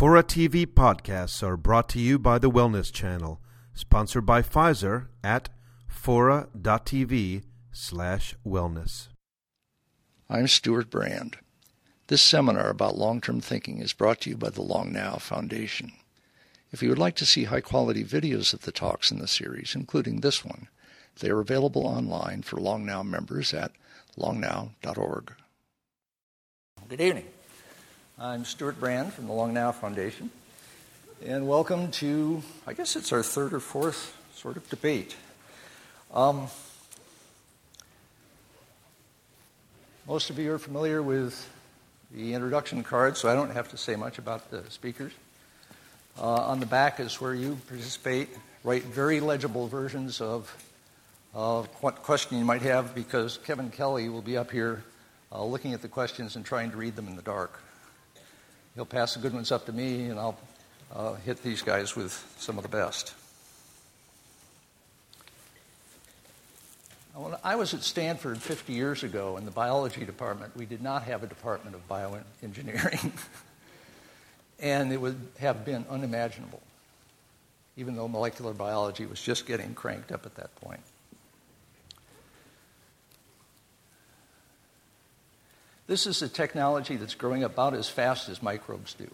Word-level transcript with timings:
Fora 0.00 0.22
TV 0.22 0.66
podcasts 0.66 1.42
are 1.42 1.58
brought 1.58 1.86
to 1.90 1.98
you 1.98 2.18
by 2.18 2.38
the 2.38 2.50
Wellness 2.50 2.90
Channel, 2.90 3.38
sponsored 3.74 4.24
by 4.24 4.40
Pfizer 4.40 5.08
at 5.22 5.50
fora.tv 5.86 7.42
slash 7.70 8.34
wellness. 8.42 9.08
I'm 10.30 10.48
Stewart 10.48 10.88
Brand. 10.88 11.36
This 12.06 12.22
seminar 12.22 12.70
about 12.70 12.96
long 12.96 13.20
term 13.20 13.42
thinking 13.42 13.82
is 13.82 13.92
brought 13.92 14.22
to 14.22 14.30
you 14.30 14.38
by 14.38 14.48
the 14.48 14.62
Long 14.62 14.90
Now 14.90 15.16
Foundation. 15.16 15.92
If 16.72 16.82
you 16.82 16.88
would 16.88 16.98
like 16.98 17.16
to 17.16 17.26
see 17.26 17.44
high 17.44 17.60
quality 17.60 18.02
videos 18.02 18.54
of 18.54 18.62
the 18.62 18.72
talks 18.72 19.10
in 19.10 19.18
the 19.18 19.28
series, 19.28 19.74
including 19.74 20.20
this 20.20 20.42
one, 20.42 20.68
they 21.18 21.28
are 21.28 21.40
available 21.40 21.86
online 21.86 22.40
for 22.40 22.56
Long 22.56 22.86
Now 22.86 23.02
members 23.02 23.52
at 23.52 23.72
longnow.org. 24.16 25.34
Good 26.88 27.02
evening. 27.02 27.26
I'm 28.22 28.44
Stewart 28.44 28.78
Brand 28.78 29.14
from 29.14 29.28
the 29.28 29.32
Long 29.32 29.54
Now 29.54 29.72
Foundation, 29.72 30.30
and 31.24 31.48
welcome 31.48 31.90
to, 31.92 32.42
I 32.66 32.74
guess 32.74 32.94
it's 32.94 33.14
our 33.14 33.22
third 33.22 33.54
or 33.54 33.60
fourth 33.60 34.14
sort 34.34 34.58
of 34.58 34.68
debate. 34.68 35.16
Um, 36.12 36.48
most 40.06 40.28
of 40.28 40.38
you 40.38 40.52
are 40.52 40.58
familiar 40.58 41.02
with 41.02 41.48
the 42.12 42.34
introduction 42.34 42.82
card, 42.82 43.16
so 43.16 43.30
I 43.30 43.34
don't 43.34 43.52
have 43.52 43.70
to 43.70 43.78
say 43.78 43.96
much 43.96 44.18
about 44.18 44.50
the 44.50 44.70
speakers. 44.70 45.12
Uh, 46.20 46.26
on 46.26 46.60
the 46.60 46.66
back 46.66 47.00
is 47.00 47.22
where 47.22 47.32
you 47.32 47.56
participate, 47.68 48.28
write 48.64 48.82
very 48.82 49.20
legible 49.20 49.66
versions 49.66 50.20
of 50.20 50.54
what 51.32 52.02
question 52.02 52.36
you 52.36 52.44
might 52.44 52.60
have, 52.60 52.94
because 52.94 53.38
Kevin 53.46 53.70
Kelly 53.70 54.10
will 54.10 54.20
be 54.20 54.36
up 54.36 54.50
here 54.50 54.84
uh, 55.32 55.42
looking 55.42 55.72
at 55.72 55.80
the 55.80 55.88
questions 55.88 56.36
and 56.36 56.44
trying 56.44 56.70
to 56.70 56.76
read 56.76 56.96
them 56.96 57.08
in 57.08 57.16
the 57.16 57.22
dark. 57.22 57.58
He'll 58.74 58.84
pass 58.86 59.14
the 59.14 59.20
good 59.20 59.34
ones 59.34 59.50
up 59.50 59.66
to 59.66 59.72
me, 59.72 60.06
and 60.06 60.18
I'll 60.18 60.38
uh, 60.94 61.14
hit 61.14 61.42
these 61.42 61.62
guys 61.62 61.96
with 61.96 62.12
some 62.38 62.56
of 62.56 62.62
the 62.62 62.68
best. 62.68 63.14
When 67.14 67.34
I 67.44 67.56
was 67.56 67.74
at 67.74 67.82
Stanford 67.82 68.38
50 68.38 68.72
years 68.72 69.02
ago 69.02 69.36
in 69.36 69.44
the 69.44 69.50
biology 69.50 70.06
department, 70.06 70.56
we 70.56 70.64
did 70.64 70.80
not 70.80 71.02
have 71.02 71.22
a 71.22 71.26
department 71.26 71.74
of 71.74 71.86
bioengineering. 71.88 73.10
and 74.60 74.92
it 74.92 75.00
would 75.00 75.18
have 75.38 75.64
been 75.64 75.84
unimaginable, 75.90 76.62
even 77.76 77.96
though 77.96 78.08
molecular 78.08 78.54
biology 78.54 79.04
was 79.06 79.20
just 79.20 79.46
getting 79.46 79.74
cranked 79.74 80.12
up 80.12 80.24
at 80.24 80.36
that 80.36 80.54
point. 80.56 80.80
This 85.90 86.06
is 86.06 86.22
a 86.22 86.28
technology 86.28 86.94
that's 86.94 87.16
growing 87.16 87.42
about 87.42 87.74
as 87.74 87.88
fast 87.88 88.28
as 88.28 88.44
microbes 88.44 88.94
do. 88.94 89.10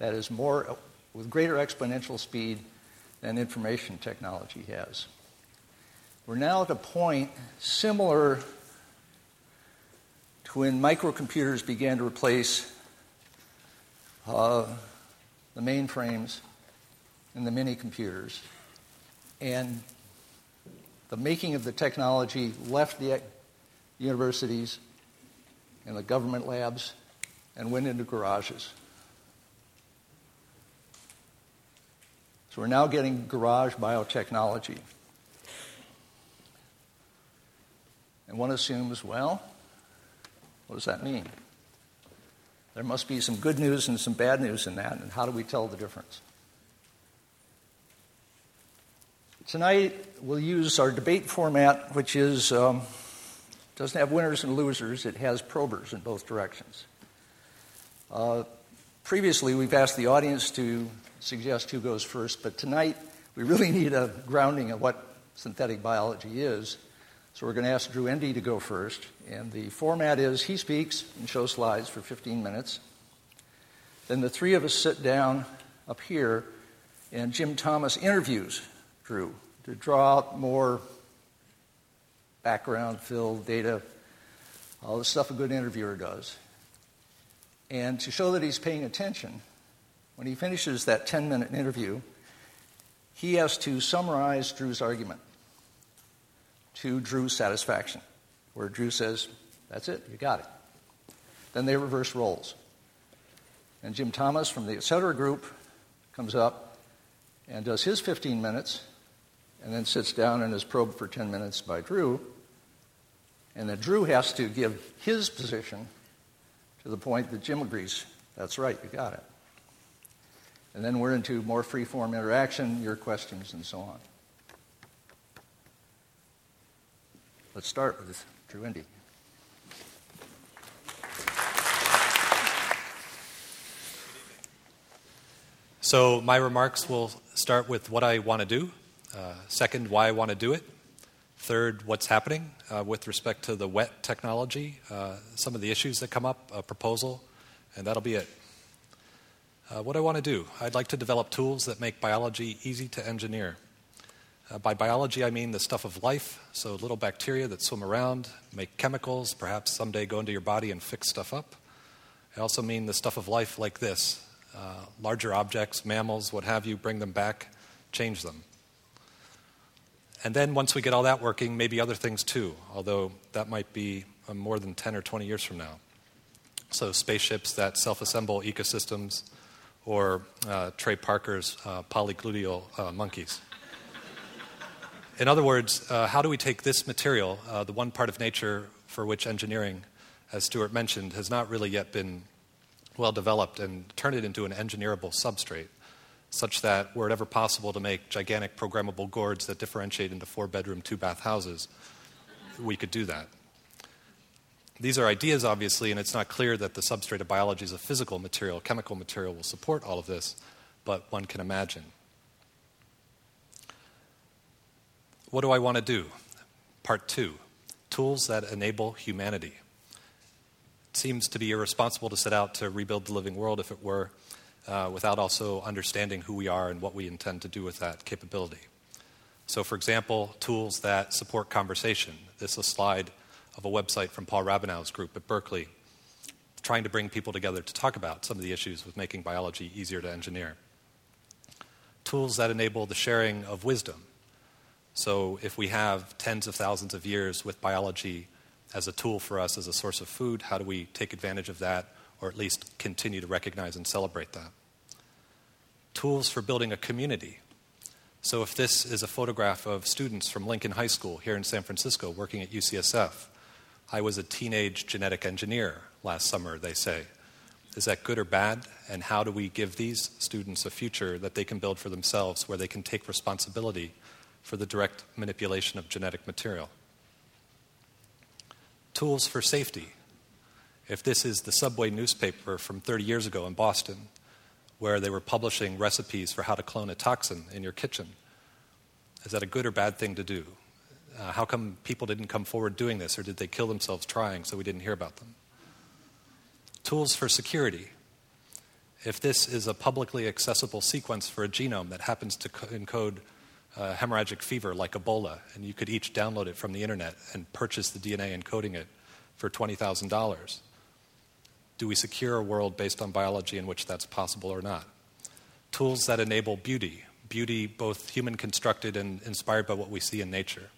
That 0.00 0.12
is 0.12 0.28
more 0.28 0.76
with 1.14 1.30
greater 1.30 1.54
exponential 1.54 2.18
speed 2.18 2.58
than 3.20 3.38
information 3.38 3.98
technology 3.98 4.64
has. 4.66 5.06
We're 6.26 6.34
now 6.34 6.62
at 6.62 6.70
a 6.70 6.74
point 6.74 7.30
similar 7.60 8.40
to 10.46 10.58
when 10.58 10.82
microcomputers 10.82 11.64
began 11.64 11.98
to 11.98 12.04
replace 12.04 12.68
uh, 14.26 14.66
the 15.54 15.60
mainframes 15.60 16.40
and 17.36 17.46
the 17.46 17.52
mini 17.52 17.76
computers. 17.76 18.42
And 19.40 19.84
the 21.08 21.16
making 21.16 21.54
of 21.54 21.62
the 21.62 21.70
technology 21.70 22.52
left 22.66 22.98
the 22.98 23.22
universities 24.00 24.80
and 25.86 25.96
the 25.96 26.02
government 26.02 26.46
labs 26.46 26.92
and 27.56 27.70
went 27.70 27.86
into 27.86 28.04
garages. 28.04 28.72
So 32.50 32.62
we're 32.62 32.68
now 32.68 32.86
getting 32.86 33.26
garage 33.28 33.74
biotechnology. 33.74 34.78
And 38.28 38.38
one 38.38 38.50
assumes, 38.50 39.04
well, 39.04 39.42
what 40.66 40.76
does 40.76 40.86
that 40.86 41.04
mean? 41.04 41.24
There 42.74 42.84
must 42.84 43.08
be 43.08 43.20
some 43.20 43.36
good 43.36 43.58
news 43.58 43.88
and 43.88 43.98
some 43.98 44.12
bad 44.14 44.40
news 44.40 44.66
in 44.66 44.76
that, 44.76 45.00
and 45.00 45.12
how 45.12 45.24
do 45.24 45.32
we 45.32 45.44
tell 45.44 45.68
the 45.68 45.76
difference? 45.76 46.20
Tonight, 49.46 49.94
we'll 50.20 50.40
use 50.40 50.78
our 50.78 50.90
debate 50.90 51.26
format, 51.26 51.94
which 51.94 52.16
is 52.16 52.50
um, 52.52 52.82
doesn't 53.76 53.98
have 53.98 54.10
winners 54.10 54.42
and 54.42 54.56
losers, 54.56 55.04
it 55.06 55.16
has 55.16 55.42
probers 55.42 55.92
in 55.92 56.00
both 56.00 56.26
directions. 56.26 56.86
Uh, 58.10 58.44
previously, 59.04 59.54
we've 59.54 59.74
asked 59.74 59.96
the 59.96 60.06
audience 60.06 60.50
to 60.52 60.88
suggest 61.20 61.70
who 61.70 61.78
goes 61.78 62.02
first, 62.02 62.42
but 62.42 62.56
tonight 62.56 62.96
we 63.36 63.44
really 63.44 63.70
need 63.72 63.92
a 63.92 64.10
grounding 64.26 64.70
of 64.70 64.80
what 64.80 65.06
synthetic 65.34 65.82
biology 65.82 66.42
is. 66.42 66.78
So 67.34 67.46
we're 67.46 67.52
going 67.52 67.66
to 67.66 67.70
ask 67.70 67.92
Drew 67.92 68.06
Endy 68.06 68.32
to 68.32 68.40
go 68.40 68.58
first. 68.58 69.06
And 69.30 69.52
the 69.52 69.68
format 69.68 70.18
is 70.18 70.42
he 70.42 70.56
speaks 70.56 71.04
and 71.18 71.28
shows 71.28 71.52
slides 71.52 71.90
for 71.90 72.00
15 72.00 72.42
minutes. 72.42 72.80
Then 74.08 74.22
the 74.22 74.30
three 74.30 74.54
of 74.54 74.64
us 74.64 74.72
sit 74.72 75.02
down 75.02 75.44
up 75.86 76.00
here, 76.00 76.44
and 77.12 77.32
Jim 77.32 77.54
Thomas 77.54 77.98
interviews 77.98 78.62
Drew 79.04 79.34
to 79.64 79.74
draw 79.74 80.16
out 80.16 80.38
more 80.40 80.80
background, 82.46 83.00
fill, 83.00 83.38
data, 83.38 83.82
all 84.80 84.98
the 84.98 85.04
stuff 85.04 85.32
a 85.32 85.34
good 85.34 85.50
interviewer 85.50 85.96
does. 85.96 86.36
And 87.72 87.98
to 87.98 88.12
show 88.12 88.30
that 88.32 88.42
he's 88.44 88.60
paying 88.60 88.84
attention, 88.84 89.42
when 90.14 90.28
he 90.28 90.36
finishes 90.36 90.84
that 90.84 91.08
10 91.08 91.28
minute 91.28 91.52
interview, 91.52 92.00
he 93.14 93.34
has 93.34 93.58
to 93.58 93.80
summarize 93.80 94.52
Drew's 94.52 94.80
argument 94.80 95.18
to 96.74 97.00
Drew's 97.00 97.34
satisfaction, 97.34 98.00
where 98.54 98.68
Drew 98.68 98.92
says, 98.92 99.26
That's 99.68 99.88
it, 99.88 100.06
you 100.08 100.16
got 100.16 100.38
it. 100.38 100.46
Then 101.52 101.66
they 101.66 101.76
reverse 101.76 102.14
roles. 102.14 102.54
And 103.82 103.92
Jim 103.92 104.12
Thomas 104.12 104.48
from 104.48 104.66
the 104.66 104.76
Etc. 104.76 105.12
group 105.16 105.44
comes 106.12 106.36
up 106.36 106.76
and 107.48 107.64
does 107.64 107.82
his 107.82 107.98
15 107.98 108.40
minutes 108.40 108.84
and 109.64 109.74
then 109.74 109.84
sits 109.84 110.12
down 110.12 110.42
and 110.42 110.54
is 110.54 110.62
probed 110.62 110.96
for 110.96 111.08
10 111.08 111.28
minutes 111.32 111.60
by 111.60 111.80
Drew. 111.80 112.20
And 113.56 113.68
then 113.70 113.78
Drew 113.78 114.04
has 114.04 114.34
to 114.34 114.48
give 114.48 114.80
his 115.00 115.30
position 115.30 115.88
to 116.82 116.90
the 116.90 116.98
point 116.98 117.30
that 117.30 117.42
Jim 117.42 117.62
agrees, 117.62 118.04
that's 118.36 118.58
right, 118.58 118.78
you 118.82 118.90
got 118.90 119.14
it. 119.14 119.22
And 120.74 120.84
then 120.84 120.98
we're 120.98 121.14
into 121.14 121.40
more 121.42 121.62
free 121.62 121.86
form 121.86 122.12
interaction, 122.12 122.82
your 122.82 122.96
questions, 122.96 123.54
and 123.54 123.64
so 123.64 123.80
on. 123.80 123.98
Let's 127.54 127.66
start 127.66 127.98
with 128.06 128.22
Drew 128.48 128.64
Endy. 128.64 128.82
So, 135.80 136.20
my 136.20 136.36
remarks 136.36 136.90
will 136.90 137.10
start 137.34 137.68
with 137.68 137.90
what 137.90 138.04
I 138.04 138.18
want 138.18 138.40
to 138.40 138.46
do. 138.46 138.70
Uh, 139.16 139.32
second, 139.48 139.88
why 139.88 140.08
I 140.08 140.10
want 140.10 140.28
to 140.30 140.34
do 140.34 140.52
it. 140.52 140.62
Third, 141.46 141.86
what's 141.86 142.06
happening 142.06 142.50
uh, 142.72 142.82
with 142.82 143.06
respect 143.06 143.44
to 143.44 143.54
the 143.54 143.68
wet 143.68 144.02
technology, 144.02 144.80
uh, 144.90 145.14
some 145.36 145.54
of 145.54 145.60
the 145.60 145.70
issues 145.70 146.00
that 146.00 146.10
come 146.10 146.26
up, 146.26 146.50
a 146.52 146.60
proposal, 146.60 147.22
and 147.76 147.86
that'll 147.86 148.02
be 148.02 148.14
it. 148.14 148.28
Uh, 149.70 149.80
what 149.80 149.94
I 149.94 150.00
want 150.00 150.16
to 150.16 150.22
do 150.22 150.46
I'd 150.60 150.74
like 150.74 150.88
to 150.88 150.96
develop 150.96 151.30
tools 151.30 151.66
that 151.66 151.80
make 151.80 152.00
biology 152.00 152.58
easy 152.64 152.88
to 152.88 153.08
engineer. 153.08 153.58
Uh, 154.50 154.58
by 154.58 154.74
biology, 154.74 155.22
I 155.22 155.30
mean 155.30 155.52
the 155.52 155.60
stuff 155.60 155.84
of 155.84 156.02
life, 156.02 156.44
so 156.50 156.74
little 156.74 156.96
bacteria 156.96 157.46
that 157.46 157.62
swim 157.62 157.84
around, 157.84 158.28
make 158.52 158.76
chemicals, 158.76 159.32
perhaps 159.32 159.70
someday 159.70 160.04
go 160.04 160.18
into 160.18 160.32
your 160.32 160.40
body 160.40 160.72
and 160.72 160.82
fix 160.82 161.10
stuff 161.10 161.32
up. 161.32 161.54
I 162.36 162.40
also 162.40 162.60
mean 162.60 162.86
the 162.86 162.92
stuff 162.92 163.16
of 163.16 163.28
life 163.28 163.56
like 163.56 163.78
this 163.78 164.20
uh, 164.52 164.84
larger 165.00 165.32
objects, 165.32 165.84
mammals, 165.84 166.32
what 166.32 166.42
have 166.42 166.66
you, 166.66 166.76
bring 166.76 166.98
them 166.98 167.12
back, 167.12 167.54
change 167.92 168.22
them. 168.22 168.42
And 170.26 170.34
then 170.34 170.54
once 170.54 170.74
we 170.74 170.82
get 170.82 170.92
all 170.92 171.04
that 171.04 171.22
working, 171.22 171.56
maybe 171.56 171.80
other 171.80 171.94
things 171.94 172.24
too, 172.24 172.56
although 172.74 173.12
that 173.30 173.48
might 173.48 173.72
be 173.72 174.06
uh, 174.28 174.34
more 174.34 174.58
than 174.58 174.74
10 174.74 174.96
or 174.96 175.00
20 175.00 175.24
years 175.24 175.44
from 175.44 175.56
now. 175.56 175.78
So, 176.72 176.90
spaceships 176.90 177.52
that 177.52 177.78
self 177.78 178.02
assemble 178.02 178.40
ecosystems, 178.40 179.22
or 179.84 180.22
uh, 180.48 180.72
Trey 180.76 180.96
Parker's 180.96 181.56
uh, 181.64 181.84
polygluteal 181.84 182.64
uh, 182.76 182.90
monkeys. 182.90 183.40
In 185.20 185.28
other 185.28 185.44
words, 185.44 185.88
uh, 185.92 186.08
how 186.08 186.22
do 186.22 186.28
we 186.28 186.36
take 186.36 186.64
this 186.64 186.88
material, 186.88 187.38
uh, 187.48 187.62
the 187.62 187.72
one 187.72 187.92
part 187.92 188.08
of 188.08 188.18
nature 188.18 188.66
for 188.88 189.06
which 189.06 189.28
engineering, 189.28 189.84
as 190.32 190.42
Stewart 190.42 190.72
mentioned, 190.72 191.12
has 191.12 191.30
not 191.30 191.48
really 191.48 191.70
yet 191.70 191.92
been 191.92 192.22
well 192.96 193.12
developed, 193.12 193.60
and 193.60 193.96
turn 193.96 194.12
it 194.12 194.24
into 194.24 194.44
an 194.44 194.50
engineerable 194.50 195.12
substrate? 195.12 195.68
Such 196.30 196.62
that 196.62 196.94
were 196.94 197.08
it 197.08 197.12
ever 197.12 197.24
possible 197.24 197.72
to 197.72 197.80
make 197.80 198.08
gigantic 198.08 198.56
programmable 198.56 199.10
gourds 199.10 199.46
that 199.46 199.58
differentiate 199.58 200.12
into 200.12 200.26
four 200.26 200.46
bedroom, 200.46 200.82
two 200.82 200.96
bath 200.96 201.20
houses, 201.20 201.68
we 202.60 202.76
could 202.76 202.90
do 202.90 203.04
that. 203.04 203.28
These 204.78 204.98
are 204.98 205.06
ideas, 205.06 205.44
obviously, 205.44 205.90
and 205.90 205.98
it's 205.98 206.12
not 206.12 206.28
clear 206.28 206.56
that 206.58 206.74
the 206.74 206.82
substrate 206.82 207.20
of 207.20 207.28
biology 207.28 207.64
is 207.64 207.72
a 207.72 207.78
physical 207.78 208.18
material, 208.18 208.60
chemical 208.60 208.94
material 208.94 209.34
will 209.34 209.42
support 209.42 209.82
all 209.84 209.98
of 209.98 210.06
this, 210.06 210.36
but 210.84 211.10
one 211.10 211.24
can 211.24 211.40
imagine. 211.40 211.84
What 215.30 215.40
do 215.40 215.50
I 215.50 215.58
want 215.58 215.76
to 215.76 215.82
do? 215.82 216.06
Part 216.82 217.08
two 217.08 217.34
tools 217.88 218.26
that 218.26 218.44
enable 218.52 218.92
humanity. 218.92 219.54
It 220.90 220.96
seems 220.96 221.28
to 221.28 221.38
be 221.38 221.50
irresponsible 221.50 222.10
to 222.10 222.16
set 222.16 222.34
out 222.34 222.54
to 222.56 222.68
rebuild 222.68 223.06
the 223.06 223.14
living 223.14 223.36
world 223.36 223.60
if 223.60 223.70
it 223.70 223.82
were, 223.82 224.10
uh, 224.66 224.90
without 224.92 225.18
also 225.18 225.60
understanding 225.62 226.22
who 226.22 226.34
we 226.34 226.48
are 226.48 226.70
and 226.70 226.80
what 226.80 226.94
we 226.94 227.06
intend 227.06 227.42
to 227.42 227.48
do 227.48 227.62
with 227.62 227.78
that 227.78 228.04
capability. 228.04 228.58
So, 229.46 229.62
for 229.62 229.76
example, 229.76 230.34
tools 230.40 230.80
that 230.80 231.12
support 231.12 231.50
conversation. 231.50 232.14
This 232.38 232.52
is 232.52 232.58
a 232.58 232.62
slide 232.64 233.10
of 233.56 233.64
a 233.64 233.68
website 233.68 234.08
from 234.08 234.26
Paul 234.26 234.42
Rabinow's 234.42 234.90
group 234.90 235.16
at 235.16 235.26
Berkeley, 235.28 235.68
trying 236.62 236.82
to 236.82 236.90
bring 236.90 237.08
people 237.08 237.32
together 237.32 237.62
to 237.62 237.72
talk 237.72 237.96
about 237.96 238.24
some 238.24 238.36
of 238.36 238.42
the 238.42 238.52
issues 238.52 238.84
with 238.84 238.96
making 238.96 239.22
biology 239.22 239.70
easier 239.74 240.00
to 240.00 240.10
engineer. 240.10 240.56
Tools 242.02 242.36
that 242.36 242.50
enable 242.50 242.86
the 242.86 242.94
sharing 242.94 243.44
of 243.44 243.64
wisdom. 243.64 244.02
So, 244.94 245.38
if 245.42 245.56
we 245.56 245.68
have 245.68 246.18
tens 246.18 246.48
of 246.48 246.56
thousands 246.56 246.92
of 246.92 247.06
years 247.06 247.44
with 247.44 247.60
biology 247.60 248.26
as 248.74 248.88
a 248.88 248.92
tool 248.92 249.20
for 249.20 249.38
us 249.38 249.56
as 249.56 249.68
a 249.68 249.72
source 249.72 250.00
of 250.00 250.08
food, 250.08 250.42
how 250.42 250.58
do 250.58 250.64
we 250.64 250.86
take 250.86 251.12
advantage 251.12 251.48
of 251.48 251.60
that 251.60 251.94
or 252.20 252.28
at 252.28 252.36
least 252.36 252.78
continue 252.78 253.20
to 253.20 253.26
recognize 253.26 253.76
and 253.76 253.86
celebrate 253.86 254.32
that? 254.32 254.50
Tools 255.94 256.28
for 256.28 256.42
building 256.42 256.72
a 256.72 256.76
community. 256.76 257.40
So, 258.22 258.42
if 258.42 258.54
this 258.54 258.84
is 258.84 259.02
a 259.02 259.06
photograph 259.06 259.66
of 259.66 259.86
students 259.86 260.28
from 260.28 260.46
Lincoln 260.46 260.72
High 260.72 260.88
School 260.88 261.18
here 261.18 261.36
in 261.36 261.44
San 261.44 261.62
Francisco 261.62 262.10
working 262.10 262.42
at 262.42 262.50
UCSF, 262.50 263.26
I 263.92 264.00
was 264.00 264.18
a 264.18 264.24
teenage 264.24 264.86
genetic 264.86 265.24
engineer 265.24 265.82
last 266.02 266.26
summer, 266.26 266.58
they 266.58 266.74
say. 266.74 267.04
Is 267.76 267.84
that 267.84 268.02
good 268.02 268.18
or 268.18 268.24
bad? 268.24 268.66
And 268.88 269.02
how 269.02 269.22
do 269.22 269.30
we 269.30 269.48
give 269.50 269.76
these 269.76 270.10
students 270.18 270.64
a 270.64 270.70
future 270.70 271.18
that 271.18 271.34
they 271.34 271.44
can 271.44 271.58
build 271.58 271.78
for 271.78 271.88
themselves 271.88 272.48
where 272.48 272.56
they 272.58 272.66
can 272.66 272.82
take 272.82 273.06
responsibility 273.06 273.92
for 274.42 274.56
the 274.56 274.66
direct 274.66 275.04
manipulation 275.14 275.78
of 275.78 275.88
genetic 275.88 276.26
material? 276.26 276.70
Tools 278.94 279.26
for 279.26 279.42
safety. 279.42 279.92
If 280.88 281.02
this 281.02 281.24
is 281.24 281.42
the 281.42 281.52
subway 281.52 281.90
newspaper 281.90 282.58
from 282.58 282.80
30 282.80 283.04
years 283.04 283.26
ago 283.26 283.46
in 283.46 283.54
Boston, 283.54 284.08
where 284.78 285.00
they 285.00 285.10
were 285.10 285.20
publishing 285.20 285.78
recipes 285.78 286.32
for 286.32 286.42
how 286.42 286.54
to 286.54 286.62
clone 286.62 286.90
a 286.90 286.94
toxin 286.94 287.44
in 287.52 287.62
your 287.62 287.72
kitchen, 287.72 288.10
is 289.24 289.32
that 289.32 289.42
a 289.42 289.46
good 289.46 289.66
or 289.66 289.72
bad 289.72 289.98
thing 289.98 290.14
to 290.14 290.22
do? 290.22 290.46
Uh, 291.18 291.32
how 291.32 291.44
come 291.44 291.78
people 291.82 292.06
didn't 292.06 292.28
come 292.28 292.44
forward 292.44 292.76
doing 292.76 292.98
this, 292.98 293.18
or 293.18 293.22
did 293.22 293.38
they 293.38 293.46
kill 293.46 293.66
themselves 293.66 294.06
trying 294.06 294.44
so 294.44 294.56
we 294.56 294.62
didn't 294.62 294.82
hear 294.82 294.92
about 294.92 295.16
them? 295.16 295.34
Tools 296.84 297.16
for 297.16 297.28
security. 297.28 297.88
If 299.04 299.18
this 299.18 299.48
is 299.48 299.66
a 299.66 299.74
publicly 299.74 300.28
accessible 300.28 300.80
sequence 300.80 301.28
for 301.28 301.42
a 301.42 301.48
genome 301.48 301.88
that 301.88 302.02
happens 302.02 302.36
to 302.36 302.48
co- 302.48 302.66
encode 302.66 303.16
uh, 303.76 303.94
hemorrhagic 303.94 304.42
fever 304.42 304.74
like 304.74 304.92
Ebola, 304.92 305.40
and 305.54 305.64
you 305.64 305.74
could 305.74 305.88
each 305.88 306.12
download 306.12 306.46
it 306.46 306.56
from 306.56 306.72
the 306.72 306.82
internet 306.82 307.14
and 307.32 307.52
purchase 307.52 307.90
the 307.90 307.98
DNA 307.98 308.40
encoding 308.40 308.74
it 308.74 308.86
for 309.36 309.50
$20,000, 309.50 310.60
do 311.78 311.88
we 311.88 311.94
secure 311.94 312.36
a 312.36 312.42
world 312.42 312.76
based 312.76 313.02
on 313.02 313.10
biology 313.10 313.58
in 313.58 313.66
which 313.66 313.86
that's 313.86 314.06
possible 314.06 314.50
or 314.50 314.62
not? 314.62 314.84
Tools 315.72 316.06
that 316.06 316.20
enable 316.20 316.56
beauty, 316.56 317.04
beauty 317.28 317.66
both 317.66 318.10
human 318.10 318.36
constructed 318.36 318.96
and 318.96 319.22
inspired 319.22 319.66
by 319.66 319.74
what 319.74 319.90
we 319.90 320.00
see 320.00 320.20
in 320.20 320.30
nature. 320.30 320.70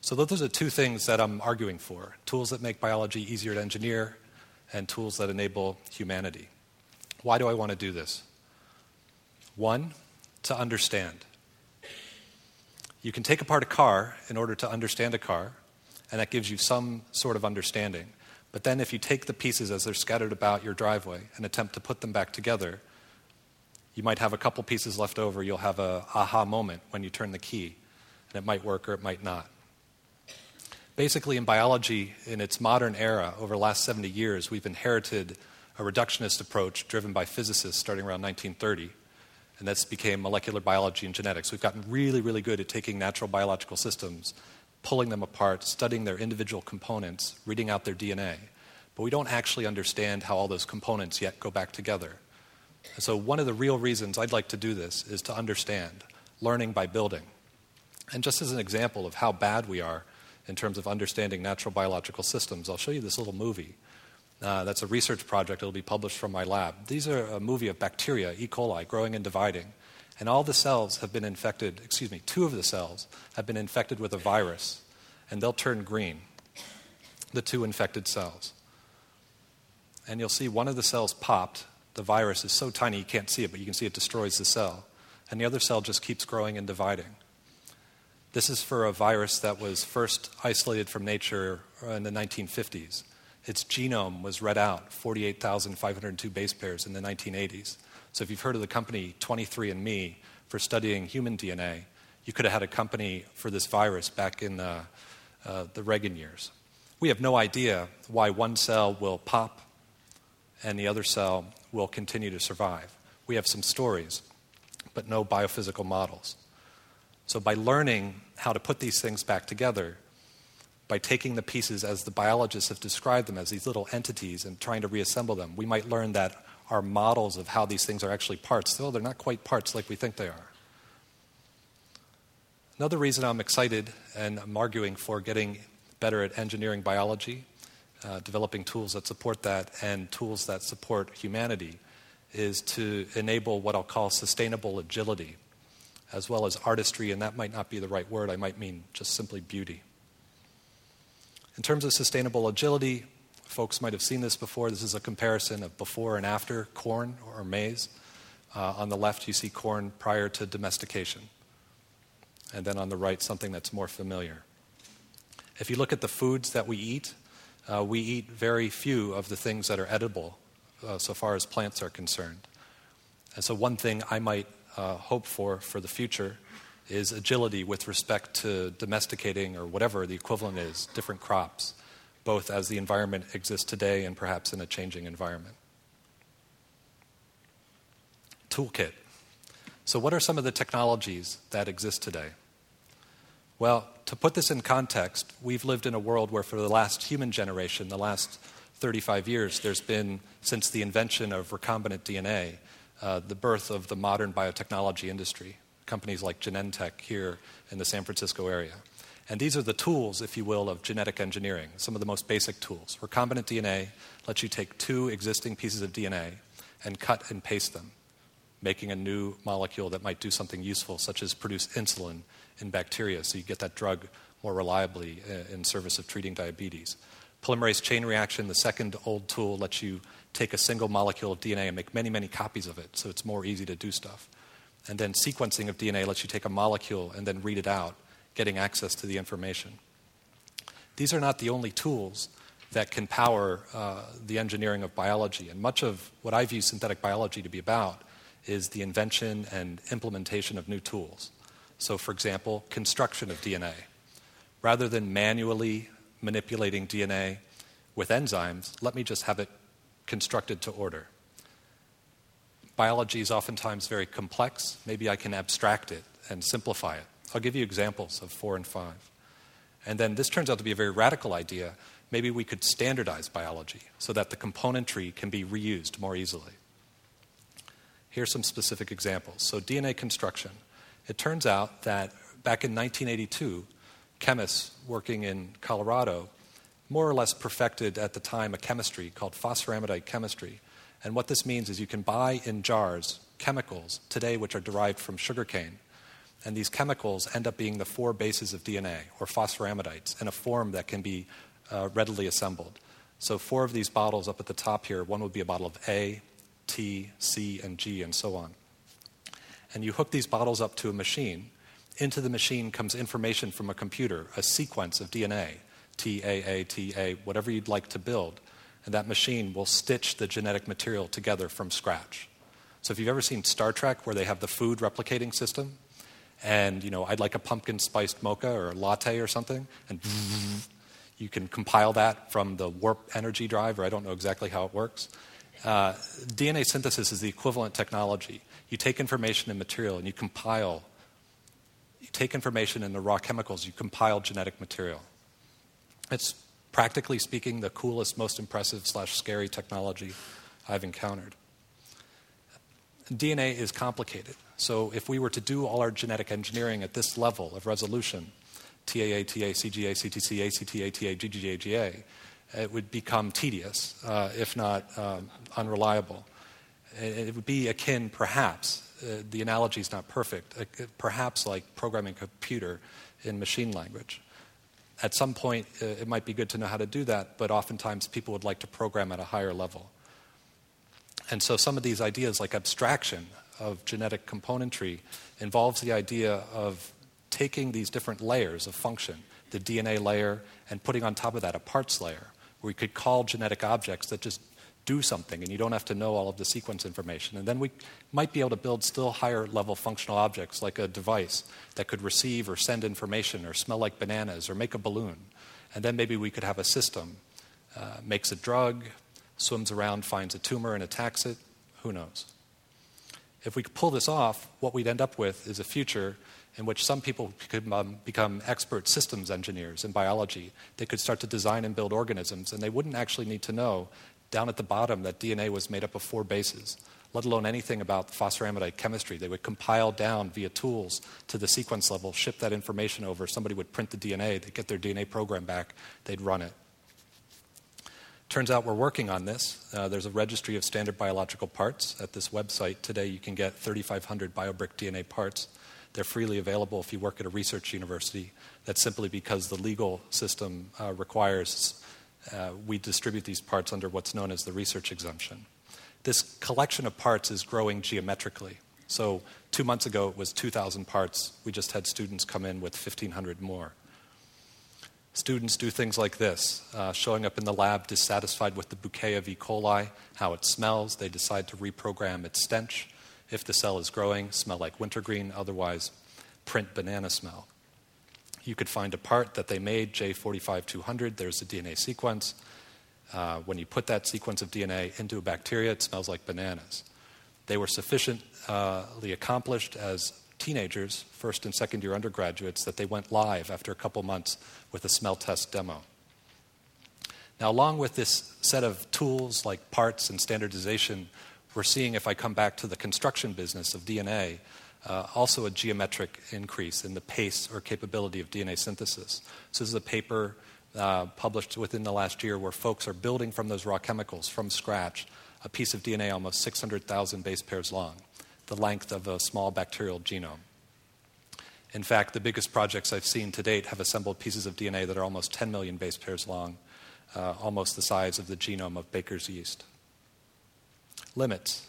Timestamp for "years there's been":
199.28-200.20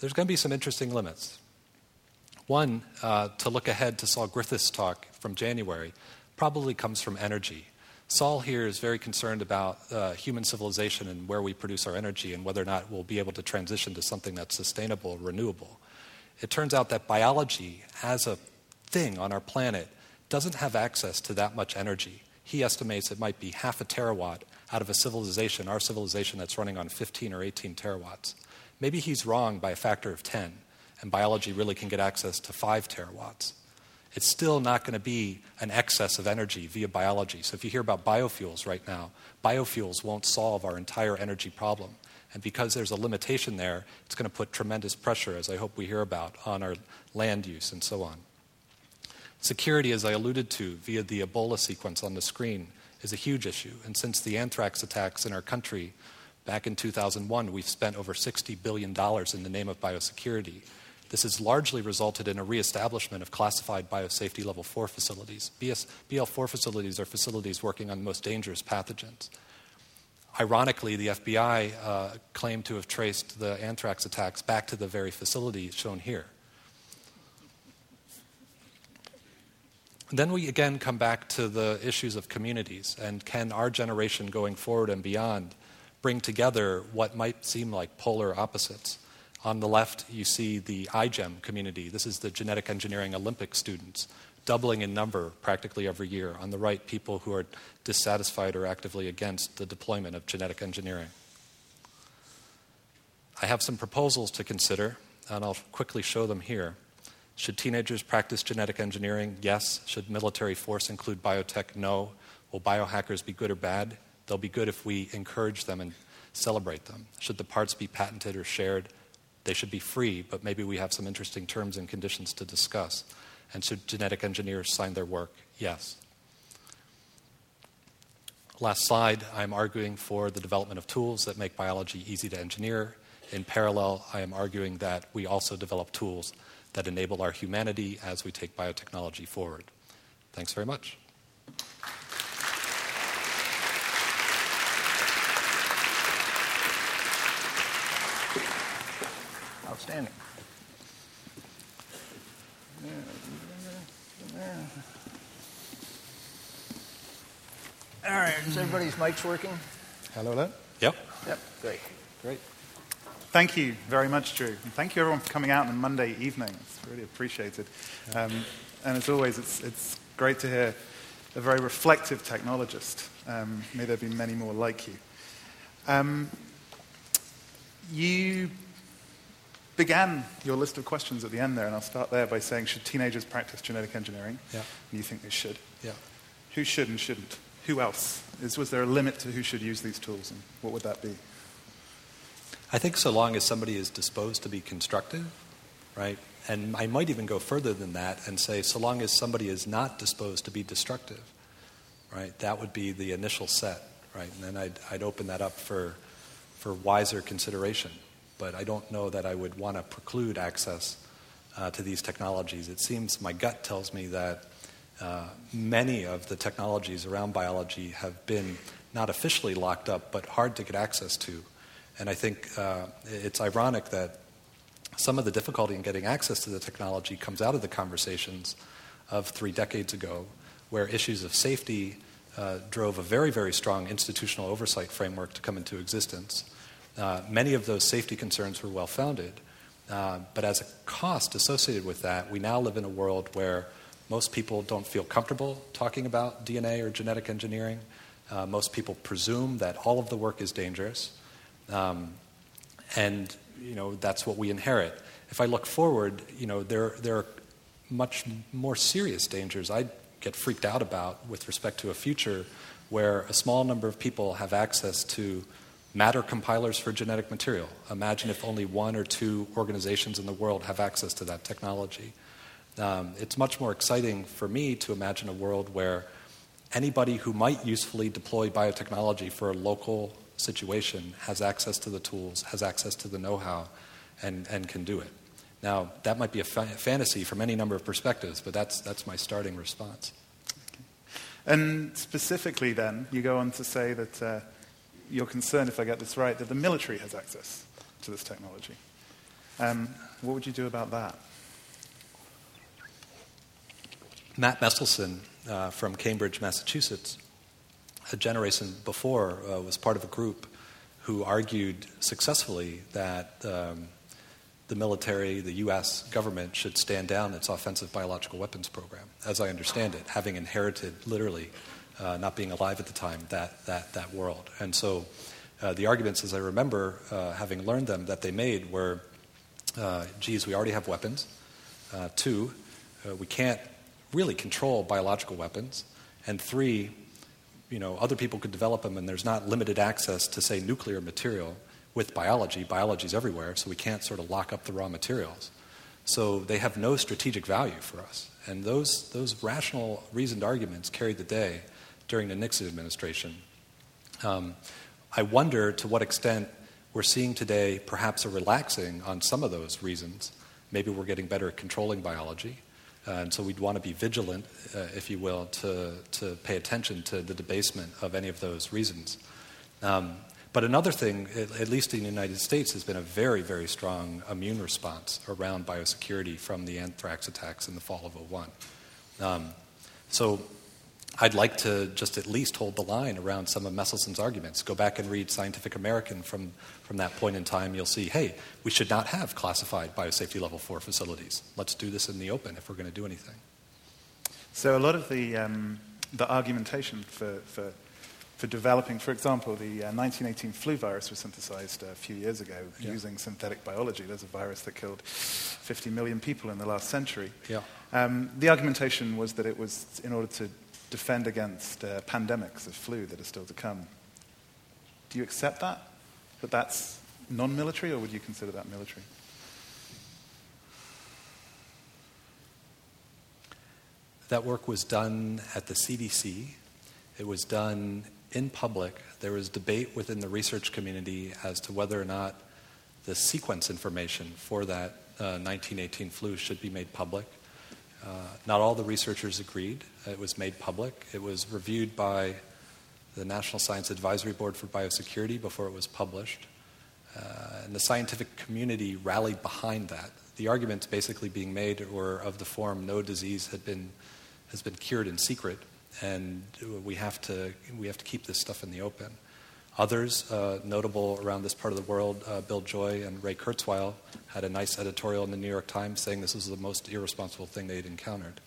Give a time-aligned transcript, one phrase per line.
[0.00, 1.38] There's going to be some interesting limits.
[2.46, 5.92] One, uh, to look ahead to Saul Griffith's talk from January,
[6.36, 7.66] probably comes from energy.
[8.08, 12.32] Saul here is very concerned about uh, human civilization and where we produce our energy
[12.32, 15.80] and whether or not we'll be able to transition to something that's sustainable, renewable.
[16.40, 18.38] It turns out that biology, as a
[18.86, 19.88] thing on our planet,
[20.28, 22.22] doesn't have access to that much energy.
[22.44, 26.58] He estimates it might be half a terawatt out of a civilization, our civilization, that's
[26.58, 28.34] running on 15 or 18 terawatts.
[28.78, 30.52] Maybe he's wrong by a factor of 10,
[31.00, 33.54] and biology really can get access to 5 terawatts
[34.16, 37.42] it's still not going to be an excess of energy via biology.
[37.42, 39.10] So if you hear about biofuels right now,
[39.44, 41.90] biofuels won't solve our entire energy problem.
[42.32, 45.76] And because there's a limitation there, it's going to put tremendous pressure, as I hope
[45.76, 46.76] we hear about, on our
[47.12, 48.16] land use and so on.
[49.42, 52.68] Security, as I alluded to via the Ebola sequence on the screen,
[53.02, 53.74] is a huge issue.
[53.84, 55.92] And since the anthrax attacks in our country
[56.46, 60.62] back in 2001, we've spent over $60 billion in the name of biosecurity
[61.10, 65.50] this has largely resulted in a reestablishment of classified biosafety level 4 facilities.
[65.60, 69.28] BS, BL4 facilities are facilities working on the most dangerous pathogens.
[70.38, 75.10] Ironically, the FBI uh, claimed to have traced the anthrax attacks back to the very
[75.10, 76.26] facility shown here.
[80.12, 84.54] Then we again come back to the issues of communities and can our generation going
[84.54, 85.54] forward and beyond
[86.00, 88.98] bring together what might seem like polar opposites?
[89.46, 91.88] On the left, you see the iGEM community.
[91.88, 94.08] This is the genetic engineering Olympic students,
[94.44, 96.34] doubling in number practically every year.
[96.40, 97.46] On the right, people who are
[97.84, 101.10] dissatisfied or actively against the deployment of genetic engineering.
[103.40, 104.96] I have some proposals to consider,
[105.30, 106.74] and I'll quickly show them here.
[107.36, 109.36] Should teenagers practice genetic engineering?
[109.42, 109.80] Yes.
[109.86, 111.76] Should military force include biotech?
[111.76, 112.10] No.
[112.50, 113.96] Will biohackers be good or bad?
[114.26, 115.92] They'll be good if we encourage them and
[116.32, 117.06] celebrate them.
[117.20, 118.88] Should the parts be patented or shared?
[119.46, 123.04] They should be free, but maybe we have some interesting terms and conditions to discuss.
[123.54, 125.32] And should genetic engineers sign their work?
[125.56, 125.96] Yes.
[128.58, 132.96] Last slide, I'm arguing for the development of tools that make biology easy to engineer.
[133.30, 136.32] In parallel, I am arguing that we also develop tools
[136.72, 139.64] that enable our humanity as we take biotechnology forward.
[140.32, 140.98] Thanks very much.
[149.68, 150.12] Outstanding.
[158.08, 159.50] All right, is everybody's mics working?
[160.14, 160.50] Hello, hello.
[160.80, 160.94] Yep.
[161.26, 161.80] Yep, great.
[162.22, 162.38] Great.
[163.32, 164.46] Thank you very much, Drew.
[164.46, 166.50] And thank you, everyone, for coming out on a Monday evening.
[166.50, 167.66] It's really appreciated.
[168.14, 168.30] Um,
[168.84, 170.74] and as always, it's, it's great to hear
[171.34, 173.08] a very reflective technologist.
[173.26, 174.94] Um, may there be many more like you.
[175.88, 176.30] Um,
[177.92, 178.50] you
[179.76, 182.66] began your list of questions at the end there, and I'll start there by saying,
[182.66, 184.38] should teenagers practice genetic engineering?
[184.52, 184.62] Yeah.
[184.90, 185.58] And you think they should.
[185.82, 185.92] Yeah.
[186.54, 187.38] Who should and shouldn't?
[187.66, 188.22] Who else?
[188.42, 191.02] Is, was there a limit to who should use these tools, and what would that
[191.02, 191.14] be?
[192.72, 195.26] I think so long as somebody is disposed to be constructive,
[195.94, 196.18] right?
[196.48, 199.66] And I might even go further than that and say, so long as somebody is
[199.66, 201.22] not disposed to be destructive,
[202.14, 202.36] right?
[202.38, 203.82] That would be the initial set,
[204.14, 204.30] right?
[204.34, 205.94] And then I'd, I'd open that up for,
[206.56, 207.90] for wiser consideration
[208.38, 210.96] but I don't know that I would want to preclude access
[211.56, 212.68] uh, to these technologies.
[212.68, 214.44] It seems my gut tells me that
[215.00, 218.56] uh, many of the technologies around biology have been
[218.94, 221.42] not officially locked up, but hard to get access to.
[221.98, 224.20] And I think uh, it's ironic that
[224.96, 228.56] some of the difficulty in getting access to the technology comes out of the conversations
[229.10, 230.26] of three decades ago,
[230.70, 231.98] where issues of safety
[232.36, 236.44] uh, drove a very, very strong institutional oversight framework to come into existence.
[236.98, 239.32] Uh, many of those safety concerns were well founded.
[239.90, 243.66] Uh, but as a cost associated with that, we now live in a world where
[244.08, 247.80] Most people don't feel comfortable talking about DNA or genetic engineering.
[248.30, 251.16] Uh, most people presume that all of the work is dangerous.
[251.70, 252.12] Um,
[252.94, 254.96] and, you know, that's what we inherit.
[255.30, 257.26] If I look forward, you know, there, there are
[257.90, 259.86] much more serious dangers I
[260.20, 262.46] get freaked out about with respect to a future
[262.90, 265.44] where a small number of people have access to
[265.96, 267.68] matter compilers for genetic material.
[267.90, 272.12] Imagine if only one or two organizations in the world have access to that technology.
[272.78, 276.04] Um, it's much more exciting for me to imagine a world where
[276.74, 282.42] anybody who might usefully deploy biotechnology for a local situation has access to the tools,
[282.42, 283.68] has access to the know how,
[284.22, 285.08] and, and can do it.
[285.62, 289.06] Now, that might be a fa- fantasy from any number of perspectives, but that's, that's
[289.06, 290.12] my starting response.
[291.46, 294.40] And specifically, then, you go on to say that uh,
[295.10, 297.64] you're concerned, if I get this right, that the military has access
[298.02, 298.74] to this technology.
[299.58, 299.88] Um,
[300.20, 301.18] what would you do about that?
[304.36, 307.16] Matt Meselson uh, from Cambridge, Massachusetts,
[308.12, 310.46] a generation before, uh, was part of a group
[311.02, 313.88] who argued successfully that um,
[314.68, 316.02] the military, the U.S.
[316.10, 320.94] government, should stand down its offensive biological weapons program, as I understand it, having inherited,
[321.06, 321.50] literally,
[322.00, 324.50] uh, not being alive at the time, that, that, that world.
[324.58, 325.06] And so
[325.62, 329.00] uh, the arguments, as I remember uh, having learned them, that they made were
[329.78, 331.26] uh, geez, we already have weapons.
[331.92, 332.52] Uh, two,
[333.06, 333.60] uh, we can't
[334.12, 335.84] really control biological weapons.
[336.26, 336.90] And three,
[337.70, 341.00] you know, other people could develop them, and there's not limited access to, say, nuclear
[341.00, 341.56] material
[341.94, 342.64] with biology.
[342.64, 345.50] Biology is everywhere, so we can't sort of lock up the raw materials.
[346.04, 348.30] So they have no strategic value for us.
[348.46, 351.62] And those, those rational, reasoned arguments carried the day
[352.08, 353.36] during the Nixon administration.
[354.22, 354.56] Um,
[355.16, 356.48] I wonder to what extent
[356.92, 360.32] we're seeing today perhaps a relaxing on some of those reasons.
[360.72, 362.58] Maybe we're getting better at controlling biology.
[363.06, 366.56] Uh, and so we'd want to be vigilant, uh, if you will, to, to pay
[366.56, 369.18] attention to the debasement of any of those reasons.
[369.82, 370.16] Um,
[370.52, 374.22] but another thing, at least in the United States, has been a very, very strong
[374.30, 378.48] immune response around biosecurity from the anthrax attacks in the fall of 01.
[379.20, 379.50] Um,
[380.08, 380.40] so
[381.18, 384.62] I'd like to just at least hold the line around some of Meselson's arguments.
[384.62, 386.52] Go back and read Scientific American from,
[386.82, 387.74] from that point in time.
[387.74, 391.42] You'll see, hey, we should not have classified biosafety level 4 facilities.
[391.56, 393.36] Let's do this in the open if we're going to do anything.
[394.52, 395.80] So, a lot of the, um,
[396.12, 397.72] the argumentation for, for,
[398.36, 402.56] for developing, for example, the uh, 1918 flu virus was synthesized a few years ago
[402.78, 402.90] yeah.
[402.90, 404.04] using synthetic biology.
[404.04, 407.32] There's a virus that killed 50 million people in the last century.
[407.48, 407.60] Yeah.
[407.92, 410.48] Um, the argumentation was that it was in order to
[410.90, 413.86] defend against uh, pandemics of flu that are still to come.
[415.10, 415.90] Do you accept that?
[416.40, 416.98] That that's
[417.30, 419.02] non military, or would you consider that military?
[424.28, 426.48] That work was done at the CDC.
[427.18, 429.00] It was done in public.
[429.20, 432.40] There was debate within the research community as to whether or not
[433.04, 437.24] the sequence information for that uh, 1918 flu should be made public.
[438.06, 438.10] Uh,
[438.46, 439.82] not all the researchers agreed.
[440.06, 441.06] It was made public.
[441.12, 442.36] It was reviewed by
[443.16, 446.46] the National Science Advisory Board for Biosecurity before it was published.
[447.16, 450.10] Uh, and the scientific community rallied behind that.
[450.36, 453.90] The arguments basically being made were of the form no disease had been,
[454.50, 455.58] has been cured in secret,
[456.00, 456.42] and
[456.84, 459.12] we have, to, we have to keep this stuff in the open.
[459.78, 463.92] Others, uh, notable around this part of the world, uh, Bill Joy and Ray Kurzweil,
[464.28, 467.46] had a nice editorial in the New York Times saying this was the most irresponsible
[467.46, 468.40] thing they'd encountered.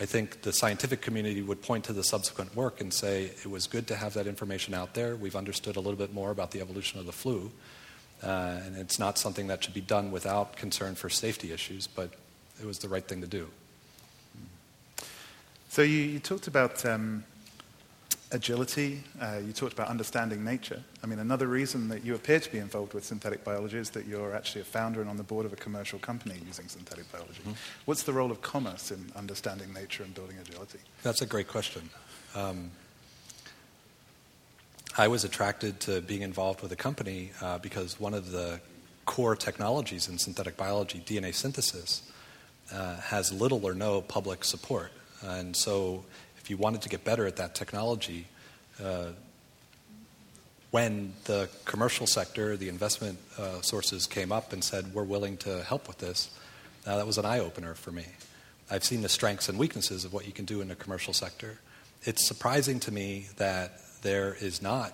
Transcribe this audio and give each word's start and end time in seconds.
I 0.00 0.06
think 0.06 0.42
the 0.42 0.52
scientific 0.52 1.02
community 1.02 1.42
would 1.42 1.60
point 1.60 1.84
to 1.84 1.92
the 1.92 2.04
subsequent 2.04 2.54
work 2.56 2.80
and 2.80 2.92
say 2.92 3.24
it 3.24 3.46
was 3.46 3.66
good 3.66 3.86
to 3.88 3.96
have 3.96 4.14
that 4.14 4.26
information 4.26 4.72
out 4.72 4.94
there. 4.94 5.14
We've 5.14 5.36
understood 5.36 5.76
a 5.76 5.80
little 5.80 5.98
bit 5.98 6.14
more 6.14 6.30
about 6.30 6.50
the 6.52 6.60
evolution 6.60 7.00
of 7.00 7.06
the 7.06 7.12
flu, 7.12 7.50
uh, 8.22 8.60
and 8.64 8.76
it's 8.76 8.98
not 8.98 9.18
something 9.18 9.48
that 9.48 9.62
should 9.62 9.74
be 9.74 9.80
done 9.82 10.10
without 10.10 10.56
concern 10.56 10.94
for 10.94 11.10
safety 11.10 11.52
issues, 11.52 11.86
but 11.86 12.10
it 12.60 12.66
was 12.66 12.78
the 12.78 12.88
right 12.88 13.06
thing 13.06 13.20
to 13.20 13.26
do. 13.26 13.48
So 15.68 15.82
you, 15.82 15.98
you 15.98 16.18
talked 16.18 16.46
about 16.46 16.84
um, 16.86 17.24
agility. 18.32 19.02
Uh, 19.20 19.40
you 19.44 19.52
talked 19.52 19.72
about 19.72 19.88
understanding 19.88 20.44
nature. 20.44 20.82
I 21.02 21.06
mean, 21.06 21.18
another 21.18 21.46
reason 21.46 21.88
that 21.88 22.04
you 22.04 22.14
appear 22.14 22.40
to 22.40 22.52
be 22.52 22.58
involved 22.58 22.92
with 22.92 23.04
synthetic 23.04 23.44
biology 23.44 23.78
is 23.78 23.90
that 23.90 24.06
you're 24.06 24.34
actually 24.34 24.62
a 24.62 24.64
founder 24.64 25.00
and 25.00 25.08
on 25.08 25.16
the 25.16 25.22
board 25.22 25.46
of 25.46 25.52
a 25.52 25.56
commercial 25.56 25.98
company 25.98 26.36
using 26.46 26.68
synthetic 26.68 27.10
biology. 27.12 27.40
Mm-hmm. 27.40 27.52
What's 27.84 28.02
the 28.02 28.12
role 28.12 28.30
of 28.30 28.42
commerce 28.42 28.90
in 28.90 29.12
understanding 29.14 29.72
nature 29.72 30.02
and 30.02 30.14
building 30.14 30.36
agility? 30.38 30.80
That's 31.02 31.22
a 31.22 31.26
great 31.26 31.48
question. 31.48 31.90
Um, 32.34 32.70
I 34.98 35.08
was 35.08 35.24
attracted 35.24 35.78
to 35.80 36.00
being 36.00 36.22
involved 36.22 36.62
with 36.62 36.72
a 36.72 36.76
company 36.76 37.30
uh, 37.40 37.58
because 37.58 38.00
one 38.00 38.14
of 38.14 38.32
the 38.32 38.60
core 39.04 39.36
technologies 39.36 40.08
in 40.08 40.18
synthetic 40.18 40.56
biology, 40.56 41.02
DNA 41.04 41.34
synthesis, 41.34 42.02
uh, 42.72 42.96
has 42.96 43.32
little 43.32 43.64
or 43.64 43.74
no 43.74 44.00
public 44.00 44.42
support. 44.42 44.90
And 45.22 45.54
so 45.54 46.04
if 46.46 46.50
you 46.50 46.56
wanted 46.56 46.80
to 46.80 46.88
get 46.88 47.02
better 47.02 47.26
at 47.26 47.34
that 47.34 47.56
technology, 47.56 48.24
uh, 48.80 49.06
when 50.70 51.12
the 51.24 51.48
commercial 51.64 52.06
sector, 52.06 52.56
the 52.56 52.68
investment 52.68 53.18
uh, 53.36 53.60
sources 53.62 54.06
came 54.06 54.30
up 54.30 54.52
and 54.52 54.62
said, 54.62 54.94
we're 54.94 55.02
willing 55.02 55.36
to 55.38 55.64
help 55.64 55.88
with 55.88 55.98
this, 55.98 56.30
uh, 56.86 56.98
that 56.98 57.04
was 57.04 57.18
an 57.18 57.24
eye 57.24 57.40
opener 57.40 57.74
for 57.74 57.90
me. 57.90 58.04
I've 58.70 58.84
seen 58.84 59.02
the 59.02 59.08
strengths 59.08 59.48
and 59.48 59.58
weaknesses 59.58 60.04
of 60.04 60.12
what 60.12 60.24
you 60.24 60.30
can 60.30 60.44
do 60.44 60.60
in 60.60 60.68
the 60.68 60.76
commercial 60.76 61.12
sector. 61.12 61.58
It's 62.04 62.24
surprising 62.24 62.78
to 62.78 62.92
me 62.92 63.26
that 63.38 63.80
there 64.02 64.36
is 64.40 64.62
not 64.62 64.92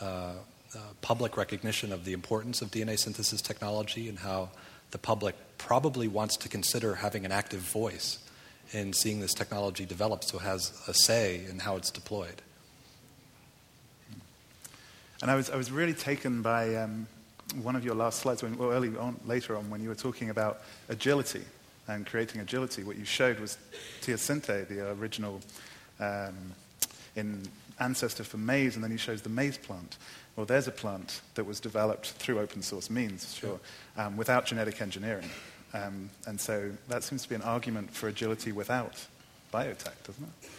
uh, 0.00 0.04
uh, 0.04 0.78
public 1.02 1.36
recognition 1.36 1.92
of 1.92 2.06
the 2.06 2.14
importance 2.14 2.62
of 2.62 2.70
DNA 2.70 2.98
synthesis 2.98 3.42
technology 3.42 4.08
and 4.08 4.18
how 4.18 4.48
the 4.92 4.98
public 4.98 5.34
probably 5.58 6.08
wants 6.08 6.38
to 6.38 6.48
consider 6.48 6.94
having 6.94 7.26
an 7.26 7.32
active 7.32 7.60
voice 7.60 8.18
in 8.72 8.92
seeing 8.92 9.20
this 9.20 9.34
technology 9.34 9.84
develop 9.84 10.24
so 10.24 10.38
it 10.38 10.42
has 10.42 10.72
a 10.88 10.94
say 10.94 11.42
in 11.48 11.58
how 11.58 11.76
it's 11.76 11.90
deployed. 11.90 12.42
And 15.22 15.30
I 15.30 15.34
was, 15.34 15.50
I 15.50 15.56
was 15.56 15.70
really 15.70 15.94
taken 15.94 16.42
by 16.42 16.74
um, 16.74 17.06
one 17.62 17.76
of 17.76 17.84
your 17.84 17.94
last 17.94 18.20
slides, 18.20 18.42
when, 18.42 18.58
well, 18.58 18.70
early 18.70 18.94
on, 18.96 19.18
later 19.24 19.56
on, 19.56 19.70
when 19.70 19.80
you 19.82 19.88
were 19.88 19.94
talking 19.94 20.30
about 20.30 20.60
agility 20.88 21.42
and 21.88 22.06
creating 22.06 22.40
agility. 22.40 22.82
What 22.82 22.96
you 22.96 23.04
showed 23.04 23.40
was 23.40 23.56
teosinte, 24.02 24.68
the 24.68 24.90
original 24.92 25.40
um, 26.00 26.52
in 27.14 27.42
ancestor 27.80 28.24
for 28.24 28.36
maize, 28.36 28.74
and 28.74 28.84
then 28.84 28.90
he 28.90 28.96
shows 28.96 29.22
the 29.22 29.28
maize 29.28 29.56
plant. 29.56 29.96
Well, 30.34 30.44
there's 30.44 30.68
a 30.68 30.72
plant 30.72 31.22
that 31.34 31.44
was 31.44 31.60
developed 31.60 32.10
through 32.10 32.40
open 32.40 32.60
source 32.60 32.90
means, 32.90 33.34
sure, 33.34 33.58
um, 33.96 34.16
without 34.16 34.44
genetic 34.44 34.82
engineering. 34.82 35.30
Um, 35.76 36.10
and 36.26 36.40
so 36.40 36.70
that 36.88 37.02
seems 37.04 37.22
to 37.24 37.28
be 37.28 37.34
an 37.34 37.42
argument 37.42 37.90
for 37.90 38.08
agility 38.08 38.52
without 38.52 39.06
biotech, 39.52 39.94
doesn't 40.04 40.24
it? 40.24 40.50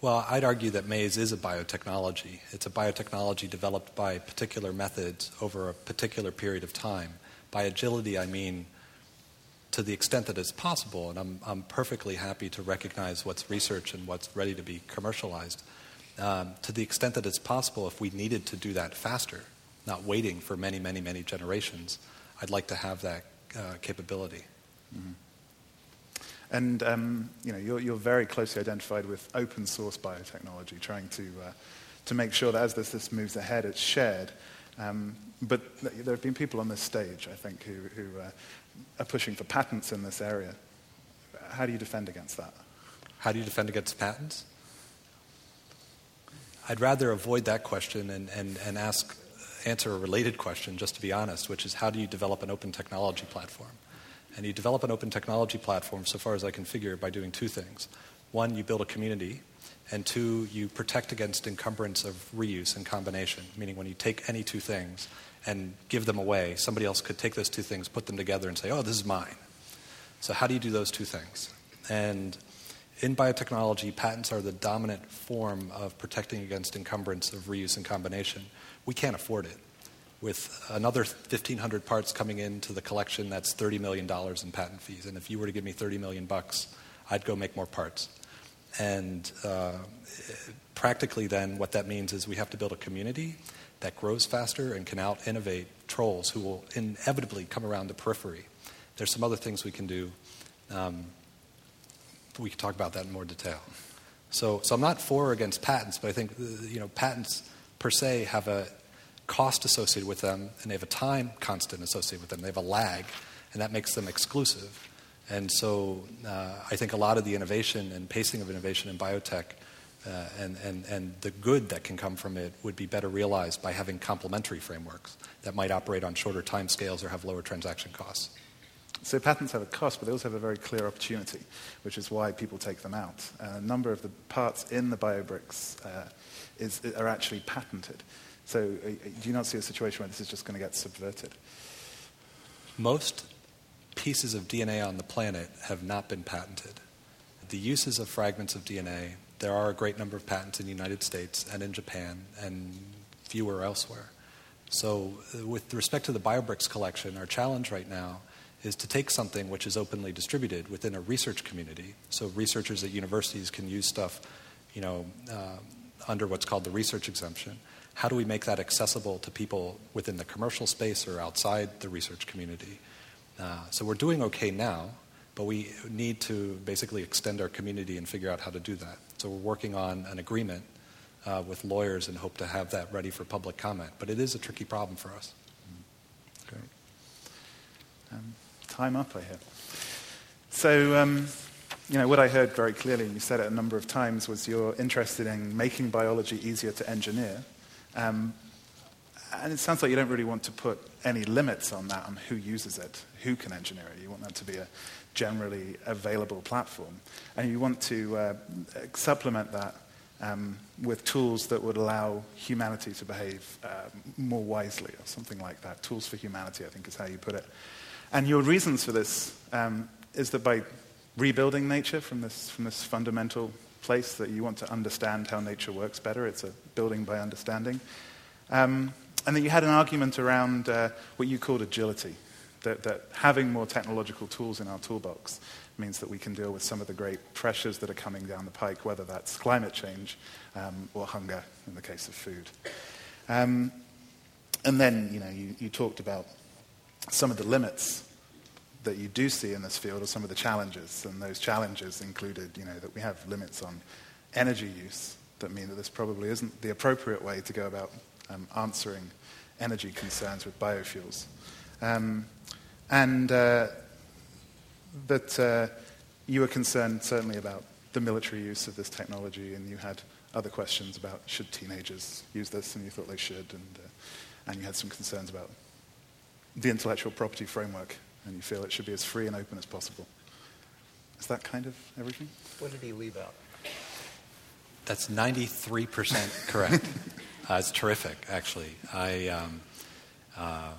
Well, 0.00 0.24
I'd 0.30 0.44
argue 0.44 0.70
that 0.70 0.86
maize 0.86 1.16
is 1.16 1.32
a 1.32 1.36
biotechnology. 1.36 2.40
It's 2.52 2.66
a 2.66 2.70
biotechnology 2.70 3.50
developed 3.50 3.96
by 3.96 4.18
particular 4.18 4.72
methods 4.72 5.32
over 5.40 5.68
a 5.68 5.74
particular 5.74 6.30
period 6.30 6.62
of 6.62 6.72
time. 6.72 7.14
By 7.50 7.64
agility, 7.64 8.18
I 8.18 8.26
mean 8.26 8.66
to 9.72 9.82
the 9.82 9.92
extent 9.92 10.26
that 10.26 10.38
it's 10.38 10.52
possible, 10.52 11.10
and 11.10 11.18
I'm, 11.18 11.40
I'm 11.44 11.62
perfectly 11.62 12.14
happy 12.14 12.48
to 12.50 12.62
recognize 12.62 13.26
what's 13.26 13.50
research 13.50 13.92
and 13.92 14.06
what's 14.06 14.34
ready 14.36 14.54
to 14.54 14.62
be 14.62 14.80
commercialized. 14.86 15.62
Um, 16.18 16.54
to 16.62 16.72
the 16.72 16.82
extent 16.82 17.14
that 17.14 17.26
it's 17.26 17.38
possible, 17.38 17.86
if 17.86 18.00
we 18.00 18.10
needed 18.10 18.46
to 18.46 18.56
do 18.56 18.72
that 18.72 18.94
faster, 18.94 19.42
not 19.86 20.04
waiting 20.04 20.40
for 20.40 20.56
many, 20.56 20.78
many, 20.78 21.00
many 21.00 21.22
generations, 21.22 21.98
I'd 22.40 22.50
like 22.50 22.68
to 22.68 22.74
have 22.76 23.02
that 23.02 23.24
uh, 23.56 23.74
capability. 23.80 24.44
Mm-hmm. 24.96 25.12
And 26.50 26.82
um, 26.82 27.30
you 27.44 27.52
know, 27.52 27.58
you're, 27.58 27.78
you're, 27.78 27.96
very 27.96 28.24
closely 28.24 28.60
identified 28.60 29.04
with 29.04 29.28
open 29.34 29.66
source 29.66 29.98
biotechnology, 29.98 30.80
trying 30.80 31.08
to, 31.10 31.22
uh, 31.46 31.52
to 32.06 32.14
make 32.14 32.32
sure 32.32 32.52
that 32.52 32.62
as 32.62 32.74
this, 32.74 32.90
this 32.90 33.12
moves 33.12 33.36
ahead, 33.36 33.66
it's 33.66 33.80
shared. 33.80 34.32
Um, 34.78 35.14
but 35.42 35.60
there 35.80 36.14
have 36.14 36.22
been 36.22 36.34
people 36.34 36.58
on 36.60 36.68
this 36.68 36.80
stage, 36.80 37.28
I 37.30 37.34
think, 37.34 37.62
who, 37.64 37.74
who 37.94 38.20
uh, 38.20 38.30
are 38.98 39.04
pushing 39.04 39.34
for 39.34 39.44
patents 39.44 39.92
in 39.92 40.02
this 40.02 40.20
area. 40.20 40.54
How 41.50 41.66
do 41.66 41.72
you 41.72 41.78
defend 41.78 42.08
against 42.08 42.36
that? 42.38 42.54
How 43.18 43.32
do 43.32 43.38
you 43.38 43.44
defend 43.44 43.68
against 43.68 43.98
patents? 43.98 44.44
I'd 46.68 46.80
rather 46.80 47.10
avoid 47.10 47.44
that 47.46 47.62
question 47.62 48.10
and, 48.10 48.28
and, 48.30 48.58
and 48.64 48.78
ask, 48.78 49.16
answer 49.64 49.92
a 49.92 49.98
related 49.98 50.38
question, 50.38 50.76
just 50.76 50.94
to 50.94 51.00
be 51.00 51.12
honest, 51.12 51.48
which 51.48 51.66
is 51.66 51.74
how 51.74 51.90
do 51.90 51.98
you 51.98 52.06
develop 52.06 52.42
an 52.42 52.50
open 52.50 52.72
technology 52.72 53.26
platform? 53.28 53.70
And 54.36 54.46
you 54.46 54.52
develop 54.52 54.84
an 54.84 54.90
open 54.90 55.10
technology 55.10 55.58
platform, 55.58 56.06
so 56.06 56.18
far 56.18 56.34
as 56.34 56.44
I 56.44 56.50
can 56.50 56.64
figure, 56.64 56.96
by 56.96 57.10
doing 57.10 57.30
two 57.32 57.48
things. 57.48 57.88
One, 58.30 58.54
you 58.54 58.62
build 58.62 58.82
a 58.82 58.84
community, 58.84 59.40
and 59.90 60.04
two, 60.04 60.48
you 60.52 60.68
protect 60.68 61.12
against 61.12 61.46
encumbrance 61.46 62.04
of 62.04 62.30
reuse 62.36 62.76
and 62.76 62.84
combination, 62.84 63.44
meaning 63.56 63.76
when 63.76 63.86
you 63.86 63.94
take 63.94 64.28
any 64.28 64.42
two 64.42 64.60
things 64.60 65.08
and 65.46 65.72
give 65.88 66.04
them 66.04 66.18
away, 66.18 66.54
somebody 66.56 66.84
else 66.84 67.00
could 67.00 67.16
take 67.16 67.34
those 67.34 67.48
two 67.48 67.62
things, 67.62 67.88
put 67.88 68.06
them 68.06 68.16
together, 68.16 68.48
and 68.48 68.58
say, 68.58 68.70
oh, 68.70 68.82
this 68.82 68.96
is 68.96 69.04
mine. 69.04 69.34
So, 70.20 70.32
how 70.34 70.46
do 70.46 70.54
you 70.54 70.60
do 70.60 70.70
those 70.70 70.90
two 70.90 71.04
things? 71.04 71.52
And 71.88 72.36
in 73.00 73.14
biotechnology, 73.14 73.94
patents 73.94 74.32
are 74.32 74.40
the 74.40 74.52
dominant 74.52 75.10
form 75.10 75.70
of 75.72 75.96
protecting 75.98 76.42
against 76.42 76.76
encumbrance 76.76 77.32
of 77.32 77.44
reuse 77.44 77.76
and 77.76 77.86
combination. 77.86 78.44
We 78.88 78.94
can't 78.94 79.14
afford 79.14 79.44
it 79.44 79.58
with 80.22 80.64
another 80.70 81.00
1,500 81.00 81.84
parts 81.84 82.10
coming 82.10 82.38
into 82.38 82.72
the 82.72 82.80
collection, 82.80 83.28
that's 83.28 83.54
$30 83.54 83.78
million 83.80 84.06
in 84.10 84.50
patent 84.50 84.80
fees. 84.80 85.04
And 85.04 85.18
if 85.18 85.30
you 85.30 85.38
were 85.38 85.44
to 85.44 85.52
give 85.52 85.62
me 85.62 85.72
30 85.72 85.98
million 85.98 86.24
bucks, 86.24 86.74
I'd 87.10 87.22
go 87.26 87.36
make 87.36 87.54
more 87.54 87.66
parts. 87.66 88.08
And 88.78 89.30
uh, 89.44 89.72
practically, 90.74 91.26
then, 91.26 91.58
what 91.58 91.72
that 91.72 91.86
means 91.86 92.14
is 92.14 92.26
we 92.26 92.36
have 92.36 92.48
to 92.48 92.56
build 92.56 92.72
a 92.72 92.76
community 92.76 93.36
that 93.80 93.94
grows 93.94 94.24
faster 94.24 94.72
and 94.72 94.86
can 94.86 94.98
out 94.98 95.28
innovate 95.28 95.66
trolls 95.86 96.30
who 96.30 96.40
will 96.40 96.64
inevitably 96.74 97.44
come 97.44 97.66
around 97.66 97.88
the 97.88 97.94
periphery. 97.94 98.46
There's 98.96 99.12
some 99.12 99.22
other 99.22 99.36
things 99.36 99.66
we 99.66 99.70
can 99.70 99.86
do. 99.86 100.10
Um, 100.70 101.04
we 102.38 102.48
can 102.48 102.58
talk 102.58 102.74
about 102.74 102.94
that 102.94 103.04
in 103.04 103.12
more 103.12 103.26
detail. 103.26 103.60
So, 104.30 104.62
so 104.64 104.74
I'm 104.74 104.80
not 104.80 104.98
for 104.98 105.26
or 105.26 105.32
against 105.32 105.60
patents, 105.60 105.98
but 105.98 106.08
I 106.08 106.12
think 106.12 106.30
uh, 106.40 106.64
you 106.66 106.80
know 106.80 106.88
patents 106.88 107.42
per 107.78 107.90
se 107.90 108.24
have 108.24 108.48
a 108.48 108.66
cost 109.28 109.64
associated 109.64 110.08
with 110.08 110.20
them, 110.20 110.50
and 110.62 110.70
they 110.70 110.74
have 110.74 110.82
a 110.82 110.86
time 110.86 111.30
constant 111.38 111.82
associated 111.82 112.20
with 112.20 112.30
them. 112.30 112.40
They 112.40 112.48
have 112.48 112.56
a 112.56 112.60
lag, 112.60 113.04
and 113.52 113.62
that 113.62 113.70
makes 113.70 113.94
them 113.94 114.08
exclusive. 114.08 114.88
And 115.30 115.52
so 115.52 116.02
uh, 116.26 116.54
I 116.70 116.74
think 116.74 116.92
a 116.92 116.96
lot 116.96 117.18
of 117.18 117.24
the 117.24 117.36
innovation 117.36 117.92
and 117.92 118.08
pacing 118.08 118.40
of 118.42 118.50
innovation 118.50 118.90
in 118.90 118.98
biotech 118.98 119.44
uh, 120.06 120.24
and, 120.40 120.56
and, 120.64 120.84
and 120.86 121.14
the 121.20 121.30
good 121.30 121.68
that 121.68 121.84
can 121.84 121.96
come 121.96 122.16
from 122.16 122.36
it 122.36 122.52
would 122.62 122.76
be 122.76 122.86
better 122.86 123.08
realized 123.08 123.62
by 123.62 123.72
having 123.72 123.98
complementary 123.98 124.58
frameworks 124.58 125.16
that 125.42 125.54
might 125.54 125.70
operate 125.70 126.02
on 126.02 126.14
shorter 126.14 126.40
time 126.42 126.68
scales 126.68 127.04
or 127.04 127.08
have 127.08 127.24
lower 127.24 127.42
transaction 127.42 127.92
costs. 127.92 128.30
So 129.02 129.20
patents 129.20 129.52
have 129.52 129.62
a 129.62 129.66
cost, 129.66 130.00
but 130.00 130.06
they 130.06 130.12
also 130.12 130.28
have 130.28 130.34
a 130.34 130.40
very 130.40 130.56
clear 130.56 130.86
opportunity, 130.86 131.40
which 131.82 131.98
is 131.98 132.10
why 132.10 132.32
people 132.32 132.58
take 132.58 132.78
them 132.78 132.94
out. 132.94 133.24
Uh, 133.40 133.54
a 133.56 133.60
number 133.60 133.92
of 133.92 134.02
the 134.02 134.08
parts 134.28 134.70
in 134.72 134.90
the 134.90 134.96
biobricks 134.96 135.84
uh, 135.84 136.08
is, 136.58 136.80
are 136.96 137.06
actually 137.06 137.40
patented. 137.40 138.02
So 138.48 138.60
uh, 138.60 138.88
do 138.88 139.28
you 139.28 139.34
not 139.34 139.44
see 139.44 139.58
a 139.58 139.62
situation 139.62 140.00
where 140.00 140.08
this 140.08 140.22
is 140.22 140.26
just 140.26 140.46
going 140.46 140.58
to 140.58 140.64
get 140.64 140.74
subverted? 140.74 141.34
Most 142.78 143.26
pieces 143.94 144.32
of 144.32 144.48
DNA 144.48 144.82
on 144.86 144.96
the 144.96 145.02
planet 145.02 145.50
have 145.64 145.82
not 145.82 146.08
been 146.08 146.22
patented. 146.22 146.80
The 147.50 147.58
uses 147.58 147.98
of 147.98 148.08
fragments 148.08 148.54
of 148.54 148.64
DNA, 148.64 149.16
there 149.40 149.52
are 149.52 149.68
a 149.68 149.74
great 149.74 149.98
number 149.98 150.16
of 150.16 150.24
patents 150.24 150.60
in 150.60 150.64
the 150.64 150.72
United 150.72 151.02
States 151.02 151.44
and 151.52 151.62
in 151.62 151.74
Japan 151.74 152.24
and 152.40 152.72
fewer 153.24 153.62
elsewhere. 153.62 154.12
So, 154.70 155.12
uh, 155.34 155.46
with 155.46 155.74
respect 155.74 156.06
to 156.06 156.12
the 156.12 156.20
BioBricks 156.20 156.70
collection, 156.70 157.18
our 157.18 157.26
challenge 157.26 157.70
right 157.70 157.88
now 157.88 158.22
is 158.62 158.74
to 158.76 158.88
take 158.88 159.10
something 159.10 159.50
which 159.50 159.66
is 159.66 159.76
openly 159.76 160.10
distributed 160.10 160.70
within 160.70 160.94
a 160.94 161.02
research 161.02 161.44
community. 161.44 161.96
So, 162.08 162.28
researchers 162.28 162.82
at 162.82 162.92
universities 162.92 163.50
can 163.50 163.68
use 163.68 163.86
stuff, 163.86 164.22
you 164.72 164.80
know, 164.80 165.04
uh, 165.30 165.58
under 166.06 166.26
what's 166.26 166.46
called 166.46 166.64
the 166.64 166.70
research 166.70 167.10
exemption 167.10 167.58
how 167.98 168.08
do 168.08 168.14
we 168.14 168.24
make 168.24 168.44
that 168.44 168.60
accessible 168.60 169.18
to 169.18 169.28
people 169.28 169.80
within 169.92 170.18
the 170.18 170.24
commercial 170.24 170.68
space 170.68 171.08
or 171.08 171.18
outside 171.18 171.80
the 171.80 171.88
research 171.88 172.28
community? 172.28 172.78
Uh, 173.40 173.58
so 173.70 173.84
we're 173.84 173.94
doing 173.94 174.22
okay 174.22 174.52
now, 174.52 174.90
but 175.34 175.46
we 175.46 175.70
need 175.90 176.20
to 176.20 176.54
basically 176.64 177.02
extend 177.02 177.40
our 177.40 177.48
community 177.48 177.96
and 177.96 178.08
figure 178.08 178.30
out 178.30 178.38
how 178.38 178.52
to 178.52 178.60
do 178.60 178.76
that. 178.76 178.98
So 179.16 179.28
we're 179.28 179.38
working 179.38 179.74
on 179.74 180.06
an 180.12 180.20
agreement 180.20 180.62
uh, 181.26 181.42
with 181.44 181.64
lawyers 181.64 182.06
and 182.06 182.16
hope 182.16 182.36
to 182.36 182.46
have 182.46 182.70
that 182.70 182.92
ready 182.92 183.10
for 183.10 183.24
public 183.24 183.56
comment. 183.56 183.90
But 183.98 184.10
it 184.10 184.20
is 184.20 184.32
a 184.36 184.38
tricky 184.38 184.64
problem 184.64 184.94
for 184.94 185.12
us. 185.14 185.32
Great. 186.46 186.62
Um, 188.12 188.34
time 188.68 188.94
up, 188.94 189.16
I 189.16 189.22
hear. 189.22 189.38
So, 190.50 190.96
um, 190.96 191.26
you 191.90 191.98
know, 191.98 192.06
what 192.06 192.20
I 192.20 192.28
heard 192.28 192.52
very 192.52 192.74
clearly, 192.74 193.06
and 193.06 193.14
you 193.14 193.18
said 193.18 193.40
it 193.40 193.46
a 193.46 193.54
number 193.54 193.76
of 193.76 193.88
times, 193.88 194.28
was 194.28 194.46
you're 194.46 194.76
interested 194.76 195.26
in 195.26 195.56
making 195.56 195.90
biology 195.90 196.38
easier 196.48 196.70
to 196.70 196.88
engineer 196.88 197.42
um, 197.98 198.32
and 199.42 199.52
it 199.52 199.58
sounds 199.58 199.82
like 199.82 199.90
you 199.90 199.96
don't 199.96 200.08
really 200.08 200.24
want 200.24 200.42
to 200.44 200.52
put 200.52 200.78
any 201.04 201.24
limits 201.24 201.72
on 201.72 201.88
that, 201.88 202.06
on 202.06 202.16
who 202.28 202.36
uses 202.36 202.78
it, 202.78 203.04
who 203.22 203.36
can 203.36 203.52
engineer 203.52 203.84
it. 203.94 204.02
You 204.02 204.10
want 204.10 204.22
that 204.22 204.34
to 204.36 204.44
be 204.44 204.56
a 204.56 204.66
generally 205.14 205.76
available 205.86 206.40
platform. 206.42 207.00
And 207.36 207.50
you 207.50 207.60
want 207.60 207.80
to 207.82 208.16
uh, 208.16 208.34
supplement 208.94 209.52
that 209.52 209.74
um, 210.20 210.58
with 210.82 211.04
tools 211.04 211.48
that 211.48 211.62
would 211.62 211.76
allow 211.76 212.22
humanity 212.34 212.92
to 212.92 213.04
behave 213.04 213.58
uh, 213.62 213.90
more 214.16 214.42
wisely, 214.42 214.92
or 214.92 215.06
something 215.06 215.38
like 215.38 215.60
that. 215.62 215.82
Tools 215.82 216.06
for 216.06 216.16
humanity, 216.16 216.64
I 216.64 216.68
think, 216.68 216.88
is 216.88 216.96
how 216.96 217.06
you 217.06 217.18
put 217.18 217.34
it. 217.34 217.44
And 218.12 218.26
your 218.26 218.42
reasons 218.42 218.84
for 218.84 218.92
this 218.92 219.38
um, 219.52 219.88
is 220.14 220.30
that 220.30 220.42
by 220.42 220.62
rebuilding 221.16 221.68
nature 221.68 222.00
from 222.00 222.20
this, 222.20 222.48
from 222.48 222.64
this 222.64 222.82
fundamental 222.82 223.52
place 223.82 224.14
that 224.14 224.30
you 224.30 224.42
want 224.42 224.58
to 224.58 224.72
understand 224.72 225.28
how 225.28 225.40
nature 225.40 225.72
works 225.72 225.98
better. 225.98 226.26
It's 226.26 226.44
a 226.44 226.52
building 226.74 227.04
by 227.04 227.18
understanding. 227.18 227.80
Um, 228.50 228.92
and 229.26 229.36
then 229.36 229.44
you 229.44 229.50
had 229.50 229.64
an 229.64 229.70
argument 229.70 230.18
around 230.18 230.68
uh, 230.68 230.90
what 231.16 231.28
you 231.28 231.38
called 231.38 231.62
agility, 231.62 232.14
that, 232.62 232.82
that 232.82 233.02
having 233.12 233.52
more 233.52 233.66
technological 233.66 234.26
tools 234.26 234.60
in 234.60 234.68
our 234.68 234.78
toolbox 234.78 235.40
means 235.76 235.98
that 235.98 236.08
we 236.08 236.18
can 236.18 236.34
deal 236.34 236.52
with 236.52 236.62
some 236.62 236.80
of 236.80 236.86
the 236.86 236.92
great 236.94 237.18
pressures 237.34 237.78
that 237.78 237.90
are 237.90 237.94
coming 237.94 238.24
down 238.24 238.44
the 238.44 238.50
pike, 238.50 238.84
whether 238.84 239.04
that's 239.04 239.36
climate 239.36 239.72
change 239.72 240.18
um, 240.56 240.88
or 240.94 241.06
hunger 241.06 241.44
in 241.66 241.74
the 241.74 241.82
case 241.82 242.08
of 242.08 242.14
food. 242.14 242.48
Um, 243.28 243.70
and 244.64 244.80
then, 244.80 245.10
you 245.12 245.20
know, 245.20 245.28
you, 245.28 245.54
you 245.58 245.68
talked 245.68 246.00
about 246.00 246.26
some 247.10 247.30
of 247.30 247.36
the 247.36 247.44
limits 247.44 248.07
that 248.84 248.96
you 248.96 249.08
do 249.08 249.28
see 249.28 249.52
in 249.52 249.62
this 249.62 249.76
field 249.76 250.02
are 250.02 250.06
some 250.06 250.22
of 250.22 250.28
the 250.28 250.34
challenges, 250.34 251.04
and 251.04 251.20
those 251.20 251.38
challenges 251.38 252.00
included, 252.00 252.56
you 252.56 252.64
know, 252.64 252.78
that 252.78 252.94
we 252.94 253.00
have 253.00 253.26
limits 253.28 253.62
on 253.62 253.80
energy 254.34 254.72
use 254.82 255.16
that 255.40 255.50
mean 255.50 255.68
that 255.68 255.74
this 255.74 255.88
probably 255.88 256.28
isn't 256.28 256.60
the 256.62 256.70
appropriate 256.70 257.22
way 257.22 257.40
to 257.40 257.52
go 257.52 257.66
about 257.66 257.90
um, 258.30 258.46
answering 258.56 259.10
energy 259.60 259.92
concerns 259.92 260.44
with 260.44 260.58
biofuels. 260.58 261.26
Um, 261.80 262.26
and 262.90 263.30
uh, 263.30 263.68
that 265.06 265.38
uh, 265.38 265.68
you 266.26 266.40
were 266.40 266.48
concerned 266.48 267.02
certainly 267.02 267.38
about 267.38 267.64
the 267.92 268.00
military 268.00 268.42
use 268.42 268.68
of 268.68 268.76
this 268.76 268.88
technology, 268.88 269.54
and 269.54 269.68
you 269.68 269.76
had 269.76 270.02
other 270.34 270.50
questions 270.50 270.96
about 270.96 271.20
should 271.26 271.50
teenagers 271.52 272.22
use 272.34 272.50
this, 272.50 272.76
and 272.76 272.84
you 272.84 272.90
thought 272.90 273.08
they 273.08 273.16
should, 273.16 273.46
and, 273.52 273.78
uh, 273.78 273.88
and 274.46 274.56
you 274.56 274.62
had 274.62 274.76
some 274.76 274.90
concerns 274.90 275.30
about 275.30 275.50
the 276.56 276.70
intellectual 276.70 277.12
property 277.12 277.44
framework, 277.44 277.96
and 278.24 278.34
you 278.34 278.42
feel 278.42 278.64
it 278.64 278.72
should 278.72 278.86
be 278.86 278.92
as 278.92 279.04
free 279.04 279.26
and 279.26 279.36
open 279.36 279.58
as 279.58 279.66
possible. 279.66 280.06
Is 281.20 281.26
that 281.26 281.42
kind 281.42 281.66
of 281.66 281.74
everything? 281.98 282.28
What 282.58 282.70
did 282.70 282.80
he 282.80 282.92
leave 282.92 283.16
out? 283.16 283.34
That's 284.84 285.08
93% 285.08 286.48
correct. 286.48 286.84
uh, 287.48 287.54
it's 287.54 287.70
terrific, 287.70 288.16
actually. 288.28 288.70
I 288.92 289.28
um, 289.28 289.60
uh, 290.36 290.72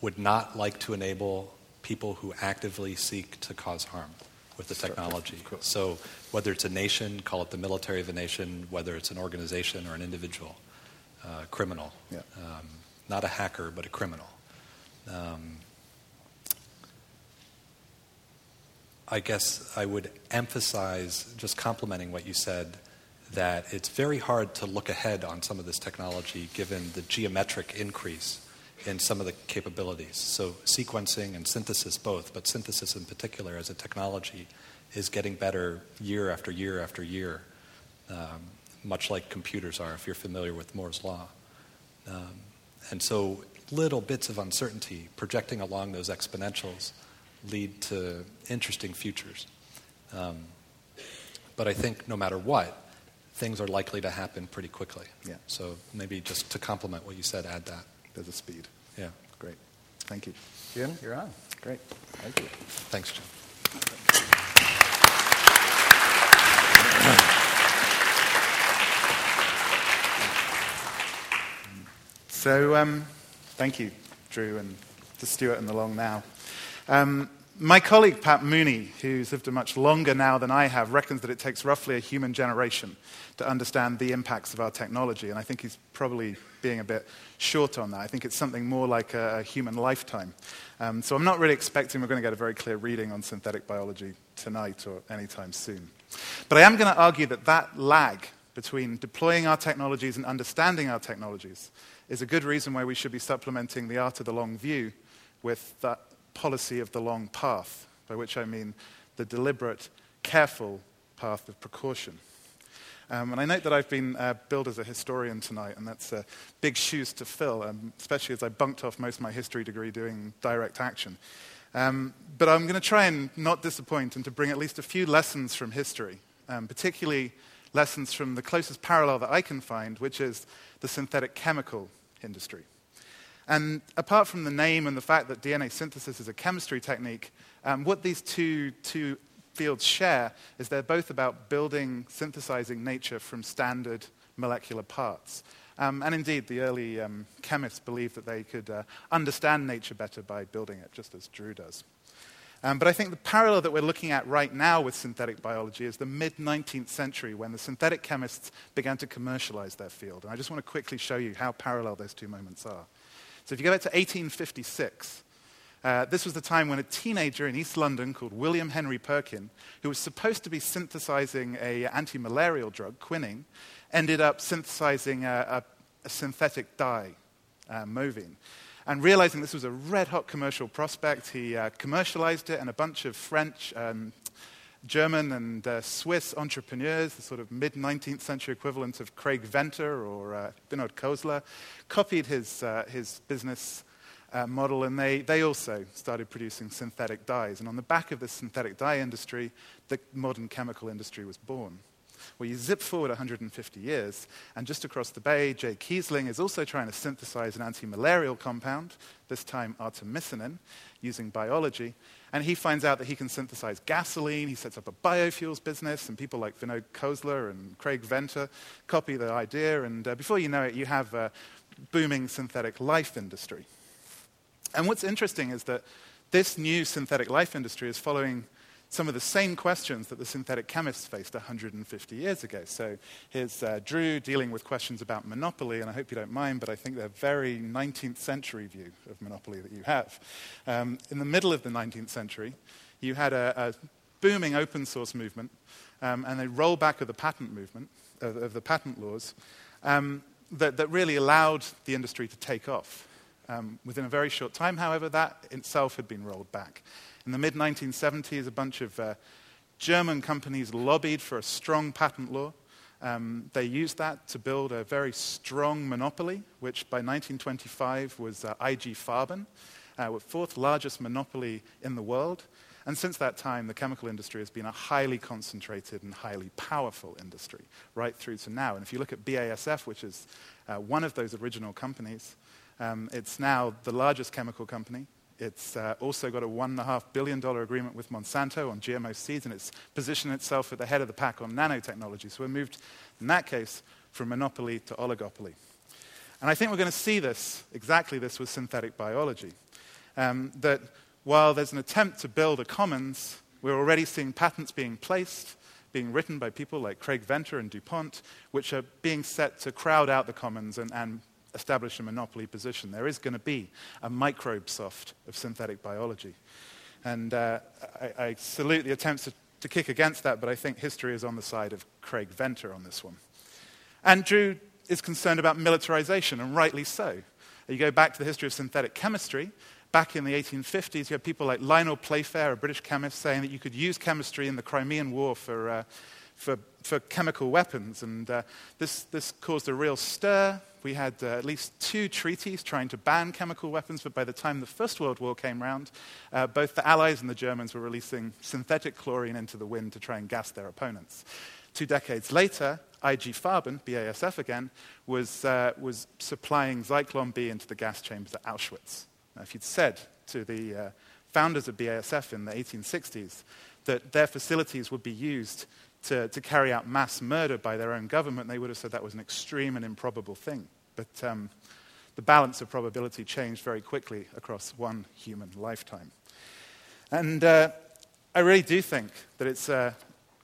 would 0.00 0.18
not 0.18 0.56
like 0.56 0.78
to 0.80 0.94
enable 0.94 1.52
people 1.82 2.14
who 2.14 2.34
actively 2.40 2.94
seek 2.96 3.38
to 3.40 3.54
cause 3.54 3.84
harm 3.84 4.10
with 4.56 4.68
the 4.68 4.74
technology. 4.74 5.38
So, 5.60 5.98
whether 6.32 6.50
it's 6.50 6.64
a 6.64 6.68
nation, 6.68 7.20
call 7.20 7.42
it 7.42 7.50
the 7.50 7.58
military 7.58 8.00
of 8.00 8.08
a 8.08 8.12
nation, 8.12 8.66
whether 8.70 8.96
it's 8.96 9.10
an 9.10 9.18
organization 9.18 9.86
or 9.86 9.94
an 9.94 10.02
individual, 10.02 10.56
uh, 11.24 11.42
criminal. 11.50 11.92
Yeah. 12.10 12.20
Um, 12.36 12.68
not 13.08 13.22
a 13.22 13.28
hacker, 13.28 13.70
but 13.70 13.86
a 13.86 13.88
criminal. 13.88 14.26
Um, 15.08 15.58
I 19.08 19.20
guess 19.20 19.72
I 19.76 19.86
would 19.86 20.10
emphasize, 20.32 21.32
just 21.36 21.56
complementing 21.56 22.10
what 22.10 22.26
you 22.26 22.34
said, 22.34 22.76
that 23.32 23.72
it's 23.72 23.88
very 23.88 24.18
hard 24.18 24.54
to 24.56 24.66
look 24.66 24.88
ahead 24.88 25.24
on 25.24 25.42
some 25.42 25.58
of 25.58 25.66
this 25.66 25.78
technology 25.78 26.48
given 26.54 26.90
the 26.94 27.02
geometric 27.02 27.74
increase 27.78 28.44
in 28.84 28.98
some 28.98 29.20
of 29.20 29.26
the 29.26 29.32
capabilities. 29.46 30.16
So, 30.16 30.56
sequencing 30.64 31.36
and 31.36 31.46
synthesis 31.46 31.98
both, 31.98 32.34
but 32.34 32.46
synthesis 32.46 32.96
in 32.96 33.04
particular 33.04 33.56
as 33.56 33.70
a 33.70 33.74
technology 33.74 34.48
is 34.92 35.08
getting 35.08 35.34
better 35.34 35.82
year 36.00 36.30
after 36.30 36.50
year 36.50 36.80
after 36.80 37.02
year, 37.02 37.42
um, 38.10 38.42
much 38.84 39.10
like 39.10 39.28
computers 39.28 39.80
are, 39.80 39.94
if 39.94 40.06
you're 40.06 40.14
familiar 40.14 40.52
with 40.52 40.74
Moore's 40.74 41.02
Law. 41.04 41.28
Um, 42.08 42.40
and 42.90 43.02
so, 43.02 43.44
little 43.70 44.00
bits 44.00 44.28
of 44.28 44.38
uncertainty 44.38 45.08
projecting 45.16 45.60
along 45.60 45.92
those 45.92 46.08
exponentials 46.08 46.92
lead 47.50 47.80
to 47.82 48.24
interesting 48.48 48.92
futures. 48.92 49.46
Um, 50.12 50.38
but 51.56 51.68
I 51.68 51.72
think 51.72 52.08
no 52.08 52.16
matter 52.16 52.38
what, 52.38 52.82
things 53.34 53.60
are 53.60 53.66
likely 53.66 54.00
to 54.00 54.10
happen 54.10 54.46
pretty 54.46 54.68
quickly. 54.68 55.06
Yeah. 55.26 55.34
So 55.46 55.76
maybe 55.92 56.20
just 56.20 56.50
to 56.52 56.58
complement 56.58 57.06
what 57.06 57.16
you 57.16 57.22
said, 57.22 57.46
add 57.46 57.66
that. 57.66 57.84
There's 58.14 58.28
a 58.28 58.32
speed. 58.32 58.68
Yeah. 58.98 59.08
Great. 59.38 59.56
Thank 60.00 60.26
you. 60.26 60.32
Jim, 60.74 60.96
you're 61.02 61.14
on. 61.14 61.30
Great. 61.60 61.80
Thank 61.80 62.40
you. 62.40 62.46
Thanks, 62.90 63.12
Jim. 63.12 63.22
So, 72.28 72.76
um, 72.76 73.04
thank 73.56 73.80
you, 73.80 73.90
Drew, 74.30 74.58
and 74.58 74.76
to 75.18 75.26
Stewart 75.26 75.58
and 75.58 75.68
the 75.68 75.72
long 75.72 75.96
now. 75.96 76.22
Um, 76.88 77.28
my 77.58 77.80
colleague 77.80 78.20
Pat 78.20 78.44
Mooney, 78.44 78.90
who's 79.00 79.32
lived 79.32 79.48
a 79.48 79.50
much 79.50 79.76
longer 79.76 80.14
now 80.14 80.36
than 80.36 80.50
I 80.50 80.66
have, 80.66 80.92
reckons 80.92 81.22
that 81.22 81.30
it 81.30 81.38
takes 81.38 81.64
roughly 81.64 81.96
a 81.96 81.98
human 81.98 82.34
generation 82.34 82.96
to 83.38 83.48
understand 83.48 83.98
the 83.98 84.12
impacts 84.12 84.52
of 84.52 84.60
our 84.60 84.70
technology, 84.70 85.30
and 85.30 85.38
I 85.38 85.42
think 85.42 85.62
he's 85.62 85.78
probably 85.94 86.36
being 86.60 86.80
a 86.80 86.84
bit 86.84 87.06
short 87.38 87.78
on 87.78 87.92
that. 87.92 88.00
I 88.00 88.08
think 88.08 88.24
it's 88.24 88.36
something 88.36 88.66
more 88.66 88.86
like 88.86 89.14
a, 89.14 89.42
human 89.42 89.74
lifetime. 89.74 90.34
Um, 90.80 91.00
so 91.00 91.16
I'm 91.16 91.24
not 91.24 91.38
really 91.38 91.54
expecting 91.54 92.00
we're 92.00 92.08
going 92.08 92.20
to 92.20 92.26
get 92.26 92.32
a 92.32 92.36
very 92.36 92.54
clear 92.54 92.76
reading 92.76 93.10
on 93.12 93.22
synthetic 93.22 93.66
biology 93.66 94.14
tonight 94.34 94.86
or 94.86 95.02
anytime 95.08 95.52
soon. 95.52 95.88
But 96.48 96.58
I 96.58 96.62
am 96.62 96.76
going 96.76 96.92
to 96.92 97.00
argue 97.00 97.26
that 97.26 97.44
that 97.46 97.78
lag 97.78 98.26
between 98.54 98.96
deploying 98.98 99.46
our 99.46 99.56
technologies 99.56 100.16
and 100.16 100.26
understanding 100.26 100.88
our 100.88 100.98
technologies 100.98 101.70
is 102.08 102.22
a 102.22 102.26
good 102.26 102.44
reason 102.44 102.74
why 102.74 102.84
we 102.84 102.94
should 102.94 103.12
be 103.12 103.18
supplementing 103.18 103.88
the 103.88 103.98
art 103.98 104.20
of 104.20 104.26
the 104.26 104.32
long 104.32 104.58
view 104.58 104.92
with 105.42 105.78
that 105.80 106.00
policy 106.36 106.80
of 106.80 106.92
the 106.92 107.00
long 107.00 107.28
path, 107.28 107.86
by 108.08 108.14
which 108.14 108.36
I 108.36 108.44
mean 108.44 108.74
the 109.16 109.24
deliberate, 109.24 109.88
careful 110.22 110.80
path 111.16 111.48
of 111.48 111.58
precaution. 111.60 112.18
Um, 113.08 113.32
and 113.32 113.40
I 113.40 113.46
note 113.46 113.62
that 113.62 113.72
I've 113.72 113.88
been 113.88 114.16
uh, 114.16 114.34
billed 114.48 114.68
as 114.68 114.78
a 114.78 114.84
historian 114.84 115.40
tonight, 115.40 115.76
and 115.78 115.88
that's 115.88 116.12
uh, 116.12 116.24
big 116.60 116.76
shoes 116.76 117.12
to 117.14 117.24
fill, 117.24 117.62
um, 117.62 117.92
especially 117.98 118.34
as 118.34 118.42
I 118.42 118.50
bunked 118.50 118.84
off 118.84 118.98
most 118.98 119.16
of 119.16 119.22
my 119.22 119.32
history 119.32 119.64
degree 119.64 119.90
doing 119.90 120.34
direct 120.42 120.80
action. 120.80 121.16
Um, 121.74 122.12
but 122.36 122.48
I'm 122.48 122.62
going 122.62 122.74
to 122.74 122.80
try 122.80 123.06
and 123.06 123.30
not 123.36 123.62
disappoint 123.62 124.16
and 124.16 124.24
to 124.24 124.30
bring 124.30 124.50
at 124.50 124.58
least 124.58 124.78
a 124.78 124.82
few 124.82 125.06
lessons 125.06 125.54
from 125.54 125.70
history, 125.70 126.18
um, 126.48 126.66
particularly 126.68 127.32
lessons 127.72 128.12
from 128.12 128.34
the 128.34 128.42
closest 128.42 128.82
parallel 128.82 129.20
that 129.20 129.30
I 129.30 129.40
can 129.40 129.60
find, 129.60 129.98
which 130.00 130.20
is 130.20 130.46
the 130.80 130.88
synthetic 130.88 131.34
chemical 131.34 131.88
industry. 132.22 132.64
And 133.48 133.80
apart 133.96 134.26
from 134.26 134.44
the 134.44 134.50
name 134.50 134.86
and 134.86 134.96
the 134.96 135.02
fact 135.02 135.28
that 135.28 135.40
DNA 135.40 135.70
synthesis 135.70 136.20
is 136.20 136.28
a 136.28 136.32
chemistry 136.32 136.80
technique, 136.80 137.32
um, 137.64 137.84
what 137.84 138.02
these 138.02 138.20
two, 138.20 138.72
two 138.82 139.18
fields 139.54 139.84
share 139.84 140.32
is 140.58 140.68
they're 140.68 140.82
both 140.82 141.10
about 141.10 141.48
building, 141.48 142.06
synthesizing 142.08 142.82
nature 142.82 143.18
from 143.18 143.42
standard 143.42 144.06
molecular 144.36 144.82
parts. 144.82 145.42
Um, 145.78 146.02
and 146.02 146.14
indeed, 146.14 146.46
the 146.46 146.60
early 146.60 147.00
um, 147.00 147.26
chemists 147.42 147.78
believed 147.80 148.14
that 148.14 148.26
they 148.26 148.42
could 148.42 148.70
uh, 148.70 148.82
understand 149.12 149.66
nature 149.66 149.94
better 149.94 150.22
by 150.22 150.44
building 150.44 150.78
it, 150.78 150.90
just 150.92 151.14
as 151.14 151.28
Drew 151.28 151.54
does. 151.54 151.84
Um, 152.62 152.78
but 152.78 152.88
I 152.88 152.92
think 152.92 153.10
the 153.10 153.16
parallel 153.16 153.60
that 153.60 153.72
we're 153.72 153.82
looking 153.82 154.10
at 154.10 154.26
right 154.26 154.52
now 154.52 154.80
with 154.80 154.94
synthetic 154.94 155.42
biology 155.42 155.84
is 155.84 155.98
the 155.98 156.06
mid 156.06 156.36
19th 156.38 156.88
century 156.88 157.34
when 157.34 157.52
the 157.52 157.58
synthetic 157.58 158.02
chemists 158.02 158.50
began 158.74 158.96
to 158.96 159.06
commercialize 159.06 159.74
their 159.74 159.90
field. 159.90 160.24
And 160.24 160.32
I 160.32 160.36
just 160.36 160.50
want 160.50 160.64
to 160.64 160.68
quickly 160.68 160.98
show 160.98 161.16
you 161.16 161.34
how 161.36 161.52
parallel 161.52 161.96
those 161.96 162.14
two 162.14 162.28
moments 162.28 162.64
are. 162.64 162.86
So 163.46 163.52
if 163.52 163.60
you 163.60 163.64
go 163.64 163.70
back 163.70 163.82
to 163.82 163.90
1856, 163.90 165.22
uh, 165.84 166.04
this 166.06 166.24
was 166.24 166.34
the 166.34 166.40
time 166.40 166.68
when 166.68 166.80
a 166.80 166.82
teenager 166.82 167.46
in 167.46 167.54
East 167.54 167.76
London 167.76 168.12
called 168.12 168.32
William 168.32 168.70
Henry 168.70 168.98
Perkin, 168.98 169.50
who 169.82 169.88
was 169.88 170.00
supposed 170.00 170.42
to 170.42 170.50
be 170.50 170.58
synthesizing 170.58 171.56
a 171.60 171.86
anti-malarial 171.86 172.70
drug, 172.70 172.98
quinine, 172.98 173.44
ended 173.92 174.20
up 174.20 174.40
synthesizing 174.40 175.24
a, 175.24 175.46
a, 175.48 175.64
a 176.04 176.08
synthetic 176.08 176.76
dye, 176.76 177.12
uh, 177.70 177.86
mauveine. 177.86 178.36
And 178.84 179.00
realizing 179.00 179.42
this 179.42 179.54
was 179.54 179.62
a 179.62 179.70
red 179.70 180.08
hot 180.08 180.26
commercial 180.26 180.66
prospect, 180.66 181.28
he 181.28 181.56
uh, 181.56 181.70
commercialized 181.78 182.50
it, 182.50 182.58
and 182.58 182.68
a 182.68 182.72
bunch 182.72 183.04
of 183.04 183.14
French, 183.14 183.72
um, 183.76 184.12
German, 184.86 185.32
and 185.32 185.66
uh, 185.66 185.80
Swiss 185.80 186.34
entrepreneurs, 186.36 187.14
the 187.14 187.22
sort 187.22 187.40
of 187.40 187.50
mid 187.50 187.74
19th 187.74 188.20
century 188.20 188.52
equivalent 188.52 189.00
of 189.00 189.14
Craig 189.16 189.42
Venter 189.42 190.06
or 190.06 190.34
uh, 190.34 190.52
Vinod 190.70 191.42
copied 191.88 192.26
his, 192.26 192.62
uh, 192.62 192.84
his 192.88 193.20
business 193.28 193.84
uh, 194.32 194.46
model, 194.46 194.84
and 194.84 194.98
they, 194.98 195.22
they 195.22 195.42
also 195.42 195.84
started 195.94 196.30
producing 196.30 196.70
synthetic 196.70 197.26
dyes. 197.26 197.60
And 197.60 197.68
on 197.68 197.76
the 197.76 197.82
back 197.82 198.12
of 198.12 198.20
this 198.20 198.32
synthetic 198.32 198.76
dye 198.76 198.98
industry, 199.00 199.50
the 199.88 199.98
modern 200.12 200.48
chemical 200.48 200.88
industry 200.88 201.24
was 201.24 201.36
born. 201.36 201.78
Well, 202.38 202.48
you 202.48 202.56
zip 202.56 202.80
forward 202.80 203.10
150 203.10 203.80
years, 203.80 204.26
and 204.54 204.66
just 204.66 204.84
across 204.84 205.10
the 205.10 205.20
bay, 205.20 205.54
Jay 205.54 205.74
Keasling 205.74 206.28
is 206.28 206.40
also 206.40 206.64
trying 206.64 206.86
to 206.86 206.92
synthesize 206.92 207.56
an 207.56 207.62
anti 207.62 207.86
malarial 207.86 208.36
compound, 208.36 208.94
this 209.28 209.44
time 209.44 209.76
artemisinin, 209.80 210.58
using 211.00 211.30
biology. 211.30 211.94
And 212.32 212.44
he 212.44 212.54
finds 212.54 212.84
out 212.84 212.98
that 212.98 213.06
he 213.06 213.16
can 213.16 213.28
synthesize 213.28 213.80
gasoline. 213.86 214.48
He 214.48 214.54
sets 214.54 214.76
up 214.76 214.88
a 214.88 214.92
biofuels 214.92 215.62
business, 215.62 216.08
and 216.08 216.18
people 216.18 216.38
like 216.38 216.58
Vinod 216.60 216.84
Khosla 216.92 217.50
and 217.50 217.78
Craig 217.78 218.00
Venter 218.00 218.48
copy 218.86 219.16
the 219.16 219.30
idea. 219.30 219.84
And 219.84 220.06
uh, 220.06 220.14
before 220.14 220.38
you 220.38 220.48
know 220.48 220.64
it, 220.64 220.74
you 220.74 220.86
have 220.86 221.14
a 221.14 221.30
booming 221.92 222.28
synthetic 222.28 222.80
life 222.80 223.16
industry. 223.16 223.64
And 224.74 224.86
what's 224.86 225.04
interesting 225.04 225.50
is 225.50 225.64
that 225.64 225.82
this 226.30 226.58
new 226.58 226.84
synthetic 226.84 227.30
life 227.30 227.54
industry 227.54 227.88
is 227.88 227.98
following 227.98 228.44
some 228.96 229.08
of 229.08 229.14
the 229.14 229.20
same 229.20 229.54
questions 229.56 230.08
that 230.08 230.18
the 230.18 230.24
synthetic 230.24 230.66
chemists 230.68 231.06
faced 231.06 231.34
150 231.34 232.16
years 232.16 232.44
ago. 232.44 232.62
So 232.64 232.96
here's 233.28 233.62
uh, 233.62 233.80
Drew 233.84 234.20
dealing 234.20 234.50
with 234.50 234.64
questions 234.64 235.02
about 235.02 235.28
monopoly, 235.28 235.82
and 235.82 235.90
I 235.90 235.92
hope 235.92 236.10
you 236.10 236.14
don't 236.14 236.32
mind, 236.32 236.60
but 236.60 236.70
I 236.70 236.76
think 236.76 236.96
they're 236.96 237.08
very 237.08 237.58
19th 237.58 238.16
century 238.16 238.66
view 238.66 238.90
of 239.10 239.20
monopoly 239.20 239.60
that 239.60 239.70
you 239.70 239.82
have. 239.82 240.18
Um, 240.66 240.96
in 241.10 241.18
the 241.18 241.26
middle 241.26 241.52
of 241.52 241.62
the 241.62 241.68
19th 241.68 242.08
century, 242.08 242.54
you 243.02 243.14
had 243.14 243.34
a, 243.34 243.52
a 243.58 243.74
booming 244.22 244.54
open 244.54 244.86
source 244.86 245.14
movement 245.14 245.50
um, 246.00 246.24
and 246.26 246.40
a 246.40 246.46
rollback 246.46 247.02
of 247.02 247.06
the 247.06 247.14
patent 247.14 247.52
movement, 247.52 247.90
of, 248.22 248.38
of 248.38 248.54
the 248.54 248.62
patent 248.62 248.98
laws, 248.98 249.34
um, 249.84 250.22
that, 250.50 250.78
that 250.78 250.88
really 250.88 251.16
allowed 251.16 251.66
the 251.84 251.94
industry 251.94 252.26
to 252.26 252.36
take 252.36 252.66
off. 252.66 253.06
Um, 253.48 253.78
within 253.84 254.06
a 254.06 254.08
very 254.08 254.30
short 254.30 254.54
time, 254.54 254.78
however, 254.78 255.10
that 255.10 255.46
itself 255.50 255.96
had 255.96 256.08
been 256.08 256.24
rolled 256.24 256.50
back. 256.50 256.82
In 257.26 257.32
the 257.32 257.38
mid 257.38 257.54
1970s, 257.54 258.46
a 258.46 258.52
bunch 258.52 258.80
of 258.80 258.98
uh, 259.00 259.14
German 259.78 260.22
companies 260.22 260.72
lobbied 260.72 261.20
for 261.20 261.38
a 261.38 261.42
strong 261.42 261.90
patent 261.90 262.32
law. 262.32 262.52
Um, 263.02 263.50
they 263.52 263.64
used 263.64 263.98
that 263.98 264.28
to 264.28 264.38
build 264.38 264.70
a 264.70 264.84
very 264.84 265.12
strong 265.12 265.88
monopoly, 265.88 266.44
which 266.60 266.88
by 266.88 266.98
1925 266.98 268.18
was 268.20 268.44
uh, 268.44 268.54
IG 268.60 268.94
Farben. 268.94 269.46
uh, 269.98 270.18
fourth 270.20 270.56
largest 270.56 271.00
monopoly 271.00 271.62
in 271.82 271.96
the 271.96 272.02
world. 272.02 272.44
And 272.86 272.96
since 272.96 273.16
that 273.16 273.36
time, 273.36 273.66
the 273.66 273.74
chemical 273.74 274.08
industry 274.08 274.40
has 274.40 274.48
been 274.48 274.66
a 274.66 274.70
highly 274.70 275.18
concentrated 275.18 276.04
and 276.04 276.14
highly 276.14 276.50
powerful 276.56 277.16
industry, 277.20 277.64
right 277.96 278.14
through 278.14 278.36
to 278.38 278.50
now. 278.50 278.76
And 278.76 278.84
if 278.84 278.92
you 278.92 279.00
look 279.00 279.12
at 279.12 279.24
BASF, 279.24 279.86
which 279.86 280.04
is 280.04 280.28
uh, 280.68 280.76
one 280.76 281.02
of 281.02 281.14
those 281.14 281.34
original 281.34 281.72
companies, 281.72 282.36
um, 282.78 283.10
it's 283.12 283.40
now 283.40 283.74
the 283.82 283.90
largest 283.90 284.32
chemical 284.32 284.64
company. 284.64 285.06
It's 285.38 285.76
uh, 285.76 285.94
also 286.00 286.30
got 286.30 286.42
a 286.42 286.48
$1.5 286.48 287.02
billion 287.12 287.44
agreement 287.44 287.94
with 287.94 288.10
Monsanto 288.10 288.70
on 288.70 288.80
GMO 288.80 289.14
seeds, 289.14 289.44
and 289.44 289.54
it's 289.54 289.70
positioned 289.94 290.32
itself 290.32 290.72
at 290.72 290.78
the 290.78 290.86
head 290.86 291.00
of 291.00 291.06
the 291.06 291.12
pack 291.12 291.42
on 291.42 291.52
nanotechnology. 291.52 292.30
So 292.30 292.44
we're 292.44 292.48
moved, 292.48 292.78
in 293.20 293.26
that 293.26 293.46
case, 293.46 293.82
from 294.12 294.30
monopoly 294.30 294.78
to 294.80 294.94
oligopoly. 294.94 295.54
And 296.40 296.50
I 296.50 296.54
think 296.54 296.70
we're 296.70 296.78
going 296.78 296.86
to 296.86 296.92
see 296.92 297.18
this, 297.18 297.64
exactly 297.72 298.18
this, 298.18 298.38
with 298.38 298.48
synthetic 298.48 298.96
biology. 298.96 299.52
Um, 300.16 300.52
that 300.60 300.80
while 301.24 301.52
there's 301.52 301.72
an 301.72 301.78
attempt 301.78 302.20
to 302.20 302.28
build 302.28 302.60
a 302.60 302.64
commons, 302.64 303.40
we're 303.60 303.76
already 303.76 304.04
seeing 304.04 304.32
patents 304.32 304.70
being 304.70 304.96
placed, 304.96 305.56
being 305.92 306.12
written 306.12 306.38
by 306.38 306.50
people 306.50 306.80
like 306.80 306.98
Craig 306.98 307.22
Venter 307.22 307.58
and 307.58 307.70
DuPont, 307.70 308.22
which 308.50 308.72
are 308.72 308.82
being 309.02 309.22
set 309.22 309.58
to 309.60 309.72
crowd 309.72 310.08
out 310.08 310.26
the 310.26 310.32
commons 310.32 310.78
and, 310.78 310.92
and 310.92 311.20
establish 311.56 311.98
a 311.98 312.04
monopoly 312.04 312.46
position. 312.46 312.92
There 312.92 313.08
is 313.08 313.18
going 313.18 313.32
to 313.32 313.40
be 313.40 313.70
a 314.02 314.08
Microsoft 314.08 315.14
of 315.26 315.36
synthetic 315.36 315.82
biology. 315.82 316.34
And 317.04 317.34
uh, 317.34 317.60
I, 318.00 318.24
I, 318.24 318.34
salute 318.34 318.84
the 318.84 318.92
attempts 318.92 319.24
to, 319.24 319.32
to 319.60 319.68
kick 319.68 319.88
against 319.88 320.22
that, 320.22 320.40
but 320.40 320.48
I 320.48 320.54
think 320.54 320.78
history 320.78 321.14
is 321.14 321.24
on 321.24 321.34
the 321.34 321.42
side 321.42 321.72
of 321.72 321.84
Craig 322.00 322.28
Venter 322.28 322.72
on 322.72 322.84
this 322.84 323.02
one. 323.02 323.16
Andrew 324.04 324.56
is 324.88 325.00
concerned 325.00 325.40
about 325.40 325.58
militarization, 325.58 326.40
and 326.40 326.54
rightly 326.54 326.84
so. 326.84 327.22
You 327.68 327.76
go 327.76 327.90
back 327.90 328.12
to 328.12 328.18
the 328.20 328.24
history 328.24 328.46
of 328.46 328.52
synthetic 328.52 328.94
chemistry. 328.94 329.50
Back 329.92 330.14
in 330.14 330.24
the 330.24 330.34
1850s, 330.34 331.10
you 331.10 331.14
had 331.14 331.24
people 331.24 331.46
like 331.46 331.60
Lionel 331.60 331.96
Playfair, 331.96 332.52
a 332.52 332.56
British 332.56 332.80
chemist, 332.80 333.18
saying 333.18 333.42
that 333.42 333.50
you 333.50 333.58
could 333.58 333.74
use 333.74 333.98
chemistry 333.98 334.46
in 334.46 334.56
the 334.56 334.62
Crimean 334.62 335.10
War 335.10 335.34
for, 335.34 335.70
uh, 335.70 335.82
for, 336.36 336.58
for, 336.82 337.00
chemical 337.00 337.50
weapons. 337.50 338.02
And 338.02 338.30
uh, 338.30 338.42
this, 338.78 339.04
this 339.04 339.32
caused 339.32 339.68
a 339.68 339.74
real 339.74 339.96
stir. 339.96 340.60
We 340.82 340.94
had 340.94 341.14
uh, 341.22 341.38
at 341.38 341.44
least 341.44 341.78
two 341.80 342.08
treaties 342.08 342.62
trying 342.62 342.88
to 342.88 342.96
ban 342.96 343.32
chemical 343.32 343.70
weapons, 343.70 344.02
but 344.02 344.14
by 344.14 344.22
the 344.22 344.32
time 344.32 344.60
the 344.60 344.66
First 344.66 345.00
World 345.00 345.18
War 345.18 345.34
came 345.34 345.62
around, 345.62 345.90
uh, 346.32 346.46
both 346.46 346.74
the 346.74 346.86
Allies 346.86 347.20
and 347.20 347.28
the 347.28 347.34
Germans 347.34 347.74
were 347.74 347.80
releasing 347.80 348.32
synthetic 348.40 348.96
chlorine 348.96 349.34
into 349.34 349.56
the 349.56 349.66
wind 349.66 349.92
to 349.94 349.98
try 349.98 350.18
and 350.18 350.28
gas 350.28 350.52
their 350.52 350.68
opponents. 350.68 351.24
Two 351.74 351.86
decades 351.86 352.30
later, 352.30 352.78
IG 353.04 353.34
Farben, 353.34 353.82
BASF 353.84 354.38
again, 354.38 354.70
was, 355.06 355.44
uh, 355.44 355.72
was 355.78 356.06
supplying 356.18 356.84
Zyklon 356.84 357.34
B 357.34 357.50
into 357.50 357.66
the 357.66 357.74
gas 357.74 358.00
chambers 358.00 358.34
at 358.34 358.42
Auschwitz. 358.44 359.04
Now, 359.34 359.42
if 359.42 359.52
you'd 359.54 359.62
said 359.62 360.00
to 360.28 360.44
the 360.44 360.74
uh, 360.74 360.90
founders 361.32 361.68
of 361.68 361.76
BASF 361.76 362.32
in 362.32 362.44
the 362.46 362.52
1860s 362.52 363.42
that 363.84 364.12
their 364.12 364.26
facilities 364.26 364.90
would 364.90 365.02
be 365.02 365.12
used 365.12 365.66
to, 366.06 366.28
to 366.28 366.40
carry 366.40 366.72
out 366.72 366.88
mass 366.88 367.20
murder 367.20 367.58
by 367.58 367.76
their 367.76 367.92
own 367.92 368.06
government, 368.06 368.48
they 368.48 368.58
would 368.58 368.70
have 368.70 368.78
said 368.78 368.92
that 368.92 369.02
was 369.02 369.14
an 369.14 369.20
extreme 369.20 369.76
and 369.76 369.84
improbable 369.84 370.34
thing. 370.34 370.66
But 370.94 371.22
um, 371.22 371.50
the 372.16 372.22
balance 372.22 372.60
of 372.60 372.70
probability 372.70 373.24
changed 373.24 373.62
very 373.62 373.80
quickly 373.80 374.26
across 374.36 374.72
one 374.76 375.04
human 375.14 375.50
lifetime. 375.56 376.10
And 377.10 377.44
uh, 377.44 377.70
I 378.34 378.40
really 378.40 378.62
do 378.62 378.82
think 378.82 379.10
that 379.38 379.46
it's, 379.46 379.68
uh, 379.68 379.92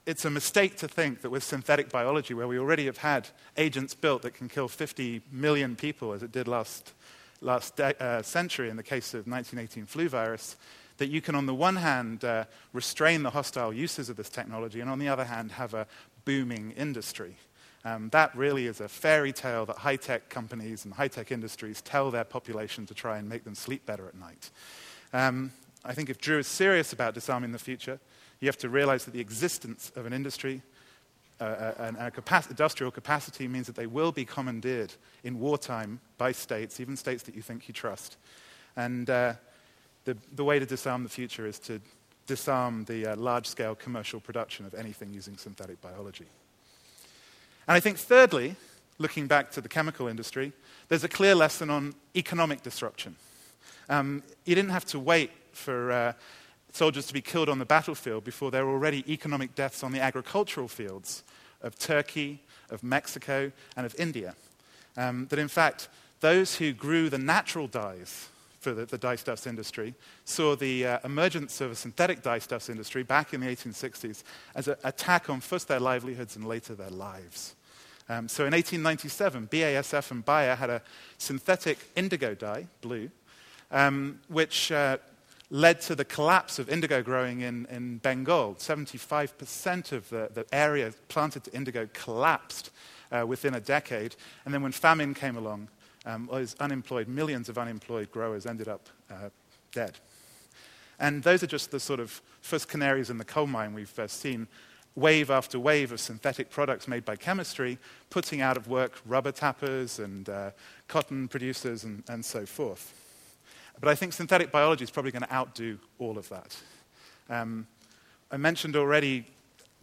it's 0.05 0.25
a 0.25 0.29
mistake 0.29 0.77
to 0.77 0.87
think 0.87 1.21
that 1.21 1.29
with 1.29 1.43
synthetic 1.43 1.89
biology, 1.89 2.33
where 2.33 2.47
we 2.47 2.59
already 2.59 2.85
have 2.85 2.97
had 2.97 3.29
agents 3.57 3.93
built 3.95 4.21
that 4.21 4.35
can 4.35 4.49
kill 4.49 4.67
50 4.67 5.21
million 5.31 5.75
people, 5.75 6.13
as 6.13 6.23
it 6.23 6.31
did 6.31 6.47
last, 6.47 6.93
last 7.41 7.75
de- 7.75 8.01
uh, 8.01 8.21
century 8.21 8.69
in 8.69 8.77
the 8.77 8.83
case 8.83 9.13
of 9.13 9.27
1918 9.27 9.85
flu 9.85 10.09
virus, 10.09 10.55
that 11.03 11.09
you 11.09 11.19
can, 11.19 11.35
on 11.35 11.45
the 11.45 11.53
one 11.53 11.75
hand, 11.75 12.23
uh, 12.23 12.45
restrain 12.71 13.23
the 13.23 13.29
hostile 13.29 13.73
uses 13.73 14.07
of 14.07 14.15
this 14.15 14.29
technology, 14.29 14.79
and 14.79 14.89
on 14.89 14.99
the 14.99 15.09
other 15.09 15.25
hand, 15.25 15.51
have 15.51 15.73
a 15.73 15.85
booming 16.23 16.71
industry. 16.77 17.35
Um, 17.83 18.07
that 18.11 18.33
really 18.37 18.67
is 18.67 18.79
a 18.79 18.87
fairy 18.87 19.33
tale 19.33 19.65
that 19.65 19.79
high 19.79 19.97
tech 19.97 20.29
companies 20.29 20.85
and 20.85 20.93
high 20.93 21.09
tech 21.09 21.29
industries 21.29 21.81
tell 21.81 22.09
their 22.09 22.23
population 22.23 22.85
to 22.85 22.93
try 22.93 23.17
and 23.17 23.27
make 23.27 23.43
them 23.43 23.53
sleep 23.53 23.85
better 23.85 24.07
at 24.07 24.15
night. 24.15 24.49
Um, 25.11 25.51
I 25.83 25.93
think 25.93 26.09
if 26.09 26.19
Drew 26.19 26.39
is 26.39 26.47
serious 26.47 26.93
about 26.93 27.15
disarming 27.15 27.51
the 27.51 27.59
future, 27.59 27.99
you 28.39 28.47
have 28.47 28.57
to 28.59 28.69
realize 28.69 29.03
that 29.03 29.11
the 29.11 29.19
existence 29.19 29.91
of 29.97 30.05
an 30.05 30.13
industry 30.13 30.61
uh, 31.41 31.43
uh 31.43 31.73
and 31.97 32.13
capac- 32.13 32.49
industrial 32.49 32.91
capacity 32.91 33.49
means 33.49 33.67
that 33.67 33.75
they 33.75 33.87
will 33.87 34.13
be 34.13 34.23
commandeered 34.23 34.93
in 35.25 35.37
wartime 35.37 35.99
by 36.17 36.31
states, 36.31 36.79
even 36.79 36.95
states 36.95 37.23
that 37.23 37.35
you 37.35 37.41
think 37.41 37.67
you 37.67 37.73
trust. 37.73 38.15
And 38.77 39.09
uh, 39.09 39.33
the, 40.05 40.17
the, 40.35 40.43
way 40.43 40.59
to 40.59 40.65
disarm 40.65 41.03
the 41.03 41.09
future 41.09 41.45
is 41.45 41.59
to 41.59 41.79
disarm 42.27 42.85
the 42.85 43.07
uh, 43.07 43.15
large 43.15 43.47
scale 43.47 43.75
commercial 43.75 44.19
production 44.19 44.65
of 44.65 44.73
anything 44.73 45.13
using 45.13 45.37
synthetic 45.37 45.81
biology. 45.81 46.25
And 47.67 47.75
I 47.75 47.79
think, 47.79 47.97
thirdly, 47.97 48.55
looking 48.97 49.27
back 49.27 49.51
to 49.51 49.61
the 49.61 49.69
chemical 49.69 50.07
industry, 50.07 50.51
there's 50.87 51.03
a 51.03 51.09
clear 51.09 51.35
lesson 51.35 51.69
on 51.69 51.95
economic 52.15 52.61
disruption. 52.61 53.15
Um, 53.89 54.23
you 54.45 54.55
didn't 54.55 54.71
have 54.71 54.85
to 54.85 54.99
wait 54.99 55.31
for 55.51 55.91
uh, 55.91 56.13
soldiers 56.71 57.05
to 57.07 57.13
be 57.13 57.21
killed 57.21 57.49
on 57.49 57.59
the 57.59 57.65
battlefield 57.65 58.23
before 58.23 58.51
there 58.51 58.65
were 58.65 58.73
already 58.73 59.03
economic 59.11 59.55
deaths 59.55 59.83
on 59.83 59.91
the 59.91 60.01
agricultural 60.01 60.67
fields 60.67 61.23
of 61.61 61.77
Turkey, 61.77 62.41
of 62.69 62.83
Mexico, 62.83 63.51
and 63.77 63.85
of 63.85 63.95
India. 63.97 64.35
Um, 64.97 65.27
that 65.29 65.39
in 65.39 65.47
fact, 65.47 65.87
those 66.19 66.55
who 66.55 66.73
grew 66.73 67.09
the 67.09 67.17
natural 67.17 67.67
dyes 67.67 68.29
for 68.63 68.73
the, 68.73 68.85
the 68.85 68.97
dyestuffs 68.97 69.45
industry 69.45 69.93
saw 70.23 70.55
the 70.55 70.87
uh, 70.87 70.99
emergence 71.03 71.59
of 71.61 71.71
a 71.71 71.75
synthetic 71.75 72.23
dyestuffs 72.23 72.69
industry 72.69 73.03
back 73.03 73.33
in 73.33 73.41
the 73.41 73.47
1860s 73.47 74.23
as 74.55 74.69
an 74.69 74.75
attack 74.83 75.29
on 75.29 75.41
first 75.41 75.67
their 75.67 75.79
livelihoods 75.79 76.35
and 76.37 76.47
later 76.47 76.73
their 76.73 76.89
lives. 76.89 77.55
Um, 78.09 78.27
so 78.27 78.45
in 78.45 78.53
1897, 78.53 79.47
BASF 79.47 80.11
and 80.11 80.25
Bayer 80.25 80.55
had 80.55 80.69
a 80.69 80.81
synthetic 81.17 81.77
indigo 81.95 82.33
dye, 82.33 82.67
blue, 82.81 83.09
um, 83.71 84.19
which 84.27 84.71
uh, 84.71 84.97
led 85.49 85.81
to 85.81 85.95
the 85.95 86.05
collapse 86.05 86.59
of 86.59 86.69
indigo 86.69 87.01
growing 87.03 87.41
in, 87.41 87.65
in 87.69 87.97
Bengal. 87.97 88.55
75% 88.55 89.91
of 89.91 90.09
the, 90.09 90.29
the 90.33 90.45
area 90.53 90.93
planted 91.09 91.43
to 91.45 91.53
indigo 91.53 91.87
collapsed 91.93 92.71
uh, 93.11 93.25
within 93.25 93.53
a 93.53 93.59
decade. 93.59 94.15
And 94.45 94.53
then 94.53 94.61
when 94.61 94.71
famine 94.71 95.13
came 95.13 95.37
along, 95.37 95.67
um, 96.05 96.29
those 96.31 96.55
unemployed, 96.59 97.07
millions 97.07 97.49
of 97.49 97.57
unemployed 97.57 98.11
growers 98.11 98.45
ended 98.45 98.67
up 98.67 98.89
uh, 99.11 99.29
dead. 99.71 99.99
And 100.99 101.23
those 101.23 101.43
are 101.43 101.47
just 101.47 101.71
the 101.71 101.79
sort 101.79 101.99
of 101.99 102.21
first 102.41 102.69
canaries 102.69 103.09
in 103.09 103.17
the 103.17 103.25
coal 103.25 103.47
mine 103.47 103.73
we've 103.73 103.97
uh, 103.97 104.07
seen 104.07 104.47
wave 104.95 105.31
after 105.31 105.59
wave 105.59 105.91
of 105.91 105.99
synthetic 105.99 106.49
products 106.49 106.87
made 106.87 107.03
by 107.03 107.15
chemistry, 107.15 107.79
putting 108.09 108.41
out 108.41 108.57
of 108.57 108.67
work 108.67 109.01
rubber 109.05 109.31
tappers 109.31 109.99
and 109.99 110.29
uh, 110.29 110.51
cotton 110.87 111.27
producers 111.27 111.83
and, 111.83 112.03
and 112.09 112.23
so 112.23 112.45
forth. 112.45 112.93
But 113.79 113.89
I 113.89 113.95
think 113.95 114.13
synthetic 114.13 114.51
biology 114.51 114.83
is 114.83 114.91
probably 114.91 115.11
going 115.11 115.23
to 115.23 115.33
outdo 115.33 115.79
all 115.97 116.17
of 116.17 116.29
that. 116.29 116.55
Um, 117.29 117.67
I 118.31 118.37
mentioned 118.37 118.75
already 118.75 119.25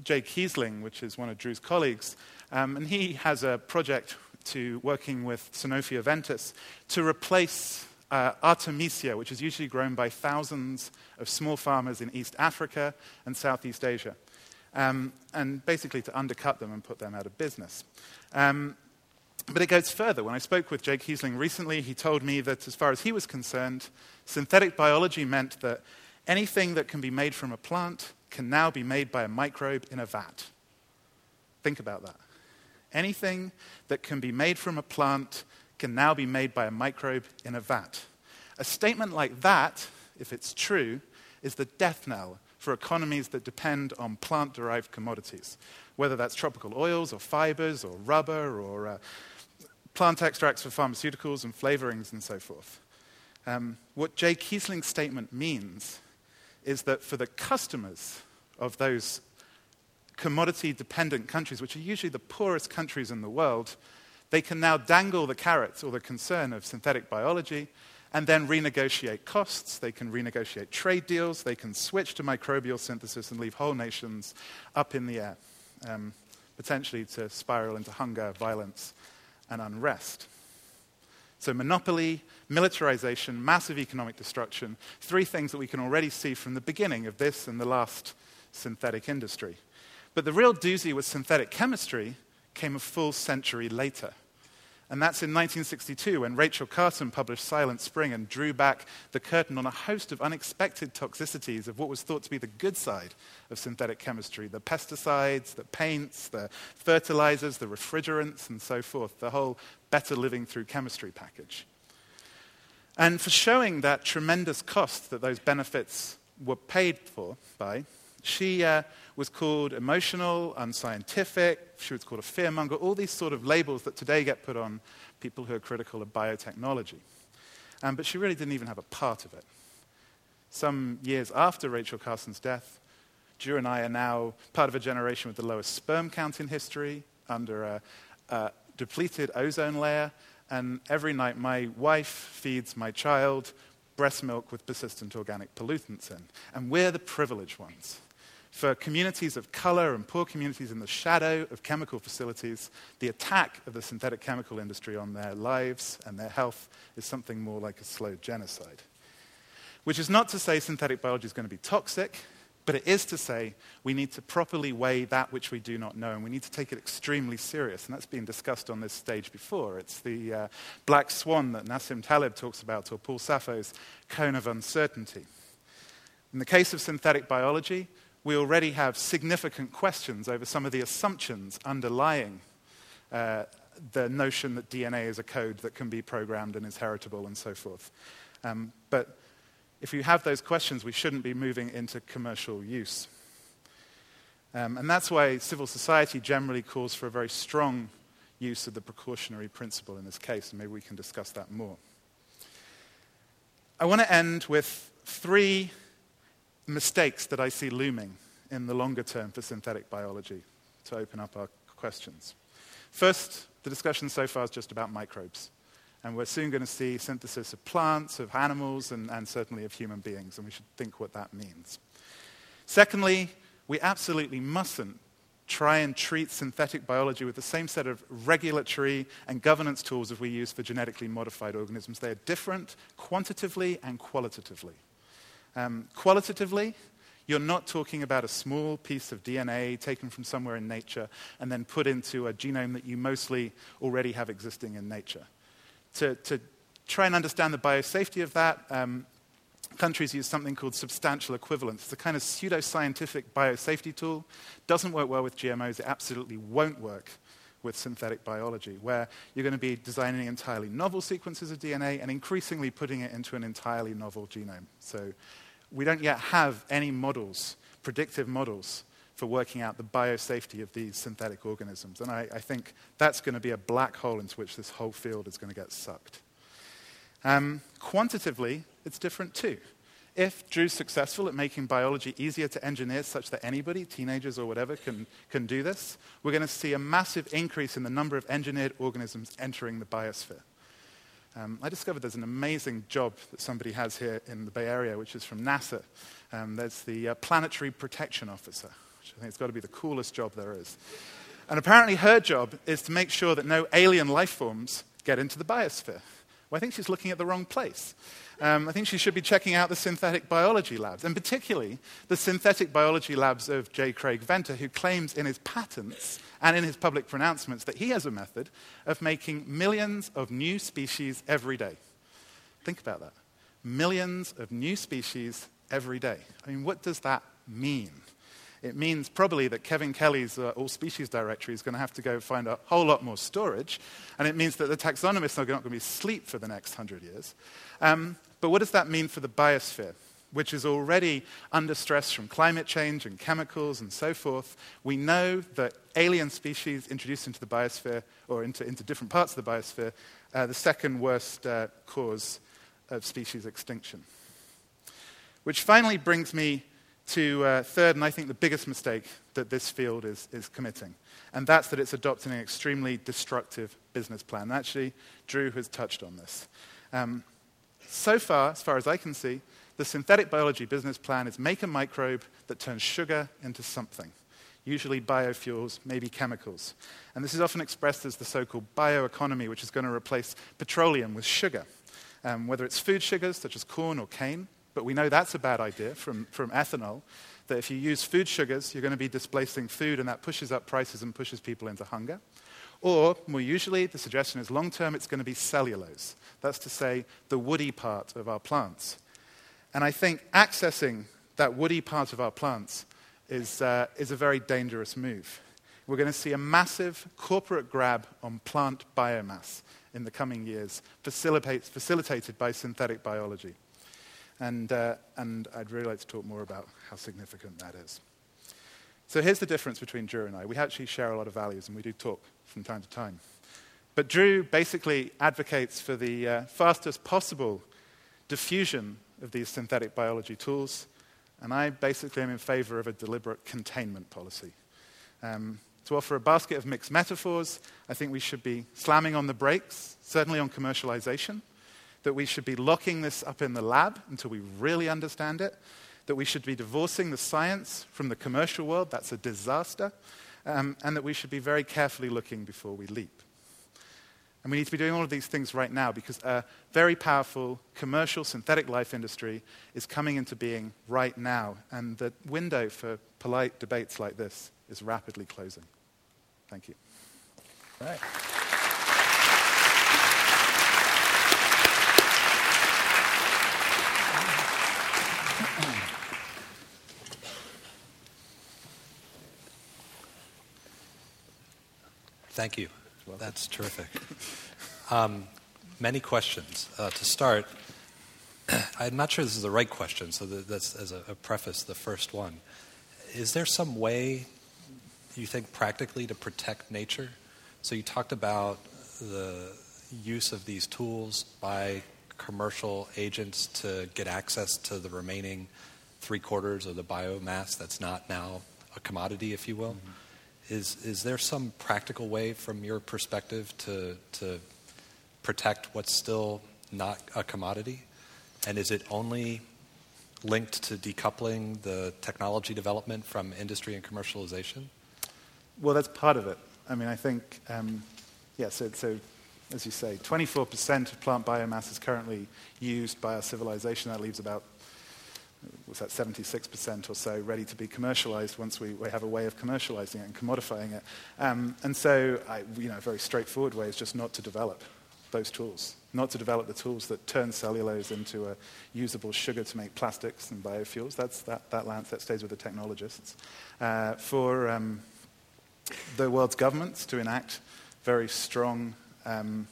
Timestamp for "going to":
161.33-161.51, 216.51-216.67, 259.43-259.59, 273.21-273.41, 275.37-275.55, 286.33-286.49, 331.63-331.79, 335.47-335.71, 379.71-379.93, 388.83-388.97, 395.07-395.25, 405.97-406.13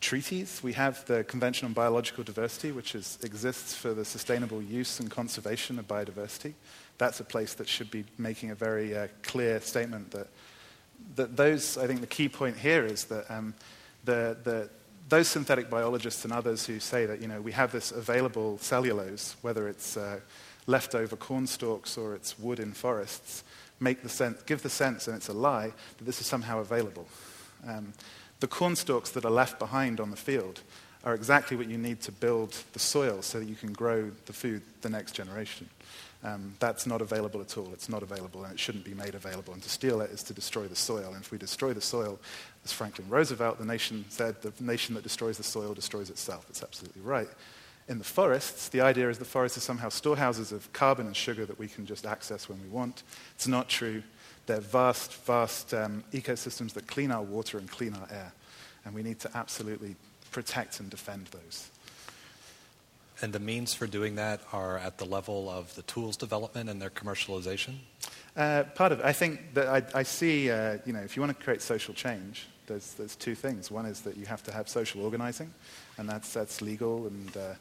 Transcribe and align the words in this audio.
treaties. 0.00 0.60
We 0.62 0.72
have 0.74 1.04
the 1.06 1.24
Convention 1.24 1.66
on 1.66 1.72
Biological 1.72 2.24
Diversity, 2.24 2.72
which 2.72 2.94
is, 2.94 3.18
exists 3.22 3.74
for 3.74 3.94
the 3.94 4.04
sustainable 4.04 4.62
use 4.62 5.00
and 5.00 5.10
conservation 5.10 5.78
of 5.78 5.88
biodiversity. 5.88 6.54
That's 6.98 7.20
a 7.20 7.24
place 7.24 7.54
that 7.54 7.68
should 7.68 7.90
be 7.90 8.04
making 8.18 8.50
a 8.50 8.54
very 8.54 8.96
uh, 8.96 9.08
clear 9.22 9.60
statement 9.60 10.10
that, 10.12 10.28
that 11.16 11.36
those, 11.36 11.78
I 11.78 11.86
think 11.86 12.00
the 12.00 12.06
key 12.06 12.28
point 12.28 12.56
here 12.56 12.84
is 12.84 13.04
that 13.04 13.30
um, 13.30 13.54
the, 14.04 14.36
the, 14.44 14.70
those 15.08 15.28
synthetic 15.28 15.70
biologists 15.70 16.24
and 16.24 16.32
others 16.32 16.66
who 16.66 16.80
say 16.80 17.06
that 17.06 17.20
you 17.20 17.28
know, 17.28 17.40
we 17.40 17.52
have 17.52 17.72
this 17.72 17.92
available 17.92 18.58
cellulose, 18.58 19.36
whether 19.42 19.68
it's 19.68 19.96
uh, 19.96 20.20
leftover 20.66 21.16
corn 21.16 21.46
stalks 21.46 21.96
or 21.96 22.14
it's 22.14 22.38
wood 22.38 22.60
in 22.60 22.72
forests, 22.72 23.44
make 23.80 24.02
the 24.02 24.08
sense, 24.08 24.42
give 24.42 24.62
the 24.62 24.70
sense, 24.70 25.06
and 25.06 25.16
it's 25.16 25.28
a 25.28 25.32
lie, 25.32 25.72
that 25.98 26.04
this 26.04 26.20
is 26.20 26.26
somehow 26.26 26.60
available. 26.60 27.06
Um, 27.66 27.92
the 28.40 28.46
corn 28.46 28.76
stalks 28.76 29.10
that 29.10 29.24
are 29.24 29.30
left 29.30 29.58
behind 29.58 30.00
on 30.00 30.10
the 30.10 30.16
field 30.16 30.60
are 31.04 31.14
exactly 31.14 31.56
what 31.56 31.68
you 31.68 31.78
need 31.78 32.00
to 32.02 32.12
build 32.12 32.52
the 32.72 32.78
soil 32.78 33.22
so 33.22 33.38
that 33.38 33.48
you 33.48 33.54
can 33.54 33.72
grow 33.72 34.10
the 34.26 34.32
food 34.32 34.62
the 34.82 34.90
next 34.90 35.12
generation. 35.12 35.68
Um, 36.24 36.54
that's 36.58 36.86
not 36.86 37.00
available 37.00 37.40
at 37.40 37.56
all. 37.56 37.70
It's 37.72 37.88
not 37.88 38.02
available 38.02 38.42
and 38.44 38.52
it 38.52 38.58
shouldn't 38.58 38.84
be 38.84 38.94
made 38.94 39.14
available. 39.14 39.52
And 39.52 39.62
to 39.62 39.68
steal 39.68 40.00
it 40.00 40.10
is 40.10 40.24
to 40.24 40.34
destroy 40.34 40.66
the 40.66 40.74
soil. 40.74 41.12
And 41.14 41.22
if 41.22 41.30
we 41.30 41.38
destroy 41.38 41.72
the 41.72 41.80
soil, 41.80 42.18
as 42.64 42.72
Franklin 42.72 43.08
Roosevelt, 43.08 43.58
the 43.58 43.64
nation 43.64 44.04
said, 44.08 44.42
the 44.42 44.52
nation 44.60 44.96
that 44.96 45.04
destroys 45.04 45.36
the 45.36 45.44
soil 45.44 45.74
destroys 45.74 46.10
itself. 46.10 46.46
It's 46.48 46.62
absolutely 46.62 47.02
right. 47.02 47.28
In 47.88 47.98
the 47.98 48.04
forests, 48.04 48.68
the 48.68 48.80
idea 48.80 49.08
is 49.08 49.18
the 49.18 49.24
forests 49.24 49.56
are 49.56 49.60
somehow 49.60 49.90
storehouses 49.90 50.50
of 50.50 50.72
carbon 50.72 51.06
and 51.06 51.14
sugar 51.14 51.46
that 51.46 51.58
we 51.58 51.68
can 51.68 51.86
just 51.86 52.04
access 52.04 52.48
when 52.48 52.60
we 52.60 52.68
want. 52.68 53.04
It's 53.36 53.46
not 53.46 53.68
true. 53.68 54.02
They're 54.46 54.60
vast, 54.60 55.12
vast 55.24 55.74
um, 55.74 56.04
ecosystems 56.12 56.72
that 56.74 56.86
clean 56.86 57.10
our 57.10 57.22
water 57.22 57.58
and 57.58 57.70
clean 57.70 57.94
our 57.94 58.08
air. 58.10 58.32
And 58.84 58.94
we 58.94 59.02
need 59.02 59.18
to 59.20 59.30
absolutely 59.34 59.96
protect 60.30 60.80
and 60.80 60.88
defend 60.88 61.26
those. 61.26 61.70
And 63.22 63.32
the 63.32 63.40
means 63.40 63.74
for 63.74 63.86
doing 63.86 64.16
that 64.16 64.40
are 64.52 64.78
at 64.78 64.98
the 64.98 65.04
level 65.04 65.48
of 65.48 65.74
the 65.74 65.82
tools 65.82 66.16
development 66.16 66.68
and 66.68 66.80
their 66.80 66.90
commercialization? 66.90 67.76
Uh, 68.36 68.64
part 68.74 68.92
of 68.92 69.00
it. 69.00 69.06
I 69.06 69.12
think 69.12 69.54
that 69.54 69.66
I, 69.68 70.00
I 70.00 70.02
see, 70.02 70.50
uh, 70.50 70.78
you 70.84 70.92
know, 70.92 71.00
if 71.00 71.16
you 71.16 71.22
want 71.22 71.36
to 71.36 71.42
create 71.42 71.62
social 71.62 71.94
change, 71.94 72.46
there's, 72.66 72.92
there's 72.94 73.16
two 73.16 73.34
things. 73.34 73.70
One 73.70 73.86
is 73.86 74.02
that 74.02 74.16
you 74.16 74.26
have 74.26 74.42
to 74.44 74.52
have 74.52 74.68
social 74.68 75.02
organizing, 75.02 75.52
and 75.96 76.08
that's, 76.08 76.32
that's 76.34 76.60
legal 76.60 77.06
and 77.06 77.36
uh, 77.36 77.54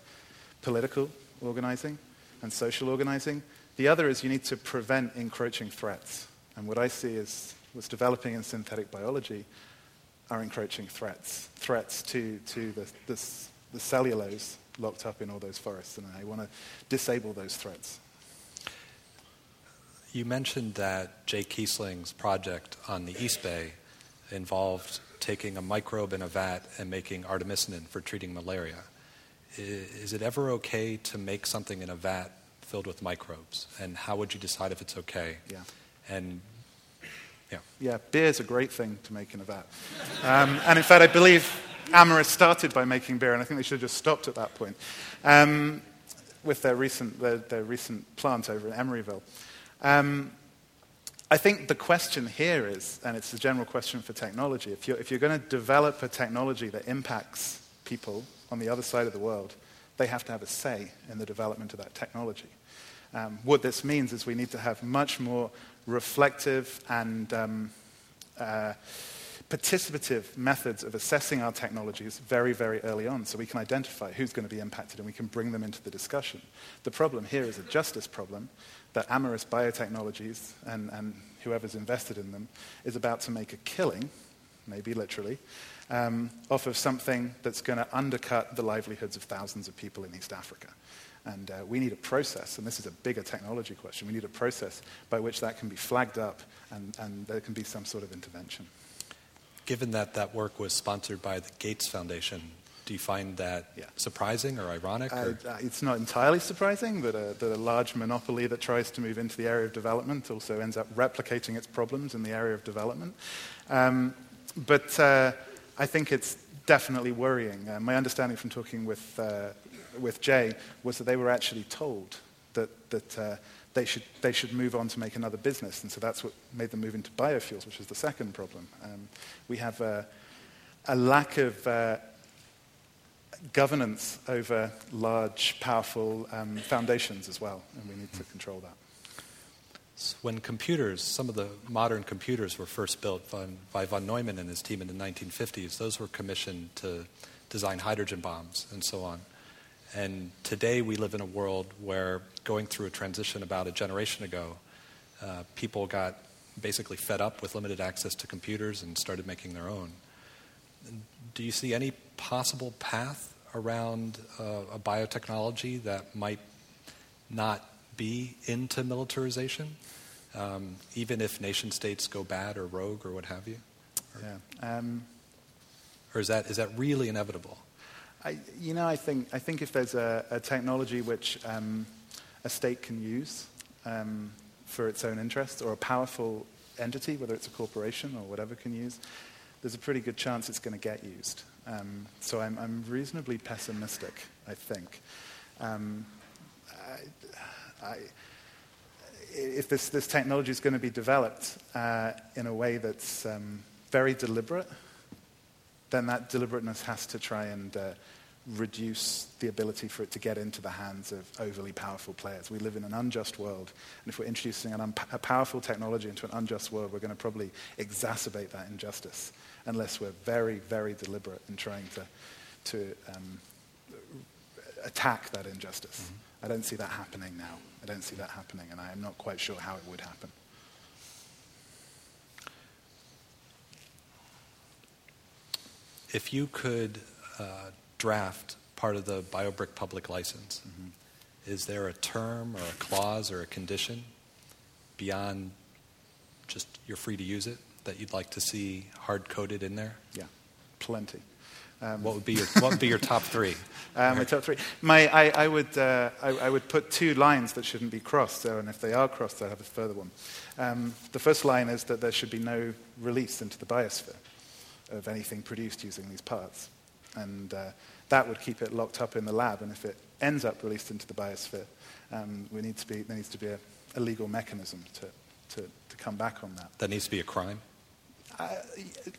political 0.62 1.10
organizing 1.42 1.98
and 2.42 2.52
social 2.52 2.90
organizing. 2.90 3.42
The 3.78 3.88
other 3.88 4.10
is 4.10 4.24
you 4.24 4.30
need 4.30 4.44
to 4.46 4.58
prevent 4.58 5.16
encroaching 5.16 5.70
threats. 5.70 6.28
And 6.56 6.68
what 6.68 6.78
I 6.78 6.88
see 6.88 7.16
is 7.16 7.54
what's 7.74 7.88
developing 7.88 8.34
in 8.34 8.44
synthetic 8.44 8.92
biology 8.92 9.46
are 10.30 10.42
encroaching 10.42 10.88
threats, 10.88 11.50
threats 11.56 12.02
to, 12.04 12.40
to 12.48 12.72
the, 12.72 12.86
the, 13.08 13.22
the 13.74 13.80
cellulose 13.80 14.58
locked 14.80 15.06
up 15.06 15.22
in 15.22 15.30
all 15.30 15.40
those 15.40 15.58
forests. 15.58 15.98
And 15.98 16.08
I 16.20 16.24
want 16.24 16.42
to 16.42 16.48
disable 16.90 17.34
those 17.34 17.56
threats. 17.56 18.00
You 20.12 20.26
mentioned 20.26 20.76
that 20.76 21.26
Jay 21.26 21.44
Keasling's 21.44 22.14
project 22.14 22.78
on 22.88 23.06
the 23.06 23.16
East 23.24 23.44
Bay 23.44 23.74
involved 24.32 25.00
taking 25.20 25.58
a 25.58 25.62
microbe 25.62 26.14
in 26.14 26.22
a 26.22 26.28
vat 26.28 26.62
and 26.78 26.90
making 26.90 27.24
artemisinin 27.24 27.88
for 27.88 28.00
treating 28.00 28.34
malaria. 28.34 28.84
is 29.58 30.14
it 30.14 30.22
ever 30.22 30.52
okay 30.52 30.98
to 30.98 31.18
make 31.18 31.46
something 31.46 31.82
in 31.82 31.90
a 31.90 31.96
vat 31.96 32.32
filled 32.62 32.88
with 32.88 33.02
microbes? 33.02 33.68
And 33.80 33.98
how 33.98 34.16
would 34.16 34.34
you 34.34 34.40
decide 34.40 34.72
if 34.72 34.82
it's 34.82 34.98
okay? 34.98 35.38
Yeah. 35.52 35.62
And 36.10 36.42
yeah. 37.52 37.60
Yeah, 37.80 37.98
beer 38.12 38.26
is 38.26 38.40
a 38.40 38.44
great 38.44 38.72
thing 38.72 38.98
to 39.04 39.14
make 39.14 39.34
in 39.34 39.42
a 39.42 39.44
vat. 39.44 39.66
Um, 40.24 40.60
and 40.66 40.78
in 40.78 40.84
fact, 40.84 41.02
I 41.02 41.08
believe 41.08 41.62
Amyris 41.88 42.26
started 42.26 42.74
by 42.74 42.86
making 42.86 43.18
beer, 43.18 43.34
and 43.34 43.42
I 43.42 43.46
think 43.46 43.58
they 43.58 43.64
should 43.64 43.80
have 43.80 43.90
just 43.90 43.98
stopped 43.98 44.28
at 44.28 44.36
that 44.36 44.56
point 44.56 44.76
um, 45.24 45.82
with 46.44 46.62
their 46.62 46.76
recent, 46.76 47.20
their, 47.20 47.38
their, 47.38 47.64
recent 47.64 48.16
plant 48.16 48.50
over 48.50 48.68
in 48.68 48.74
Emeryville. 48.74 49.22
Um, 49.82 50.32
I 51.30 51.38
think 51.38 51.68
the 51.68 51.76
question 51.76 52.28
here 52.28 52.68
is, 52.68 53.00
and 53.04 53.18
it's 53.18 53.34
a 53.34 53.40
general 53.40 53.66
question 53.66 54.02
for 54.02 54.14
technology, 54.14 54.72
if 54.72 54.88
you're, 54.88 54.98
if 54.98 55.10
you're 55.10 55.20
going 55.20 55.40
to 55.40 55.48
develop 55.48 56.02
a 56.04 56.08
technology 56.08 56.70
that 56.70 56.88
impacts 56.88 57.62
people 57.84 58.24
on 58.52 58.60
the 58.60 58.70
other 58.70 58.84
side 58.84 59.08
of 59.08 59.14
the 59.14 59.20
world, 59.20 59.56
they 59.98 60.08
have 60.08 60.24
to 60.26 60.32
have 60.32 60.42
a 60.42 60.48
say 60.48 60.92
in 61.12 61.18
the 61.18 61.26
development 61.26 61.74
of 61.74 61.80
that 61.80 61.96
technology. 61.96 62.50
Um, 63.14 63.40
what 63.44 63.62
this 63.62 63.84
means 63.84 64.12
is 64.12 64.26
we 64.26 64.36
need 64.36 64.52
to 64.52 64.58
have 64.58 64.84
much 64.84 65.20
more 65.20 65.50
reflective 65.86 66.84
and 66.90 67.34
um, 67.34 67.72
uh, 68.40 68.74
participative 69.50 70.36
methods 70.36 70.84
of 70.84 70.96
assessing 70.96 71.42
our 71.42 71.52
technologies 71.52 72.20
very, 72.20 72.54
very 72.54 72.80
early 72.82 73.08
on 73.08 73.26
so 73.26 73.38
we 73.38 73.46
can 73.46 73.60
identify 73.60 74.12
who's 74.12 74.34
going 74.34 74.48
to 74.48 74.54
be 74.54 74.60
impacted 74.60 75.00
and 75.00 75.06
we 75.06 75.14
can 75.14 75.28
bring 75.28 75.52
them 75.52 75.64
into 75.64 75.82
the 75.84 75.92
discussion. 75.92 76.42
The 76.84 76.92
problem 76.92 77.26
here 77.26 77.44
is 77.44 77.60
a 77.60 77.64
justice 77.64 78.08
problem 78.08 78.50
that 78.94 79.08
Amyris 79.10 79.46
Biotechnologies 79.46 80.54
and, 80.66 80.90
and 80.92 81.14
whoever's 81.44 81.76
invested 81.76 82.18
in 82.18 82.32
them 82.32 82.48
is 82.86 82.96
about 82.96 83.22
to 83.22 83.32
make 83.32 83.54
a 83.54 83.58
killing, 83.58 84.10
maybe 84.68 84.94
literally, 84.94 85.38
um, 85.92 86.32
off 86.50 86.66
of 86.66 86.76
something 86.76 87.36
that's 87.44 87.62
going 87.62 87.78
to 87.78 87.88
undercut 87.96 88.56
the 88.56 88.64
livelihoods 88.64 89.16
of 89.16 89.24
thousands 89.24 89.68
of 89.68 89.78
people 89.78 90.04
in 90.04 90.16
East 90.16 90.34
Africa. 90.34 90.70
And 91.26 91.50
uh, 91.50 91.66
we 91.68 91.80
need 91.80 91.92
a 91.92 91.98
process, 91.98 92.58
and 92.58 92.68
this 92.68 92.80
is 92.80 92.86
a 92.86 92.92
bigger 92.92 93.24
technology 93.24 93.74
question, 93.74 94.08
we 94.08 94.14
need 94.14 94.24
a 94.24 94.30
process 94.30 94.82
by 95.10 95.20
which 95.20 95.42
that 95.42 95.58
can 95.58 95.70
be 95.70 95.76
flagged 95.76 96.20
up 96.20 96.42
and, 96.72 96.96
and 97.00 97.26
there 97.26 97.42
can 97.42 97.54
be 97.54 97.64
some 97.64 97.84
sort 97.84 98.04
of 98.04 98.12
intervention. 98.12 98.68
Given 99.66 99.92
that 99.92 100.14
that 100.14 100.36
work 100.36 100.60
was 100.60 100.74
sponsored 100.74 101.24
by 101.24 101.40
the 101.40 101.50
Gates 101.58 101.88
Foundation, 101.88 102.42
do 102.86 102.94
you 102.94 103.00
find 103.00 103.36
that 103.38 103.72
yeah. 103.76 103.86
surprising 103.96 104.60
or 104.60 104.70
ironic? 104.70 105.12
Or? 105.12 105.38
Uh, 105.46 105.50
uh, 105.50 105.58
it's 105.60 105.82
not 105.82 105.98
entirely 105.98 106.40
surprising 106.40 107.02
that 107.02 107.16
a, 107.16 107.36
that 107.40 107.56
a, 107.56 107.58
large 107.58 107.96
monopoly 107.96 108.46
that 108.46 108.62
tries 108.62 108.92
to 108.92 109.02
move 109.02 109.18
into 109.18 109.36
the 109.38 109.48
area 109.48 109.66
of 109.66 109.74
development 109.74 110.30
also 110.30 110.60
ends 110.60 110.78
up 110.78 110.94
replicating 110.96 111.56
its 111.56 111.66
problems 111.66 112.14
in 112.14 112.22
the 112.22 112.30
area 112.30 112.54
of 112.54 112.64
development. 112.64 113.16
Um, 113.70 114.14
but 114.56 115.00
uh, 115.00 115.32
I 115.80 115.88
think 115.88 116.12
it's 116.12 116.38
definitely 116.66 117.12
worrying. 117.12 117.68
Uh, 117.68 117.80
my 117.80 117.96
understanding 117.96 118.38
from 118.38 118.50
talking 118.50 118.86
with, 118.86 119.20
uh, 119.20 119.50
with 120.00 120.22
Jay 120.22 120.54
was 120.84 120.98
that 120.98 121.06
they 121.06 121.16
were 121.16 121.30
actually 121.30 121.64
told 121.64 122.18
that, 122.54 122.90
that 122.90 123.20
uh, 123.20 123.36
they, 123.74 123.86
should, 123.86 124.04
they 124.22 124.32
should 124.32 124.54
move 124.54 124.76
on 124.76 124.88
to 124.90 125.00
make 125.00 125.16
another 125.16 125.38
business. 125.38 125.84
And 125.84 125.92
so 125.92 126.00
that's 126.00 126.24
what 126.24 126.34
made 126.54 126.72
them 126.72 126.82
move 126.82 126.96
into 126.96 127.12
biofuels, 127.12 127.66
which 127.66 127.80
is 127.80 127.88
the 127.88 127.96
second 127.96 128.34
problem. 128.34 128.68
Um, 128.84 129.08
we 129.48 129.58
have 129.58 129.82
a, 129.82 130.06
a 130.88 130.96
lack 130.96 131.38
of 131.38 131.66
uh, 131.68 131.98
governance 133.54 134.20
over 134.28 134.72
large, 134.92 135.60
powerful 135.60 136.28
um, 136.32 136.58
foundations 136.58 137.30
as 137.30 137.40
well, 137.40 137.62
and 137.80 137.90
we 137.90 137.96
need 137.96 138.12
to 138.14 138.24
control 138.24 138.60
that. 138.62 138.74
When 140.22 140.40
computers, 140.40 141.02
some 141.02 141.30
of 141.30 141.36
the 141.36 141.48
modern 141.70 142.04
computers 142.04 142.58
were 142.58 142.66
first 142.66 143.02
built 143.02 143.24
by 143.72 143.86
von 143.86 144.06
Neumann 144.06 144.38
and 144.38 144.50
his 144.50 144.62
team 144.62 144.82
in 144.82 144.88
the 144.88 144.94
1950s, 144.94 145.78
those 145.78 146.00
were 146.00 146.08
commissioned 146.08 146.76
to 146.78 147.06
design 147.50 147.80
hydrogen 147.80 148.20
bombs 148.20 148.68
and 148.74 148.84
so 148.84 149.04
on. 149.04 149.22
And 149.96 150.32
today 150.44 150.82
we 150.82 150.98
live 150.98 151.14
in 151.14 151.22
a 151.22 151.26
world 151.26 151.68
where 151.82 152.22
going 152.44 152.66
through 152.66 152.88
a 152.88 152.90
transition 152.90 153.44
about 153.44 153.66
a 153.66 153.72
generation 153.72 154.26
ago, 154.26 154.58
uh, 155.24 155.44
people 155.56 155.88
got 155.88 156.18
basically 156.62 156.98
fed 156.98 157.22
up 157.22 157.42
with 157.42 157.56
limited 157.56 157.80
access 157.80 158.14
to 158.16 158.28
computers 158.28 158.84
and 158.84 158.98
started 158.98 159.26
making 159.26 159.54
their 159.54 159.70
own. 159.70 159.94
Do 161.34 161.44
you 161.44 161.52
see 161.52 161.74
any 161.74 161.92
possible 162.18 162.74
path 162.80 163.34
around 163.54 164.20
uh, 164.38 164.64
a 164.74 164.80
biotechnology 164.80 165.82
that 165.84 166.14
might 166.14 166.40
not 167.30 167.66
be 167.96 168.36
into 168.48 168.84
militarization, 168.84 169.78
um, 170.36 170.76
even 170.96 171.22
if 171.22 171.40
nation 171.40 171.72
states 171.72 172.08
go 172.08 172.26
bad 172.26 172.58
or 172.58 172.66
rogue 172.66 173.06
or 173.06 173.14
what 173.14 173.26
have 173.26 173.48
you? 173.48 173.60
Or, 174.14 174.22
yeah. 174.22 174.78
Um, 174.78 175.06
or 176.14 176.20
is 176.20 176.28
that, 176.28 176.48
is 176.48 176.58
that 176.58 176.78
really 176.78 177.08
inevitable? 177.08 177.60
I, 178.26 178.40
you 178.60 178.74
know, 178.74 178.88
I 178.88 178.96
think, 178.96 179.28
I 179.34 179.38
think 179.38 179.62
if 179.62 179.72
there's 179.72 179.94
a, 179.94 180.26
a 180.32 180.40
technology 180.40 181.02
which 181.02 181.38
um, 181.46 181.86
a 182.44 182.50
state 182.50 182.82
can 182.82 183.00
use 183.00 183.46
um, 183.86 184.32
for 184.66 184.88
its 184.88 185.06
own 185.06 185.20
interests, 185.20 185.62
or 185.62 185.74
a 185.74 185.78
powerful 185.78 186.48
entity, 186.80 187.18
whether 187.18 187.36
it's 187.36 187.46
a 187.46 187.52
corporation 187.52 188.16
or 188.18 188.24
whatever, 188.24 188.56
can 188.56 188.76
use, 188.76 189.00
there's 189.62 189.76
a 189.76 189.78
pretty 189.78 190.00
good 190.00 190.18
chance 190.18 190.50
it's 190.50 190.58
going 190.58 190.74
to 190.74 190.80
get 190.80 191.04
used. 191.04 191.44
Um, 191.68 192.08
so 192.20 192.42
I'm, 192.42 192.58
I'm, 192.58 192.84
reasonably 192.88 193.38
pessimistic, 193.38 194.26
I 194.48 194.56
think. 194.56 195.02
Um, 195.60 196.04
I, 196.72 197.86
I, 197.86 197.98
if 199.34 199.70
this, 199.70 199.90
this 199.90 200.08
technology 200.08 200.50
is 200.50 200.60
going 200.60 200.74
to 200.74 200.80
be 200.80 200.90
developed 200.90 201.58
uh, 201.76 202.14
in 202.36 202.48
a 202.48 202.54
way 202.54 202.78
that's 202.78 203.28
um, 203.28 203.60
very 203.92 204.16
deliberate, 204.16 204.68
then 205.92 206.08
that 206.08 206.30
deliberateness 206.30 206.82
has 206.82 207.06
to 207.08 207.20
try 207.20 207.46
and 207.46 207.78
uh, 207.78 207.92
reduce 208.54 209.26
the 209.40 209.48
ability 209.48 209.88
for 209.88 210.04
it 210.04 210.12
to 210.12 210.20
get 210.20 210.38
into 210.38 210.62
the 210.62 210.70
hands 210.70 211.12
of 211.12 211.28
overly 211.40 211.72
powerful 211.72 212.14
players. 212.14 212.52
We 212.52 212.60
live 212.60 212.76
in 212.76 212.84
an 212.84 212.94
unjust 212.94 213.40
world, 213.40 213.72
and 214.04 214.12
if 214.12 214.20
we're 214.20 214.26
introducing 214.26 214.74
un- 214.74 214.94
a 215.12 215.18
powerful 215.18 215.62
technology 215.62 216.10
into 216.10 216.26
an 216.28 216.32
unjust 216.34 216.72
world, 216.72 216.94
we're 216.94 217.00
going 217.00 217.10
to 217.10 217.16
probably 217.16 217.50
exacerbate 217.80 218.52
that 218.52 218.68
injustice 218.70 219.32
unless 219.66 220.00
we're 220.00 220.14
very, 220.26 220.60
very 220.60 220.94
deliberate 220.94 221.42
in 221.50 221.56
trying 221.56 221.88
to, 221.96 222.06
to 222.66 222.96
um, 223.16 223.40
attack 224.84 225.32
that 225.32 225.48
injustice. 225.48 226.02
Mm-hmm. 226.02 226.46
I 226.46 226.48
don't 226.48 226.64
see 226.64 226.76
that 226.76 226.90
happening 226.90 227.36
now. 227.38 227.58
I 227.82 227.88
don't 227.88 228.04
see 228.04 228.16
that 228.18 228.30
happening, 228.30 228.68
and 228.70 228.80
I 228.80 228.92
am 228.92 229.02
not 229.02 229.18
quite 229.18 229.40
sure 229.40 229.56
how 229.56 229.76
it 229.76 229.84
would 229.88 230.02
happen. 230.02 230.32
If 236.14 236.32
you 236.32 236.48
could 236.52 237.00
uh, 237.40 237.72
draft 237.98 238.56
part 238.76 238.96
of 238.96 239.06
the 239.06 239.22
BioBrick 239.22 239.76
public 239.76 240.10
license, 240.10 240.62
mm-hmm. 240.68 240.90
is 241.46 241.66
there 241.66 241.88
a 241.88 241.94
term 241.94 242.56
or 242.56 242.60
a 242.60 242.74
clause 242.80 243.32
or 243.32 243.42
a 243.42 243.46
condition 243.46 244.04
beyond 244.98 245.52
just 246.48 246.68
you're 246.88 246.98
free 246.98 247.18
to 247.18 247.24
use 247.24 247.48
it 247.48 247.58
that 247.86 248.00
you'd 248.00 248.14
like 248.14 248.30
to 248.32 248.42
see 248.42 248.88
hard 249.00 249.30
coded 249.30 249.64
in 249.64 249.76
there? 249.76 249.96
Yeah, 250.14 250.26
plenty. 250.80 251.22
Um, 251.82 252.04
what 252.04 252.16
would 252.16 252.26
be 252.26 252.34
your 252.34 252.46
What 252.60 252.72
would 252.72 252.80
be 252.80 252.88
your 252.88 253.00
top 253.00 253.22
three? 253.22 253.56
um, 253.96 254.18
my 254.18 254.24
top 254.24 254.44
three. 254.44 254.56
My, 254.82 255.08
I, 255.08 255.44
I 255.44 255.48
would 255.48 255.78
uh, 255.78 256.10
I, 256.22 256.30
I, 256.30 256.50
would 256.50 256.68
put 256.70 256.90
two 256.90 257.14
lines 257.16 257.54
that 257.54 257.66
shouldn't 257.66 257.92
be 257.92 258.00
crossed. 258.00 258.42
So, 258.42 258.60
and 258.60 258.70
if 258.70 258.80
they 258.80 258.94
are 258.94 259.10
crossed, 259.10 259.42
I 259.42 259.50
have 259.50 259.60
a 259.60 259.64
further 259.64 259.94
one. 259.94 260.10
Um, 260.58 260.94
the 261.12 261.20
first 261.20 261.44
line 261.44 261.68
is 261.68 261.84
that 261.86 262.00
there 262.00 262.14
should 262.14 262.30
be 262.30 262.40
no 262.40 262.74
release 263.02 263.42
into 263.42 263.58
the 263.60 263.66
biosphere 263.66 264.16
of 264.92 265.08
anything 265.08 265.42
produced 265.42 265.84
using 265.84 266.10
these 266.10 266.22
parts. 266.22 266.70
And 267.16 267.54
uh, 267.54 267.72
that 268.10 268.28
would 268.28 268.40
keep 268.40 268.62
it 268.62 268.74
locked 268.74 269.02
up 269.02 269.16
in 269.16 269.26
the 269.26 269.32
lab. 269.32 269.62
And 269.62 269.72
if 269.72 269.86
it 269.86 269.98
ends 270.22 270.46
up 270.46 270.62
released 270.64 270.92
into 270.92 271.08
the 271.08 271.14
biosphere, 271.14 271.66
um, 272.12 272.48
we 272.52 272.62
need 272.62 272.78
to 272.78 272.88
be, 272.88 273.02
there 273.02 273.16
needs 273.16 273.30
to 273.30 273.38
be 273.38 273.48
a, 273.48 273.60
a 273.96 274.00
legal 274.00 274.28
mechanism 274.28 274.84
to, 274.96 275.08
to, 275.56 275.62
to, 275.62 275.98
come 275.98 276.16
back 276.16 276.44
on 276.44 276.56
that. 276.56 276.70
That 276.78 276.90
needs 276.90 277.06
to 277.06 277.12
be 277.12 277.20
a 277.20 277.24
crime? 277.24 277.60
Uh, 278.38 278.50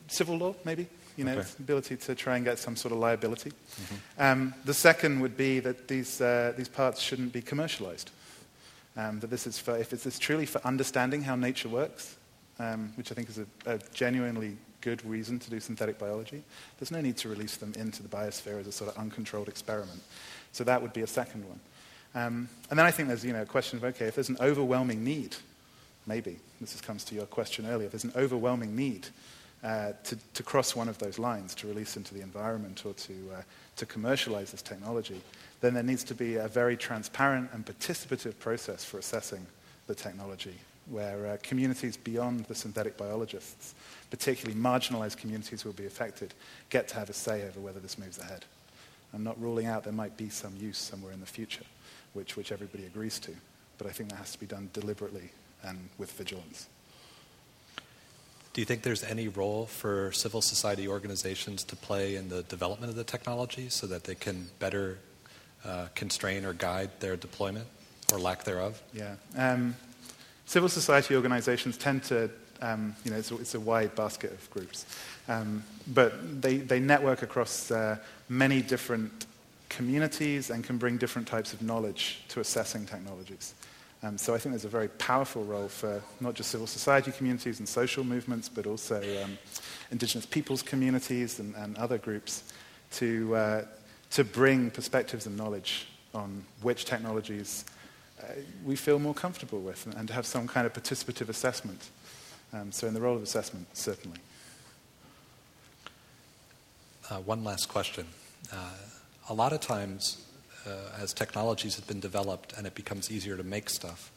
civil 0.08 0.36
law, 0.36 0.54
maybe. 0.64 0.86
You 1.16 1.24
know, 1.24 1.38
okay. 1.38 1.48
ability 1.58 1.96
to 1.96 2.14
try 2.14 2.36
and 2.36 2.44
get 2.44 2.58
some 2.58 2.76
sort 2.76 2.92
of 2.92 2.98
liability. 2.98 3.50
Mm-hmm. 3.50 4.22
Um, 4.22 4.54
the 4.66 4.74
second 4.74 5.20
would 5.20 5.36
be 5.36 5.60
that 5.60 5.88
these, 5.88 6.20
uh, 6.20 6.52
these 6.56 6.68
parts 6.68 7.00
shouldn't 7.00 7.32
be 7.32 7.40
commercialized. 7.40 8.10
Um, 8.98 9.20
that 9.20 9.30
this 9.30 9.46
is 9.46 9.58
for, 9.58 9.76
if 9.76 9.92
it's 9.92 10.18
truly 10.18 10.46
for 10.46 10.60
understanding 10.66 11.22
how 11.22 11.34
nature 11.34 11.68
works, 11.68 12.16
um, 12.58 12.92
which 12.96 13.10
I 13.10 13.14
think 13.14 13.28
is 13.28 13.38
a, 13.38 13.46
a 13.66 13.78
genuinely 13.94 14.56
good 14.80 15.04
reason 15.04 15.38
to 15.38 15.50
do 15.50 15.60
synthetic 15.60 15.98
biology, 15.98 16.42
there's 16.78 16.90
no 16.90 17.00
need 17.00 17.16
to 17.18 17.28
release 17.28 17.56
them 17.56 17.72
into 17.76 18.02
the 18.02 18.08
biosphere 18.08 18.60
as 18.60 18.66
a 18.66 18.72
sort 18.72 18.90
of 18.90 18.98
uncontrolled 18.98 19.48
experiment. 19.48 20.00
So 20.52 20.64
that 20.64 20.80
would 20.80 20.92
be 20.92 21.02
a 21.02 21.06
second 21.06 21.44
one. 21.46 21.60
Um, 22.14 22.48
and 22.70 22.78
then 22.78 22.86
I 22.86 22.90
think 22.90 23.08
there's 23.08 23.24
you 23.24 23.32
know, 23.32 23.42
a 23.42 23.46
question 23.46 23.78
of 23.78 23.84
okay, 23.84 24.06
if 24.06 24.14
there's 24.14 24.30
an 24.30 24.38
overwhelming 24.40 25.04
need, 25.04 25.36
maybe, 26.06 26.38
this 26.60 26.80
comes 26.80 27.04
to 27.04 27.14
your 27.14 27.26
question 27.26 27.66
earlier, 27.66 27.86
if 27.86 27.92
there's 27.92 28.04
an 28.04 28.12
overwhelming 28.16 28.74
need 28.74 29.08
uh, 29.62 29.92
to, 30.04 30.16
to, 30.34 30.42
cross 30.42 30.76
one 30.76 30.88
of 30.88 30.98
those 30.98 31.18
lines, 31.18 31.54
to 31.54 31.66
release 31.66 31.96
into 31.96 32.14
the 32.14 32.20
environment 32.20 32.84
or 32.86 32.92
to, 32.94 33.12
uh, 33.34 33.42
to 33.74 33.86
commercialize 33.86 34.50
this 34.50 34.62
technology, 34.62 35.20
then 35.60 35.74
there 35.74 35.82
needs 35.82 36.04
to 36.04 36.14
be 36.14 36.36
a 36.36 36.48
very 36.48 36.76
transparent 36.76 37.50
and 37.52 37.66
participative 37.66 38.38
process 38.38 38.84
for 38.84 38.98
assessing 38.98 39.44
the 39.86 39.94
technology, 39.94 40.54
where 40.90 41.26
uh, 41.26 41.36
communities 41.42 41.96
beyond 41.96 42.44
the 42.44 42.54
synthetic 42.54 42.96
biologists 42.96 43.74
particularly 44.10 44.58
marginalized 44.58 45.16
communities 45.16 45.64
will 45.64 45.72
be 45.72 45.86
affected, 45.86 46.34
get 46.70 46.88
to 46.88 46.94
have 46.96 47.10
a 47.10 47.12
say 47.12 47.46
over 47.46 47.60
whether 47.60 47.80
this 47.80 47.98
moves 47.98 48.18
ahead. 48.18 48.44
I'm 49.14 49.24
not 49.24 49.40
ruling 49.40 49.66
out 49.66 49.84
there 49.84 49.92
might 49.92 50.16
be 50.16 50.28
some 50.28 50.54
use 50.56 50.78
somewhere 50.78 51.12
in 51.12 51.20
the 51.20 51.26
future, 51.26 51.64
which, 52.12 52.36
which 52.36 52.52
everybody 52.52 52.86
agrees 52.86 53.18
to. 53.20 53.32
But 53.78 53.86
I 53.86 53.90
think 53.90 54.10
that 54.10 54.16
has 54.16 54.32
to 54.32 54.40
be 54.40 54.46
done 54.46 54.70
deliberately 54.72 55.30
and 55.62 55.88
with 55.98 56.12
vigilance. 56.12 56.68
Do 58.52 58.62
you 58.62 58.64
think 58.64 58.82
there's 58.82 59.04
any 59.04 59.28
role 59.28 59.66
for 59.66 60.12
civil 60.12 60.40
society 60.40 60.88
organizations 60.88 61.62
to 61.64 61.76
play 61.76 62.16
in 62.16 62.30
the 62.30 62.42
development 62.44 62.90
of 62.90 62.96
the 62.96 63.04
technology 63.04 63.68
so 63.68 63.86
that 63.86 64.04
they 64.04 64.14
can 64.14 64.48
better 64.58 64.98
uh, 65.64 65.88
constrain 65.94 66.44
or 66.44 66.54
guide 66.54 66.90
their 67.00 67.16
deployment 67.16 67.66
or 68.12 68.18
lack 68.18 68.44
thereof? 68.44 68.82
Yeah. 68.94 69.16
Um, 69.36 69.74
civil 70.46 70.68
society 70.68 71.14
organizations 71.14 71.76
tend 71.76 72.02
to, 72.04 72.30
um, 72.62 72.94
you 73.04 73.10
know, 73.10 73.18
it's 73.18 73.30
a, 73.30 73.36
it's 73.36 73.54
a, 73.54 73.60
wide 73.60 73.94
basket 73.94 74.32
of 74.32 74.50
groups, 74.50 74.86
um, 75.28 75.62
but 75.88 76.40
they, 76.40 76.56
they 76.56 76.80
network 76.80 77.22
across 77.22 77.70
uh, 77.70 77.98
many 78.28 78.62
different 78.62 79.26
communities 79.68 80.50
and 80.50 80.64
can 80.64 80.78
bring 80.78 80.96
different 80.96 81.28
types 81.28 81.52
of 81.52 81.60
knowledge 81.62 82.22
to 82.28 82.40
assessing 82.40 82.86
technologies. 82.86 83.54
Um, 84.02 84.18
so 84.18 84.34
I 84.34 84.38
think 84.38 84.52
there's 84.52 84.64
a 84.64 84.68
very 84.68 84.88
powerful 84.88 85.44
role 85.44 85.68
for 85.68 86.00
not 86.20 86.34
just 86.34 86.50
civil 86.50 86.66
society 86.66 87.10
communities 87.10 87.58
and 87.58 87.68
social 87.68 88.04
movements, 88.04 88.48
but 88.48 88.66
also 88.66 89.02
um, 89.22 89.36
indigenous 89.90 90.26
peoples 90.26 90.62
communities 90.62 91.40
and, 91.40 91.54
and 91.56 91.76
other 91.76 91.98
groups 91.98 92.52
to, 92.92 93.34
uh, 93.34 93.64
to 94.10 94.22
bring 94.22 94.70
perspectives 94.70 95.26
and 95.26 95.36
knowledge 95.36 95.88
on 96.14 96.44
which 96.62 96.84
technologies 96.84 97.64
we 98.64 98.76
feel 98.76 98.98
more 98.98 99.14
comfortable 99.14 99.60
with 99.60 99.86
and, 99.86 99.94
and, 99.94 100.08
to 100.08 100.14
have 100.14 100.26
some 100.26 100.48
kind 100.48 100.66
of 100.66 100.72
participative 100.72 101.28
assessment. 101.28 101.88
Um, 102.52 102.72
so 102.72 102.86
in 102.86 102.94
the 102.94 103.00
role 103.00 103.16
of 103.16 103.22
assessment, 103.22 103.66
certainly. 103.76 104.18
Uh, 107.10 107.16
one 107.18 107.44
last 107.44 107.68
question. 107.68 108.06
Uh, 108.52 108.56
a 109.28 109.34
lot 109.34 109.52
of 109.52 109.60
times 109.60 110.24
uh, 110.66 110.70
as 111.00 111.12
technologies 111.12 111.76
have 111.76 111.86
been 111.86 112.00
developed 112.00 112.52
and 112.56 112.66
it 112.66 112.74
becomes 112.74 113.10
easier 113.10 113.36
to 113.36 113.44
make 113.44 113.70
stuff, 113.70 114.10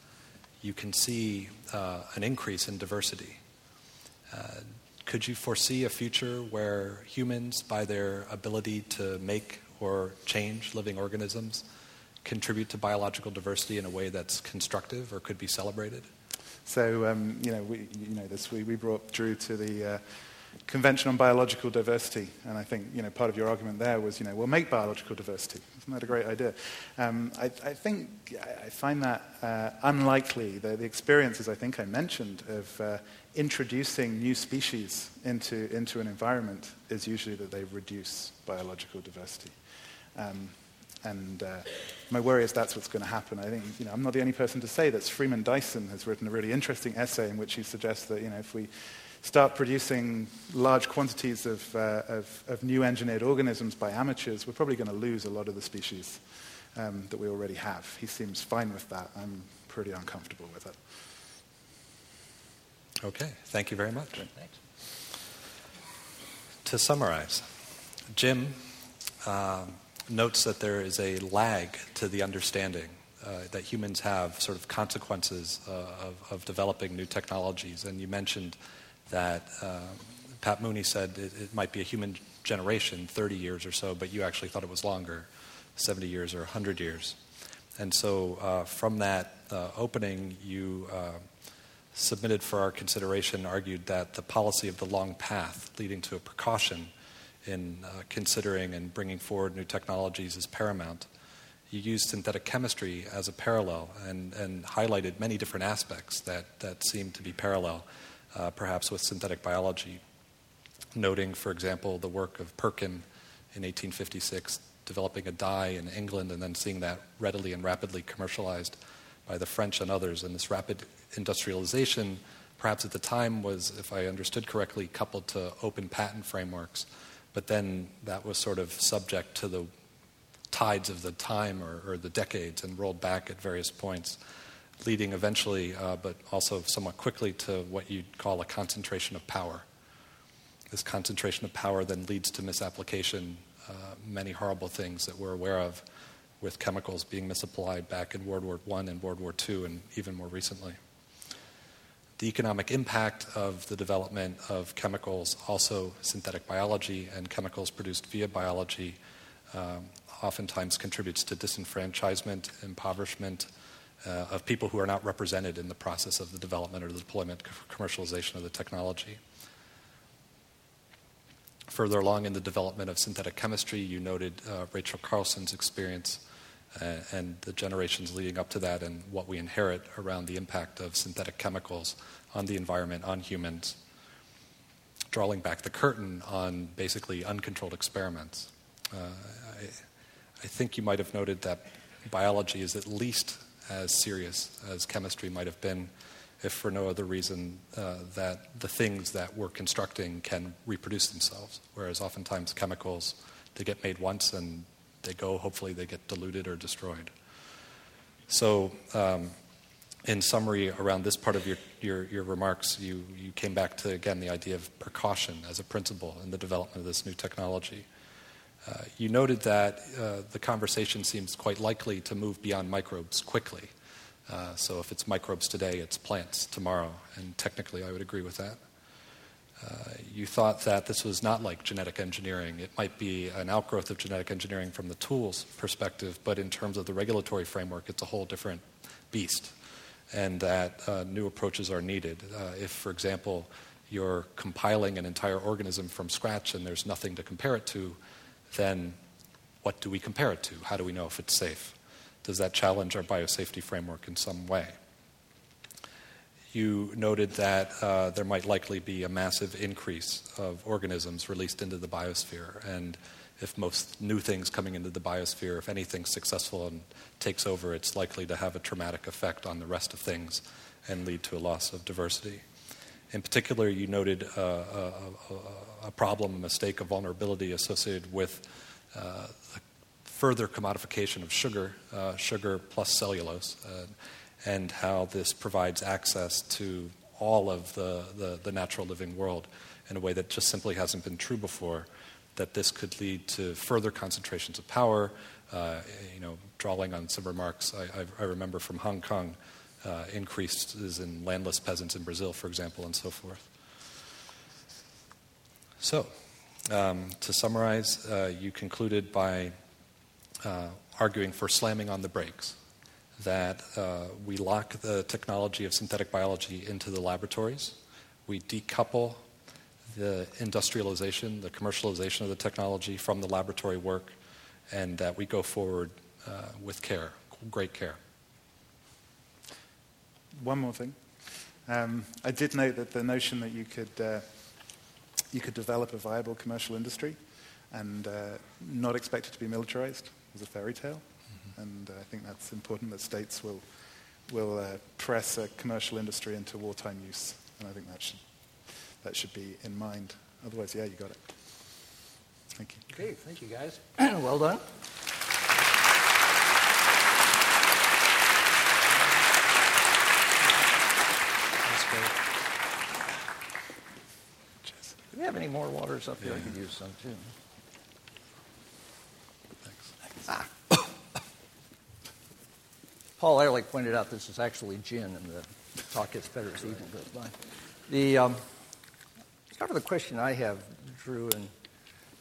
you 0.62 0.72
can 0.72 0.92
see 0.92 1.48
uh, 1.72 2.00
an 2.14 2.22
increase 2.22 2.68
in 2.68 2.78
diversity. 2.78 3.36
Uh, 4.34 4.60
could 5.06 5.26
you 5.26 5.34
foresee 5.34 5.84
a 5.84 5.88
future 5.88 6.38
where 6.38 7.00
humans, 7.06 7.62
by 7.62 7.84
their 7.84 8.26
ability 8.30 8.80
to 8.82 9.18
make 9.18 9.60
or 9.80 10.12
change 10.26 10.74
living 10.74 10.98
organisms, 10.98 11.64
contribute 12.24 12.68
to 12.70 12.78
biological 12.78 13.30
diversity 13.30 13.78
in 13.78 13.84
a 13.84 13.90
way 13.90 14.08
that's 14.08 14.40
constructive 14.40 15.12
or 15.12 15.20
could 15.20 15.38
be 15.38 15.46
celebrated? 15.46 16.02
So, 16.64 17.06
um, 17.06 17.38
you 17.42 17.52
know, 17.52 17.62
we, 17.62 17.88
you 17.98 18.14
know 18.14 18.26
this, 18.26 18.52
we, 18.52 18.62
we 18.62 18.76
brought 18.76 19.10
Drew 19.12 19.34
to 19.34 19.56
the 19.56 19.94
uh, 19.94 19.98
Convention 20.66 21.08
on 21.08 21.16
Biological 21.16 21.70
Diversity, 21.70 22.28
and 22.44 22.56
I 22.56 22.62
think 22.62 22.86
you 22.94 23.02
know 23.02 23.10
part 23.10 23.30
of 23.30 23.36
your 23.36 23.48
argument 23.48 23.78
there 23.78 24.00
was 24.00 24.20
you 24.20 24.26
know 24.26 24.34
we'll 24.34 24.46
make 24.46 24.70
biological 24.70 25.16
diversity. 25.16 25.60
Isn't 25.78 25.92
that 25.94 26.02
a 26.02 26.06
great 26.06 26.26
idea? 26.26 26.54
Um, 26.96 27.32
I, 27.40 27.46
I, 27.46 27.74
think 27.74 28.08
I 28.40 28.68
find 28.68 29.02
that 29.02 29.22
uh, 29.42 29.70
unlikely. 29.82 30.58
The, 30.58 30.76
the, 30.76 30.84
experiences 30.84 31.48
I 31.48 31.54
think 31.54 31.80
I 31.80 31.84
mentioned 31.84 32.44
of 32.48 32.80
uh, 32.80 32.98
introducing 33.34 34.20
new 34.20 34.34
species 34.34 35.10
into 35.24 35.74
into 35.74 36.00
an 36.00 36.06
environment 36.06 36.70
is 36.88 37.06
usually 37.06 37.36
that 37.36 37.50
they 37.50 37.64
reduce 37.64 38.32
biological 38.46 39.00
diversity. 39.00 39.50
Um, 40.16 40.50
and 41.04 41.42
uh, 41.42 41.56
my 42.10 42.20
worry 42.20 42.44
is 42.44 42.52
that's 42.52 42.76
what's 42.76 42.88
going 42.88 43.02
to 43.02 43.08
happen. 43.08 43.38
I 43.38 43.44
think 43.44 43.64
you 43.78 43.86
know, 43.86 43.92
I'm 43.92 44.02
not 44.02 44.12
the 44.12 44.20
only 44.20 44.32
person 44.32 44.60
to 44.60 44.68
say 44.68 44.90
this. 44.90 45.08
Freeman 45.08 45.42
Dyson 45.42 45.88
has 45.88 46.06
written 46.06 46.26
a 46.26 46.30
really 46.30 46.52
interesting 46.52 46.94
essay 46.96 47.30
in 47.30 47.36
which 47.36 47.54
he 47.54 47.62
suggests 47.62 48.06
that 48.06 48.22
you 48.22 48.30
know, 48.30 48.36
if 48.36 48.54
we 48.54 48.68
start 49.22 49.54
producing 49.54 50.26
large 50.54 50.88
quantities 50.88 51.46
of, 51.46 51.76
uh, 51.76 52.02
of, 52.08 52.44
of, 52.48 52.62
new 52.62 52.82
engineered 52.82 53.22
organisms 53.22 53.74
by 53.74 53.90
amateurs, 53.90 54.46
we're 54.46 54.52
probably 54.52 54.76
going 54.76 54.88
to 54.88 54.94
lose 54.94 55.26
a 55.26 55.30
lot 55.30 55.46
of 55.46 55.54
the 55.54 55.60
species 55.60 56.20
um, 56.76 57.06
that 57.10 57.18
we 57.18 57.28
already 57.28 57.54
have. 57.54 57.96
He 58.00 58.06
seems 58.06 58.42
fine 58.42 58.72
with 58.72 58.88
that. 58.88 59.10
I'm 59.16 59.42
pretty 59.68 59.90
uncomfortable 59.90 60.48
with 60.54 60.66
it. 60.66 60.74
Okay, 63.04 63.30
thank 63.46 63.70
you 63.70 63.76
very 63.76 63.92
much. 63.92 64.08
Thanks. 64.08 64.58
To 66.66 66.78
summarize, 66.78 67.42
Jim 68.14 68.54
um, 69.26 69.72
notes 70.10 70.44
that 70.44 70.60
there 70.60 70.80
is 70.80 70.98
a 70.98 71.18
lag 71.18 71.78
to 71.94 72.08
the 72.08 72.22
understanding 72.22 72.88
uh, 73.24 73.40
that 73.52 73.62
humans 73.62 74.00
have, 74.00 74.40
sort 74.40 74.56
of 74.56 74.68
consequences 74.68 75.60
uh, 75.68 75.72
of, 76.06 76.14
of 76.30 76.44
developing 76.44 76.96
new 76.96 77.06
technologies. 77.06 77.84
And 77.84 78.00
you 78.00 78.08
mentioned 78.08 78.56
that 79.10 79.48
uh, 79.62 79.80
Pat 80.40 80.62
Mooney 80.62 80.82
said 80.82 81.18
it, 81.18 81.32
it, 81.40 81.54
might 81.54 81.72
be 81.72 81.80
a 81.80 81.84
human 81.84 82.16
generation, 82.44 83.06
30 83.06 83.36
years 83.36 83.66
or 83.66 83.72
so, 83.72 83.94
but 83.94 84.12
you 84.12 84.22
actually 84.22 84.48
thought 84.48 84.62
it 84.62 84.70
was 84.70 84.84
longer, 84.84 85.26
70 85.76 86.06
years 86.06 86.34
or 86.34 86.38
100 86.38 86.80
years. 86.80 87.14
And 87.78 87.92
so 87.92 88.38
uh, 88.40 88.64
from 88.64 88.98
that 88.98 89.34
uh, 89.50 89.68
opening, 89.76 90.36
you 90.42 90.88
uh, 90.92 91.12
submitted 91.94 92.42
for 92.42 92.60
our 92.60 92.70
consideration 92.70 93.44
argued 93.44 93.86
that 93.86 94.14
the 94.14 94.22
policy 94.22 94.68
of 94.68 94.78
the 94.78 94.86
long 94.86 95.14
path 95.14 95.70
leading 95.78 96.00
to 96.02 96.16
a 96.16 96.18
precaution 96.18 96.88
in 97.46 97.78
uh, 97.84 98.02
considering 98.08 98.74
and 98.74 98.92
bringing 98.92 99.18
forward 99.18 99.56
new 99.56 99.64
technologies 99.64 100.36
is 100.36 100.46
paramount. 100.46 101.06
You 101.70 101.80
used 101.80 102.08
synthetic 102.08 102.44
chemistry 102.44 103.06
as 103.12 103.28
a 103.28 103.32
parallel 103.32 103.90
and, 104.06 104.34
and 104.34 104.64
highlighted 104.64 105.20
many 105.20 105.38
different 105.38 105.64
aspects 105.64 106.20
that, 106.20 106.58
that 106.60 106.84
seem 106.84 107.12
to 107.12 107.22
be 107.22 107.32
parallel 107.32 107.84
uh, 108.36 108.50
perhaps 108.50 108.90
with 108.90 109.00
synthetic 109.00 109.42
biology, 109.42 110.00
noting, 110.94 111.34
for 111.34 111.50
example, 111.50 111.98
the 111.98 112.08
work 112.08 112.40
of 112.40 112.56
Perkin 112.56 113.02
in 113.54 113.62
1856, 113.62 114.60
developing 114.84 115.26
a 115.26 115.32
dye 115.32 115.68
in 115.68 115.88
England 115.88 116.30
and 116.30 116.42
then 116.42 116.54
seeing 116.54 116.80
that 116.80 117.00
readily 117.18 117.52
and 117.52 117.64
rapidly 117.64 118.02
commercialized 118.02 118.76
by 119.26 119.38
the 119.38 119.46
French 119.46 119.80
and 119.80 119.90
others. 119.90 120.22
And 120.22 120.34
this 120.34 120.50
rapid 120.50 120.84
industrialization, 121.16 122.18
perhaps 122.58 122.84
at 122.84 122.92
the 122.92 122.98
time, 122.98 123.42
was, 123.42 123.72
if 123.78 123.92
I 123.92 124.06
understood 124.06 124.46
correctly, 124.46 124.88
coupled 124.92 125.26
to 125.28 125.52
open 125.62 125.88
patent 125.88 126.24
frameworks. 126.24 126.86
But 127.32 127.46
then 127.46 127.88
that 128.04 128.24
was 128.24 128.38
sort 128.38 128.58
of 128.58 128.72
subject 128.72 129.36
to 129.36 129.48
the 129.48 129.66
tides 130.50 130.90
of 130.90 131.02
the 131.02 131.12
time 131.12 131.62
or, 131.62 131.80
or 131.86 131.96
the 131.96 132.08
decades 132.08 132.64
and 132.64 132.78
rolled 132.78 133.00
back 133.00 133.30
at 133.30 133.40
various 133.40 133.70
points 133.70 134.18
leading 134.86 135.12
eventually, 135.12 135.74
uh, 135.74 135.96
but 135.96 136.16
also 136.32 136.62
somewhat 136.62 136.96
quickly, 136.96 137.32
to 137.32 137.62
what 137.64 137.90
you'd 137.90 138.18
call 138.18 138.40
a 138.40 138.44
concentration 138.44 139.16
of 139.16 139.26
power. 139.26 139.62
This 140.70 140.82
concentration 140.82 141.44
of 141.44 141.52
power 141.52 141.84
then 141.84 142.06
leads 142.06 142.30
to 142.32 142.42
misapplication, 142.42 143.36
uh, 143.68 143.72
many 144.06 144.32
horrible 144.32 144.68
things 144.68 145.06
that 145.06 145.18
we're 145.18 145.32
aware 145.32 145.58
of, 145.58 145.82
with 146.40 146.58
chemicals 146.58 147.04
being 147.04 147.28
misapplied 147.28 147.88
back 147.88 148.14
in 148.14 148.24
World 148.24 148.44
War 148.44 148.60
I 148.72 148.80
and 148.80 149.02
World 149.02 149.20
War 149.20 149.34
II, 149.48 149.64
and 149.66 149.82
even 149.96 150.14
more 150.14 150.28
recently. 150.28 150.72
The 152.20 152.28
economic 152.28 152.70
impact 152.70 153.26
of 153.34 153.66
the 153.68 153.76
development 153.76 154.36
of 154.50 154.74
chemicals, 154.74 155.38
also 155.48 155.94
synthetic 156.02 156.46
biology 156.46 157.08
and 157.16 157.30
chemicals 157.30 157.70
produced 157.70 158.04
via 158.08 158.28
biology, 158.28 158.96
um, 159.54 159.86
oftentimes 160.22 160.76
contributes 160.76 161.24
to 161.24 161.34
disenfranchisement, 161.34 162.62
impoverishment, 162.62 163.46
uh, 164.04 164.26
of 164.30 164.44
people 164.44 164.68
who 164.68 164.78
are 164.78 164.86
not 164.86 165.02
represented 165.02 165.56
in 165.56 165.68
the 165.68 165.74
process 165.74 166.20
of 166.20 166.30
the 166.32 166.38
development 166.38 166.84
or 166.84 166.92
the 166.92 166.98
deployment, 166.98 167.42
commercialization 167.70 168.34
of 168.34 168.42
the 168.42 168.50
technology. 168.50 169.16
Further 171.68 172.00
along 172.00 172.26
in 172.26 172.34
the 172.34 172.40
development 172.40 172.90
of 172.90 172.98
synthetic 172.98 173.34
chemistry, 173.34 173.80
you 173.80 173.98
noted 173.98 174.34
uh, 174.46 174.66
Rachel 174.74 175.00
Carson's 175.02 175.54
experience 175.54 176.20
and 176.78 177.36
the 177.42 177.52
generations 177.52 178.14
leading 178.14 178.38
up 178.38 178.48
to 178.50 178.58
that 178.60 178.82
and 178.82 179.02
what 179.10 179.26
we 179.28 179.38
inherit 179.38 179.82
around 179.98 180.26
the 180.26 180.36
impact 180.36 180.80
of 180.80 180.96
synthetic 180.96 181.38
chemicals 181.38 181.96
on 182.34 182.46
the 182.46 182.56
environment, 182.56 183.04
on 183.04 183.20
humans, 183.20 183.76
drawing 185.10 185.40
back 185.40 185.62
the 185.62 185.70
curtain 185.70 186.22
on 186.26 186.68
basically 186.76 187.24
uncontrolled 187.24 187.74
experiments. 187.74 188.50
Uh, 188.92 189.08
I, 189.60 189.64
I 189.64 190.46
think 190.46 190.76
you 190.76 190.82
might 190.82 190.98
have 190.98 191.12
noted 191.12 191.42
that 191.42 191.66
biology 192.10 192.60
is 192.60 192.76
at 192.76 192.86
least 192.86 193.38
as 193.68 193.94
serious 193.94 194.58
as 194.68 194.86
chemistry 194.86 195.28
might 195.28 195.46
have 195.46 195.60
been 195.60 195.88
if 196.42 196.52
for 196.52 196.70
no 196.70 196.88
other 196.88 197.04
reason 197.04 197.58
uh, 197.76 197.96
that 198.14 198.58
the 198.60 198.68
things 198.68 199.12
that 199.12 199.36
we're 199.36 199.48
constructing 199.48 200.20
can 200.22 200.54
reproduce 200.66 201.08
themselves. 201.08 201.60
Whereas 201.74 202.00
oftentimes 202.00 202.52
chemicals, 202.54 203.14
they 203.56 203.64
get 203.64 203.82
made 203.84 203.98
once 203.98 204.32
and 204.32 204.64
they 205.02 205.14
go, 205.14 205.38
hopefully, 205.38 205.72
they 205.72 205.86
get 205.86 206.06
diluted 206.08 206.46
or 206.46 206.56
destroyed. 206.56 207.10
So, 208.28 208.72
um, 208.94 209.30
in 210.04 210.22
summary, 210.22 210.70
around 210.70 211.04
this 211.04 211.16
part 211.16 211.36
of 211.36 211.46
your, 211.46 211.58
your, 211.80 212.04
your, 212.04 212.22
remarks, 212.22 212.78
you, 212.80 213.04
you 213.18 213.32
came 213.32 213.54
back 213.54 213.76
to, 213.78 213.90
again, 213.90 214.20
the 214.20 214.30
idea 214.30 214.54
of 214.54 214.78
precaution 214.78 215.38
as 215.48 215.58
a 215.58 215.64
principle 215.64 216.16
in 216.22 216.30
the 216.30 216.38
development 216.38 216.78
of 216.78 216.84
this 216.84 217.04
new 217.04 217.12
technology. 217.12 217.84
Uh, 218.68 218.82
you 218.98 219.08
noted 219.08 219.40
that 219.40 219.80
uh, 219.98 220.18
the 220.32 220.38
conversation 220.38 221.04
seems 221.04 221.34
quite 221.34 221.60
likely 221.60 222.00
to 222.00 222.14
move 222.14 222.40
beyond 222.42 222.70
microbes 222.70 223.20
quickly. 223.20 223.68
Uh, 224.30 224.54
so 224.54 224.78
if 224.78 224.92
it's 224.92 225.08
microbes 225.08 225.48
today, 225.48 225.78
it's 225.78 225.98
plants 225.98 226.46
tomorrow. 226.46 226.92
And 227.16 227.36
technically, 227.36 227.82
I 227.82 227.90
would 227.90 228.02
agree 228.02 228.22
with 228.22 228.36
that. 228.36 228.56
Uh, 229.64 229.74
you 230.12 230.26
thought 230.26 230.62
that 230.62 230.86
this 230.86 231.04
was 231.04 231.22
not 231.22 231.42
like 231.42 231.62
genetic 231.62 232.00
engineering. 232.00 232.60
It 232.60 232.70
might 232.78 232.98
be 232.98 233.28
an 233.28 233.50
outgrowth 233.50 233.90
of 233.90 233.98
genetic 233.98 234.30
engineering 234.30 234.70
from 234.70 234.88
the 234.88 234.94
tools 234.96 235.44
perspective, 235.58 236.18
but 236.24 236.38
in 236.38 236.48
terms 236.48 236.76
of 236.76 236.86
the 236.86 236.94
regulatory 236.94 237.44
framework, 237.44 237.88
it's 237.88 238.02
a 238.02 238.06
whole 238.06 238.24
different 238.24 238.62
beast, 239.10 239.52
and 240.12 240.40
that 240.40 240.88
uh, 240.88 241.04
new 241.04 241.26
approaches 241.26 241.70
are 241.70 241.82
needed. 241.82 242.22
Uh, 242.34 242.52
if, 242.58 242.70
for 242.70 242.90
example, 242.90 243.48
you're 243.90 244.26
compiling 244.36 244.96
an 244.98 245.04
entire 245.04 245.38
organism 245.38 245.88
from 245.88 246.08
scratch 246.08 246.54
and 246.54 246.66
there's 246.66 246.86
nothing 246.86 247.16
to 247.16 247.22
compare 247.22 247.56
it 247.56 247.66
to, 247.66 247.96
then 248.56 248.94
what 249.62 249.80
do 249.80 249.90
we 249.90 249.98
compare 249.98 250.32
it 250.32 250.42
to? 250.44 250.54
How 250.62 250.76
do 250.76 250.84
we 250.84 250.92
know 250.92 251.06
if 251.06 251.18
it's 251.18 251.36
safe? 251.36 251.74
Does 252.22 252.38
that 252.38 252.52
challenge 252.52 252.96
our 252.96 253.02
biosafety 253.02 253.62
framework 253.62 254.08
in 254.08 254.16
some 254.16 254.46
way? 254.46 254.68
You 256.52 256.92
noted 256.96 257.30
that 257.32 257.72
uh, 257.80 258.10
there 258.10 258.24
might 258.24 258.44
likely 258.44 258.80
be 258.80 259.04
a 259.04 259.08
massive 259.08 259.60
increase 259.62 260.32
of 260.36 260.62
organisms 260.66 261.28
released 261.28 261.62
into 261.62 261.76
the 261.76 261.86
biosphere, 261.86 262.64
and 262.66 262.96
if 263.40 263.56
most 263.56 264.00
new 264.00 264.18
things 264.18 264.50
coming 264.50 264.74
into 264.74 264.90
the 264.90 265.00
biosphere, 265.00 265.58
if 265.58 265.68
anything's 265.68 266.10
successful 266.10 266.66
and 266.66 266.80
takes 267.20 267.46
over, 267.46 267.74
it's 267.74 267.96
likely 267.96 268.26
to 268.26 268.36
have 268.36 268.56
a 268.56 268.58
traumatic 268.58 269.06
effect 269.06 269.46
on 269.46 269.60
the 269.60 269.66
rest 269.66 269.92
of 269.92 270.00
things 270.00 270.42
and 270.88 271.06
lead 271.06 271.22
to 271.22 271.36
a 271.36 271.38
loss 271.38 271.72
of 271.72 271.84
diversity. 271.84 272.40
In 273.12 273.22
particular, 273.22 273.68
you 273.68 273.86
noted 273.86 274.24
uh, 274.36 274.40
a, 274.40 275.86
a, 275.86 275.90
problem, 275.90 276.34
a 276.34 276.38
mistake, 276.38 276.80
a 276.80 276.84
vulnerability 276.84 277.52
associated 277.52 278.12
with 278.12 278.46
uh, 278.94 279.26
further 280.04 280.46
commodification 280.46 281.22
of 281.22 281.32
sugar, 281.32 281.74
uh, 281.92 282.14
sugar 282.16 282.58
plus 282.58 282.92
cellulose, 282.92 283.56
uh, 283.66 283.86
and 284.46 284.70
how 284.70 285.06
this 285.06 285.32
provides 285.32 285.82
access 285.82 286.42
to 286.42 286.90
all 287.18 287.50
of 287.50 287.74
the, 287.74 288.02
the, 288.16 288.40
the, 288.42 288.52
natural 288.52 288.86
living 288.86 289.16
world 289.16 289.46
in 289.90 289.96
a 289.96 290.00
way 290.00 290.12
that 290.14 290.30
just 290.30 290.48
simply 290.48 290.74
hasn't 290.74 291.04
been 291.04 291.18
true 291.18 291.36
before. 291.36 291.86
That 292.36 292.54
this 292.54 292.70
could 292.70 292.98
lead 293.00 293.28
to 293.28 293.54
further 293.54 293.90
concentrations 293.90 294.58
of 294.58 294.66
power. 294.66 295.10
Uh, 295.52 295.80
you 296.14 296.20
know, 296.20 296.38
drawing 296.58 296.94
on 296.94 297.08
some 297.08 297.24
remarks 297.24 297.74
I, 297.74 298.00
I, 298.00 298.06
I 298.20 298.22
remember 298.22 298.60
from 298.60 298.78
Hong 298.78 299.00
Kong 299.00 299.34
uh, 299.84 300.04
increases 300.12 301.00
in 301.00 301.24
landless 301.24 301.58
peasants 301.58 301.96
in 301.96 302.02
Brazil, 302.02 302.32
for 302.32 302.46
example, 302.46 302.84
and 302.84 302.94
so 302.94 303.10
forth. 303.10 303.46
So, 305.80 306.06
um, 306.70 307.10
to 307.20 307.32
summarize, 307.32 308.06
uh, 308.06 308.32
you 308.38 308.50
concluded 308.52 309.12
by 309.12 309.52
uh, 310.44 310.68
arguing 310.98 311.32
for 311.32 311.48
slamming 311.48 311.88
on 311.88 312.02
the 312.02 312.08
brakes, 312.08 312.54
that 313.24 313.62
uh, 313.76 314.04
we 314.24 314.36
lock 314.36 314.74
the 314.80 315.02
technology 315.04 315.64
of 315.64 315.74
synthetic 315.74 316.10
biology 316.10 316.64
into 316.68 316.90
the 316.90 317.00
laboratories, 317.00 317.74
we 318.26 318.40
decouple 318.40 319.14
the 319.96 320.26
industrialization, 320.38 321.40
the 321.40 321.50
commercialization 321.50 322.22
of 322.22 322.28
the 322.28 322.36
technology 322.36 322.96
from 322.96 323.20
the 323.20 323.28
laboratory 323.28 323.76
work, 323.76 324.12
and 324.72 324.96
that 324.98 325.16
we 325.16 325.26
go 325.26 325.42
forward 325.42 325.90
uh, 326.26 326.44
with 326.62 326.80
care, 326.80 327.12
great 327.50 327.72
care 327.72 327.96
one 330.42 330.58
more 330.58 330.72
thing. 330.72 330.94
Um, 331.68 332.04
I 332.24 332.30
did 332.30 332.54
note 332.54 332.76
that 332.76 332.90
the 332.92 333.04
notion 333.04 333.40
that 333.40 333.52
you 333.52 333.64
could, 333.64 333.88
uh, 334.00 334.20
you 335.32 335.40
could 335.40 335.54
develop 335.54 335.92
a 335.92 335.96
viable 335.96 336.34
commercial 336.34 336.76
industry 336.76 337.16
and 337.72 338.06
uh, 338.08 338.38
not 338.72 338.96
expect 338.96 339.28
it 339.28 339.32
to 339.32 339.38
be 339.38 339.46
militarized 339.46 340.08
was 340.32 340.42
a 340.42 340.46
fairy 340.46 340.74
tale. 340.74 341.00
And 341.60 341.90
uh, 341.90 342.00
I 342.00 342.04
think 342.04 342.26
that's 342.26 342.52
important 342.52 342.90
that 342.90 343.00
states 343.00 343.44
will, 343.44 343.60
will 344.32 344.58
uh, 344.58 344.78
press 344.98 345.38
a 345.38 345.48
commercial 345.56 345.98
industry 345.98 346.34
into 346.34 346.58
wartime 346.58 346.96
use. 347.06 347.34
And 347.58 347.68
I 347.68 347.72
think 347.72 347.88
that 347.90 348.00
should, 348.00 348.18
that 349.04 349.14
should 349.14 349.32
be 349.34 349.56
in 349.64 349.78
mind. 349.78 350.14
Otherwise, 350.46 350.74
yeah, 350.74 350.84
you 350.84 350.92
got 350.92 351.10
it. 351.10 351.18
Thank 352.50 352.74
you. 352.74 353.04
Okay, 353.04 353.14
thank 353.14 353.42
you 353.42 353.48
guys. 353.48 353.80
well 353.98 354.38
done. 354.38 354.58
Do 365.12 365.18
we 365.18 365.24
have 365.24 365.36
any 365.36 365.48
more 365.48 365.68
waters 365.68 366.08
up 366.08 366.22
here? 366.22 366.32
Yeah. 366.32 366.38
I 366.38 366.40
could 366.40 366.56
use 366.56 366.70
some 366.72 366.88
too. 367.02 367.14
Thanks. 369.62 369.92
Ah. 370.28 370.46
Paul 373.20 373.38
Ehrlich 373.42 373.70
pointed 373.70 373.94
out 373.94 374.10
this 374.10 374.30
is 374.30 374.38
actually 374.38 374.78
gin, 374.78 375.02
and 375.04 375.26
the 375.26 375.82
talk 375.92 376.10
gets 376.10 376.26
better 376.28 376.50
as 376.54 376.62
the 376.62 376.68
evening 376.68 376.88
goes 376.90 377.04
by. 377.08 377.26
The 377.90 378.16
um, 378.16 378.36
start 379.52 379.70
with 379.70 379.82
the 379.82 379.86
question 379.86 380.18
I 380.18 380.32
have, 380.32 380.56
Drew, 381.04 381.28
and 381.34 381.46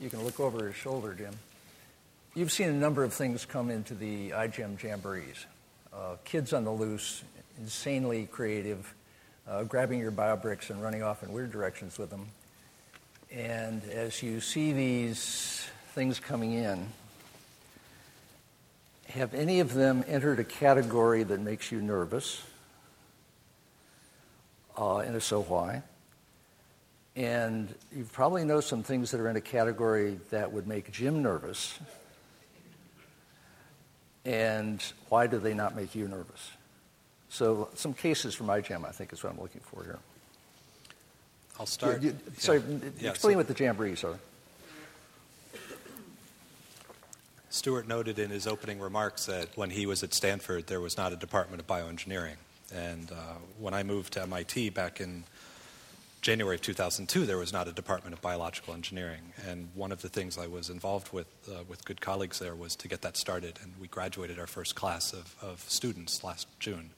you 0.01 0.09
can 0.09 0.25
look 0.25 0.41
over 0.41 0.67
his 0.67 0.75
shoulder, 0.75 1.13
Jim. 1.13 1.33
You've 2.35 2.51
seen 2.51 2.67
a 2.67 2.73
number 2.73 3.05
of 3.05 3.13
things 3.13 3.45
come 3.45 3.69
into 3.69 3.95
the 3.95 4.31
iGEM 4.31 4.77
jamborees. 4.77 5.45
Uh, 5.93 6.17
kids 6.25 6.51
on 6.51 6.65
the 6.65 6.71
loose, 6.71 7.23
insanely 7.57 8.27
creative, 8.29 8.93
uh, 9.47 9.63
grabbing 9.63 9.99
your 9.99 10.11
biobricks 10.11 10.69
and 10.69 10.83
running 10.83 11.01
off 11.01 11.23
in 11.23 11.31
weird 11.31 11.53
directions 11.53 11.97
with 11.97 12.09
them. 12.09 12.27
And 13.31 13.81
as 13.85 14.21
you 14.21 14.41
see 14.41 14.73
these 14.73 15.65
things 15.95 16.19
coming 16.19 16.55
in, 16.55 16.89
have 19.09 19.33
any 19.33 19.59
of 19.59 19.73
them 19.73 20.03
entered 20.07 20.39
a 20.39 20.43
category 20.43 21.23
that 21.23 21.39
makes 21.39 21.71
you 21.71 21.81
nervous? 21.81 22.43
Uh, 24.77 24.97
and 24.97 25.15
if 25.15 25.23
so, 25.23 25.41
why? 25.41 25.83
And 27.15 27.73
you 27.95 28.05
probably 28.13 28.45
know 28.45 28.61
some 28.61 28.83
things 28.83 29.11
that 29.11 29.19
are 29.19 29.29
in 29.29 29.35
a 29.35 29.41
category 29.41 30.19
that 30.29 30.51
would 30.51 30.67
make 30.67 30.91
Jim 30.91 31.21
nervous. 31.21 31.77
And 34.25 34.81
why 35.09 35.27
do 35.27 35.39
they 35.39 35.53
not 35.53 35.75
make 35.75 35.95
you 35.95 36.07
nervous? 36.07 36.51
So, 37.29 37.69
some 37.75 37.93
cases 37.93 38.35
from 38.35 38.47
iGEM, 38.47 38.85
I 38.85 38.91
think, 38.91 39.11
is 39.11 39.23
what 39.23 39.33
I'm 39.33 39.39
looking 39.39 39.61
for 39.61 39.83
here. 39.83 39.99
I'll 41.59 41.65
start. 41.65 42.01
You, 42.01 42.09
you, 42.09 42.17
sorry, 42.37 42.63
yeah. 42.99 43.09
explain 43.09 43.33
so, 43.33 43.37
what 43.37 43.47
the 43.47 43.53
jamborees 43.53 44.03
are. 44.03 44.17
Stewart 47.49 47.87
noted 47.87 48.19
in 48.19 48.29
his 48.29 48.45
opening 48.45 48.79
remarks 48.79 49.25
that 49.25 49.49
when 49.55 49.71
he 49.71 49.87
was 49.87 50.03
at 50.03 50.13
Stanford, 50.13 50.67
there 50.67 50.79
was 50.79 50.97
not 50.97 51.13
a 51.13 51.15
department 51.15 51.59
of 51.59 51.67
bioengineering. 51.67 52.35
And 52.73 53.11
uh, 53.11 53.15
when 53.57 53.73
I 53.73 53.81
moved 53.81 54.13
to 54.13 54.21
MIT 54.21 54.69
back 54.69 55.01
in 55.01 55.23
January 56.21 56.55
of 56.55 56.61
2002, 56.61 57.25
there 57.25 57.37
was 57.37 57.51
not 57.51 57.67
a 57.67 57.71
department 57.71 58.13
of 58.13 58.21
biological 58.21 58.75
engineering. 58.75 59.33
And 59.47 59.69
one 59.73 59.91
of 59.91 60.03
the 60.03 60.09
things 60.09 60.37
I 60.37 60.45
was 60.45 60.69
involved 60.69 61.11
with, 61.11 61.27
uh, 61.49 61.63
with 61.67 61.83
good 61.85 62.01
colleagues 62.01 62.37
there, 62.37 62.53
was 62.53 62.75
to 62.77 62.87
get 62.87 63.01
that 63.01 63.17
started. 63.17 63.57
And 63.63 63.73
we 63.81 63.87
graduated 63.87 64.37
our 64.37 64.47
first 64.47 64.75
class 64.75 65.11
of, 65.11 65.35
of 65.41 65.61
students 65.67 66.23
last 66.23 66.47
June. 66.59 66.91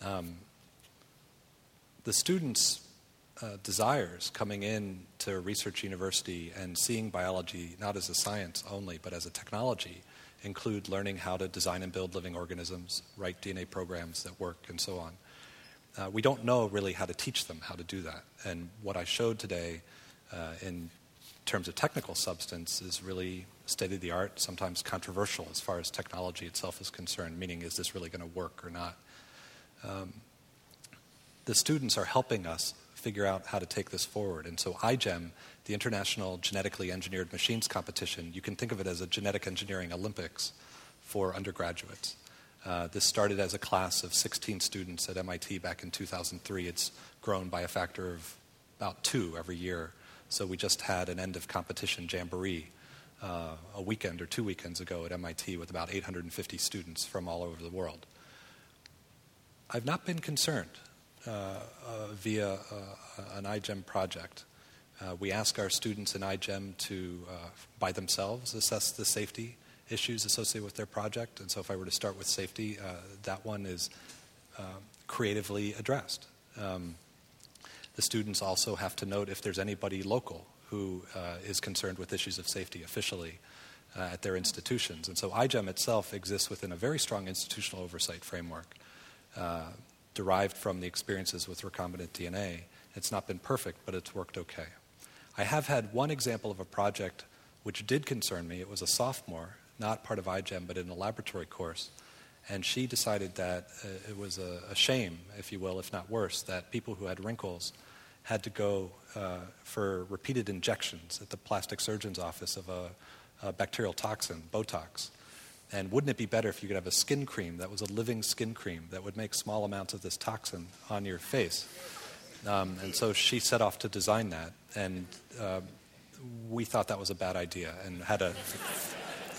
Um, 0.00 0.36
the 2.04 2.14
students 2.14 2.85
uh, 3.42 3.56
desires 3.62 4.30
coming 4.32 4.62
in 4.62 5.00
to 5.18 5.34
a 5.34 5.40
research 5.40 5.82
university 5.82 6.52
and 6.56 6.76
seeing 6.76 7.10
biology 7.10 7.76
not 7.80 7.96
as 7.96 8.08
a 8.08 8.14
science 8.14 8.64
only, 8.70 8.98
but 9.02 9.12
as 9.12 9.26
a 9.26 9.30
technology 9.30 10.02
include 10.42 10.88
learning 10.88 11.18
how 11.18 11.36
to 11.36 11.48
design 11.48 11.82
and 11.82 11.92
build 11.92 12.14
living 12.14 12.36
organisms, 12.36 13.02
write 13.16 13.40
DNA 13.40 13.68
programs 13.68 14.22
that 14.22 14.38
work, 14.38 14.56
and 14.68 14.80
so 14.80 14.98
on. 14.98 15.12
Uh, 15.98 16.10
we 16.10 16.22
don't 16.22 16.44
know 16.44 16.66
really 16.66 16.92
how 16.92 17.06
to 17.06 17.14
teach 17.14 17.46
them 17.46 17.60
how 17.62 17.74
to 17.74 17.84
do 17.84 18.02
that. 18.02 18.22
And 18.44 18.68
what 18.82 18.96
I 18.96 19.04
showed 19.04 19.38
today 19.38 19.82
uh, 20.32 20.52
in 20.62 20.90
terms 21.46 21.68
of 21.68 21.74
technical 21.74 22.14
substance 22.14 22.82
is 22.82 23.02
really 23.02 23.46
state 23.66 23.92
of 23.92 24.00
the 24.00 24.10
art, 24.10 24.38
sometimes 24.40 24.82
controversial 24.82 25.48
as 25.50 25.60
far 25.60 25.78
as 25.78 25.90
technology 25.90 26.46
itself 26.46 26.80
is 26.80 26.90
concerned, 26.90 27.38
meaning 27.38 27.62
is 27.62 27.74
this 27.74 27.94
really 27.94 28.08
going 28.10 28.20
to 28.20 28.38
work 28.38 28.64
or 28.64 28.70
not? 28.70 28.96
Um, 29.84 30.12
the 31.46 31.54
students 31.54 31.96
are 31.96 32.04
helping 32.04 32.46
us 32.46 32.74
figure 32.96 33.26
out 33.26 33.46
how 33.46 33.58
to 33.58 33.66
take 33.66 33.90
this 33.90 34.04
forward. 34.04 34.46
And 34.46 34.58
so 34.58 34.72
iGEM, 34.72 35.30
the 35.66 35.74
International 35.74 36.38
Genetically 36.38 36.90
Engineered 36.90 37.30
Machines 37.30 37.68
Competition, 37.68 38.32
you 38.32 38.40
can 38.40 38.56
think 38.56 38.72
of 38.72 38.80
it 38.80 38.86
as 38.86 39.00
a 39.00 39.06
genetic 39.06 39.46
engineering 39.46 39.92
Olympics 39.92 40.52
for 41.02 41.34
undergraduates. 41.36 42.16
Uh, 42.64 42.88
this 42.88 43.04
started 43.04 43.38
as 43.38 43.54
a 43.54 43.58
class 43.58 44.02
of 44.02 44.12
16 44.14 44.60
students 44.60 45.08
at 45.08 45.16
MIT 45.16 45.58
back 45.58 45.82
in 45.82 45.90
2003. 45.90 46.66
It's 46.66 46.90
grown 47.20 47.48
by 47.48 47.60
a 47.60 47.68
factor 47.68 48.14
of 48.14 48.34
about 48.80 49.04
two 49.04 49.36
every 49.38 49.56
year. 49.56 49.92
So 50.30 50.46
we 50.46 50.56
just 50.56 50.80
had 50.80 51.08
an 51.08 51.20
end 51.20 51.36
of 51.36 51.46
competition 51.46 52.08
jamboree 52.10 52.68
uh, 53.22 53.56
a 53.74 53.82
weekend 53.82 54.20
or 54.20 54.26
two 54.26 54.42
weekends 54.42 54.80
ago 54.80 55.04
at 55.04 55.12
MIT 55.12 55.58
with 55.58 55.70
about 55.70 55.94
850 55.94 56.56
students 56.56 57.04
from 57.04 57.28
all 57.28 57.42
over 57.42 57.62
the 57.62 57.70
world. 57.70 58.06
I've 59.70 59.84
not 59.84 60.06
been 60.06 60.18
concerned 60.18 60.70
via 61.26 62.52
uh, 62.54 62.58
an 63.34 63.44
iGEM 63.44 63.84
project. 63.86 64.44
we 65.20 65.32
ask 65.32 65.58
our 65.58 65.70
students 65.70 66.14
in 66.14 66.22
iGEM 66.22 66.76
to, 66.78 67.26
by 67.78 67.92
themselves, 67.92 68.54
assess 68.54 68.90
the 68.90 69.04
safety 69.04 69.56
issues 69.90 70.24
associated 70.24 70.64
with 70.64 70.76
their 70.76 70.86
project. 70.86 71.40
And 71.40 71.50
so, 71.50 71.60
if 71.60 71.70
I 71.70 71.76
were 71.76 71.84
to 71.84 71.90
start 71.90 72.16
with 72.16 72.26
safety, 72.26 72.78
that 73.24 73.44
one 73.44 73.66
is 73.66 73.90
creatively 75.06 75.74
addressed. 75.74 76.26
Um, 76.60 76.96
The 77.96 78.02
students 78.02 78.42
also 78.42 78.76
have 78.76 78.94
to 78.96 79.06
note 79.06 79.30
if 79.30 79.40
there's 79.40 79.58
anybody 79.58 80.02
local 80.02 80.46
who 80.68 81.02
uh, 81.14 81.36
is 81.48 81.60
concerned 81.60 81.98
with 81.98 82.12
issues 82.12 82.38
of 82.38 82.46
safety 82.46 82.82
officially 82.82 83.38
uh, 83.96 84.10
at 84.12 84.20
their 84.20 84.36
institutions. 84.36 85.08
And 85.08 85.16
so 85.16 85.30
iGEM 85.30 85.66
itself 85.68 86.12
exists 86.12 86.50
within 86.50 86.72
a 86.72 86.76
very 86.76 86.98
strong 86.98 87.26
institutional 87.26 87.82
oversight 87.82 88.22
framework 88.22 88.76
uh, 89.36 89.72
derived 90.16 90.56
from 90.56 90.80
the 90.80 90.86
experiences 90.88 91.46
with 91.46 91.60
recombinant 91.60 92.08
DNA. 92.08 92.62
It's 92.96 93.12
not 93.12 93.28
been 93.28 93.38
perfect, 93.38 93.78
but 93.84 93.94
it's 93.94 94.14
worked 94.14 94.36
okay. 94.38 94.66
I 95.38 95.44
have 95.44 95.66
had 95.66 95.92
one 95.92 96.10
example 96.10 96.50
of 96.50 96.58
a 96.58 96.64
project 96.64 97.24
which 97.62 97.86
did 97.86 98.06
concern 98.06 98.48
me. 98.48 98.60
It 98.60 98.68
was 98.68 98.80
a 98.80 98.86
sophomore, 98.86 99.56
not 99.78 100.02
part 100.02 100.18
of 100.18 100.24
iGEM, 100.24 100.66
but 100.66 100.78
in 100.78 100.88
a 100.88 100.94
laboratory 100.94 101.44
course. 101.44 101.90
And 102.48 102.64
she 102.64 102.86
decided 102.86 103.34
that 103.34 103.68
uh, 103.84 103.88
it 104.08 104.16
was 104.16 104.38
a, 104.38 104.60
a, 104.70 104.74
shame, 104.74 105.18
if 105.38 105.52
you 105.52 105.58
will, 105.60 105.78
if 105.78 105.92
not 105.92 106.08
worse, 106.08 106.42
that 106.42 106.70
people 106.70 106.94
who 106.94 107.06
had 107.06 107.22
wrinkles 107.22 107.72
had 108.22 108.42
to 108.44 108.50
go 108.50 108.90
uh, 109.14 109.38
for 109.64 110.04
repeated 110.04 110.48
injections 110.48 111.20
at 111.20 111.28
the 111.28 111.36
plastic 111.36 111.80
surgeon's 111.80 112.18
office 112.18 112.56
of 112.56 112.68
a, 112.68 112.88
a, 113.42 113.52
bacterial 113.52 113.92
toxin, 113.92 114.44
Botox. 114.52 115.10
And 115.72 115.90
wouldn't 115.90 116.10
it 116.10 116.16
be 116.16 116.26
better 116.26 116.48
if 116.48 116.62
you 116.62 116.68
could 116.68 116.76
have 116.76 116.86
a 116.86 116.92
skin 116.92 117.26
cream 117.26 117.58
that 117.58 117.70
was 117.70 117.80
a 117.80 117.92
living 117.92 118.22
skin 118.22 118.54
cream 118.54 118.84
that 118.90 119.02
would 119.02 119.16
make 119.16 119.34
small 119.34 119.64
amounts 119.64 119.94
of 119.94 120.02
this 120.02 120.16
toxin 120.16 120.68
on 120.88 121.04
your 121.04 121.18
face? 121.18 121.66
Um, 122.46 122.76
and 122.82 122.94
so 122.94 123.12
she 123.12 123.40
set 123.40 123.60
off 123.60 123.78
to 123.80 123.88
design 123.88 124.30
that. 124.30 124.52
And 124.76 125.06
uh, 125.40 125.60
we 126.48 126.64
thought 126.64 126.88
that 126.88 126.98
was 126.98 127.10
a 127.10 127.14
bad 127.14 127.34
idea 127.34 127.74
and 127.84 128.02
had 128.02 128.22
a, 128.22 128.32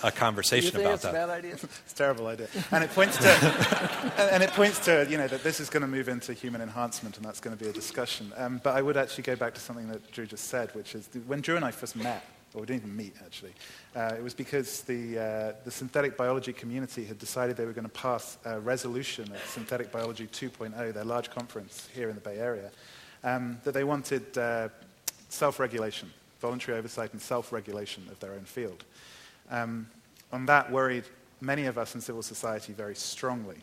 a 0.03 0.11
conversation 0.11 0.75
about 0.79 1.01
that. 1.01 1.09
a 1.09 1.13
bad 1.13 1.29
idea? 1.29 1.53
it's 1.53 1.93
a 1.93 1.95
terrible 1.95 2.27
idea. 2.27 2.47
And 2.71 2.83
it 2.83 2.89
points 2.91 3.17
to, 3.17 4.13
and 4.33 4.43
it 4.43 4.49
points 4.51 4.79
to, 4.85 5.07
you 5.09 5.17
know, 5.17 5.27
that 5.27 5.43
this 5.43 5.61
is 5.61 5.69
going 5.69 5.81
to 5.81 5.87
move 5.87 6.09
into 6.09 6.33
human 6.33 6.61
enhancement 6.61 7.15
and 7.15 7.25
that's 7.25 7.39
going 7.39 7.55
to 7.55 7.63
be 7.63 7.69
a 7.69 7.73
discussion. 7.73 8.33
Um, 8.35 8.59
but 8.61 8.75
I 8.75 8.81
would 8.81 8.97
actually 8.97 9.23
go 9.23 9.37
back 9.37 9.53
to 9.53 9.61
something 9.61 9.87
that 9.87 10.11
Drew 10.11 10.25
just 10.25 10.45
said, 10.45 10.75
which 10.75 10.93
is 10.93 11.09
when 11.25 11.39
Drew 11.39 11.55
and 11.55 11.63
I 11.63 11.71
first 11.71 11.95
met, 11.95 12.25
or 12.53 12.61
we 12.61 12.67
didn't 12.67 12.83
even 12.83 12.95
meet 12.95 13.13
actually, 13.23 13.53
uh, 13.95 14.15
it 14.17 14.23
was 14.23 14.33
because 14.33 14.81
the, 14.81 15.19
uh, 15.19 15.53
the 15.63 15.71
synthetic 15.71 16.17
biology 16.17 16.53
community 16.53 17.05
had 17.05 17.19
decided 17.19 17.57
they 17.57 17.65
were 17.65 17.73
going 17.73 17.83
to 17.83 17.89
pass 17.89 18.37
a 18.45 18.59
resolution 18.59 19.31
at 19.33 19.47
Synthetic 19.47 19.91
Biology 19.91 20.27
2.0, 20.27 20.93
their 20.93 21.03
large 21.03 21.29
conference 21.29 21.89
here 21.93 22.09
in 22.09 22.15
the 22.15 22.21
Bay 22.21 22.37
Area, 22.37 22.71
um, 23.23 23.57
that 23.63 23.73
they 23.73 23.83
wanted 23.83 24.37
uh, 24.37 24.69
self 25.29 25.59
regulation 25.59 26.11
voluntary 26.39 26.77
oversight 26.77 27.13
and 27.13 27.21
self 27.21 27.51
regulation 27.51 28.03
of 28.11 28.19
their 28.19 28.33
own 28.33 28.43
field. 28.43 28.83
Um, 29.49 29.87
and 30.31 30.47
that 30.47 30.71
worried 30.71 31.05
many 31.41 31.65
of 31.65 31.77
us 31.77 31.95
in 31.95 32.01
civil 32.01 32.21
society 32.21 32.73
very 32.73 32.95
strongly. 32.95 33.57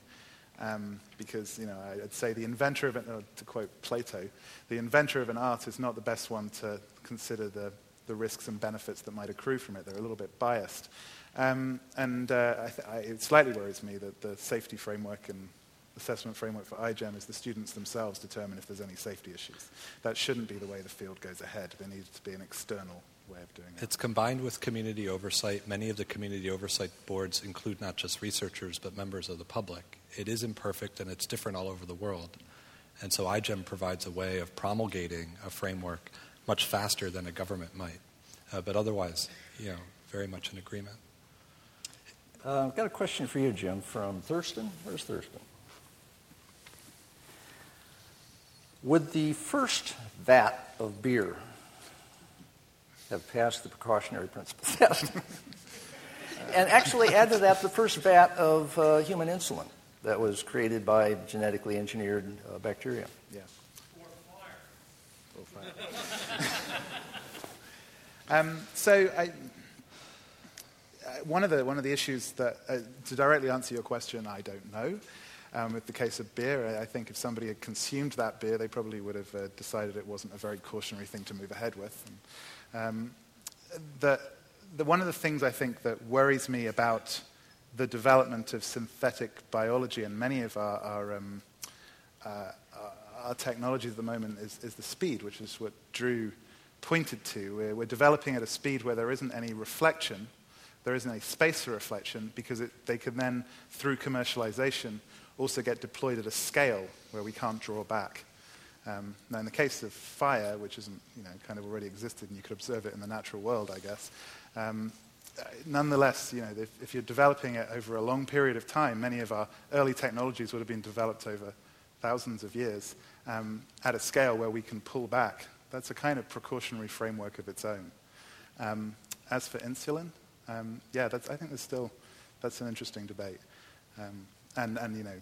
Um, 0.60 1.00
because, 1.18 1.58
you 1.58 1.66
know, 1.66 1.76
I'd 2.00 2.12
say 2.12 2.32
the 2.32 2.44
inventor 2.44 2.86
of 2.86 2.94
it, 2.94 3.04
uh, 3.08 3.22
to 3.36 3.44
quote 3.44 3.70
Plato, 3.82 4.28
the 4.68 4.78
inventor 4.78 5.20
of 5.20 5.28
an 5.28 5.36
art 5.36 5.66
is 5.66 5.80
not 5.80 5.96
the 5.96 6.00
best 6.00 6.30
one 6.30 6.48
to 6.60 6.80
consider 7.02 7.48
the, 7.48 7.72
the 8.06 8.14
risks 8.14 8.48
and 8.48 8.60
benefits 8.60 9.02
that 9.02 9.14
might 9.14 9.30
accrue 9.30 9.58
from 9.58 9.76
it. 9.76 9.86
They're 9.86 9.96
a 9.96 10.00
little 10.00 10.16
bit 10.16 10.38
biased. 10.38 10.88
Um, 11.36 11.80
and 11.96 12.30
uh, 12.30 12.68
I 12.88 12.96
I, 12.96 12.98
it 12.98 13.22
slightly 13.22 13.52
worries 13.52 13.82
me 13.82 13.96
that 13.98 14.20
the 14.20 14.36
safety 14.36 14.76
framework 14.76 15.28
and 15.28 15.48
assessment 15.96 16.36
framework 16.36 16.66
for 16.66 16.76
iGEM 16.76 17.16
is 17.16 17.24
the 17.24 17.32
students 17.32 17.72
themselves 17.72 18.18
determine 18.18 18.58
if 18.58 18.66
there's 18.66 18.80
any 18.80 18.96
safety 18.96 19.32
issues. 19.32 19.68
That 20.02 20.16
shouldn't 20.16 20.48
be 20.48 20.56
the 20.56 20.66
way 20.66 20.80
the 20.80 20.88
field 20.88 21.20
goes 21.20 21.40
ahead. 21.40 21.74
There 21.78 21.88
needs 21.88 22.08
to 22.10 22.22
be 22.22 22.32
an 22.32 22.40
external 22.40 23.02
way 23.28 23.40
of 23.42 23.52
doing 23.54 23.68
it. 23.76 23.82
It's 23.82 23.96
combined 23.96 24.40
with 24.40 24.60
community 24.60 25.08
oversight. 25.08 25.66
Many 25.68 25.90
of 25.90 25.96
the 25.96 26.04
community 26.04 26.50
oversight 26.50 26.90
boards 27.06 27.42
include 27.44 27.80
not 27.80 27.96
just 27.96 28.22
researchers, 28.22 28.78
but 28.78 28.96
members 28.96 29.28
of 29.28 29.38
the 29.38 29.44
public. 29.44 29.98
It 30.16 30.28
is 30.28 30.42
imperfect 30.42 31.00
and 31.00 31.10
it's 31.10 31.26
different 31.26 31.56
all 31.56 31.68
over 31.68 31.86
the 31.86 31.94
world. 31.94 32.36
And 33.00 33.12
so 33.12 33.24
iGEM 33.24 33.64
provides 33.64 34.06
a 34.06 34.10
way 34.10 34.38
of 34.38 34.54
promulgating 34.54 35.32
a 35.44 35.50
framework 35.50 36.10
much 36.46 36.66
faster 36.66 37.10
than 37.10 37.26
a 37.26 37.32
government 37.32 37.76
might. 37.76 38.00
Uh, 38.52 38.60
but 38.60 38.76
otherwise, 38.76 39.28
you 39.58 39.68
know, 39.68 39.78
very 40.08 40.26
much 40.26 40.52
in 40.52 40.58
agreement. 40.58 40.96
Uh, 42.44 42.66
I've 42.66 42.76
got 42.76 42.86
a 42.86 42.90
question 42.90 43.26
for 43.26 43.38
you, 43.38 43.52
Jim, 43.52 43.80
from 43.80 44.20
Thurston. 44.20 44.70
Where's 44.84 45.02
Thurston? 45.02 45.40
Would 48.82 49.12
the 49.12 49.32
first 49.32 49.94
vat 50.20 50.74
of 50.78 51.00
beer 51.00 51.36
have 53.08 53.26
passed 53.32 53.62
the 53.62 53.70
precautionary 53.70 54.28
principle 54.28 54.64
test? 54.76 55.10
and 56.54 56.68
actually, 56.68 57.14
add 57.14 57.30
to 57.30 57.38
that 57.38 57.62
the 57.62 57.70
first 57.70 57.96
vat 57.98 58.32
of 58.32 58.78
uh, 58.78 58.98
human 58.98 59.28
insulin 59.28 59.66
that 60.02 60.20
was 60.20 60.42
created 60.42 60.84
by 60.84 61.14
genetically 61.26 61.78
engineered 61.78 62.36
uh, 62.54 62.58
bacteria. 62.58 63.06
Um, 68.30 68.58
so, 68.72 69.10
I, 69.18 69.24
uh, 71.06 71.10
one, 71.24 71.44
of 71.44 71.50
the, 71.50 71.62
one 71.62 71.76
of 71.76 71.84
the 71.84 71.92
issues 71.92 72.32
that, 72.32 72.56
uh, 72.70 72.78
to 73.04 73.14
directly 73.14 73.50
answer 73.50 73.74
your 73.74 73.82
question, 73.82 74.26
I 74.26 74.40
don't 74.40 74.72
know. 74.72 74.98
Um, 75.52 75.74
with 75.74 75.86
the 75.86 75.92
case 75.92 76.20
of 76.20 76.34
beer, 76.34 76.78
I 76.80 76.86
think 76.86 77.10
if 77.10 77.16
somebody 77.16 77.48
had 77.48 77.60
consumed 77.60 78.12
that 78.12 78.40
beer, 78.40 78.56
they 78.56 78.66
probably 78.66 79.02
would 79.02 79.14
have 79.14 79.32
uh, 79.34 79.48
decided 79.56 79.96
it 79.96 80.06
wasn't 80.06 80.32
a 80.32 80.38
very 80.38 80.56
cautionary 80.58 81.06
thing 81.06 81.22
to 81.24 81.34
move 81.34 81.50
ahead 81.50 81.76
with. 81.76 82.02
And, 82.72 82.82
um, 82.82 83.14
the, 84.00 84.18
the, 84.78 84.84
one 84.84 85.00
of 85.00 85.06
the 85.06 85.12
things 85.12 85.42
I 85.42 85.50
think 85.50 85.82
that 85.82 86.02
worries 86.06 86.48
me 86.48 86.66
about 86.66 87.20
the 87.76 87.86
development 87.86 88.54
of 88.54 88.64
synthetic 88.64 89.48
biology 89.50 90.04
and 90.04 90.18
many 90.18 90.40
of 90.40 90.56
our, 90.56 90.78
our, 90.78 91.16
um, 91.16 91.42
uh, 92.24 92.52
our 93.24 93.34
technologies 93.34 93.92
at 93.92 93.96
the 93.96 94.02
moment 94.02 94.38
is, 94.38 94.58
is, 94.62 94.74
the 94.74 94.82
speed, 94.82 95.22
which 95.22 95.40
is 95.40 95.58
what 95.58 95.72
Drew 95.92 96.30
pointed 96.82 97.24
to. 97.24 97.56
We're, 97.56 97.74
we're, 97.74 97.86
developing 97.86 98.36
at 98.36 98.42
a 98.42 98.46
speed 98.46 98.82
where 98.82 98.94
there 98.94 99.10
isn't 99.10 99.32
any 99.32 99.54
reflection, 99.54 100.28
there 100.84 100.94
isn't 100.94 101.10
a 101.10 101.20
space 101.20 101.64
for 101.64 101.70
reflection, 101.70 102.30
because 102.34 102.60
it, 102.60 102.70
they 102.86 102.98
can 102.98 103.16
then, 103.16 103.44
through 103.70 103.96
commercialization, 103.96 104.98
also 105.38 105.62
get 105.62 105.80
deployed 105.80 106.18
at 106.18 106.26
a 106.26 106.30
scale 106.30 106.86
where 107.10 107.22
we 107.22 107.32
can't 107.32 107.60
draw 107.60 107.82
back. 107.82 108.24
Um, 108.86 109.14
now, 109.30 109.38
in 109.38 109.46
the 109.46 109.50
case 109.50 109.82
of 109.82 109.92
fire, 109.92 110.58
which 110.58 110.76
isn't, 110.76 111.00
you 111.16 111.24
know, 111.24 111.30
kind 111.46 111.58
of 111.58 111.64
already 111.64 111.86
existed 111.86 112.28
and 112.28 112.36
you 112.36 112.42
could 112.42 112.52
observe 112.52 112.84
it 112.84 112.92
in 112.92 113.00
the 113.00 113.06
natural 113.06 113.40
world, 113.40 113.70
I 113.74 113.78
guess, 113.78 114.10
um, 114.56 114.92
nonetheless, 115.66 116.32
you 116.32 116.42
know, 116.42 116.50
if, 116.56 116.70
if, 116.82 116.94
you're 116.94 117.02
developing 117.02 117.56
it 117.56 117.66
over 117.72 117.96
a 117.96 118.00
long 118.00 118.26
period 118.26 118.56
of 118.56 118.66
time, 118.66 119.00
many 119.00 119.20
of 119.20 119.32
our 119.32 119.48
early 119.72 119.94
technologies 119.94 120.52
would 120.52 120.60
have 120.60 120.68
been 120.68 120.82
developed 120.82 121.26
over 121.26 121.52
thousands 122.00 122.44
of 122.44 122.54
years 122.54 122.94
um, 123.26 123.62
at 123.84 123.94
a 123.94 123.98
scale 123.98 124.36
where 124.36 124.50
we 124.50 124.62
can 124.62 124.80
pull 124.80 125.06
back. 125.06 125.46
That's 125.70 125.90
a 125.90 125.94
kind 125.94 126.18
of 126.18 126.28
precautionary 126.28 126.88
framework 126.88 127.38
of 127.38 127.48
its 127.48 127.64
own. 127.64 127.90
Um, 128.60 128.96
as 129.30 129.48
for 129.48 129.58
insulin, 129.58 130.08
um, 130.48 130.80
yeah, 130.92 131.06
I 131.06 131.18
think 131.18 131.50
there's 131.50 131.60
still 131.60 131.90
that's 132.40 132.60
an 132.60 132.68
interesting 132.68 133.06
debate. 133.06 133.40
Um, 133.98 134.26
and, 134.56 134.78
and 134.78 134.96
you 134.96 135.04
know. 135.04 135.20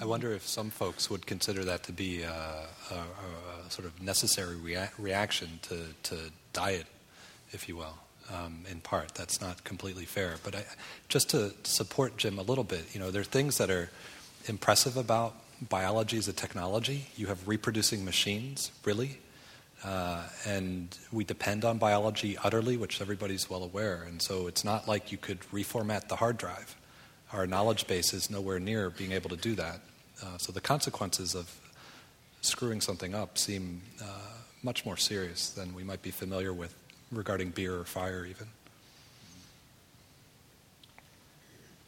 I 0.00 0.06
wonder 0.06 0.32
if 0.32 0.46
some 0.46 0.70
folks 0.70 1.10
would 1.10 1.26
consider 1.26 1.62
that 1.64 1.82
to 1.84 1.92
be 1.92 2.22
a, 2.22 2.30
a, 2.30 2.94
a 2.94 3.70
sort 3.70 3.86
of 3.86 4.02
necessary 4.02 4.56
rea- 4.56 4.90
reaction 4.98 5.60
to, 5.62 5.88
to 6.04 6.16
diet, 6.54 6.86
if 7.52 7.68
you 7.68 7.76
will. 7.76 7.98
Um, 8.32 8.64
in 8.68 8.80
part, 8.80 9.14
that's 9.14 9.40
not 9.40 9.62
completely 9.62 10.06
fair. 10.06 10.36
But 10.42 10.56
I, 10.56 10.64
just 11.08 11.30
to 11.30 11.52
support 11.64 12.16
Jim 12.16 12.38
a 12.38 12.42
little 12.42 12.64
bit, 12.64 12.86
you 12.94 12.98
know, 12.98 13.10
there 13.10 13.20
are 13.20 13.24
things 13.24 13.58
that 13.58 13.70
are 13.70 13.90
impressive 14.46 14.96
about 14.96 15.34
biology 15.68 16.16
is 16.16 16.28
a 16.28 16.32
technology. 16.32 17.06
You 17.16 17.26
have 17.26 17.46
reproducing 17.48 18.04
machines, 18.04 18.70
really, 18.84 19.18
uh, 19.84 20.24
and 20.46 20.96
we 21.12 21.24
depend 21.24 21.64
on 21.64 21.78
biology 21.78 22.36
utterly, 22.42 22.76
which 22.76 23.00
everybody's 23.00 23.48
well 23.48 23.62
aware. 23.62 24.02
And 24.06 24.20
so 24.20 24.46
it's 24.46 24.64
not 24.64 24.88
like 24.88 25.12
you 25.12 25.18
could 25.18 25.40
reformat 25.52 26.08
the 26.08 26.16
hard 26.16 26.36
drive 26.38 26.76
our 27.32 27.46
knowledge 27.46 27.86
base 27.86 28.14
is 28.14 28.30
nowhere 28.30 28.60
near 28.60 28.90
being 28.90 29.12
able 29.12 29.30
to 29.30 29.36
do 29.36 29.54
that. 29.54 29.80
Uh, 30.22 30.38
so 30.38 30.52
the 30.52 30.60
consequences 30.60 31.34
of 31.34 31.60
screwing 32.40 32.80
something 32.80 33.14
up 33.14 33.36
seem 33.36 33.82
uh, 34.00 34.04
much 34.62 34.86
more 34.86 34.96
serious 34.96 35.50
than 35.50 35.74
we 35.74 35.82
might 35.82 36.02
be 36.02 36.10
familiar 36.10 36.52
with 36.52 36.74
regarding 37.10 37.50
beer 37.50 37.74
or 37.76 37.84
fire, 37.84 38.24
even. 38.24 38.46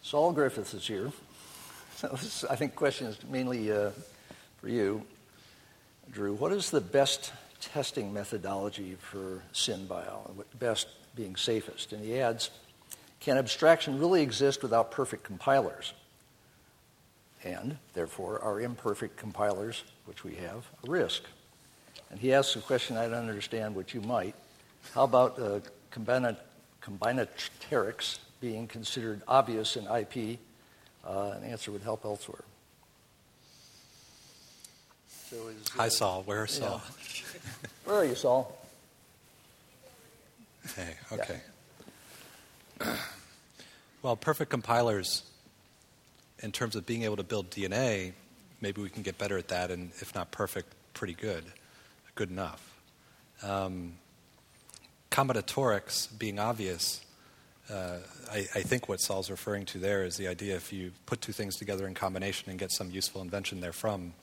Saul 0.03 0.33
Griffiths 0.33 0.75
is 0.75 0.87
here. 0.87 1.13
So 1.99 2.07
this, 2.13 2.45
I 2.45 2.55
think, 2.55 2.77
question 2.77 3.09
is 3.09 3.19
mainly 3.29 3.73
uh, 3.73 3.91
for 4.61 4.69
you, 4.69 5.03
Drew. 6.13 6.33
What 6.33 6.53
is 6.53 6.71
the 6.71 6.81
best 6.81 7.33
testing 7.61 8.13
methodology 8.13 8.97
for 9.01 9.43
SynBio? 9.53 10.31
Best 10.61 10.87
being 11.17 11.35
safest? 11.35 11.93
And 11.93 12.05
he 12.05 12.21
adds, 12.21 12.51
can 13.19 13.37
abstraction 13.37 13.99
really 13.99 14.23
exist 14.23 14.63
without 14.63 14.93
perfect 14.93 15.25
compilers? 15.25 15.93
And, 17.43 17.79
therefore, 17.95 18.39
are 18.45 18.61
imperfect 18.61 19.17
compilers, 19.17 19.83
which 20.05 20.23
we 20.23 20.37
have, 20.37 20.69
a 20.87 20.89
risk? 20.89 21.25
And 22.13 22.21
he 22.21 22.33
asks 22.33 22.55
a 22.55 22.61
question 22.61 22.97
I 22.97 23.09
don't 23.09 23.15
understand, 23.15 23.75
which 23.75 23.93
you 23.93 24.03
might. 24.03 24.37
How 24.95 25.03
about 25.03 25.37
uh, 25.41 25.59
combinatorics 25.91 28.19
being 28.41 28.69
considered 28.69 29.23
obvious 29.27 29.77
in 29.77 29.89
IP? 29.89 30.39
Uh, 31.07 31.35
an 31.37 31.45
answer 31.45 31.73
would 31.73 31.83
help 31.83 32.05
elsewhere. 32.05 32.45
So 35.31 35.37
is, 35.49 35.69
Hi, 35.71 35.87
uh, 35.87 35.91
Saul. 35.91 36.23
Where's 36.25 36.59
yeah. 36.59 36.69
Saul? 36.69 36.83
Where 37.85 37.97
are 37.97 38.05
you, 38.05 38.15
Saul? 38.15 38.59
Hey, 40.77 40.95
okay. 41.13 41.41
Well, 44.03 44.17
perfect 44.17 44.51
compilers, 44.51 45.25
in 46.41 46.53
terms 46.53 46.77
of 46.77 46.87
being 46.87 47.03
able 47.03 47.17
to 47.17 47.25
build 47.25 47.51
DNA, 47.51 48.13
maybe 48.61 48.81
we 48.81 48.91
can 48.91 49.03
get 49.03 49.19
better 49.19 49.37
at 49.37 49.49
that, 49.49 49.71
and 49.71 49.91
if 50.01 50.15
not 50.15 50.31
perfect, 50.31 50.73
pretty 50.95 51.15
good, 51.15 51.45
good 52.15 52.31
enough. 52.31 52.75
Um, 53.43 53.95
combinatorics 55.11 56.17
being 56.17 56.39
obvious, 56.39 57.01
uh, 57.71 57.99
I, 58.31 58.39
I 58.39 58.63
think 58.63 58.89
what 58.89 59.01
Saul's 59.01 59.31
referring 59.31 59.67
to 59.67 59.79
there 59.79 60.05
is 60.05 60.17
the 60.17 60.29
idea 60.29 60.57
if 60.57 60.73
you 60.73 60.93
put 61.07 61.21
two 61.21 61.33
things 61.33 61.57
together 61.57 61.87
in 61.87 61.95
combination 61.95 62.51
and 62.51 62.59
get 62.59 62.71
some 62.73 62.91
useful 62.91 63.21
invention 63.21 63.61
therefrom, 63.61 64.15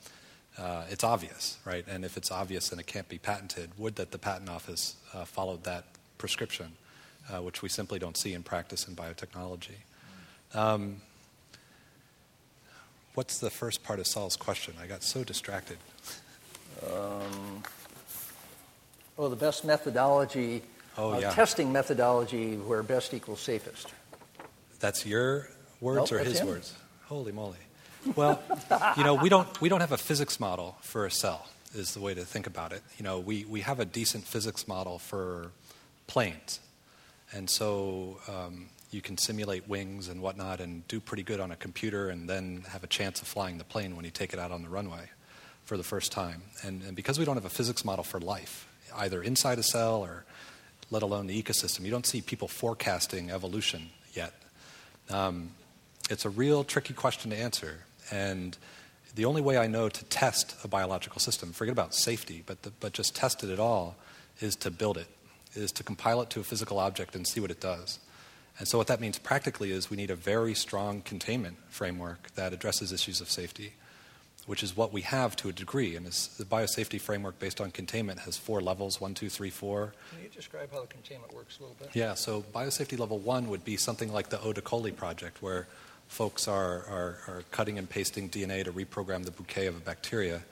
uh, 0.58 0.84
it's 0.90 1.04
obvious, 1.04 1.58
right? 1.64 1.84
And 1.88 2.04
if 2.04 2.16
it's 2.16 2.30
obvious 2.30 2.72
and 2.72 2.80
it 2.80 2.86
can't 2.86 3.08
be 3.08 3.18
patented, 3.18 3.70
would 3.78 3.96
that 3.96 4.10
the 4.10 4.18
patent 4.18 4.48
office 4.48 4.96
uh, 5.14 5.24
followed 5.24 5.64
that 5.64 5.84
prescription, 6.18 6.72
uh, 7.28 7.42
which 7.42 7.62
we 7.62 7.68
simply 7.68 7.98
don't 7.98 8.16
see 8.16 8.34
in 8.34 8.42
practice 8.42 8.88
in 8.88 8.96
biotechnology. 8.96 9.78
Um, 10.54 10.96
what's 13.14 13.38
the 13.38 13.50
first 13.50 13.82
part 13.82 13.98
of 13.98 14.06
Saul's 14.06 14.36
question? 14.36 14.74
I 14.80 14.86
got 14.86 15.02
so 15.02 15.24
distracted. 15.24 15.78
Um, 16.84 17.62
oh, 19.18 19.28
the 19.28 19.36
best 19.36 19.64
methodology, 19.64 20.62
Oh, 20.98 21.14
uh, 21.14 21.18
yeah. 21.18 21.30
testing 21.30 21.72
methodology 21.72 22.56
where 22.56 22.82
best 22.82 23.12
equals 23.12 23.40
safest. 23.40 23.92
That's 24.80 25.04
your 25.04 25.48
words 25.80 26.10
Nope, 26.10 26.20
or 26.20 26.24
his 26.24 26.40
him. 26.40 26.46
words? 26.48 26.74
Holy 27.04 27.32
moly. 27.32 27.58
Well, 28.14 28.40
you 28.96 29.04
know, 29.04 29.14
we 29.14 29.28
don't, 29.28 29.60
we 29.60 29.68
don't 29.68 29.80
have 29.80 29.92
a 29.92 29.96
physics 29.98 30.38
model 30.38 30.76
for 30.80 31.06
a 31.06 31.10
cell, 31.10 31.46
is 31.74 31.92
the 31.94 32.00
way 32.00 32.14
to 32.14 32.24
think 32.24 32.46
about 32.46 32.72
it. 32.72 32.82
You 32.98 33.04
know, 33.04 33.18
we, 33.18 33.44
we 33.44 33.60
have 33.62 33.80
a 33.80 33.84
decent 33.84 34.24
physics 34.24 34.68
model 34.68 34.98
for 34.98 35.50
planes. 36.06 36.60
And 37.32 37.50
so 37.50 38.18
um, 38.28 38.68
you 38.90 39.00
can 39.02 39.18
simulate 39.18 39.68
wings 39.68 40.08
and 40.08 40.22
whatnot 40.22 40.60
and 40.60 40.86
do 40.86 41.00
pretty 41.00 41.24
good 41.24 41.40
on 41.40 41.50
a 41.50 41.56
computer 41.56 42.08
and 42.08 42.28
then 42.30 42.64
have 42.68 42.84
a 42.84 42.86
chance 42.86 43.20
of 43.20 43.28
flying 43.28 43.58
the 43.58 43.64
plane 43.64 43.96
when 43.96 44.04
you 44.04 44.10
take 44.10 44.32
it 44.32 44.38
out 44.38 44.52
on 44.52 44.62
the 44.62 44.68
runway 44.68 45.10
for 45.64 45.76
the 45.76 45.82
first 45.82 46.12
time. 46.12 46.42
And, 46.62 46.82
and 46.82 46.94
because 46.94 47.18
we 47.18 47.24
don't 47.24 47.36
have 47.36 47.44
a 47.44 47.50
physics 47.50 47.84
model 47.84 48.04
for 48.04 48.20
life, 48.20 48.68
either 48.96 49.20
inside 49.22 49.58
a 49.58 49.64
cell 49.64 50.02
or 50.02 50.24
let 50.90 51.02
alone 51.02 51.26
the 51.26 51.42
ecosystem, 51.42 51.80
you 51.80 51.90
don't 51.90 52.06
see 52.06 52.20
people 52.20 52.48
forecasting 52.48 53.30
evolution 53.30 53.90
yet. 54.14 54.32
Um, 55.10 55.50
it's 56.10 56.24
a 56.24 56.30
real 56.30 56.64
tricky 56.64 56.94
question 56.94 57.30
to 57.30 57.36
answer. 57.36 57.78
And 58.10 58.56
the 59.14 59.24
only 59.24 59.42
way 59.42 59.56
I 59.56 59.66
know 59.66 59.88
to 59.88 60.04
test 60.04 60.56
a 60.62 60.68
biological 60.68 61.20
system, 61.20 61.52
forget 61.52 61.72
about 61.72 61.94
safety, 61.94 62.42
but, 62.46 62.62
the, 62.62 62.70
but 62.80 62.92
just 62.92 63.16
test 63.16 63.42
it 63.42 63.50
at 63.50 63.58
all, 63.58 63.96
is 64.40 64.54
to 64.56 64.70
build 64.70 64.98
it, 64.98 65.08
is 65.54 65.72
to 65.72 65.82
compile 65.82 66.20
it 66.22 66.30
to 66.30 66.40
a 66.40 66.44
physical 66.44 66.78
object 66.78 67.16
and 67.16 67.26
see 67.26 67.40
what 67.40 67.50
it 67.50 67.60
does. 67.60 67.98
And 68.58 68.68
so, 68.68 68.78
what 68.78 68.86
that 68.86 69.00
means 69.00 69.18
practically 69.18 69.70
is 69.70 69.90
we 69.90 69.96
need 69.96 70.10
a 70.10 70.16
very 70.16 70.54
strong 70.54 71.02
containment 71.02 71.56
framework 71.68 72.34
that 72.34 72.52
addresses 72.52 72.92
issues 72.92 73.20
of 73.20 73.30
safety, 73.30 73.74
which 74.46 74.62
is 74.62 74.76
what 74.76 74.92
we 74.92 75.02
have 75.02 75.36
to 75.36 75.48
a 75.48 75.52
degree. 75.52 75.96
And 75.96 76.06
it's, 76.06 76.28
the 76.28 76.44
biosafety 76.44 77.00
framework 77.00 77.38
based 77.38 77.60
on 77.60 77.70
containment 77.70 78.20
has 78.20 78.36
four 78.36 78.60
levels 78.60 79.00
one, 79.00 79.14
two, 79.14 79.28
three, 79.28 79.50
four. 79.50 79.92
Can 80.10 80.22
you 80.22 80.28
describe 80.28 80.72
how 80.72 80.80
the 80.80 80.86
containment 80.86 81.34
works 81.34 81.58
a 81.58 81.62
little 81.62 81.76
bit? 81.78 81.90
Yeah, 81.94 82.14
so 82.14 82.44
biosafety 82.54 82.98
level 82.98 83.18
one 83.18 83.48
would 83.48 83.64
be 83.64 83.76
something 83.76 84.12
like 84.12 84.30
the 84.30 84.40
Eau 84.40 84.52
d'E 84.52 84.62
coli 84.62 84.94
project, 84.94 85.42
where 85.42 85.66
folks 86.08 86.46
are, 86.46 86.84
are, 86.88 87.18
are 87.26 87.42
cutting 87.50 87.78
and 87.78 87.90
pasting 87.90 88.28
DNA 88.28 88.64
to 88.64 88.72
reprogram 88.72 89.24
the 89.24 89.32
bouquet 89.32 89.66
of 89.66 89.76
a 89.76 89.80
bacteria. 89.80 90.42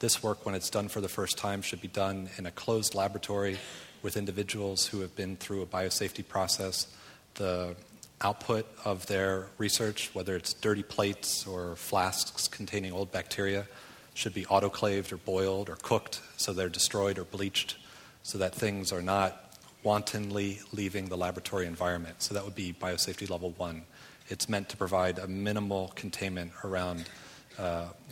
This 0.00 0.22
work, 0.22 0.44
when 0.44 0.54
it's 0.54 0.68
done 0.68 0.88
for 0.88 1.00
the 1.00 1.08
first 1.08 1.38
time, 1.38 1.62
should 1.62 1.80
be 1.80 1.88
done 1.88 2.28
in 2.36 2.46
a 2.46 2.50
closed 2.50 2.94
laboratory 2.94 3.58
with 4.02 4.16
individuals 4.16 4.86
who 4.86 5.00
have 5.00 5.14
been 5.16 5.36
through 5.36 5.62
a 5.62 5.66
biosafety 5.66 6.26
process. 6.26 6.86
The 7.34 7.76
output 8.20 8.66
of 8.84 9.06
their 9.06 9.48
research, 9.58 10.10
whether 10.14 10.36
it's 10.36 10.54
dirty 10.54 10.82
plates 10.82 11.46
or 11.46 11.76
flasks 11.76 12.48
containing 12.48 12.92
old 12.92 13.12
bacteria, 13.12 13.66
should 14.14 14.32
be 14.32 14.44
autoclaved 14.46 15.12
or 15.12 15.18
boiled 15.18 15.68
or 15.68 15.76
cooked 15.76 16.22
so 16.36 16.52
they're 16.52 16.70
destroyed 16.70 17.18
or 17.18 17.24
bleached 17.24 17.76
so 18.22 18.38
that 18.38 18.54
things 18.54 18.92
are 18.92 19.02
not 19.02 19.54
wantonly 19.82 20.58
leaving 20.72 21.06
the 21.06 21.16
laboratory 21.16 21.66
environment. 21.66 22.20
So 22.22 22.34
that 22.34 22.44
would 22.44 22.54
be 22.54 22.72
biosafety 22.72 23.30
level 23.30 23.52
one. 23.56 23.82
It's 24.28 24.48
meant 24.48 24.68
to 24.70 24.76
provide 24.76 25.18
a 25.18 25.28
minimal 25.28 25.92
containment 25.94 26.52
around 26.64 27.08
uh, 27.58 27.62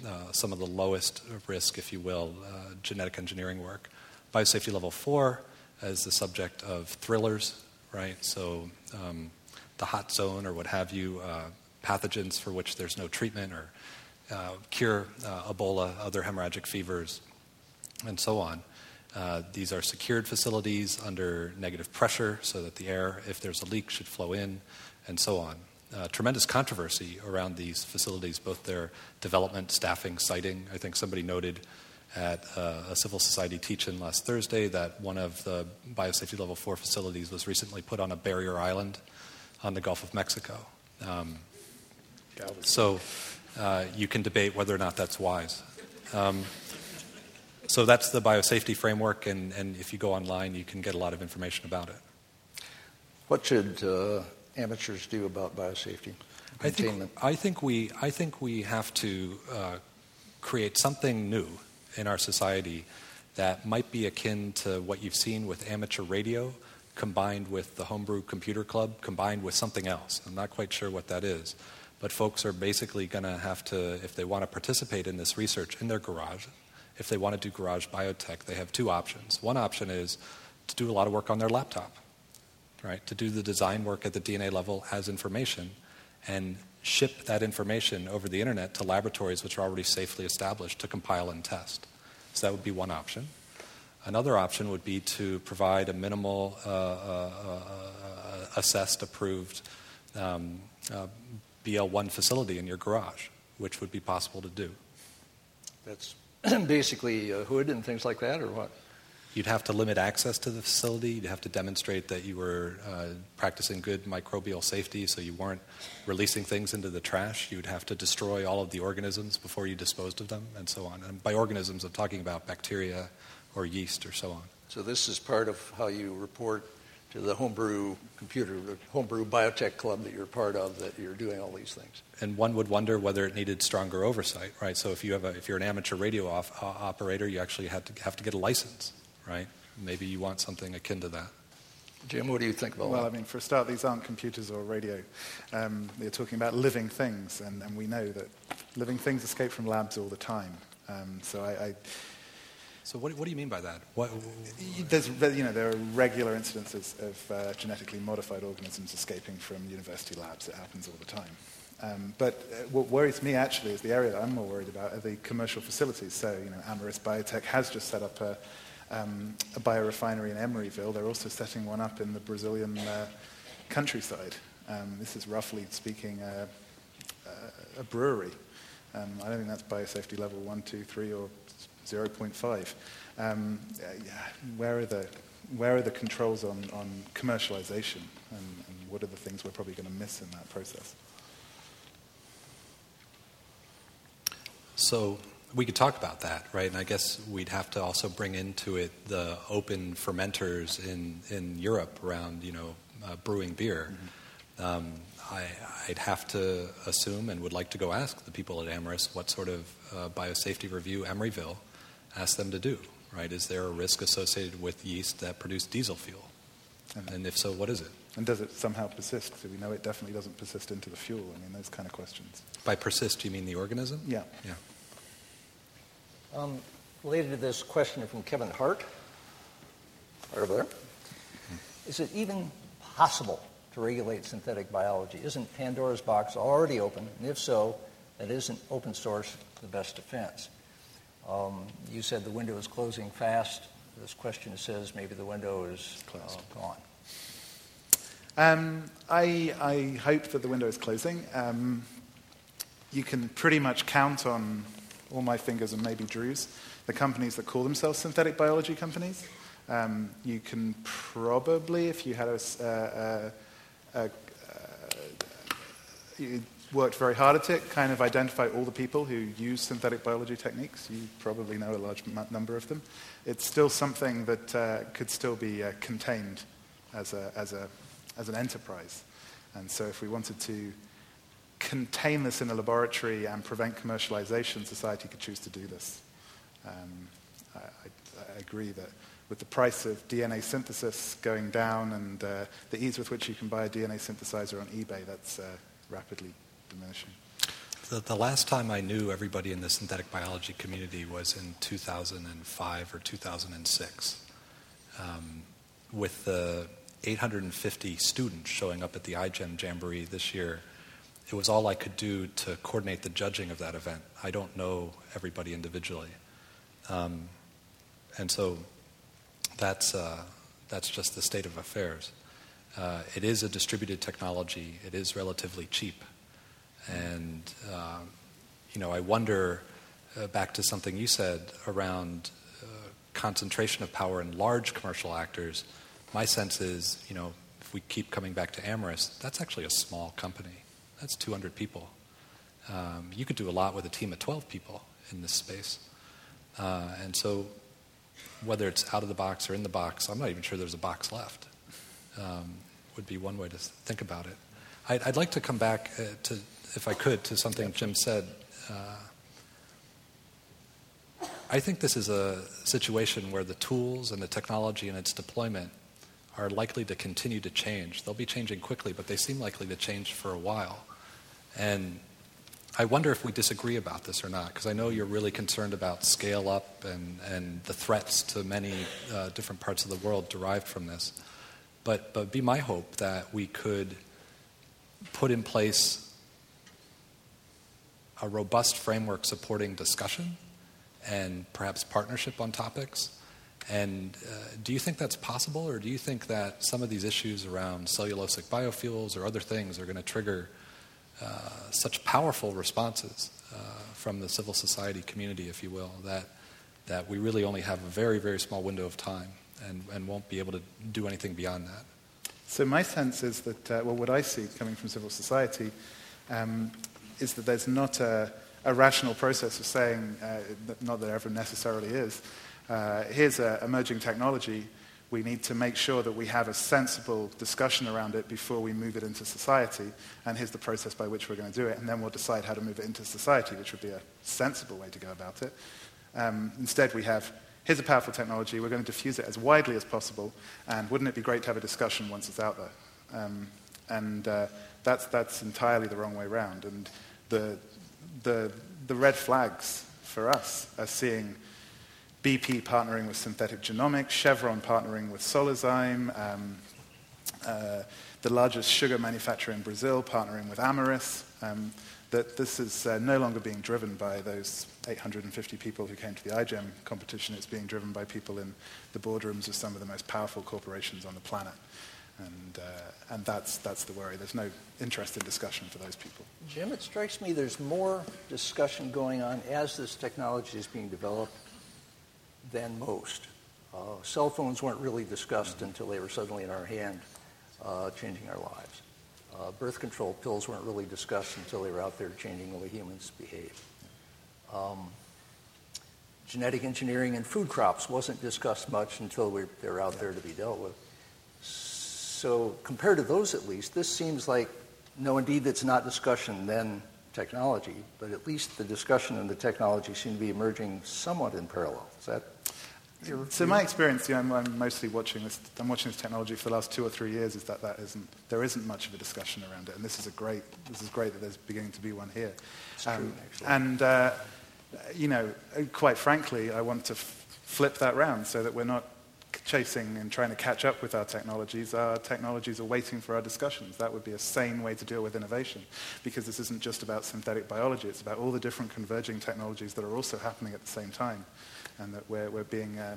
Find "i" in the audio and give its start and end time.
30.74-30.78, 56.60-56.70, 57.20-57.34, 58.00-58.10, 143.06-143.10, 151.42-151.66, 151.66-151.74, 179.24-179.28, 196.76-196.84, 205.30-205.46, 221.34-221.40, 249.08-249.54, 249.60-249.96, 287.54-287.58, 287.58-288.38, 298.70-298.80, 311.66-311.74, 314.22-314.30, 328.92-329.00, 356.88-356.94, 361.50-361.60, 372.76-372.86, 374.66-374.72, 414.10-414.20, 526.50-526.62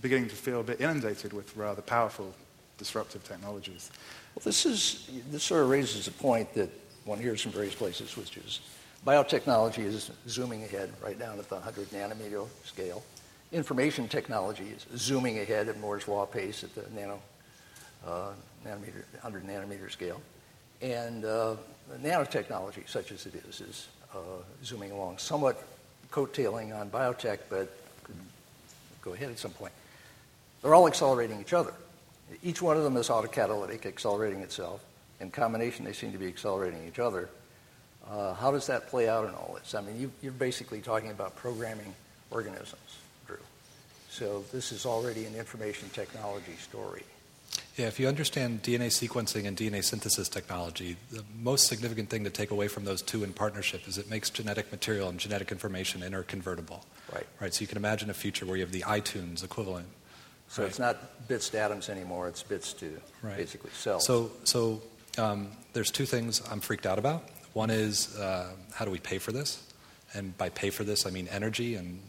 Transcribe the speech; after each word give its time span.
beginning 0.00 0.28
to 0.28 0.36
feel 0.36 0.60
a 0.60 0.64
bit 0.64 0.80
inundated 0.80 1.32
with 1.32 1.56
rather 1.56 1.82
powerful 1.82 2.34
disruptive 2.78 3.24
technologies. 3.24 3.90
Well, 4.34 4.42
this, 4.44 4.64
is, 4.64 5.10
this 5.30 5.42
sort 5.42 5.62
of 5.62 5.70
raises 5.70 6.06
a 6.06 6.12
point 6.12 6.54
that 6.54 6.70
one 7.04 7.18
hears 7.18 7.42
from 7.42 7.52
various 7.52 7.74
places, 7.74 8.16
which 8.16 8.36
is 8.36 8.60
biotechnology 9.06 9.84
is 9.84 10.10
zooming 10.28 10.62
ahead 10.64 10.92
right 11.02 11.18
down 11.18 11.38
at 11.38 11.48
the 11.48 11.56
100 11.56 11.90
nanometer 11.90 12.46
scale. 12.64 13.02
Information 13.52 14.06
technology 14.06 14.64
is 14.64 14.86
zooming 14.96 15.40
ahead 15.40 15.68
at 15.68 15.80
Moore's 15.80 16.06
law 16.06 16.24
pace 16.24 16.62
at 16.62 16.72
the 16.74 16.84
nano, 16.94 17.20
uh, 18.06 18.30
nanometer, 18.64 19.04
100 19.22 19.44
nanometer 19.44 19.90
scale. 19.90 20.20
And 20.80 21.24
uh, 21.24 21.56
nanotechnology, 22.00 22.88
such 22.88 23.10
as 23.10 23.26
it 23.26 23.34
is, 23.48 23.60
is 23.60 23.88
uh, 24.14 24.18
zooming 24.64 24.92
along, 24.92 25.18
somewhat 25.18 25.64
coattailing 26.12 26.78
on 26.78 26.90
biotech, 26.90 27.38
but 27.48 27.76
go 29.02 29.14
ahead 29.14 29.30
at 29.30 29.38
some 29.38 29.50
point. 29.50 29.72
They're 30.62 30.74
all 30.74 30.86
accelerating 30.86 31.40
each 31.40 31.52
other. 31.52 31.72
Each 32.42 32.62
one 32.62 32.76
of 32.76 32.84
them 32.84 32.96
is 32.96 33.08
autocatalytic, 33.08 33.84
accelerating 33.84 34.40
itself. 34.40 34.80
In 35.20 35.30
combination, 35.30 35.84
they 35.84 35.92
seem 35.92 36.12
to 36.12 36.18
be 36.18 36.28
accelerating 36.28 36.86
each 36.86 36.98
other. 36.98 37.28
Uh, 38.08 38.34
how 38.34 38.50
does 38.50 38.66
that 38.68 38.88
play 38.88 39.08
out 39.08 39.28
in 39.28 39.34
all 39.34 39.56
this? 39.58 39.74
I 39.74 39.80
mean, 39.80 40.12
you, 40.22 40.28
are 40.28 40.32
basically 40.32 40.80
talking 40.80 41.10
about 41.10 41.36
programming 41.36 41.94
organisms. 42.30 42.98
So 44.10 44.44
this 44.52 44.72
is 44.72 44.86
already 44.86 45.24
an 45.24 45.36
information 45.36 45.88
technology 45.90 46.56
story. 46.58 47.04
Yeah, 47.76 47.86
if 47.86 48.00
you 48.00 48.08
understand 48.08 48.62
DNA 48.62 48.88
sequencing 48.88 49.46
and 49.46 49.56
DNA 49.56 49.82
synthesis 49.84 50.28
technology, 50.28 50.96
the 51.10 51.24
most 51.38 51.68
significant 51.68 52.10
thing 52.10 52.24
to 52.24 52.30
take 52.30 52.50
away 52.50 52.66
from 52.68 52.84
those 52.84 53.02
two 53.02 53.22
in 53.22 53.32
partnership 53.32 53.86
is 53.86 53.98
it 53.98 54.10
makes 54.10 54.28
genetic 54.28 54.70
material 54.72 55.08
and 55.08 55.18
genetic 55.18 55.52
information 55.52 56.02
interconvertible. 56.02 56.82
Right. 57.12 57.26
Right. 57.40 57.54
So 57.54 57.62
you 57.62 57.68
can 57.68 57.78
imagine 57.78 58.10
a 58.10 58.14
future 58.14 58.44
where 58.46 58.56
you 58.56 58.62
have 58.62 58.72
the 58.72 58.82
iTunes 58.82 59.44
equivalent. 59.44 59.86
So 60.48 60.62
right? 60.62 60.68
it's 60.68 60.80
not 60.80 61.28
bits 61.28 61.48
to 61.50 61.60
atoms 61.60 61.88
anymore; 61.88 62.26
it's 62.26 62.42
bits 62.42 62.72
to 62.74 63.00
right. 63.22 63.36
basically 63.36 63.70
cells. 63.70 64.04
So, 64.04 64.32
so 64.42 64.82
um, 65.16 65.52
there's 65.72 65.92
two 65.92 66.06
things 66.06 66.42
I'm 66.50 66.60
freaked 66.60 66.86
out 66.86 66.98
about. 66.98 67.28
One 67.52 67.70
is 67.70 68.16
uh, 68.18 68.50
how 68.74 68.84
do 68.84 68.90
we 68.90 68.98
pay 68.98 69.18
for 69.18 69.30
this? 69.30 69.62
And 70.12 70.36
by 70.36 70.48
pay 70.48 70.70
for 70.70 70.82
this, 70.82 71.06
I 71.06 71.10
mean 71.10 71.28
energy. 71.28 71.76
And 71.76 72.00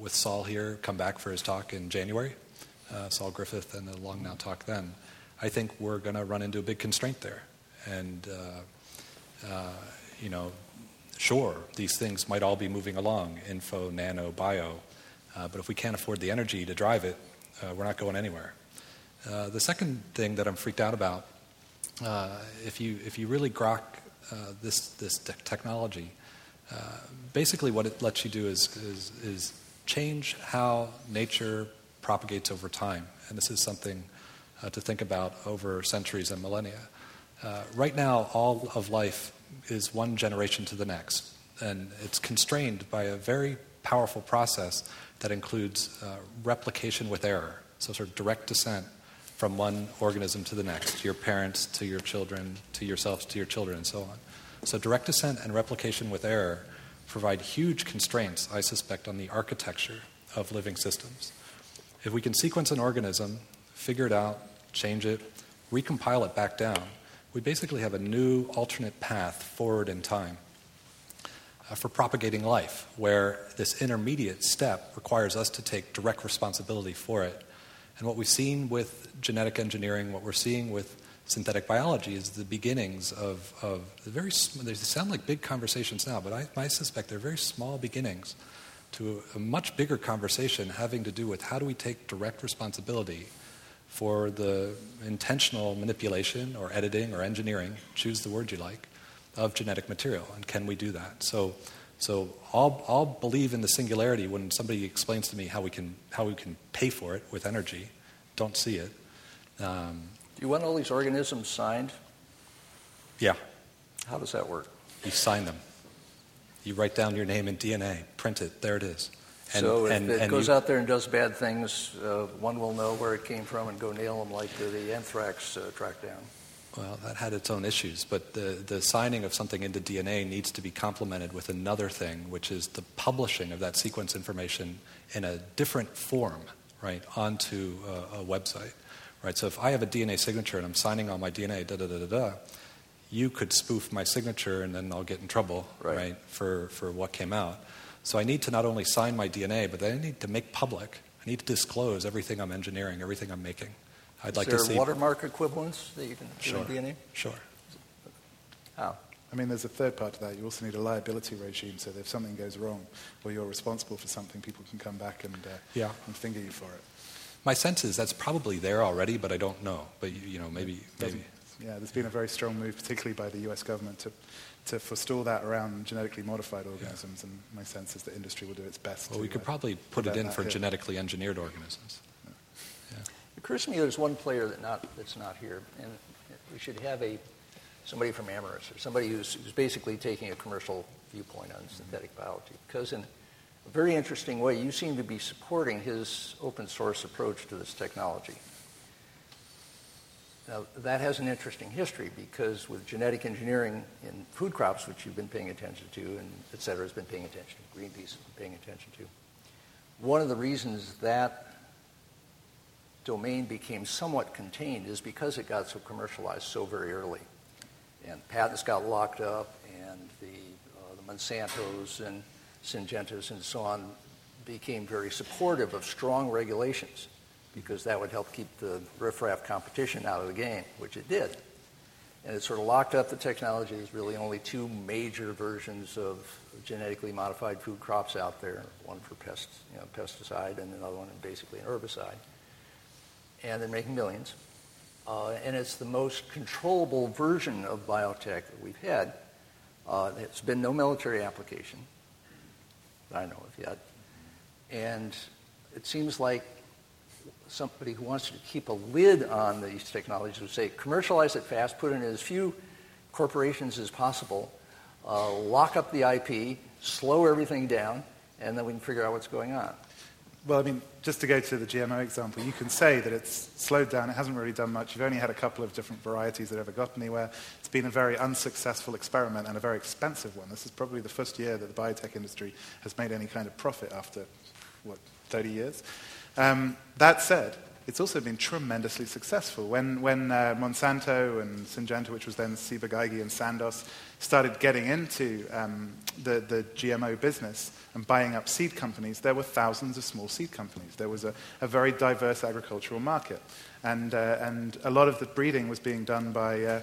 with 0.00 0.14
Saul 0.14 0.44
here, 0.44 0.78
come 0.82 0.96
back 0.96 1.18
for 1.18 1.30
his 1.30 1.42
talk 1.42 1.72
in 1.72 1.90
January 1.90 2.34
uh, 2.94 3.08
Saul 3.08 3.30
Griffith 3.30 3.74
and 3.74 3.86
the 3.86 3.96
Long 3.98 4.22
Now 4.22 4.34
talk 4.34 4.64
then, 4.64 4.94
I 5.42 5.48
think 5.48 5.72
we're 5.80 5.98
going 5.98 6.16
to 6.16 6.24
run 6.24 6.42
into 6.42 6.58
a 6.58 6.62
big 6.62 6.78
constraint 6.78 7.20
there. 7.20 7.42
And, 7.86 8.26
uh, 8.28 9.46
uh, 9.48 9.72
you 10.20 10.28
know, 10.28 10.52
sure, 11.16 11.56
these 11.76 11.96
things 11.98 12.28
might 12.28 12.42
all 12.42 12.56
be 12.56 12.68
moving 12.68 12.96
along 12.96 13.38
info, 13.48 13.90
nano, 13.90 14.32
bio. 14.32 14.80
Uh, 15.36 15.48
but 15.48 15.60
if 15.60 15.68
we 15.68 15.74
can't 15.74 15.94
afford 15.94 16.20
the 16.20 16.30
energy 16.30 16.66
to 16.66 16.74
drive 16.74 17.04
it, 17.04 17.16
uh, 17.62 17.74
we're 17.74 17.84
not 17.84 17.96
going 17.96 18.16
anywhere. 18.16 18.54
Uh, 19.28 19.48
the 19.48 19.60
second 19.60 20.02
thing 20.14 20.34
that 20.36 20.46
I'm 20.46 20.56
freaked 20.56 20.80
out 20.80 20.94
about, 20.94 21.26
if, 22.64 22.80
you, 22.80 22.98
if 23.04 23.18
you 23.18 23.26
really 23.26 23.50
grok 23.50 23.82
this, 24.62 24.88
this 24.90 25.18
te- 25.18 25.34
technology, 25.44 26.10
basically 27.32 27.70
what 27.70 27.86
it 27.86 28.00
lets 28.02 28.24
you 28.24 28.30
do 28.30 28.46
is, 28.46 28.74
is, 28.76 29.12
is 29.22 29.52
change 29.90 30.36
how 30.38 30.88
nature 31.08 31.66
propagates 32.00 32.52
over 32.52 32.68
time. 32.68 33.08
And 33.28 33.36
this 33.36 33.50
is 33.50 33.60
something 33.60 34.04
uh, 34.62 34.70
to 34.70 34.80
think 34.80 35.02
about 35.02 35.34
over 35.46 35.82
centuries 35.82 36.30
and 36.30 36.40
millennia. 36.40 36.78
Uh, 37.42 37.62
right 37.74 37.96
now, 37.96 38.30
all 38.32 38.68
of 38.76 38.88
life 38.90 39.32
is 39.66 39.92
one 39.92 40.16
generation 40.16 40.64
to 40.66 40.76
the 40.76 40.84
next, 40.84 41.32
and 41.60 41.90
it's 42.04 42.20
constrained 42.20 42.88
by 42.88 43.04
a 43.04 43.16
very 43.16 43.56
powerful 43.82 44.22
process 44.22 44.88
that 45.20 45.32
includes 45.32 46.00
uh, 46.02 46.16
replication 46.44 47.10
with 47.10 47.24
error, 47.24 47.60
so 47.80 47.92
sort 47.92 48.08
of 48.08 48.14
direct 48.14 48.46
descent 48.46 48.86
from 49.36 49.56
one 49.56 49.88
organism 49.98 50.44
to 50.44 50.54
the 50.54 50.62
next, 50.62 51.02
your 51.02 51.14
parents 51.14 51.66
to 51.66 51.84
your 51.84 52.00
children, 52.00 52.56
to 52.74 52.84
yourselves 52.84 53.24
to 53.24 53.38
your 53.38 53.46
children, 53.46 53.78
and 53.78 53.86
so 53.86 54.02
on. 54.02 54.18
So, 54.64 54.78
direct 54.78 55.06
descent 55.06 55.40
and 55.42 55.54
replication 55.54 56.10
with 56.10 56.24
error 56.24 56.60
provide 57.10 57.40
huge 57.40 57.84
constraints, 57.84 58.48
I 58.52 58.60
suspect, 58.60 59.08
on 59.08 59.18
the 59.18 59.28
architecture 59.28 60.00
of 60.36 60.52
living 60.52 60.76
systems. 60.76 61.32
If 62.04 62.12
we 62.12 62.22
can 62.22 62.34
sequence 62.34 62.70
an 62.70 62.78
organism, 62.78 63.40
figure 63.74 64.06
it 64.06 64.12
out, 64.12 64.38
change 64.72 65.04
it, 65.04 65.20
recompile 65.72 66.24
it 66.24 66.34
back 66.34 66.56
down, 66.56 66.82
we 67.32 67.40
basically 67.40 67.80
have 67.80 67.94
a 67.94 67.98
new 67.98 68.44
alternate 68.56 69.00
path 69.00 69.42
forward 69.42 69.88
in 69.88 70.02
time 70.02 70.38
uh, 71.68 71.74
for 71.74 71.88
propagating 71.88 72.44
life, 72.44 72.86
where 72.96 73.38
this 73.56 73.82
intermediate 73.82 74.42
step 74.42 74.92
requires 74.94 75.36
us 75.36 75.50
to 75.50 75.62
take 75.62 75.92
direct 75.92 76.24
responsibility 76.24 76.92
for 76.92 77.24
it. 77.24 77.42
And 77.98 78.06
what 78.06 78.16
we've 78.16 78.28
seen 78.28 78.68
with 78.68 79.20
genetic 79.20 79.58
engineering, 79.58 80.12
what 80.12 80.22
we're 80.22 80.32
seeing 80.32 80.70
with 80.70 80.99
synthetic 81.30 81.68
biology, 81.68 82.14
is 82.14 82.30
the 82.30 82.44
beginnings 82.44 83.12
of, 83.12 83.54
of 83.62 83.82
the 84.04 84.10
very, 84.10 84.30
they 84.64 84.74
sound 84.74 85.10
like 85.10 85.26
big 85.26 85.40
conversations 85.40 86.04
now, 86.06 86.20
but 86.20 86.32
I, 86.32 86.48
I 86.56 86.66
suspect 86.66 87.08
they're 87.08 87.20
very 87.20 87.38
small 87.38 87.78
beginnings 87.78 88.34
to 88.92 89.22
a 89.36 89.38
much 89.38 89.76
bigger 89.76 89.96
conversation 89.96 90.68
having 90.70 91.04
to 91.04 91.12
do 91.12 91.28
with 91.28 91.42
how 91.42 91.60
do 91.60 91.64
we 91.64 91.74
take 91.74 92.08
direct 92.08 92.42
responsibility 92.42 93.28
for 93.86 94.30
the 94.30 94.74
intentional 95.06 95.76
manipulation 95.76 96.56
or 96.56 96.72
editing 96.72 97.14
or 97.14 97.22
engineering, 97.22 97.76
choose 97.94 98.22
the 98.22 98.28
word 98.28 98.50
you 98.50 98.58
like, 98.58 98.88
of 99.36 99.54
genetic 99.54 99.88
material, 99.88 100.26
and 100.34 100.44
can 100.48 100.66
we 100.66 100.74
do 100.74 100.90
that? 100.90 101.22
So, 101.22 101.54
so 101.98 102.28
I'll, 102.52 102.84
I'll 102.88 103.06
believe 103.06 103.54
in 103.54 103.60
the 103.60 103.68
singularity 103.68 104.26
when 104.26 104.50
somebody 104.50 104.84
explains 104.84 105.28
to 105.28 105.36
me 105.36 105.46
how 105.46 105.60
we 105.60 105.70
can, 105.70 105.94
how 106.10 106.24
we 106.24 106.34
can 106.34 106.56
pay 106.72 106.90
for 106.90 107.14
it 107.14 107.22
with 107.30 107.46
energy. 107.46 107.88
Don't 108.34 108.56
see 108.56 108.76
it. 108.76 108.90
Um, 109.60 110.08
do 110.40 110.46
you 110.46 110.48
want 110.48 110.64
all 110.64 110.74
these 110.74 110.90
organisms 110.90 111.48
signed? 111.48 111.92
Yeah. 113.18 113.34
How 114.06 114.16
does 114.16 114.32
that 114.32 114.48
work? 114.48 114.68
You 115.04 115.10
sign 115.10 115.44
them. 115.44 115.56
You 116.64 116.72
write 116.72 116.94
down 116.94 117.14
your 117.14 117.26
name 117.26 117.46
in 117.46 117.58
DNA, 117.58 118.04
print 118.16 118.40
it, 118.40 118.62
there 118.62 118.76
it 118.76 118.82
is. 118.82 119.10
And, 119.52 119.60
so 119.60 119.84
if 119.84 119.92
and, 119.92 120.10
it 120.10 120.22
and 120.22 120.30
goes 120.30 120.48
you, 120.48 120.54
out 120.54 120.66
there 120.66 120.78
and 120.78 120.86
does 120.86 121.06
bad 121.06 121.36
things, 121.36 121.94
uh, 122.02 122.26
one 122.38 122.58
will 122.58 122.72
know 122.72 122.94
where 122.94 123.14
it 123.14 123.26
came 123.26 123.44
from 123.44 123.68
and 123.68 123.78
go 123.78 123.92
nail 123.92 124.24
them 124.24 124.32
like 124.32 124.48
the, 124.54 124.64
the 124.64 124.94
anthrax 124.94 125.58
uh, 125.58 125.70
track 125.74 126.00
down. 126.00 126.18
Well, 126.74 126.98
that 127.04 127.16
had 127.16 127.34
its 127.34 127.50
own 127.50 127.66
issues, 127.66 128.04
but 128.04 128.32
the, 128.32 128.62
the 128.66 128.80
signing 128.80 129.24
of 129.24 129.34
something 129.34 129.62
into 129.62 129.80
DNA 129.80 130.26
needs 130.26 130.52
to 130.52 130.62
be 130.62 130.70
complemented 130.70 131.34
with 131.34 131.50
another 131.50 131.90
thing, 131.90 132.30
which 132.30 132.50
is 132.50 132.68
the 132.68 132.82
publishing 132.96 133.52
of 133.52 133.60
that 133.60 133.76
sequence 133.76 134.14
information 134.16 134.78
in 135.12 135.24
a 135.24 135.36
different 135.56 135.94
form, 135.94 136.40
right, 136.80 137.02
onto 137.16 137.76
a, 137.86 138.20
a 138.20 138.24
website, 138.24 138.72
right? 139.22 139.36
So 139.36 139.46
if 139.46 139.58
I 139.58 139.70
have 139.70 139.82
a 139.82 139.86
DNA 139.86 140.18
signature 140.18 140.56
and 140.56 140.66
I'm 140.66 140.74
signing 140.74 141.10
on 141.10 141.20
my 141.20 141.30
DNA, 141.30 141.66
da 141.66 141.76
da 141.76 141.86
da 141.86 141.98
da 141.98 142.06
da, 142.06 142.32
you 143.10 143.28
could 143.30 143.52
spoof 143.52 143.92
my 143.92 144.04
signature 144.04 144.62
and 144.62 144.74
then 144.74 144.92
I'll 144.92 145.02
get 145.02 145.20
in 145.20 145.28
trouble, 145.28 145.66
Right. 145.82 145.96
right, 145.96 146.16
for, 146.28 146.68
for 146.68 146.90
what 146.92 147.12
came 147.12 147.32
out. 147.32 147.58
So 148.02 148.18
I 148.18 148.24
need 148.24 148.42
to 148.42 148.50
not 148.50 148.64
only 148.64 148.84
sign 148.84 149.16
my 149.16 149.28
DNA, 149.28 149.70
but 149.70 149.80
then 149.80 149.98
I 149.98 150.00
need 150.02 150.20
to 150.20 150.28
make 150.28 150.52
public. 150.52 150.98
I 151.24 151.28
need 151.28 151.40
to 151.40 151.44
disclose 151.44 152.06
everything 152.06 152.40
I'm 152.40 152.50
engineering, 152.52 153.02
everything 153.02 153.30
I'm 153.30 153.42
making. 153.42 153.68
I'd 154.24 154.36
like 154.36 154.46
Is 154.48 154.52
there 154.54 154.58
to 154.58 154.64
see. 154.72 154.74
watermark 154.78 155.24
equivalents 155.24 155.90
that 155.96 156.06
you 156.06 156.14
can 156.16 156.26
do 156.26 156.32
Sure. 156.42 156.58
in 156.60 156.66
DNA? 156.66 156.94
Sure. 157.12 157.32
How? 158.76 158.96
I 159.32 159.36
mean, 159.36 159.48
there's 159.48 159.64
a 159.64 159.68
third 159.68 159.96
part 159.96 160.14
to 160.14 160.20
that. 160.20 160.36
You 160.38 160.44
also 160.44 160.64
need 160.64 160.74
a 160.74 160.80
liability 160.80 161.36
regime 161.36 161.78
so 161.78 161.90
that 161.90 162.00
if 162.00 162.08
something 162.08 162.34
goes 162.36 162.56
wrong 162.58 162.84
or 163.24 163.30
you're 163.32 163.44
responsible 163.46 163.96
for 163.96 164.08
something, 164.08 164.40
people 164.40 164.64
can 164.70 164.78
come 164.78 164.96
back 164.96 165.24
and, 165.24 165.34
uh, 165.34 165.50
Yeah. 165.74 165.90
and 166.06 166.16
finger 166.16 166.40
you 166.40 166.50
for 166.50 166.64
it. 166.66 166.80
My 167.44 167.54
sense 167.54 167.84
is 167.84 167.96
that's 167.96 168.12
probably 168.12 168.58
there 168.58 168.82
already, 168.82 169.16
but 169.16 169.32
I 169.32 169.36
don't 169.36 169.62
know. 169.62 169.86
But 170.00 170.12
you, 170.12 170.28
you 170.28 170.38
know, 170.38 170.50
maybe 170.50 170.80
maybe. 171.00 171.24
Yeah, 171.62 171.76
there's 171.76 171.92
been 171.92 172.06
a 172.06 172.10
very 172.10 172.28
strong 172.28 172.58
move, 172.58 172.76
particularly 172.76 173.12
by 173.12 173.28
the 173.28 173.50
US 173.50 173.62
government, 173.62 173.98
to, 174.00 174.12
to 174.66 174.78
forestall 174.78 175.22
that 175.24 175.44
around 175.44 175.84
genetically 175.84 176.22
modified 176.22 176.66
organisms, 176.66 177.22
and 177.22 177.38
my 177.54 177.64
sense 177.64 177.94
is 177.96 178.02
that 178.04 178.16
industry 178.16 178.46
will 178.46 178.54
do 178.54 178.62
its 178.62 178.78
best 178.78 179.10
Well, 179.10 179.18
to 179.18 179.22
we 179.22 179.28
could 179.28 179.42
uh, 179.42 179.44
probably 179.44 179.74
put 179.90 180.06
it 180.06 180.16
in 180.16 180.30
for 180.30 180.42
hit. 180.42 180.52
genetically 180.52 180.96
engineered 180.96 181.36
organisms. 181.36 182.00
It 182.96 183.04
occurs 183.36 183.64
to 183.64 183.70
me 183.70 183.78
there's 183.78 183.98
one 183.98 184.16
player 184.16 184.46
that 184.48 184.62
not, 184.62 184.86
that's 184.96 185.16
not 185.16 185.36
here, 185.36 185.62
and 185.82 185.90
we 186.52 186.58
should 186.58 186.80
have 186.80 187.02
a 187.02 187.18
somebody 187.84 188.12
from 188.12 188.26
Amyris 188.26 188.74
or 188.74 188.78
somebody 188.78 189.08
who's, 189.08 189.34
who's 189.34 189.52
basically 189.52 189.96
taking 189.96 190.30
a 190.30 190.36
commercial 190.36 190.86
viewpoint 191.12 191.52
on 191.52 191.68
synthetic 191.68 192.14
biology. 192.16 192.54
Because 192.66 192.92
in 192.92 193.00
a 193.00 193.06
very 193.70 193.94
interesting 193.94 194.40
way, 194.40 194.60
you 194.60 194.72
seem 194.72 194.96
to 194.96 195.04
be 195.04 195.18
supporting 195.18 195.80
his 195.80 196.34
open 196.42 196.66
source 196.66 197.04
approach 197.04 197.46
to 197.48 197.56
this 197.56 197.72
technology. 197.74 198.34
Now, 200.48 200.66
that 200.78 201.00
has 201.00 201.20
an 201.20 201.28
interesting 201.28 201.70
history 201.70 202.10
because 202.16 202.68
with 202.68 202.84
genetic 202.84 203.24
engineering 203.24 203.84
in 204.02 204.26
food 204.32 204.52
crops, 204.52 204.88
which 204.88 205.06
you've 205.06 205.14
been 205.14 205.28
paying 205.28 205.50
attention 205.50 205.86
to, 205.92 206.00
and 206.00 206.30
et 206.52 206.60
cetera, 206.60 206.82
has 206.82 206.92
been 206.92 207.04
paying 207.04 207.24
attention 207.24 207.58
to, 207.72 207.78
Greenpeace 207.78 208.00
has 208.00 208.16
been 208.16 208.34
paying 208.36 208.54
attention 208.54 208.90
to, 208.98 209.04
one 210.00 210.20
of 210.20 210.28
the 210.28 210.34
reasons 210.34 210.94
that 210.94 211.46
domain 213.04 213.44
became 213.44 213.84
somewhat 213.84 214.34
contained 214.34 214.86
is 214.86 215.00
because 215.00 215.38
it 215.38 215.48
got 215.48 215.68
so 215.68 215.78
commercialized 215.80 216.42
so 216.42 216.64
very 216.64 216.92
early. 216.92 217.20
And 218.08 218.26
patents 218.28 218.62
got 218.62 218.84
locked 218.86 219.20
up, 219.20 219.54
and 219.86 220.00
the, 220.20 220.26
uh, 220.26 220.94
the 220.96 221.12
Monsantos 221.12 222.04
and 222.04 222.22
Syngentas 222.64 223.30
and 223.30 223.42
so 223.42 223.60
on 223.60 223.90
became 224.44 224.86
very 224.86 225.10
supportive 225.10 225.74
of 225.74 225.84
strong 225.84 226.30
regulations 226.30 227.08
because 227.54 227.84
that 227.84 227.98
would 227.98 228.10
help 228.10 228.32
keep 228.32 228.46
the 228.58 228.80
riffraff 228.98 229.44
competition 229.44 230.06
out 230.06 230.20
of 230.20 230.26
the 230.26 230.32
game, 230.32 230.64
which 230.78 230.96
it 230.96 231.08
did. 231.08 231.36
And 232.24 232.36
it 232.36 232.42
sort 232.42 232.60
of 232.60 232.66
locked 232.66 232.94
up 232.94 233.08
the 233.08 233.16
technology. 233.16 233.74
There's 233.74 233.94
really 233.94 234.16
only 234.16 234.38
two 234.38 234.68
major 234.68 235.32
versions 235.32 235.96
of 235.96 236.18
genetically 236.64 237.12
modified 237.12 237.60
food 237.60 237.80
crops 237.80 238.14
out 238.14 238.40
there, 238.40 238.64
one 238.84 239.00
for 239.00 239.14
pest, 239.14 239.48
you 239.72 239.78
know, 239.78 239.86
pesticide 239.96 240.58
and 240.58 240.72
another 240.74 240.96
one 240.96 241.08
basically 241.22 241.60
an 241.60 241.64
herbicide 241.64 242.16
and 243.42 243.60
they're 243.60 243.68
making 243.68 243.94
millions. 243.94 244.34
Uh, 245.06 245.30
and 245.44 245.56
it's 245.56 245.76
the 245.76 245.84
most 245.84 246.30
controllable 246.30 247.08
version 247.08 247.64
of 247.64 247.86
biotech 247.86 248.44
that 248.46 248.62
we've 248.62 248.76
had. 248.78 249.12
Uh, 249.88 250.10
there's 250.10 250.40
been 250.40 250.60
no 250.60 250.72
military 250.72 251.22
application 251.22 251.78
that 253.10 253.18
I 253.18 253.26
know 253.26 253.36
of 253.36 253.58
yet. 253.58 253.78
And 254.70 255.16
it 255.74 255.86
seems 255.86 256.20
like 256.20 256.44
somebody 257.48 257.92
who 257.92 258.04
wants 258.04 258.30
to 258.30 258.38
keep 258.48 258.68
a 258.68 258.72
lid 258.72 259.24
on 259.24 259.60
these 259.60 259.90
technologies 259.90 260.40
would 260.40 260.50
say 260.50 260.70
commercialize 260.76 261.36
it 261.36 261.42
fast, 261.42 261.78
put 261.78 261.92
in 261.92 262.02
as 262.02 262.22
few 262.22 262.54
corporations 263.12 263.78
as 263.78 263.90
possible, 263.90 264.52
uh, 265.06 265.32
lock 265.32 265.76
up 265.76 265.90
the 265.92 266.02
IP, 266.02 266.58
slow 266.80 267.26
everything 267.26 267.66
down, 267.66 268.04
and 268.40 268.56
then 268.56 268.64
we 268.64 268.72
can 268.72 268.80
figure 268.80 269.04
out 269.04 269.12
what's 269.12 269.26
going 269.26 269.52
on. 269.52 269.74
Well, 270.46 270.58
I 270.58 270.62
mean, 270.62 270.80
just 271.02 271.20
to 271.20 271.26
go 271.26 271.38
to 271.38 271.56
the 271.58 271.66
GMO 271.66 272.00
example, 272.00 272.42
you 272.42 272.52
can 272.52 272.70
say 272.70 273.00
that 273.00 273.12
it's 273.12 273.50
slowed 273.56 273.90
down. 273.90 274.08
It 274.08 274.14
hasn't 274.14 274.36
really 274.36 274.52
done 274.52 274.72
much. 274.72 274.94
You've 274.94 275.04
only 275.04 275.18
had 275.18 275.28
a 275.28 275.34
couple 275.34 275.62
of 275.62 275.74
different 275.74 276.02
varieties 276.02 276.48
that 276.48 276.58
ever 276.58 276.72
got 276.72 276.96
anywhere. 276.96 277.30
It's 277.58 277.68
been 277.68 277.84
a 277.84 277.90
very 277.90 278.16
unsuccessful 278.16 278.94
experiment 278.94 279.48
and 279.48 279.56
a 279.58 279.60
very 279.60 279.76
expensive 279.76 280.34
one. 280.38 280.48
This 280.48 280.64
is 280.64 280.70
probably 280.70 281.02
the 281.02 281.10
first 281.10 281.38
year 281.38 281.58
that 281.58 281.66
the 281.66 281.82
biotech 281.82 282.16
industry 282.16 282.54
has 282.80 282.96
made 282.96 283.12
any 283.12 283.26
kind 283.26 283.46
of 283.46 283.56
profit 283.58 283.92
after, 283.92 284.24
what, 284.84 284.98
30 285.28 285.50
years? 285.50 285.82
Um, 286.38 286.76
that 286.96 287.20
said, 287.20 287.56
it's 287.86 288.00
also 288.00 288.20
been 288.20 288.36
tremendously 288.36 289.06
successful. 289.06 289.66
When, 289.66 290.00
when 290.00 290.30
uh, 290.30 290.54
Monsanto 290.58 291.40
and 291.40 291.66
Syngenta, 291.66 292.10
which 292.10 292.26
was 292.26 292.36
then 292.36 292.56
Ciba-Geigy 292.56 293.20
and 293.20 293.32
Sandoz, 293.32 293.84
started 294.18 294.60
getting 294.60 294.86
into 294.86 295.46
um, 295.52 295.92
the, 296.22 296.40
the 296.40 296.64
GMO 296.74 297.18
business 297.20 297.72
and 297.94 298.06
buying 298.06 298.36
up 298.36 298.48
seed 298.48 298.76
companies, 298.76 299.20
there 299.20 299.34
were 299.34 299.42
thousands 299.42 299.96
of 299.96 300.04
small 300.04 300.28
seed 300.28 300.52
companies. 300.52 300.94
There 300.96 301.08
was 301.08 301.24
a, 301.24 301.34
a 301.60 301.66
very 301.66 301.92
diverse 301.92 302.44
agricultural 302.44 303.00
market. 303.00 303.40
And, 303.82 304.14
uh, 304.14 304.36
and 304.40 304.76
a 304.84 304.90
lot 304.90 305.08
of 305.08 305.18
the 305.18 305.26
breeding 305.26 305.68
was 305.68 305.80
being 305.80 306.04
done 306.04 306.32
by, 306.32 306.62
uh, 306.62 306.80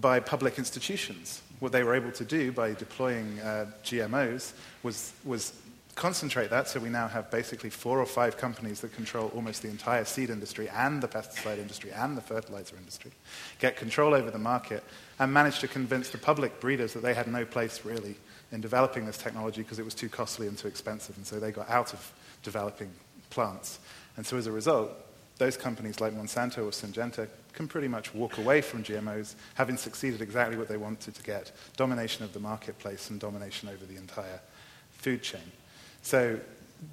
by 0.00 0.20
public 0.20 0.58
institutions. 0.58 1.42
What 1.60 1.72
they 1.72 1.84
were 1.84 1.94
able 1.94 2.12
to 2.12 2.24
do 2.24 2.52
by 2.52 2.74
deploying 2.74 3.40
uh, 3.40 3.66
GMOs 3.84 4.52
was, 4.82 5.12
was 5.24 5.52
concentrate 5.94 6.50
that 6.50 6.68
so 6.68 6.80
we 6.80 6.88
now 6.88 7.06
have 7.06 7.30
basically 7.30 7.70
four 7.70 8.00
or 8.00 8.06
five 8.06 8.36
companies 8.36 8.80
that 8.80 8.94
control 8.94 9.30
almost 9.34 9.62
the 9.62 9.68
entire 9.68 10.04
seed 10.04 10.30
industry 10.30 10.68
and 10.70 11.02
the 11.02 11.08
pesticide 11.08 11.58
industry 11.58 11.90
and 11.92 12.16
the 12.16 12.22
fertilizer 12.22 12.76
industry, 12.76 13.10
get 13.58 13.76
control 13.76 14.14
over 14.14 14.30
the 14.30 14.38
market, 14.38 14.82
and 15.18 15.32
manage 15.32 15.58
to 15.60 15.68
convince 15.68 16.08
the 16.08 16.18
public 16.18 16.60
breeders 16.60 16.92
that 16.94 17.02
they 17.02 17.14
had 17.14 17.28
no 17.28 17.44
place 17.44 17.84
really 17.84 18.16
in 18.52 18.60
developing 18.60 19.06
this 19.06 19.18
technology 19.18 19.62
because 19.62 19.78
it 19.78 19.84
was 19.84 19.94
too 19.94 20.08
costly 20.08 20.46
and 20.46 20.56
too 20.56 20.68
expensive, 20.68 21.16
and 21.16 21.26
so 21.26 21.38
they 21.38 21.52
got 21.52 21.68
out 21.68 21.92
of 21.92 22.12
developing 22.42 22.90
plants. 23.30 23.78
And 24.16 24.26
so 24.26 24.36
as 24.36 24.46
a 24.46 24.52
result, 24.52 24.90
those 25.38 25.56
companies 25.56 26.00
like 26.00 26.12
Monsanto 26.12 26.58
or 26.58 26.70
Syngenta 26.70 27.28
can 27.52 27.66
pretty 27.68 27.88
much 27.88 28.14
walk 28.14 28.38
away 28.38 28.60
from 28.60 28.82
GMOs 28.82 29.34
having 29.54 29.76
succeeded 29.76 30.22
exactly 30.22 30.56
what 30.56 30.68
they 30.68 30.76
wanted 30.76 31.14
to 31.14 31.22
get 31.22 31.52
domination 31.76 32.24
of 32.24 32.32
the 32.32 32.40
marketplace 32.40 33.10
and 33.10 33.18
domination 33.18 33.68
over 33.68 33.84
the 33.84 33.96
entire 33.96 34.40
food 34.92 35.22
chain. 35.22 35.40
So, 36.02 36.38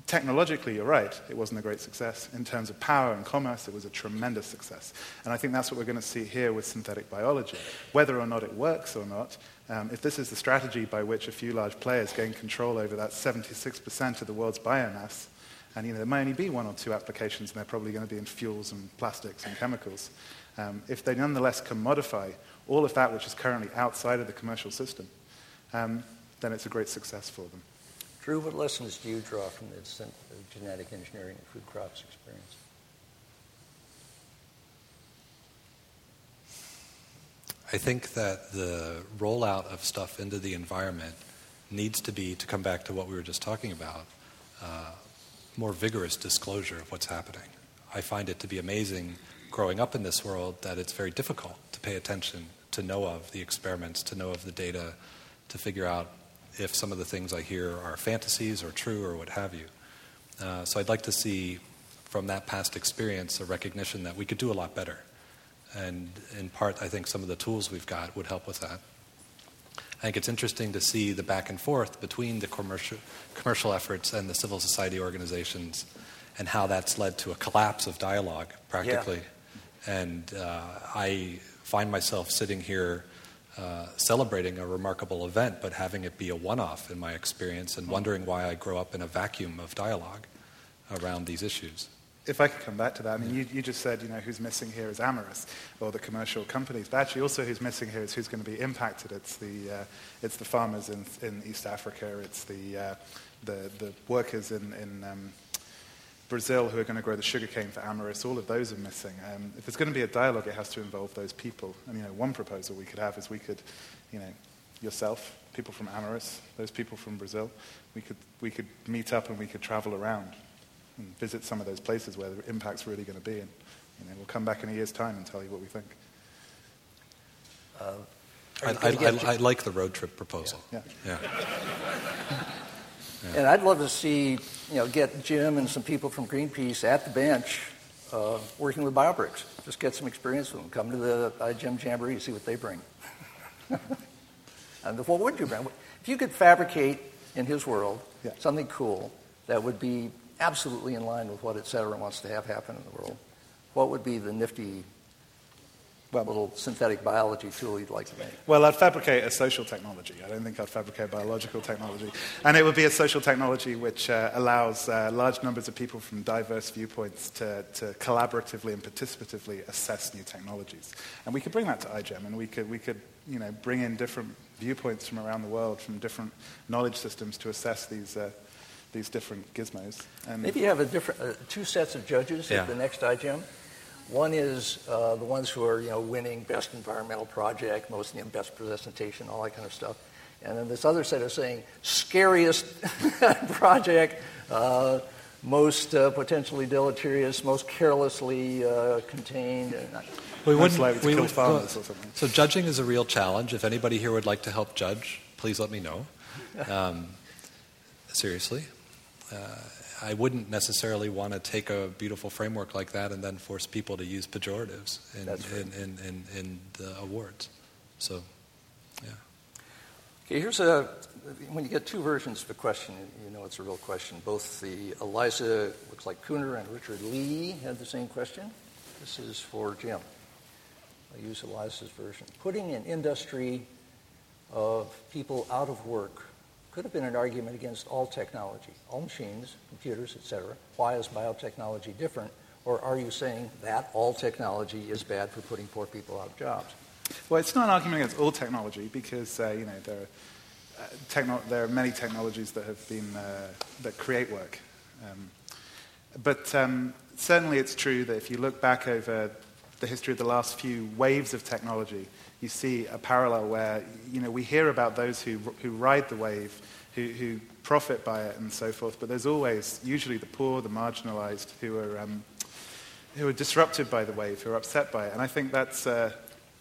technologically, 0.08 0.76
you're 0.76 0.86
right, 0.86 1.20
it 1.30 1.38
wasn't 1.38 1.60
a 1.60 1.64
great 1.64 1.80
success. 1.80 2.30
In 2.34 2.46
terms 2.46 2.70
of 2.70 2.80
power 2.80 3.14
and 3.14 3.26
commerce, 3.26 3.68
it 3.68 3.74
was 3.74 3.86
a 3.86 3.90
tremendous 3.90 4.46
success. 4.46 4.94
And 5.24 5.34
I 5.34 5.38
think 5.38 5.54
that's 5.54 5.72
what 5.72 5.78
we're 5.78 5.86
going 5.86 5.96
to 5.96 6.02
see 6.02 6.24
here 6.24 6.54
with 6.54 6.66
synthetic 6.66 7.10
biology. 7.10 7.58
Whether 7.92 8.20
or 8.20 8.28
not 8.28 8.44
it 8.44 8.54
works 8.54 8.96
or 8.96 9.06
not, 9.06 9.38
um, 9.70 9.90
if 9.92 10.02
this 10.02 10.20
is 10.20 10.30
the 10.30 10.36
strategy 10.36 10.86
by 10.86 11.04
which 11.04 11.28
a 11.28 11.32
few 11.32 11.54
large 11.54 11.80
players 11.80 12.14
gain 12.14 12.34
control 12.34 12.78
over 12.78 12.96
that 12.96 13.12
76% 13.12 14.22
of 14.22 14.28
the 14.28 14.34
world's 14.34 14.60
biomass, 14.60 15.28
and 15.76 15.86
you 15.86 15.94
know, 15.94 15.98
there 15.98 16.06
may 16.06 16.22
only 16.22 16.34
be 16.34 16.50
one 16.50 16.66
or 16.66 16.74
two 16.74 16.94
applications, 16.94 17.52
and 17.52 17.58
they're 17.58 17.66
probably 17.66 17.92
going 17.92 18.06
to 18.06 18.10
be 18.10 18.18
in 18.18 18.26
fuels 18.26 18.72
and 18.72 18.96
plastics 18.98 19.46
and 19.46 19.56
chemicals. 19.58 20.10
Um, 20.58 20.82
if 20.88 21.04
they 21.04 21.16
nonetheless 21.16 21.62
can 21.62 21.82
modify 21.82 22.32
all 22.68 22.84
of 22.84 22.94
that 22.96 23.14
which 23.14 23.26
is 23.26 23.34
currently 23.34 23.70
outside 23.76 24.20
of 24.20 24.28
the 24.28 24.34
commercial 24.34 24.72
system, 24.72 25.08
um, 25.74 26.04
then 26.42 26.52
it's 26.54 26.66
a 26.66 26.70
great 26.70 26.90
success 26.90 27.30
for 27.30 27.42
them. 27.42 27.62
Drew, 28.30 28.40
what 28.42 28.54
lessons 28.54 28.98
do 28.98 29.10
you 29.10 29.22
draw 29.22 29.50
from 29.50 29.70
the 29.70 30.06
genetic 30.54 30.94
engineering 30.94 31.36
and 31.36 31.48
food 31.48 31.66
crops 31.66 32.04
experience? 32.08 32.56
I 37.74 37.80
think 37.80 38.14
that 38.14 38.52
the 38.52 39.02
rollout 39.18 39.66
of 39.74 39.84
stuff 39.84 40.20
into 40.20 40.38
the 40.38 40.54
environment 40.54 41.16
needs 41.72 42.02
to 42.02 42.12
be, 42.12 42.36
to 42.36 42.46
come 42.46 42.62
back 42.62 42.84
to 42.84 42.94
what 42.94 43.08
we 43.08 43.16
were 43.16 43.24
just 43.24 43.42
talking 43.42 43.72
about, 43.72 44.06
uh, 44.62 44.92
more 45.58 45.74
vigorous 45.74 46.16
disclosure 46.16 46.76
of 46.76 46.92
what's 46.92 47.08
happening. 47.08 47.50
I 47.96 48.02
find 48.02 48.30
it 48.30 48.38
to 48.42 48.48
be 48.48 48.60
amazing 48.60 49.16
growing 49.50 49.80
up 49.80 49.96
in 49.96 50.04
this 50.04 50.24
world 50.24 50.62
that 50.62 50.78
it's 50.78 50.94
very 50.94 51.10
difficult 51.10 51.58
to 51.72 51.80
pay 51.80 51.96
attention, 51.96 52.46
to 52.74 52.84
know 52.84 53.08
of 53.08 53.32
the 53.32 53.42
experiments, 53.42 54.04
to 54.04 54.16
know 54.16 54.30
of 54.30 54.46
the 54.46 54.52
data, 54.52 54.94
to 55.48 55.58
figure 55.58 55.88
out 55.88 56.12
if 56.58 56.76
some 56.76 56.92
of 56.92 56.98
the 56.98 57.06
things 57.06 57.34
I 57.34 57.42
hear 57.42 57.78
are 57.78 57.98
fantasies 57.98 58.64
or 58.64 58.72
true 58.72 59.04
or 59.04 59.16
what 59.16 59.30
have 59.30 59.54
you. 59.54 59.66
Uh, 60.42 60.66
so 60.66 60.80
I'd 60.80 60.90
like 60.90 61.04
to 61.04 61.12
see 61.12 61.60
from 62.06 62.28
that 62.28 62.48
past 62.48 62.76
experience 62.76 63.40
a 63.40 63.46
recognition 63.46 64.04
that 64.04 64.16
we 64.16 64.26
could 64.26 64.38
do 64.38 64.52
a 64.52 64.54
lot 64.54 64.74
better. 64.76 65.00
And 65.76 66.10
in 66.38 66.50
part, 66.50 66.82
I 66.82 66.88
think 66.88 67.08
some 67.08 67.22
of 67.22 67.28
the 67.28 67.36
tools 67.36 67.72
we've 67.72 67.86
got 67.86 68.16
would 68.16 68.28
help 68.28 68.48
with 68.48 68.60
that. 68.62 68.80
I 69.78 70.04
think 70.04 70.18
it's 70.18 70.30
interesting 70.30 70.72
to 70.74 70.82
see 70.82 71.12
the 71.12 71.24
back 71.24 71.50
and 71.50 71.60
forth 71.60 72.00
between 72.00 72.40
the 72.40 72.48
commercial, 72.48 72.98
commercial 73.36 73.74
efforts 73.74 74.14
and 74.14 74.30
the 74.30 74.34
civil 74.34 74.60
society 74.60 75.00
organizations 75.00 75.86
and 76.38 76.48
how 76.48 76.68
that's 76.68 76.98
led 76.98 77.18
to 77.20 77.32
a 77.32 77.36
collapse 77.36 77.86
of 77.86 78.00
dialogue, 78.00 78.48
practically. 78.70 79.20
And 79.86 80.34
uh, 80.34 80.62
I 80.96 81.40
find 81.64 81.92
myself 81.92 82.32
sitting 82.32 82.62
here 82.62 83.04
uh, 83.60 83.88
celebrating 83.98 84.58
a 84.58 84.66
remarkable 84.66 85.26
event, 85.26 85.62
but 85.62 85.74
having 85.74 86.06
it 86.06 86.18
be 86.18 86.30
a 86.30 86.36
one 86.36 86.60
off 86.60 86.90
in 86.90 86.98
my 86.98 87.12
experience 87.12 87.78
and 87.78 87.90
wondering 87.90 88.26
why 88.26 88.48
I 88.48 88.56
grow 88.56 88.78
up 88.78 88.96
in 88.96 89.02
a 89.02 89.08
vacuum 89.08 89.60
of 89.60 89.76
dialogue 89.76 90.28
around 91.02 91.26
these 91.26 91.44
issues. 91.44 91.90
If 92.26 92.40
I 92.40 92.48
could 92.48 92.62
come 92.62 92.78
back 92.78 92.96
to 92.96 93.04
that, 93.04 93.16
I 93.16 93.18
mean, 93.18 93.34
you, 93.34 93.46
you 93.52 93.62
just 93.62 93.82
said, 93.82 94.02
you 94.02 94.08
know, 94.08 94.20
who's 94.20 94.40
missing 94.40 94.72
here 94.72 94.88
is 94.88 95.00
Amyris 95.00 95.46
or 95.82 95.92
the 95.92 96.00
commercial 96.00 96.46
companies. 96.46 96.88
But 96.88 97.02
actually, 97.02 97.22
also, 97.22 97.44
who's 97.44 97.60
missing 97.60 97.90
here 97.90 98.04
is 98.04 98.14
who's 98.14 98.28
going 98.28 98.44
to 98.44 98.50
be 98.50 98.60
impacted. 98.60 99.12
It's 99.12 99.38
the, 99.38 99.72
uh, 99.72 99.84
it's 100.22 100.38
the 100.38 100.46
farmers 100.46 100.90
in, 100.90 101.06
in 101.22 101.44
East 101.46 101.66
Africa, 101.66 102.20
it's 102.20 102.46
the, 102.46 102.78
uh, 102.78 102.96
the, 103.44 103.70
the 103.80 103.94
workers 104.08 104.52
in, 104.52 104.74
in 104.74 105.04
um, 105.04 105.34
Brazil 106.30 106.70
who 106.70 106.80
are 106.80 106.84
going 106.84 106.96
to 106.96 107.02
grow 107.02 107.16
the 107.16 107.24
sugarcane 107.24 107.70
for 107.70 107.82
Amyris, 107.82 108.24
all 108.24 108.38
of 108.38 108.48
those 108.48 108.72
are 108.72 108.78
missing. 108.78 109.14
Um, 109.34 109.52
if 109.58 109.66
there's 109.66 109.76
going 109.76 109.90
to 109.90 109.94
be 109.94 110.04
a 110.04 110.08
dialogue, 110.08 110.48
it 110.48 110.54
has 110.54 110.70
to 110.70 110.82
involve 110.82 111.14
those 111.16 111.34
people. 111.34 111.76
And, 111.88 111.98
you 111.98 112.04
know, 112.04 112.14
one 112.14 112.34
proposal 112.34 112.76
we 112.76 112.86
could 112.86 113.00
have 113.00 113.18
is 113.18 113.30
we 113.30 113.40
could, 113.40 113.62
you 114.14 114.20
know, 114.20 114.32
yourself, 114.82 115.36
people 115.54 115.74
from 115.74 115.88
Amyris, 115.88 116.40
those 116.56 116.72
people 116.72 116.96
from 116.96 117.18
Brazil, 117.18 117.52
we 117.96 118.02
could, 118.02 118.16
we 118.42 118.52
could 118.52 118.68
meet 118.88 119.12
up 119.12 119.30
and 119.30 119.38
we 119.38 119.48
could 119.48 119.62
travel 119.62 119.96
around 119.96 120.34
and 120.98 121.18
visit 121.18 121.44
some 121.44 121.60
of 121.60 121.66
those 121.66 121.80
places 121.80 122.16
where 122.16 122.30
the 122.30 122.48
impact's 122.48 122.86
really 122.86 123.04
going 123.04 123.20
to 123.20 123.26
be. 123.26 123.40
And, 123.40 123.50
you 124.00 124.10
know, 124.10 124.16
we'll 124.16 124.26
come 124.26 124.46
back 124.46 124.64
in 124.64 124.70
a 124.70 124.74
year's 124.74 124.92
time 124.92 125.18
and 125.18 125.26
tell 125.26 125.44
you 125.44 125.50
what 125.50 125.62
we 125.62 125.68
think. 125.68 125.86
Uh, 127.82 127.94
I, 128.64 128.72
I, 128.72 128.90
I, 128.90 129.34
I, 129.34 129.36
like 129.38 129.64
the 129.64 129.72
road 129.72 129.94
trip 129.94 130.16
proposal. 130.16 130.60
Yeah. 130.72 130.82
yeah. 131.06 131.18
yeah. 131.24 132.44
And 133.36 133.48
I'd 133.48 133.64
love 133.64 133.80
to 133.80 133.90
see, 133.90 134.38
you 134.70 134.76
know, 134.76 134.88
get 134.88 135.24
Jim 135.24 135.58
and 135.58 135.68
some 135.68 135.84
people 135.84 136.10
from 136.10 136.28
Greenpeace 136.28 136.84
at 136.84 137.04
the 137.06 137.12
bench 137.12 137.62
uh, 138.14 138.38
working 138.58 138.84
with 138.84 138.94
BioBricks. 138.94 139.44
Just 139.66 139.80
get 139.80 139.96
some 139.96 140.08
experience 140.08 140.54
with 140.54 140.62
them. 140.62 140.70
Come 140.70 140.92
to 140.92 140.98
the 140.98 141.34
iGEM 141.40 141.84
Jamboree 141.84 142.14
and 142.14 142.22
see 142.22 142.32
what 142.32 142.46
they 142.46 142.56
bring. 142.56 142.82
and 144.84 145.08
what 145.08 145.20
would 145.20 145.40
you 145.40 145.46
bring? 145.48 145.66
If 146.02 146.08
you 146.08 146.18
could 146.18 146.32
fabricate 146.32 147.00
in 147.36 147.46
his 147.46 147.66
world 147.66 148.00
yeah. 148.24 148.32
something 148.40 148.68
cool 148.68 149.12
that 149.48 149.64
would 149.64 149.80
be 149.80 150.12
absolutely 150.40 150.96
in 150.96 151.06
line 151.06 151.30
with 151.30 151.44
what 151.44 151.58
et 151.58 151.68
cetera 151.68 151.98
wants 151.98 152.22
to 152.22 152.28
have 152.30 152.46
happen 152.46 152.76
in 152.76 152.84
the 152.84 153.02
world, 153.02 153.18
what 153.74 153.90
would 153.90 154.04
be 154.04 154.18
the 154.18 154.34
nifty 154.34 154.84
well, 156.12 156.26
little 156.26 156.52
synthetic 156.56 157.04
biology 157.04 157.50
tool 157.52 157.80
you'd 157.80 157.92
like 157.92 158.08
to 158.08 158.18
make? 158.18 158.30
Well, 158.48 158.66
I'd 158.66 158.76
fabricate 158.76 159.24
a 159.24 159.32
social 159.32 159.64
technology. 159.64 160.16
I 160.26 160.30
don't 160.30 160.44
think 160.44 160.60
I'd 160.60 160.70
fabricate 160.70 161.12
biological 161.12 161.62
technology. 161.62 162.12
And 162.44 162.58
it 162.58 162.64
would 162.64 162.76
be 162.76 162.86
a 162.86 162.90
social 162.90 163.22
technology 163.22 163.76
which 163.76 164.10
uh, 164.10 164.32
allows 164.34 164.90
uh, 164.90 165.12
large 165.14 165.44
numbers 165.44 165.68
of 165.68 165.76
people 165.76 166.00
from 166.00 166.24
diverse 166.24 166.72
viewpoints 166.72 167.30
to, 167.32 167.64
to 167.76 167.94
collaboratively 168.00 168.74
and 168.74 168.84
participatively 168.84 169.68
assess 169.68 170.16
new 170.16 170.24
technologies. 170.24 170.94
And 171.26 171.34
we 171.34 171.42
could 171.42 171.52
bring 171.52 171.68
that 171.68 171.82
to 171.82 171.88
iGEM, 171.90 172.26
and 172.26 172.36
we 172.36 172.48
could, 172.48 172.68
we 172.70 172.80
could 172.80 173.00
you 173.28 173.38
know, 173.38 173.52
bring 173.62 173.82
in 173.82 173.96
different 173.96 174.36
viewpoints 174.60 175.08
from 175.08 175.20
around 175.20 175.44
the 175.44 175.48
world, 175.48 175.80
from 175.80 176.00
different 176.00 176.34
knowledge 176.70 176.96
systems 176.96 177.38
to 177.40 177.50
assess 177.50 177.86
these. 177.86 178.18
Uh, 178.18 178.32
these 178.92 179.08
different 179.08 179.54
gizmos. 179.54 180.04
And 180.28 180.42
Maybe 180.42 180.62
you 180.62 180.66
have 180.66 180.80
a 180.80 180.86
different, 180.86 181.22
uh, 181.22 181.34
two 181.48 181.64
sets 181.64 181.94
of 181.94 182.08
judges 182.08 182.50
yeah. 182.50 182.62
at 182.62 182.68
the 182.68 182.74
next 182.74 183.02
iGEM. 183.02 183.44
One 184.12 184.34
is 184.34 184.80
uh, 184.90 185.16
the 185.16 185.26
ones 185.26 185.50
who 185.50 185.64
are, 185.64 185.82
you 185.82 185.90
know, 185.90 186.02
winning 186.02 186.44
best 186.44 186.74
environmental 186.74 187.28
project, 187.28 187.92
most 187.92 188.16
you 188.16 188.22
know, 188.22 188.28
best 188.28 188.56
presentation, 188.56 189.30
all 189.30 189.44
that 189.44 189.52
kind 189.52 189.66
of 189.66 189.74
stuff. 189.74 189.98
And 190.44 190.58
then 190.58 190.68
this 190.68 190.84
other 190.84 191.04
set 191.04 191.22
is 191.22 191.34
saying 191.34 191.64
scariest 191.84 192.82
project, 193.52 194.22
uh, 194.50 195.00
most 195.44 195.94
uh, 195.94 196.10
potentially 196.12 196.66
deleterious, 196.66 197.44
most 197.44 197.68
carelessly 197.68 198.66
uh, 198.66 199.02
contained. 199.08 199.76
We 200.46 200.56
wouldn't 200.56 200.80
like 200.80 201.04
we 201.04 201.16
would, 201.16 201.36
well, 201.36 201.68
So 202.14 202.28
judging 202.28 202.66
is 202.66 202.80
a 202.80 202.84
real 202.84 203.06
challenge. 203.06 203.54
If 203.54 203.64
anybody 203.64 204.00
here 204.00 204.12
would 204.12 204.26
like 204.26 204.42
to 204.44 204.52
help 204.52 204.76
judge, 204.76 205.22
please 205.38 205.60
let 205.60 205.70
me 205.70 205.80
know. 205.80 206.06
Um, 206.68 207.08
seriously. 208.12 208.66
I 210.02 210.14
wouldn't 210.14 210.50
necessarily 210.50 211.10
want 211.10 211.34
to 211.34 211.40
take 211.40 211.70
a 211.70 211.88
beautiful 211.98 212.30
framework 212.30 212.74
like 212.74 212.94
that 212.94 213.12
and 213.12 213.24
then 213.24 213.38
force 213.38 213.66
people 213.66 213.98
to 213.98 214.06
use 214.06 214.26
pejoratives 214.28 215.00
in, 215.20 215.28
right. 215.28 215.52
in, 215.52 215.74
in, 215.74 215.98
in, 216.06 216.24
in, 216.38 216.60
the 216.78 216.98
awards. 217.00 217.50
So, 217.98 218.24
yeah. 219.04 219.10
Okay, 220.26 220.40
here's 220.40 220.60
a 220.60 220.90
when 221.52 221.64
you 221.64 221.70
get 221.70 221.86
two 221.86 222.02
versions 222.02 222.44
of 222.44 222.50
a 222.50 222.54
question, 222.54 222.96
you 223.24 223.30
know 223.32 223.46
it's 223.46 223.60
a 223.60 223.64
real 223.64 223.78
question. 223.78 224.22
Both 224.26 224.62
the 224.62 224.96
Eliza, 225.02 225.74
looks 225.90 226.06
like 226.06 226.26
Cooner, 226.26 226.60
and 226.60 226.68
Richard 226.70 227.02
Lee 227.02 227.52
had 227.64 227.78
the 227.78 227.86
same 227.86 228.08
question. 228.08 228.50
This 229.00 229.20
is 229.20 229.40
for 229.40 229.76
Jim. 229.76 230.00
I 231.16 231.28
use 231.28 231.44
Eliza's 231.44 231.90
version. 231.92 232.28
Putting 232.42 232.74
an 232.74 232.86
industry 232.86 233.66
of 234.52 234.96
people 235.12 235.46
out 235.52 235.70
of 235.70 235.86
work 235.86 236.29
could 236.72 236.84
have 236.84 236.94
been 236.94 237.04
an 237.04 237.16
argument 237.16 237.56
against 237.56 237.88
all 237.88 238.06
technology, 238.06 238.74
all 238.90 239.02
machines, 239.02 239.56
computers, 239.70 240.16
etc. 240.16 240.56
Why 240.76 240.96
is 240.96 241.08
biotechnology 241.08 241.98
different? 241.98 242.32
Or 242.66 242.82
are 242.82 242.98
you 242.98 243.10
saying 243.10 243.50
that 243.64 243.90
all 243.94 244.14
technology 244.14 244.92
is 244.92 245.04
bad 245.04 245.30
for 245.32 245.42
putting 245.42 245.68
poor 245.68 245.86
people 245.86 246.20
out 246.20 246.28
of 246.28 246.38
jobs? 246.38 246.74
Well, 247.30 247.40
it's 247.40 247.56
not 247.56 247.66
an 247.66 247.70
argument 247.72 248.04
against 248.04 248.20
all 248.20 248.32
technology 248.32 248.90
because 248.92 249.40
uh, 249.40 249.56
you 249.58 249.66
know 249.66 249.80
there 249.84 249.98
are, 249.98 250.84
uh, 250.84 250.88
techno- 251.10 251.42
there 251.50 251.64
are 251.64 251.68
many 251.68 251.92
technologies 251.92 252.52
that 252.52 252.66
have 252.66 252.88
been 252.88 253.16
uh, 253.16 253.48
that 253.82 253.98
create 253.98 254.30
work. 254.32 254.60
Um, 255.10 255.32
but 256.22 256.54
um, 256.54 256.94
certainly, 257.16 257.58
it's 257.58 257.76
true 257.76 258.04
that 258.06 258.18
if 258.18 258.30
you 258.30 258.38
look 258.38 258.62
back 258.62 258.88
over 258.88 259.32
the 259.80 259.88
history 259.88 260.12
of 260.12 260.18
the 260.18 260.26
last 260.26 260.60
few 260.60 260.90
waves 260.98 261.34
of 261.34 261.44
technology, 261.44 262.08
you 262.42 262.50
see 262.50 262.86
a 262.88 262.98
parallel 262.98 263.48
where 263.48 263.84
you 264.12 264.22
know, 264.22 264.32
we 264.32 264.44
hear 264.44 264.70
about 264.70 264.96
those 264.96 265.22
who, 265.22 265.40
who 265.62 265.72
ride 265.72 266.10
the 266.10 266.16
wave, 266.16 266.62
who, 266.96 267.08
who 267.08 267.40
profit 267.64 268.04
by 268.04 268.24
it, 268.24 268.38
and 268.38 268.52
so 268.52 268.72
forth, 268.72 269.00
but 269.00 269.10
there's 269.10 269.26
always 269.26 269.80
usually 269.84 270.18
the 270.18 270.26
poor, 270.26 270.62
the 270.62 270.70
marginalized, 270.70 271.52
who 271.62 271.78
are, 271.78 272.00
um, 272.00 272.24
who 273.16 273.28
are 273.28 273.34
disrupted 273.34 273.90
by 273.90 274.04
the 274.04 274.14
wave, 274.14 274.42
who 274.42 274.52
are 274.52 274.56
upset 274.56 274.92
by 274.92 275.08
it. 275.08 275.14
And 275.14 275.22
I 275.22 275.28
think 275.28 275.52
that's, 275.52 275.86
uh, 275.86 276.14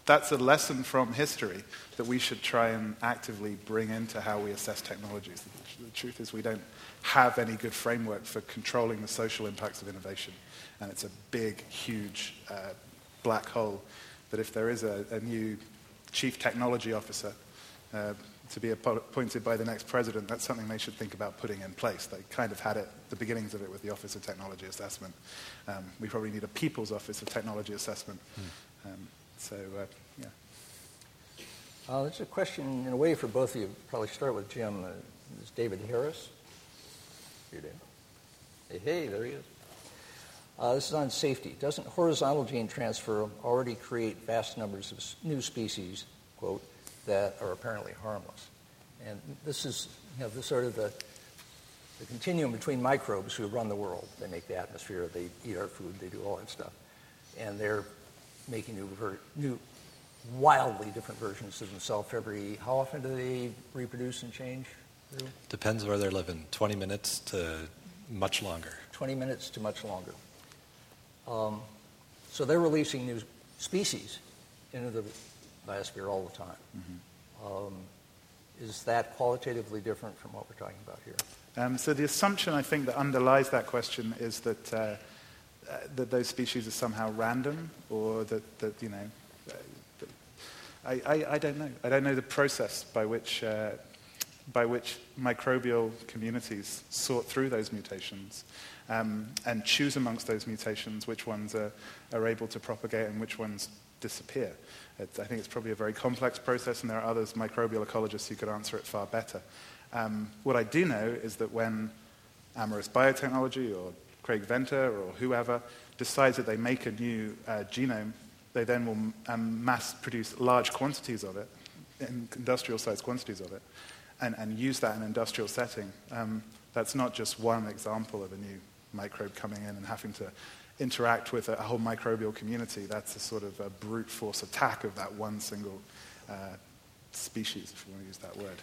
that's 0.05 0.33
a 0.33 0.37
lesson 0.37 0.83
from 0.83 1.13
history 1.13 1.63
that 1.97 2.07
we 2.07 2.19
should 2.19 2.43
try 2.43 2.71
and 2.71 2.97
actively 3.03 3.57
bring 3.67 3.91
into 3.91 4.21
how 4.21 4.39
we 4.39 4.51
assess 4.51 4.81
technologies. 4.81 5.45
The, 5.79 5.91
truth 5.91 6.21
is, 6.21 6.33
we 6.33 6.43
don't 6.43 6.63
have 7.03 7.39
any 7.39 7.55
good 7.57 7.73
framework 7.73 8.25
for 8.25 8.41
controlling 8.43 9.01
the 9.01 9.09
social 9.09 9.47
impacts 9.47 9.83
of 9.83 9.89
innovation. 9.89 10.35
And 10.81 10.91
it's 10.91 11.05
a 11.05 11.11
big, 11.31 11.67
huge 11.69 12.35
uh, 12.51 12.71
black 13.23 13.49
hole 13.49 13.83
that 14.31 14.41
if 14.41 14.53
there 14.53 14.71
is 14.71 14.83
a, 14.83 15.05
a 15.11 15.21
new 15.21 15.57
chief 16.13 16.39
technology 16.39 16.93
officer 16.93 17.33
uh, 17.95 18.15
to 18.51 18.61
be 18.61 18.71
appointed 18.71 19.45
by 19.45 19.57
the 19.57 19.65
next 19.65 19.87
president, 19.87 20.27
that's 20.29 20.45
something 20.45 20.69
they 20.69 20.79
should 20.79 20.95
think 20.95 21.15
about 21.15 21.39
putting 21.39 21.61
in 21.61 21.73
place. 21.73 22.07
They 22.07 22.19
kind 22.31 22.51
of 22.51 22.61
had 22.61 22.77
it, 22.77 22.89
the 23.11 23.17
beginnings 23.17 23.55
of 23.55 23.63
it 23.63 23.71
with 23.71 23.83
the 23.83 23.91
Office 23.91 24.17
of 24.17 24.23
Technology 24.23 24.67
Assessment. 24.67 25.15
Um, 25.67 25.85
we 26.01 26.09
probably 26.09 26.31
need 26.31 26.45
a 26.45 26.49
People's 26.49 26.93
Office 26.93 27.21
of 27.21 27.29
Technology 27.29 27.75
Assessment. 27.75 28.19
Hmm. 28.35 28.89
Um, 28.89 29.09
so, 29.37 29.57
uh, 29.57 29.85
yeah. 30.19 30.27
Uh, 31.89 32.03
there's 32.03 32.21
a 32.21 32.27
question, 32.27 32.87
in 32.87 32.93
a 32.93 32.97
way, 32.97 33.15
for 33.15 33.29
both 33.29 33.55
of 33.55 33.61
you. 33.61 33.71
Probably 33.89 34.09
start 34.09 34.35
with 34.35 34.49
Jim. 34.49 34.85
Uh, 34.85 34.89
is 35.43 35.51
David 35.51 35.81
Harris? 35.87 36.31
Here, 37.51 37.61
David. 37.61 37.77
Hey, 38.71 38.79
hey, 38.79 39.07
there 39.09 39.25
he 39.25 39.33
is. 39.33 39.45
Uh, 40.59 40.74
this 40.74 40.89
is 40.89 40.94
on 40.94 41.09
safety. 41.09 41.56
Doesn't 41.60 41.86
horizontal 41.86 42.44
gene 42.44 42.66
transfer 42.66 43.28
already 43.44 43.76
create 43.76 44.16
vast 44.26 44.59
numbers 44.59 44.90
of 44.90 45.05
new 45.28 45.40
species, 45.40 46.05
quote, 46.36 46.62
that 47.06 47.36
are 47.40 47.52
apparently 47.52 47.93
harmless? 48.02 48.48
And 49.06 49.20
this 49.44 49.64
is 49.64 49.89
you 50.16 50.24
know, 50.24 50.30
the 50.30 50.43
sort 50.43 50.64
of 50.64 50.74
the, 50.74 50.93
the 52.01 52.06
continuum 52.06 52.51
between 52.51 52.82
microbes 52.82 53.35
who 53.35 53.47
run 53.47 53.68
the 53.68 53.76
world. 53.76 54.09
They 54.20 54.26
make 54.26 54.48
the 54.48 54.56
atmosphere, 54.56 55.09
they 55.12 55.28
eat 55.47 55.56
our 55.56 55.68
food, 55.68 55.94
they 56.01 56.09
do 56.09 56.22
all 56.24 56.36
that 56.36 56.51
stuff. 56.51 56.72
And 57.39 57.59
they're 57.59 57.85
making 58.48 58.74
new, 58.74 58.89
ver- 58.98 59.20
new 59.36 59.59
wildly 60.35 60.90
different 60.90 61.20
versions 61.20 61.62
of 61.62 61.70
themselves 61.70 62.12
every, 62.12 62.56
how 62.56 62.78
often 62.78 63.01
do 63.01 63.14
they 63.14 63.52
reproduce 63.74 64.24
and 64.24 64.32
change? 64.32 64.66
Depends 65.48 65.85
where 65.85 65.98
they're 65.98 66.10
living. 66.10 66.44
20 66.51 66.74
minutes 66.74 67.20
to 67.20 67.60
much 68.10 68.43
longer. 68.43 68.72
20 68.93 69.14
minutes 69.14 69.51
to 69.51 69.60
much 69.60 69.85
longer. 69.85 70.12
Um, 71.29 71.61
so 72.31 72.45
they're 72.45 72.61
releasing 72.61 73.07
new 73.07 73.21
species 73.59 74.19
into 74.73 74.91
the 74.91 75.05
biosphere 75.67 76.09
all 76.09 76.25
the 76.25 76.37
time. 76.37 76.57
Mm-hmm. 76.77 77.47
Um, 77.47 77.75
is 78.61 78.83
that 78.85 79.17
qualitatively 79.17 79.81
different 79.81 80.19
from 80.19 80.33
what 80.33 80.49
we're 80.49 80.57
talking 80.57 80.79
about 80.87 80.99
here? 81.05 81.15
Um, 81.57 81.79
so 81.79 81.93
the 81.95 82.05
assumption 82.05 82.55
I 82.55 82.63
think 82.63 82.87
that 82.87 82.97
underlies 82.97 83.51
that 83.51 83.67
question 83.67 84.15
is 84.19 84.41
that, 84.41 84.75
uh, 84.75 84.77
uh, 84.77 84.97
that 85.97 86.11
those 86.11 86.29
species 86.29 86.67
are 86.67 86.73
somehow 86.73 87.13
random 87.13 87.71
or 87.91 88.25
that, 88.25 88.59
that 88.59 88.83
you 88.83 88.89
know, 88.89 89.11
uh, 89.51 90.07
I, 90.85 90.93
I, 91.05 91.33
I, 91.33 91.39
don't 91.39 91.59
know. 91.59 91.71
I 91.85 91.89
don't 91.89 92.05
know 92.05 92.15
the 92.15 92.23
process 92.23 92.85
by 92.85 93.05
which, 93.05 93.45
uh, 93.45 93.71
by 94.53 94.65
which 94.65 94.99
microbial 95.21 95.91
communities 96.07 96.83
sort 96.91 97.27
through 97.27 97.51
those 97.51 97.73
mutations 97.73 98.45
um, 98.89 99.28
and 99.47 99.65
choose 99.65 99.97
amongst 99.97 100.27
those 100.27 100.47
mutations 100.47 101.06
which 101.06 101.27
ones 101.27 101.55
are, 101.55 101.73
are 102.12 102.27
able 102.27 102.47
to 102.48 102.59
propagate 102.59 103.09
and 103.09 103.20
which 103.20 103.39
ones 103.39 103.69
disappear. 104.01 104.52
I 105.01 105.05
think 105.05 105.39
it's 105.39 105.48
probably 105.48 105.70
a 105.70 105.77
very 105.77 105.93
complex 105.93 106.39
process, 106.39 106.82
and 106.82 106.90
there 106.90 106.98
are 106.98 107.09
others, 107.09 107.35
microbial 107.35 107.86
ecologists, 107.86 108.28
who 108.28 108.35
could 108.35 108.48
answer 108.48 108.77
it 108.77 108.85
far 108.85 109.06
better. 109.06 109.40
Um, 109.93 110.31
what 110.43 110.56
I 110.56 110.65
do 110.65 110.85
know 110.85 111.16
is 111.23 111.36
that 111.36 111.52
when 111.52 111.90
Amyris 112.56 112.89
Biotechnology 112.89 113.77
or 113.77 113.93
Craig 114.23 114.43
Venter 114.43 114.90
or 114.90 115.12
whoever 115.12 115.62
decides 115.97 116.36
that 116.36 116.47
they 116.47 116.56
make 116.56 116.86
a 116.86 116.93
new 116.93 117.36
uh, 117.47 117.65
genome, 117.70 118.12
they 118.52 118.65
then 118.65 118.86
will 118.86 119.32
um, 119.32 119.65
mass 119.65 119.94
produce 119.94 120.39
large 120.40 120.73
quantities 120.73 121.23
of 121.23 121.36
it, 121.36 121.48
industrial 122.36 122.78
sized 122.78 123.05
quantities 123.05 123.40
of 123.40 123.52
it, 123.52 123.62
and, 124.20 124.35
and, 124.39 124.59
use 124.59 124.81
that 124.81 124.97
in 124.97 125.02
an 125.02 125.06
industrial 125.06 125.48
setting. 125.48 125.93
Um, 126.10 126.43
that's 126.74 126.94
not 126.94 127.15
just 127.15 127.39
one 127.39 127.66
example 127.69 128.24
of 128.24 128.32
a 128.32 128.36
new 128.36 128.60
microbe 128.93 129.35
coming 129.35 129.62
in 129.62 129.77
and 129.77 129.86
having 129.86 130.12
to 130.15 130.31
interact 130.81 131.32
with 131.32 131.48
a, 131.48 131.56
whole 131.56 131.78
microbial 131.78 132.35
community. 132.35 132.86
That's 132.86 133.16
a 133.16 133.19
sort 133.19 133.43
of 133.43 133.59
a 133.60 133.70
brute 133.70 134.10
force 134.10 134.43
attack 134.43 134.85
of 134.85 134.94
that 134.94 135.12
one 135.15 135.40
single 135.40 135.81
uh, 136.28 136.56
species, 137.12 137.73
if 137.74 137.85
you 137.86 137.93
want 137.93 138.05
to 138.05 138.06
use 138.09 138.19
that 138.19 138.36
word. 138.36 138.59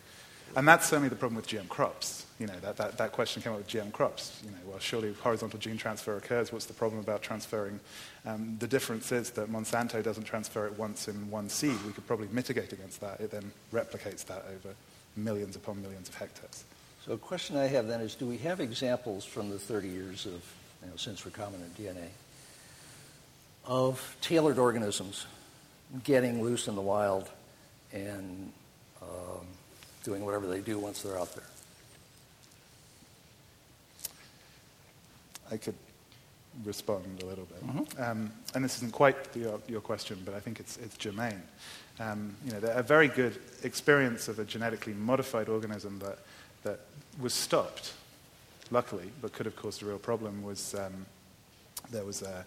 And 0.55 0.67
that's 0.67 0.87
certainly 0.87 1.09
the 1.09 1.15
problem 1.15 1.35
with 1.35 1.47
GM 1.47 1.67
crops. 1.67 2.25
You 2.39 2.47
know, 2.47 2.57
that, 2.61 2.77
that, 2.77 2.97
that 2.97 3.11
question 3.11 3.41
came 3.41 3.51
up 3.53 3.57
with 3.57 3.67
GM 3.67 3.91
crops. 3.91 4.41
You 4.43 4.51
know, 4.51 4.57
well, 4.65 4.79
surely 4.79 5.13
horizontal 5.13 5.59
gene 5.59 5.77
transfer 5.77 6.15
occurs. 6.15 6.53
What's 6.53 6.65
the 6.65 6.73
problem 6.73 7.01
about 7.01 7.21
transferring? 7.21 7.79
Um, 8.25 8.55
the 8.59 8.67
difference 8.67 9.11
is 9.11 9.31
that 9.31 9.51
Monsanto 9.51 10.01
doesn't 10.01 10.23
transfer 10.23 10.65
it 10.67 10.77
once 10.77 11.07
in 11.07 11.29
one 11.29 11.49
seed. 11.49 11.75
We 11.85 11.91
could 11.91 12.07
probably 12.07 12.27
mitigate 12.31 12.71
against 12.71 13.01
that. 13.01 13.19
It 13.19 13.31
then 13.31 13.51
replicates 13.73 14.23
that 14.25 14.45
over 14.49 14.75
millions 15.17 15.55
upon 15.55 15.81
millions 15.81 16.07
of 16.07 16.15
hectares. 16.15 16.63
So 17.05 17.13
a 17.13 17.17
question 17.17 17.55
I 17.55 17.67
have 17.67 17.87
then 17.87 18.01
is, 18.01 18.15
do 18.15 18.25
we 18.25 18.37
have 18.39 18.59
examples 18.59 19.23
from 19.23 19.51
the 19.51 19.59
30 19.59 19.89
years 19.89 20.25
of, 20.25 20.31
you 20.81 20.89
know, 20.89 20.95
since 20.95 21.21
recombinant 21.21 21.69
DNA 21.79 22.07
of 23.63 24.15
tailored 24.21 24.57
organisms 24.57 25.27
getting 26.03 26.41
loose 26.41 26.67
in 26.67 26.73
the 26.73 26.81
wild 26.81 27.29
and 27.93 28.51
um, 29.03 29.45
doing 30.03 30.25
whatever 30.25 30.47
they 30.47 30.61
do 30.61 30.79
once 30.79 31.03
they're 31.03 31.17
out 31.17 31.31
there. 31.35 31.43
I 35.51 35.57
could 35.57 35.75
respond 36.63 37.21
a 37.21 37.25
little 37.25 37.45
bit. 37.45 37.67
Mm-hmm. 37.67 38.01
Um, 38.01 38.31
and 38.55 38.65
this 38.65 38.77
isn't 38.77 38.93
quite 38.93 39.15
your, 39.35 39.59
your, 39.67 39.81
question, 39.81 40.19
but 40.25 40.33
I 40.33 40.39
think 40.39 40.59
it's, 40.59 40.77
it's 40.77 40.97
germane. 40.97 41.43
Um, 41.99 42.35
you 42.45 42.51
know, 42.51 42.59
a 42.63 42.81
very 42.81 43.09
good 43.09 43.39
experience 43.61 44.27
of 44.27 44.39
a 44.39 44.43
genetically 44.43 44.93
modified 44.93 45.49
organism 45.49 45.99
that, 45.99 46.17
that 46.65 46.81
was 47.21 47.33
stopped, 47.33 47.93
luckily, 48.69 49.09
but 49.21 49.31
could 49.31 49.45
have 49.45 49.55
caused 49.55 49.81
a 49.81 49.85
real 49.85 49.97
problem 49.97 50.43
was 50.43 50.75
um, 50.75 51.05
there 51.89 52.03
was 52.03 52.21
a, 52.21 52.45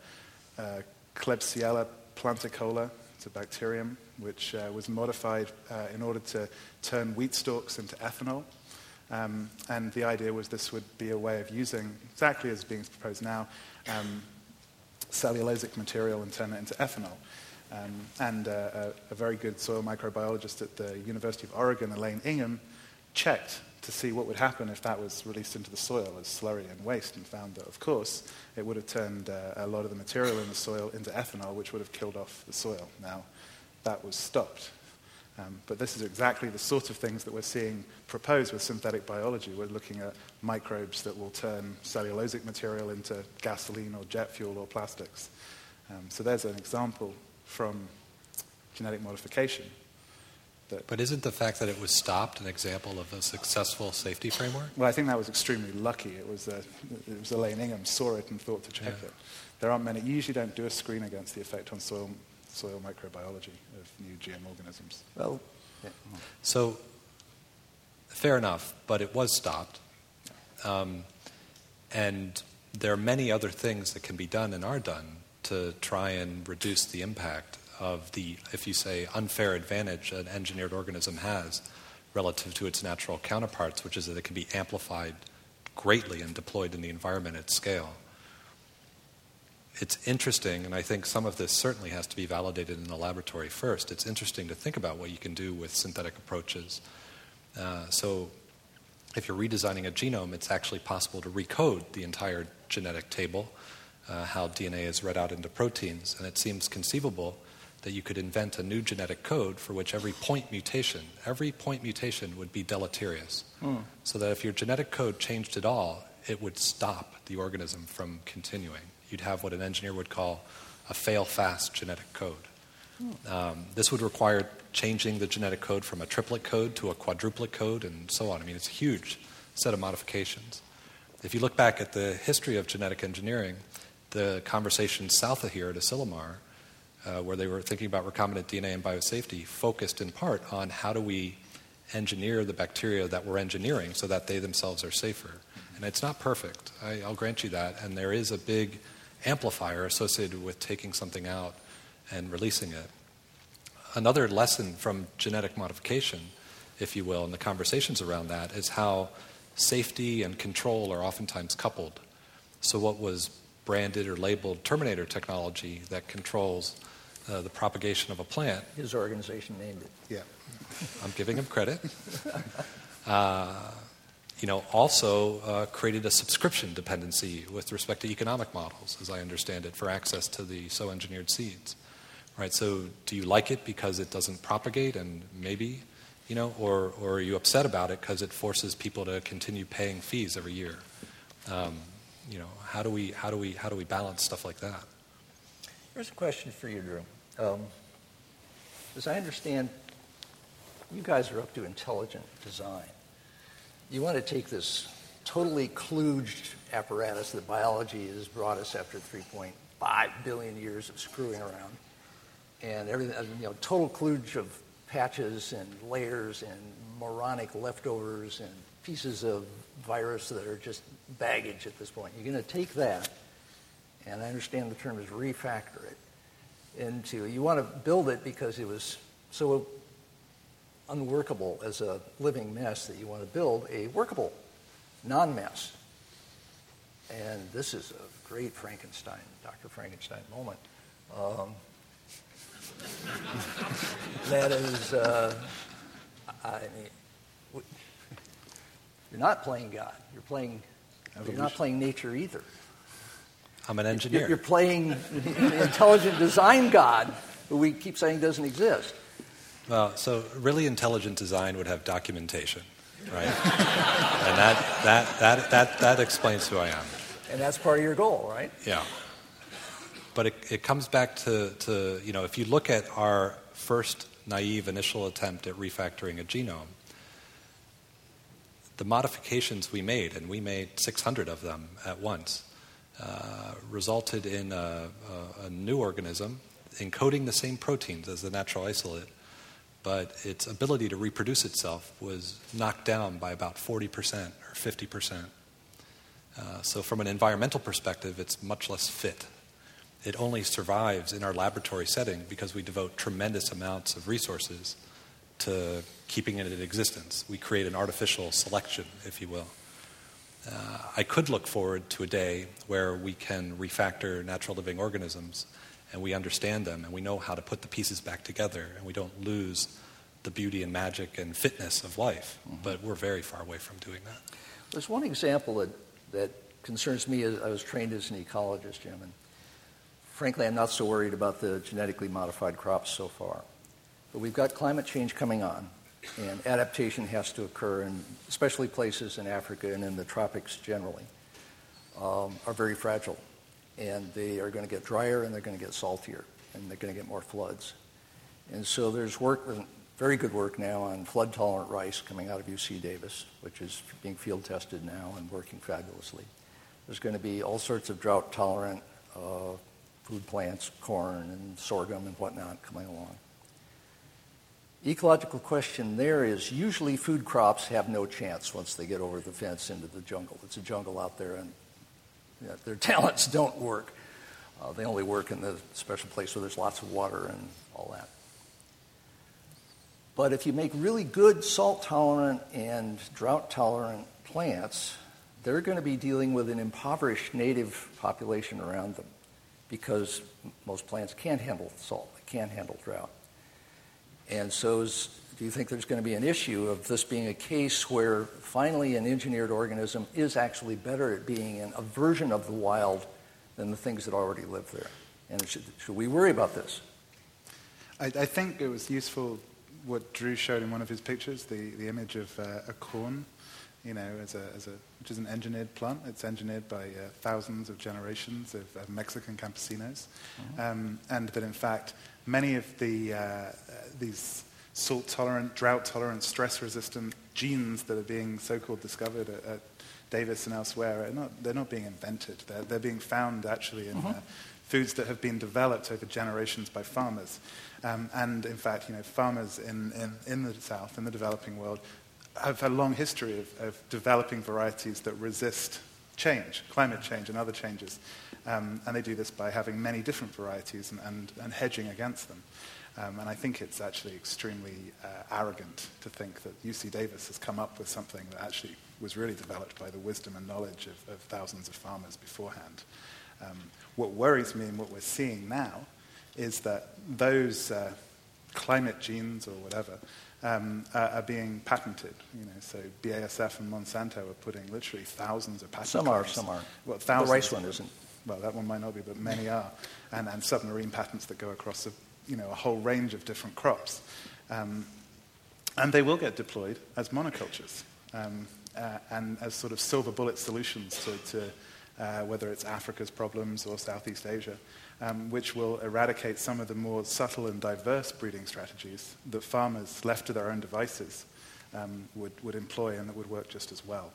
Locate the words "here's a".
195.94-196.14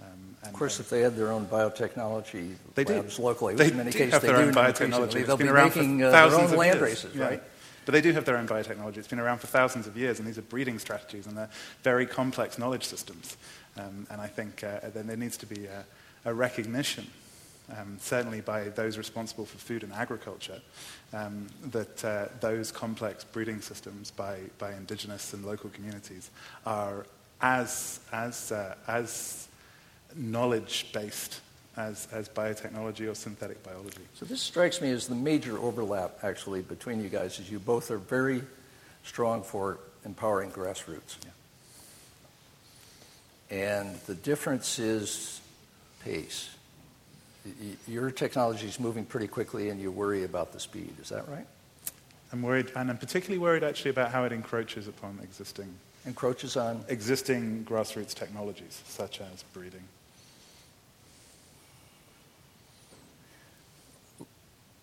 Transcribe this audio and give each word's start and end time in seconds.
Um, 0.00 0.36
of 0.42 0.52
course, 0.52 0.78
if 0.80 0.90
they 0.90 1.00
had 1.00 1.16
their 1.16 1.32
own 1.32 1.46
biotechnology 1.46 2.54
they 2.74 2.84
labs 2.84 3.16
do. 3.16 3.22
locally, 3.22 3.54
they 3.54 3.68
in 3.68 3.76
many 3.76 3.92
cases 3.92 4.20
they 4.20 4.28
do 4.28 4.34
own 4.34 4.52
biotechnology. 4.52 5.26
They'll 5.26 5.36
be 5.36 5.50
making 5.50 6.02
uh, 6.02 6.10
their 6.10 6.24
own 6.24 6.50
land 6.56 6.74
years. 6.74 6.82
races, 6.82 7.14
yeah. 7.14 7.24
right? 7.24 7.42
But 7.86 7.92
they 7.92 8.00
do 8.00 8.12
have 8.12 8.24
their 8.24 8.36
own 8.36 8.48
biotechnology. 8.48 8.96
It's 8.98 9.08
been 9.08 9.20
around 9.20 9.38
for 9.38 9.46
thousands 9.46 9.86
of 9.86 9.96
years, 9.96 10.18
and 10.18 10.26
these 10.26 10.38
are 10.38 10.42
breeding 10.42 10.78
strategies, 10.80 11.26
and 11.26 11.36
they're 11.36 11.48
very 11.84 12.04
complex 12.04 12.58
knowledge 12.58 12.84
systems. 12.84 13.36
Um, 13.78 14.06
and 14.10 14.20
I 14.20 14.26
think 14.26 14.64
uh, 14.64 14.80
then 14.92 15.06
there 15.06 15.16
needs 15.16 15.36
to 15.38 15.46
be 15.46 15.66
a, 15.66 15.84
a 16.24 16.34
recognition, 16.34 17.06
um, 17.78 17.96
certainly 18.00 18.40
by 18.40 18.70
those 18.70 18.98
responsible 18.98 19.46
for 19.46 19.58
food 19.58 19.84
and 19.84 19.92
agriculture, 19.92 20.60
um, 21.12 21.46
that 21.70 22.04
uh, 22.04 22.26
those 22.40 22.72
complex 22.72 23.22
breeding 23.22 23.60
systems 23.60 24.10
by, 24.10 24.40
by 24.58 24.72
indigenous 24.72 25.32
and 25.32 25.44
local 25.44 25.70
communities 25.70 26.30
are 26.66 27.06
as, 27.40 28.00
as, 28.12 28.50
uh, 28.50 28.74
as 28.88 29.46
knowledge 30.16 30.92
based 30.92 31.40
as, 31.76 32.08
as 32.12 32.28
biotechnology 32.28 33.10
or 33.10 33.14
synthetic 33.14 33.62
biology. 33.62 34.00
So 34.14 34.24
this 34.24 34.40
strikes 34.40 34.80
me 34.80 34.90
as 34.90 35.06
the 35.06 35.14
major 35.14 35.58
overlap, 35.58 36.18
actually, 36.22 36.62
between 36.62 37.02
you 37.02 37.08
guys, 37.08 37.38
is 37.38 37.50
you 37.50 37.58
both 37.58 37.90
are 37.90 37.98
very 37.98 38.42
strong 39.04 39.42
for 39.42 39.78
empowering 40.04 40.50
grassroots. 40.50 41.16
Yeah. 41.24 41.30
And 43.50 43.96
the 44.06 44.14
difference 44.14 44.78
is 44.78 45.40
pace. 46.02 46.50
Your 47.86 48.10
technology 48.10 48.66
is 48.66 48.80
moving 48.80 49.04
pretty 49.04 49.28
quickly, 49.28 49.68
and 49.68 49.80
you 49.80 49.92
worry 49.92 50.24
about 50.24 50.52
the 50.52 50.58
speed. 50.58 50.94
Is 51.00 51.10
that 51.10 51.28
right? 51.28 51.46
I'm 52.32 52.42
worried, 52.42 52.72
and 52.74 52.90
I'm 52.90 52.98
particularly 52.98 53.38
worried 53.38 53.62
actually 53.62 53.92
about 53.92 54.10
how 54.10 54.24
it 54.24 54.32
encroaches 54.32 54.88
upon 54.88 55.20
existing 55.22 55.72
encroaches 56.06 56.56
on 56.56 56.84
existing 56.88 57.64
grassroots 57.68 58.14
technologies 58.14 58.80
such 58.86 59.20
as 59.20 59.42
breeding. 59.52 59.82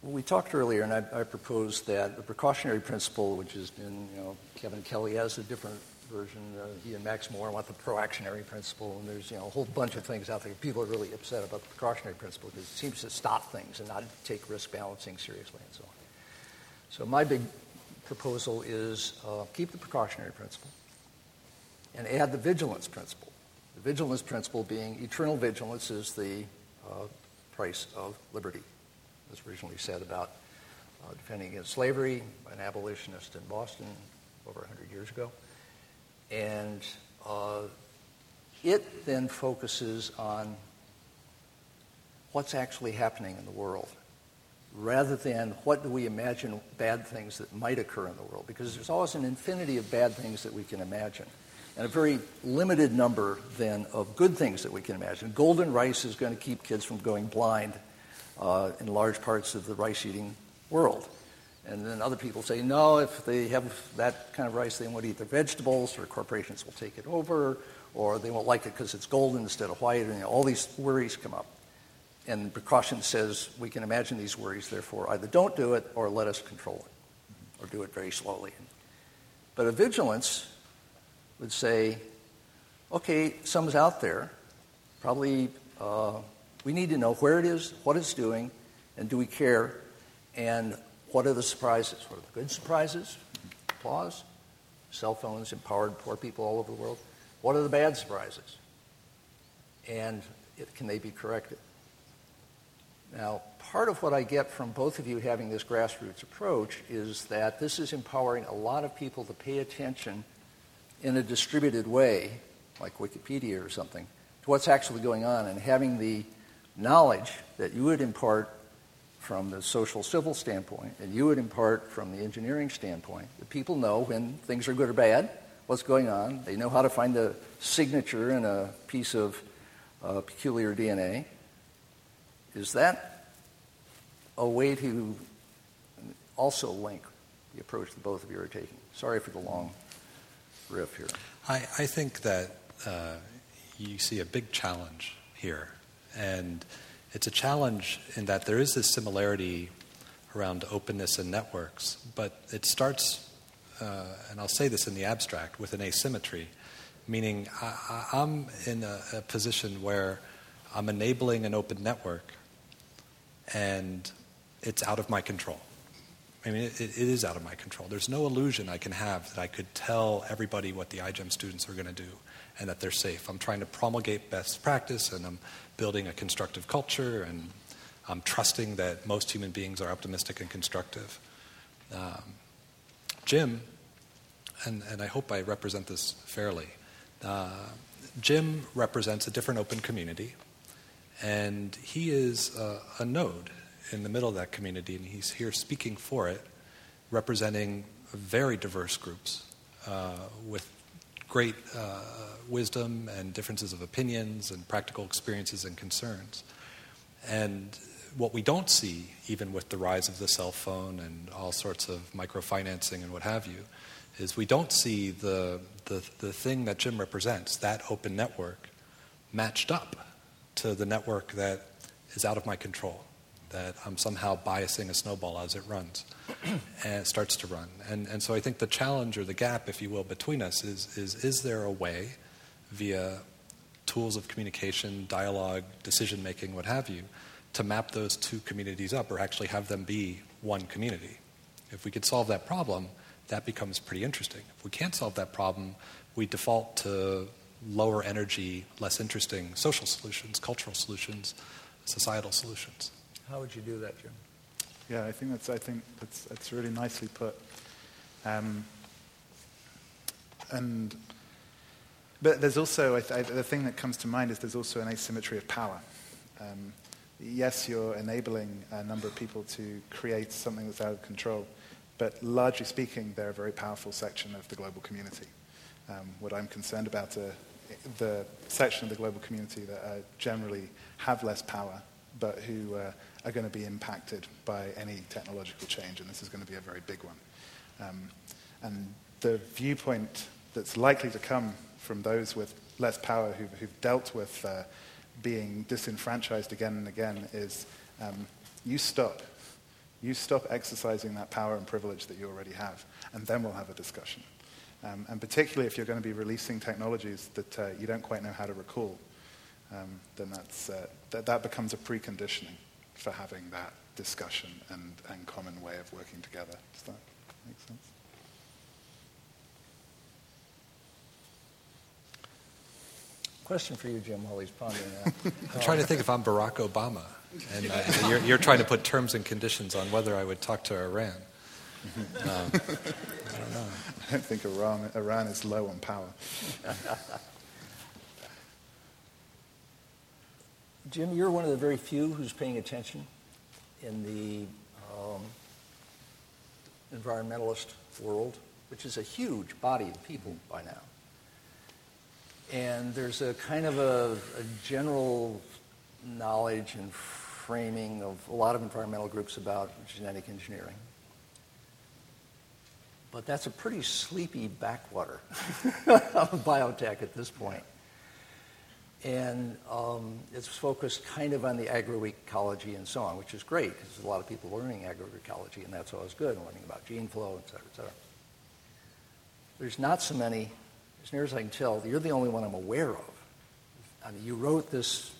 We 0.03 0.21
talked 0.21 0.53
earlier, 0.53 0.83
and 0.83 0.93
I, 0.93 1.03
I, 1.13 1.23
proposed 1.23 1.87
that 1.87 2.17
the 2.17 2.21
precautionary 2.21 2.81
principle, 2.81 3.37
which 3.37 3.53
has 3.53 3.69
been, 3.69 4.07
you 4.13 4.21
know, 4.21 4.37
Kevin 4.55 4.81
Kelly 4.81 5.15
has 5.15 5.37
a 5.37 5.43
different 5.43 5.79
version. 6.11 6.41
Uh, 6.61 6.65
he 6.83 6.93
and 6.93 7.03
Max 7.03 7.31
Moore 7.31 7.51
want 7.51 7.67
the 7.67 7.73
proactionary 7.73 8.43
principle, 8.43 8.97
and 8.99 9.07
there's, 9.07 9.31
you 9.31 9.37
know, 9.37 9.47
a 9.47 9.49
whole 9.49 9.65
bunch 9.73 9.95
of 9.95 10.03
things 10.03 10.29
out 10.29 10.43
there. 10.43 10.53
People 10.55 10.81
are 10.81 10.87
really 10.87 11.13
upset 11.13 11.43
about 11.43 11.61
the 11.63 11.69
precautionary 11.69 12.15
principle 12.15 12.49
because 12.49 12.63
it 12.63 12.75
seems 12.75 13.01
to 13.01 13.09
stop 13.09 13.51
things 13.51 13.79
and 13.79 13.87
not 13.87 14.03
take 14.25 14.49
risk 14.49 14.71
balancing 14.71 15.17
seriously 15.17 15.59
and 15.65 15.73
so 15.73 15.83
on. 15.83 15.93
So 16.89 17.05
my 17.05 17.23
big 17.23 17.41
proposal 18.05 18.61
is 18.63 19.21
uh, 19.25 19.45
keep 19.53 19.71
the 19.71 19.77
precautionary 19.77 20.33
principle 20.33 20.69
and 21.95 22.07
add 22.07 22.33
the 22.33 22.37
vigilance 22.37 22.89
principle. 22.89 23.31
The 23.75 23.81
vigilance 23.81 24.21
principle 24.21 24.63
being 24.63 25.01
eternal 25.01 25.37
vigilance 25.37 25.89
is 25.89 26.13
the 26.13 26.43
uh, 26.85 27.05
price 27.55 27.87
of 27.95 28.17
liberty 28.33 28.59
was 29.33 29.41
originally 29.47 29.77
said 29.77 30.03
about 30.03 30.31
uh, 31.03 31.13
defending 31.13 31.49
against 31.49 31.71
slavery 31.71 32.21
an 32.51 32.59
abolitionist 32.59 33.35
in 33.35 33.41
Boston 33.49 33.87
over 34.47 34.59
100 34.59 34.91
years 34.91 35.09
ago. 35.09 35.31
And 36.29 36.85
uh, 37.25 37.61
it 38.63 39.05
then 39.05 39.27
focuses 39.27 40.11
on 40.19 40.55
what's 42.31 42.53
actually 42.53 42.91
happening 42.91 43.35
in 43.37 43.45
the 43.45 43.51
world 43.51 43.89
rather 44.75 45.15
than 45.15 45.51
what 45.63 45.83
do 45.83 45.89
we 45.89 46.05
imagine 46.05 46.59
bad 46.77 47.05
things 47.07 47.39
that 47.39 47.51
might 47.55 47.79
occur 47.79 48.07
in 48.07 48.15
the 48.15 48.23
world 48.23 48.45
because 48.47 48.75
there's 48.75 48.89
always 48.89 49.13
an 49.15 49.23
infinity 49.25 49.77
of 49.77 49.89
bad 49.91 50.13
things 50.13 50.43
that 50.43 50.53
we 50.53 50.63
can 50.63 50.79
imagine 50.79 51.27
and 51.77 51.85
a 51.85 51.89
very 51.89 52.19
limited 52.43 52.91
number 52.91 53.37
then 53.57 53.85
of 53.93 54.15
good 54.15 54.35
things 54.35 54.63
that 54.63 54.71
we 54.71 54.81
can 54.81 54.95
imagine 54.95 55.31
golden 55.35 55.71
rice 55.71 56.05
is 56.05 56.15
going 56.15 56.35
to 56.35 56.41
keep 56.41 56.63
kids 56.63 56.83
from 56.83 56.97
going 56.97 57.27
blind 57.27 57.73
uh, 58.39 58.71
in 58.79 58.87
large 58.87 59.21
parts 59.21 59.55
of 59.55 59.65
the 59.65 59.75
rice 59.75 60.05
eating 60.05 60.35
world. 60.69 61.07
And 61.65 61.85
then 61.85 62.01
other 62.01 62.17
people 62.17 62.41
say, 62.41 62.61
no, 62.61 62.97
if 62.97 63.25
they 63.25 63.47
have 63.49 63.73
that 63.95 64.33
kind 64.33 64.47
of 64.47 64.55
rice, 64.55 64.77
they 64.77 64.87
won't 64.87 65.05
eat 65.05 65.17
their 65.17 65.27
vegetables, 65.27 65.97
or 65.97 66.05
corporations 66.05 66.65
will 66.65 66.73
take 66.73 66.97
it 66.97 67.07
over, 67.07 67.57
or 67.93 68.19
they 68.19 68.31
won't 68.31 68.47
like 68.47 68.65
it 68.65 68.73
because 68.73 68.93
it's 68.93 69.05
golden 69.05 69.43
instead 69.43 69.69
of 69.69 69.79
white, 69.79 70.01
and 70.01 70.13
you 70.13 70.19
know, 70.19 70.27
all 70.27 70.43
these 70.43 70.67
worries 70.77 71.15
come 71.15 71.33
up. 71.33 71.45
And 72.27 72.53
precaution 72.53 73.01
says 73.01 73.49
we 73.59 73.69
can 73.69 73.83
imagine 73.83 74.17
these 74.17 74.37
worries, 74.37 74.69
therefore 74.69 75.09
either 75.11 75.27
don't 75.27 75.55
do 75.55 75.73
it 75.75 75.89
or 75.95 76.09
let 76.09 76.27
us 76.27 76.41
control 76.41 76.85
it, 76.85 77.63
or 77.63 77.67
do 77.67 77.83
it 77.83 77.93
very 77.93 78.11
slowly. 78.11 78.51
But 79.55 79.67
a 79.67 79.71
vigilance 79.71 80.49
would 81.39 81.51
say, 81.51 81.97
okay, 82.91 83.35
some's 83.43 83.75
out 83.75 84.01
there, 84.01 84.31
probably 85.01 85.49
uh, 85.79 86.15
we 86.63 86.73
need 86.73 86.89
to 86.89 86.97
know 86.97 87.13
where 87.15 87.39
it 87.39 87.45
is, 87.45 87.73
what 87.83 87.97
it's 87.97 88.13
doing, 88.13 88.51
and 88.97 89.09
do 89.09 89.17
we 89.17 89.25
care, 89.25 89.75
and 90.35 90.77
what 91.11 91.27
are 91.27 91.33
the 91.33 91.43
surprises? 91.43 92.05
What 92.09 92.19
are 92.19 92.21
the 92.21 92.39
good 92.39 92.51
surprises? 92.51 93.17
Applause. 93.69 94.23
Cell 94.91 95.15
phones 95.15 95.51
empowered 95.53 95.97
poor 95.99 96.15
people 96.15 96.45
all 96.45 96.59
over 96.59 96.71
the 96.71 96.77
world. 96.77 96.97
What 97.41 97.55
are 97.55 97.63
the 97.63 97.69
bad 97.69 97.97
surprises? 97.97 98.57
And 99.89 100.21
it, 100.57 100.73
can 100.75 100.87
they 100.87 100.99
be 100.99 101.11
corrected? 101.11 101.57
Now, 103.15 103.41
part 103.59 103.89
of 103.89 104.01
what 104.01 104.13
I 104.13 104.23
get 104.23 104.49
from 104.49 104.71
both 104.71 104.97
of 104.97 105.07
you 105.07 105.19
having 105.19 105.49
this 105.49 105.63
grassroots 105.63 106.23
approach 106.23 106.79
is 106.89 107.25
that 107.25 107.59
this 107.59 107.77
is 107.77 107.93
empowering 107.93 108.45
a 108.45 108.53
lot 108.53 108.83
of 108.83 108.95
people 108.95 109.23
to 109.25 109.33
pay 109.33 109.59
attention 109.59 110.23
in 111.03 111.17
a 111.17 111.23
distributed 111.23 111.85
way, 111.85 112.39
like 112.79 112.97
Wikipedia 112.97 113.63
or 113.63 113.69
something, 113.69 114.07
to 114.43 114.49
what's 114.49 114.67
actually 114.67 115.01
going 115.01 115.25
on 115.25 115.47
and 115.47 115.59
having 115.59 115.99
the 115.99 116.23
knowledge 116.75 117.31
that 117.57 117.73
you 117.73 117.83
would 117.83 118.01
impart 118.01 118.49
from 119.19 119.49
the 119.49 119.61
social 119.61 120.03
civil 120.03 120.33
standpoint 120.33 120.93
and 120.99 121.13
you 121.13 121.25
would 121.25 121.37
impart 121.37 121.89
from 121.89 122.11
the 122.15 122.21
engineering 122.21 122.69
standpoint 122.69 123.27
that 123.39 123.49
people 123.49 123.77
know 123.77 124.01
when 124.01 124.33
things 124.39 124.67
are 124.67 124.73
good 124.73 124.89
or 124.89 124.93
bad, 124.93 125.29
what's 125.67 125.83
going 125.83 126.09
on. 126.09 126.43
They 126.43 126.57
know 126.57 126.69
how 126.69 126.81
to 126.81 126.89
find 126.89 127.15
the 127.15 127.33
signature 127.59 128.31
in 128.31 128.43
a 128.43 128.69
piece 128.87 129.15
of 129.15 129.41
uh, 130.03 130.21
peculiar 130.21 130.75
DNA. 130.75 131.25
Is 132.53 132.73
that 132.73 133.27
a 134.37 134.47
way 134.47 134.75
to 134.75 135.15
also 136.35 136.71
link 136.71 137.03
the 137.55 137.61
approach 137.61 137.91
that 137.91 138.03
both 138.03 138.23
of 138.23 138.31
you 138.31 138.39
are 138.39 138.47
taking? 138.47 138.77
Sorry 138.93 139.19
for 139.19 139.29
the 139.29 139.39
long 139.39 139.71
riff 140.69 140.97
here. 140.97 141.07
I, 141.47 141.55
I 141.55 141.85
think 141.85 142.21
that 142.21 142.57
uh, 142.85 143.15
you 143.77 143.99
see 143.99 144.19
a 144.19 144.25
big 144.25 144.51
challenge 144.51 145.15
here 145.35 145.72
and 146.17 146.65
it's 147.11 147.27
a 147.27 147.31
challenge 147.31 147.99
in 148.15 148.25
that 148.25 148.45
there 148.45 148.59
is 148.59 148.73
this 148.73 148.91
similarity 148.91 149.69
around 150.35 150.65
openness 150.71 151.19
and 151.19 151.29
networks, 151.29 151.97
but 152.15 152.41
it 152.51 152.65
starts, 152.65 153.29
uh, 153.79 154.05
and 154.31 154.39
I'll 154.39 154.47
say 154.47 154.67
this 154.67 154.87
in 154.87 154.95
the 154.95 155.05
abstract, 155.05 155.59
with 155.59 155.73
an 155.73 155.81
asymmetry, 155.81 156.47
meaning 157.07 157.47
I, 157.61 158.07
am 158.13 158.47
in 158.65 158.83
a, 158.83 158.99
a 159.13 159.21
position 159.21 159.81
where 159.81 160.19
I'm 160.73 160.89
enabling 160.89 161.45
an 161.45 161.53
open 161.53 161.83
network 161.83 162.33
and 163.53 164.09
it's 164.63 164.81
out 164.81 164.97
of 164.97 165.09
my 165.09 165.21
control. 165.21 165.59
I 166.45 166.49
mean, 166.49 166.63
it, 166.63 166.79
it 166.79 166.97
is 166.97 167.23
out 167.23 167.35
of 167.35 167.43
my 167.43 167.55
control. 167.55 167.87
There's 167.87 168.09
no 168.09 168.25
illusion 168.25 168.69
I 168.69 168.77
can 168.77 168.91
have 168.91 169.33
that 169.35 169.41
I 169.41 169.47
could 169.47 169.73
tell 169.75 170.25
everybody 170.29 170.71
what 170.71 170.89
the 170.89 170.97
iGEM 170.97 171.31
students 171.31 171.69
are 171.69 171.73
going 171.73 171.85
to 171.85 171.93
do 171.93 172.09
and 172.59 172.69
that 172.69 172.79
they're 172.79 172.91
safe. 172.91 173.29
I'm 173.29 173.39
trying 173.39 173.59
to 173.61 173.65
promulgate 173.65 174.29
best 174.29 174.63
practice 174.63 175.11
and 175.11 175.25
I'm 175.25 175.39
building 175.77 176.07
a 176.07 176.13
constructive 176.13 176.67
culture 176.67 177.23
and 177.23 177.49
I'm 178.07 178.21
trusting 178.21 178.75
that 178.75 179.05
most 179.07 179.31
human 179.31 179.51
beings 179.51 179.81
are 179.81 179.89
optimistic 179.89 180.41
and 180.41 180.49
constructive. 180.49 181.19
Um, 181.93 182.23
Jim, 183.25 183.61
and, 184.65 184.83
and 184.89 185.01
I 185.01 185.07
hope 185.07 185.31
I 185.31 185.41
represent 185.41 185.87
this 185.87 186.13
fairly, 186.25 186.67
uh, 187.23 187.49
Jim 188.19 188.65
represents 188.75 189.27
a 189.27 189.31
different 189.31 189.59
open 189.59 189.79
community, 189.79 190.35
and 191.21 191.75
he 191.75 192.11
is 192.11 192.55
a, 192.57 192.79
a 192.99 193.05
node 193.05 193.49
in 193.91 194.03
the 194.03 194.09
middle 194.09 194.29
of 194.29 194.35
that 194.35 194.51
community, 194.51 194.95
and 194.95 195.05
he's 195.05 195.31
here 195.31 195.51
speaking 195.51 195.95
for 195.95 196.27
it, 196.27 196.41
representing 197.09 197.85
very 198.11 198.57
diverse 198.57 198.97
groups 198.97 199.43
uh, 199.87 200.17
with 200.45 200.69
great 201.33 201.55
uh, 201.75 201.99
wisdom 202.47 203.09
and 203.17 203.33
differences 203.33 203.73
of 203.73 203.81
opinions 203.81 204.51
and 204.51 204.67
practical 204.67 205.03
experiences 205.03 205.65
and 205.65 205.75
concerns. 205.75 206.43
And 207.27 207.75
what 208.15 208.35
we 208.35 208.43
don't 208.43 208.69
see, 208.69 209.09
even 209.27 209.51
with 209.51 209.69
the 209.69 209.77
rise 209.77 210.07
of 210.07 210.19
the 210.19 210.27
cell 210.27 210.51
phone 210.51 210.99
and 210.99 211.31
all 211.31 211.51
sorts 211.51 211.89
of 211.89 212.01
microfinancing 212.13 213.01
and 213.01 213.11
what 213.11 213.23
have 213.23 213.47
you, 213.47 213.65
is 214.19 214.37
we 214.37 214.45
don't 214.45 214.71
see 214.71 215.09
the, 215.09 215.59
the, 215.85 216.07
the 216.19 216.31
thing 216.31 216.65
that 216.65 216.77
Jim 216.77 216.99
represents, 216.99 217.57
that 217.57 217.81
open 217.89 218.15
network, 218.15 218.69
matched 219.31 219.71
up 219.71 219.95
to 220.53 220.75
the 220.75 220.85
network 220.85 221.31
that 221.31 221.65
is 222.11 222.25
out 222.25 222.37
of 222.37 222.45
my 222.45 222.55
control 222.55 223.05
that 223.53 223.75
I'm 223.85 223.97
somehow 223.97 224.37
biasing 224.45 224.89
a 224.89 224.93
snowball 224.93 225.39
as 225.39 225.55
it 225.55 225.63
runs 225.67 226.05
and 226.83 227.01
it 227.01 227.07
starts 227.07 227.37
to 227.37 227.47
run. 227.47 227.69
And, 227.89 228.07
and 228.07 228.21
so 228.21 228.33
I 228.33 228.39
think 228.39 228.57
the 228.57 228.67
challenge 228.67 229.17
or 229.17 229.23
the 229.23 229.33
gap, 229.33 229.69
if 229.69 229.81
you 229.81 229.89
will, 229.89 230.03
between 230.03 230.41
us 230.41 230.63
is, 230.63 230.97
is 230.97 231.23
is 231.23 231.41
there 231.41 231.63
a 231.63 231.71
way 231.71 232.09
via 232.71 233.19
tools 233.85 234.15
of 234.15 234.27
communication, 234.27 235.05
dialogue, 235.07 235.63
decision 235.83 236.21
making, 236.21 236.53
what 236.53 236.65
have 236.65 236.89
you, 236.89 237.03
to 237.53 237.63
map 237.63 237.91
those 237.91 238.17
two 238.17 238.39
communities 238.39 238.93
up 238.93 239.11
or 239.11 239.19
actually 239.19 239.47
have 239.47 239.67
them 239.67 239.83
be 239.83 240.19
one 240.41 240.61
community? 240.61 241.19
If 241.71 241.85
we 241.85 241.91
could 241.91 242.05
solve 242.05 242.27
that 242.27 242.45
problem, 242.45 242.87
that 243.27 243.45
becomes 243.45 243.79
pretty 243.79 244.03
interesting. 244.03 244.41
If 244.57 244.63
we 244.63 244.71
can't 244.71 244.95
solve 244.95 245.15
that 245.15 245.33
problem, 245.33 245.75
we 246.15 246.25
default 246.25 246.77
to 246.77 247.27
lower 247.69 248.03
energy, 248.03 248.65
less 248.79 248.99
interesting 248.99 249.55
social 249.55 249.85
solutions, 249.85 250.39
cultural 250.39 250.73
solutions, 250.73 251.33
societal 251.85 252.31
solutions. 252.31 252.91
How 253.29 253.39
would 253.39 253.55
you 253.55 253.61
do 253.61 253.79
that, 253.79 253.97
Jim? 254.01 254.11
Yeah, 254.89 255.05
I 255.05 255.11
think 255.11 255.31
that's, 255.31 255.49
I 255.49 255.57
think 255.57 255.81
that's, 255.99 256.23
that's 256.25 256.51
really 256.51 256.69
nicely 256.69 257.07
put. 257.13 257.35
Um, 258.25 258.65
and, 260.51 260.95
but 262.21 262.41
there's 262.41 262.57
also, 262.57 262.95
I 262.95 263.01
th- 263.01 263.27
the 263.27 263.43
thing 263.43 263.63
that 263.65 263.77
comes 263.77 263.97
to 263.97 264.07
mind 264.07 264.31
is 264.31 264.39
there's 264.39 264.55
also 264.55 264.81
an 264.81 264.87
asymmetry 264.87 265.37
of 265.37 265.47
power. 265.47 265.79
Um, 266.39 266.73
yes, 267.19 267.69
you're 267.69 267.95
enabling 267.95 268.63
a 268.71 268.83
number 268.83 269.07
of 269.07 269.15
people 269.15 269.43
to 269.43 269.81
create 269.89 270.31
something 270.31 270.65
that's 270.65 270.81
out 270.81 270.91
of 270.91 271.01
control, 271.01 271.47
but 271.97 272.21
largely 272.21 272.65
speaking, 272.65 273.13
they're 273.15 273.29
a 273.29 273.33
very 273.33 273.51
powerful 273.51 273.91
section 273.91 274.35
of 274.35 274.47
the 274.49 274.55
global 274.55 274.81
community. 274.81 275.27
Um, 275.89 276.09
what 276.19 276.33
I'm 276.33 276.47
concerned 276.47 276.87
about 276.87 277.17
are 277.17 277.33
the 277.97 278.25
section 278.47 278.85
of 278.85 278.89
the 278.89 278.95
global 278.95 279.19
community 279.21 279.61
that 279.61 279.83
uh, 279.85 279.95
generally 280.17 280.69
have 280.97 281.23
less 281.23 281.41
power, 281.41 281.81
but 282.19 282.39
who 282.39 282.75
uh, 282.75 282.91
are 283.25 283.31
going 283.31 283.49
to 283.49 283.57
be 283.57 283.65
impacted 283.65 284.27
by 284.45 284.67
any 284.77 285.01
technological 285.09 285.67
change, 285.67 285.99
and 285.99 286.09
this 286.09 286.21
is 286.21 286.29
going 286.29 286.43
to 286.43 286.51
be 286.51 286.57
a 286.57 286.61
very 286.61 286.81
big 286.87 287.03
one. 287.03 287.15
Um, 287.79 288.09
and 288.61 288.93
the 289.21 289.37
viewpoint 289.55 290.27
that's 290.53 290.77
likely 290.77 291.09
to 291.09 291.19
come 291.19 291.53
from 291.77 292.01
those 292.01 292.35
with 292.35 292.53
less 292.79 292.97
power 292.97 293.31
who've, 293.33 293.51
who've 293.59 293.81
dealt 293.81 294.13
with 294.13 294.43
uh, 294.45 294.63
being 295.21 295.63
disenfranchised 295.67 296.51
again 296.51 296.77
and 296.77 296.87
again 296.87 297.27
is 297.33 297.65
um, 298.01 298.25
you 298.65 298.77
stop. 298.77 299.21
You 300.01 300.13
stop 300.13 300.45
exercising 300.49 301.15
that 301.15 301.29
power 301.29 301.55
and 301.55 301.65
privilege 301.65 302.07
that 302.07 302.17
you 302.17 302.27
already 302.27 302.51
have, 302.51 302.83
and 303.13 303.25
then 303.25 303.41
we'll 303.43 303.53
have 303.53 303.69
a 303.69 303.73
discussion. 303.73 304.21
Um, 304.83 305.05
and 305.07 305.21
particularly 305.21 305.65
if 305.65 305.77
you're 305.77 305.85
going 305.85 306.01
to 306.01 306.07
be 306.07 306.11
releasing 306.11 306.59
technologies 306.59 307.29
that 307.35 307.59
uh, 307.59 307.69
you 307.79 307.87
don't 307.87 308.03
quite 308.03 308.21
know 308.21 308.33
how 308.33 308.45
to 308.45 308.53
recall, 308.53 308.99
um, 309.71 309.99
then 310.17 310.29
that's, 310.29 310.69
uh, 310.69 310.87
that, 311.11 311.25
that 311.25 311.41
becomes 311.41 311.71
a 311.73 311.77
preconditioning 311.77 312.57
for 313.03 313.11
having 313.11 313.43
that 313.51 313.73
discussion 313.97 314.49
and, 314.69 314.93
and 315.09 315.25
common 315.25 315.61
way 315.61 315.77
of 315.77 315.91
working 315.91 316.21
together. 316.21 316.53
Does 316.71 316.83
that 316.83 316.95
make 317.45 317.59
sense? 317.67 317.87
Question 323.43 323.75
for 323.75 323.89
you, 323.89 323.99
Jim, 323.99 324.23
while 324.23 324.39
he's 324.39 324.51
pondering 324.51 324.85
that. 325.03 325.33
I'm 325.53 325.59
trying 325.59 325.79
to 325.79 325.85
think 325.85 325.99
if 325.99 326.09
I'm 326.09 326.23
Barack 326.23 326.65
Obama, 326.65 327.01
and 327.53 327.69
uh, 327.69 327.83
you're, 328.07 328.19
you're, 328.19 328.37
trying 328.37 328.59
to 328.59 328.63
put 328.63 328.85
terms 328.85 329.15
and 329.15 329.25
conditions 329.25 329.75
on 329.75 329.91
whether 329.91 330.15
I 330.15 330.23
would 330.23 330.39
talk 330.41 330.63
to 330.65 330.79
Iran. 330.79 331.13
Um, 331.97 331.99
I 332.23 333.37
don't 333.39 333.51
know. 333.51 333.65
I 334.07 334.11
don't 334.11 334.23
think 334.23 334.45
Iran, 334.45 334.89
Iran 334.95 335.27
is 335.27 335.43
low 335.43 335.67
on 335.67 335.79
power. 335.79 336.07
Jim, 340.89 341.13
you're 341.13 341.31
one 341.31 341.45
of 341.45 341.49
the 341.49 341.57
very 341.57 341.77
few 341.77 342.13
who's 342.13 342.33
paying 342.33 342.57
attention 342.57 343.07
in 343.81 344.03
the 344.03 344.45
um, 344.93 345.21
environmentalist 346.93 347.67
world, 348.01 348.35
which 348.69 348.85
is 348.85 348.97
a 348.97 349.01
huge 349.01 349.59
body 349.61 349.85
of 349.85 350.03
people 350.03 350.35
by 350.51 350.61
now. 350.61 350.81
And 352.51 352.93
there's 352.93 353.21
a 353.21 353.33
kind 353.33 353.65
of 353.65 353.79
a, 353.79 354.17
a 354.39 354.43
general 354.65 355.41
knowledge 356.05 356.75
and 356.75 356.91
framing 356.93 358.03
of 358.03 358.17
a 358.29 358.35
lot 358.35 358.55
of 358.55 358.61
environmental 358.61 359.07
groups 359.07 359.37
about 359.37 359.71
genetic 359.87 360.27
engineering. 360.27 360.75
But 363.11 363.25
that's 363.25 363.47
a 363.47 363.51
pretty 363.51 363.83
sleepy 363.83 364.47
backwater 364.49 365.21
of 365.87 366.43
biotech 366.43 367.01
at 367.01 367.13
this 367.13 367.29
point. 367.29 367.63
And 369.05 369.57
um, 369.69 370.17
it's 370.33 370.47
focused 370.47 371.05
kind 371.05 371.33
of 371.33 371.43
on 371.43 371.57
the 371.57 371.65
agroecology 371.65 372.75
and 372.75 372.87
so 372.87 373.03
on, 373.03 373.17
which 373.17 373.33
is 373.33 373.43
great 373.43 373.73
because 373.73 373.89
there's 373.89 374.05
a 374.05 374.07
lot 374.07 374.21
of 374.21 374.27
people 374.27 374.49
learning 374.49 374.83
agroecology, 374.83 375.65
and 375.65 375.73
that's 375.73 375.93
always 375.93 376.13
good, 376.13 376.37
learning 376.37 376.63
about 376.65 376.85
gene 376.85 377.07
flow, 377.07 377.41
et 377.43 377.49
cetera, 377.49 377.65
et 377.71 377.75
cetera. 377.75 377.91
There's 379.59 379.77
not 379.77 380.01
so 380.01 380.15
many 380.15 380.49
as 381.03 381.11
near 381.11 381.23
as 381.23 381.33
I 381.33 381.41
can 381.41 381.49
tell, 381.49 381.83
you're 381.85 381.99
the 381.99 382.11
only 382.11 382.29
one 382.29 382.43
I'm 382.43 382.53
aware 382.53 382.91
of. 382.91 383.11
I 384.05 384.11
mean, 384.11 384.23
you 384.23 384.35
wrote 384.35 384.71
this 384.71 385.11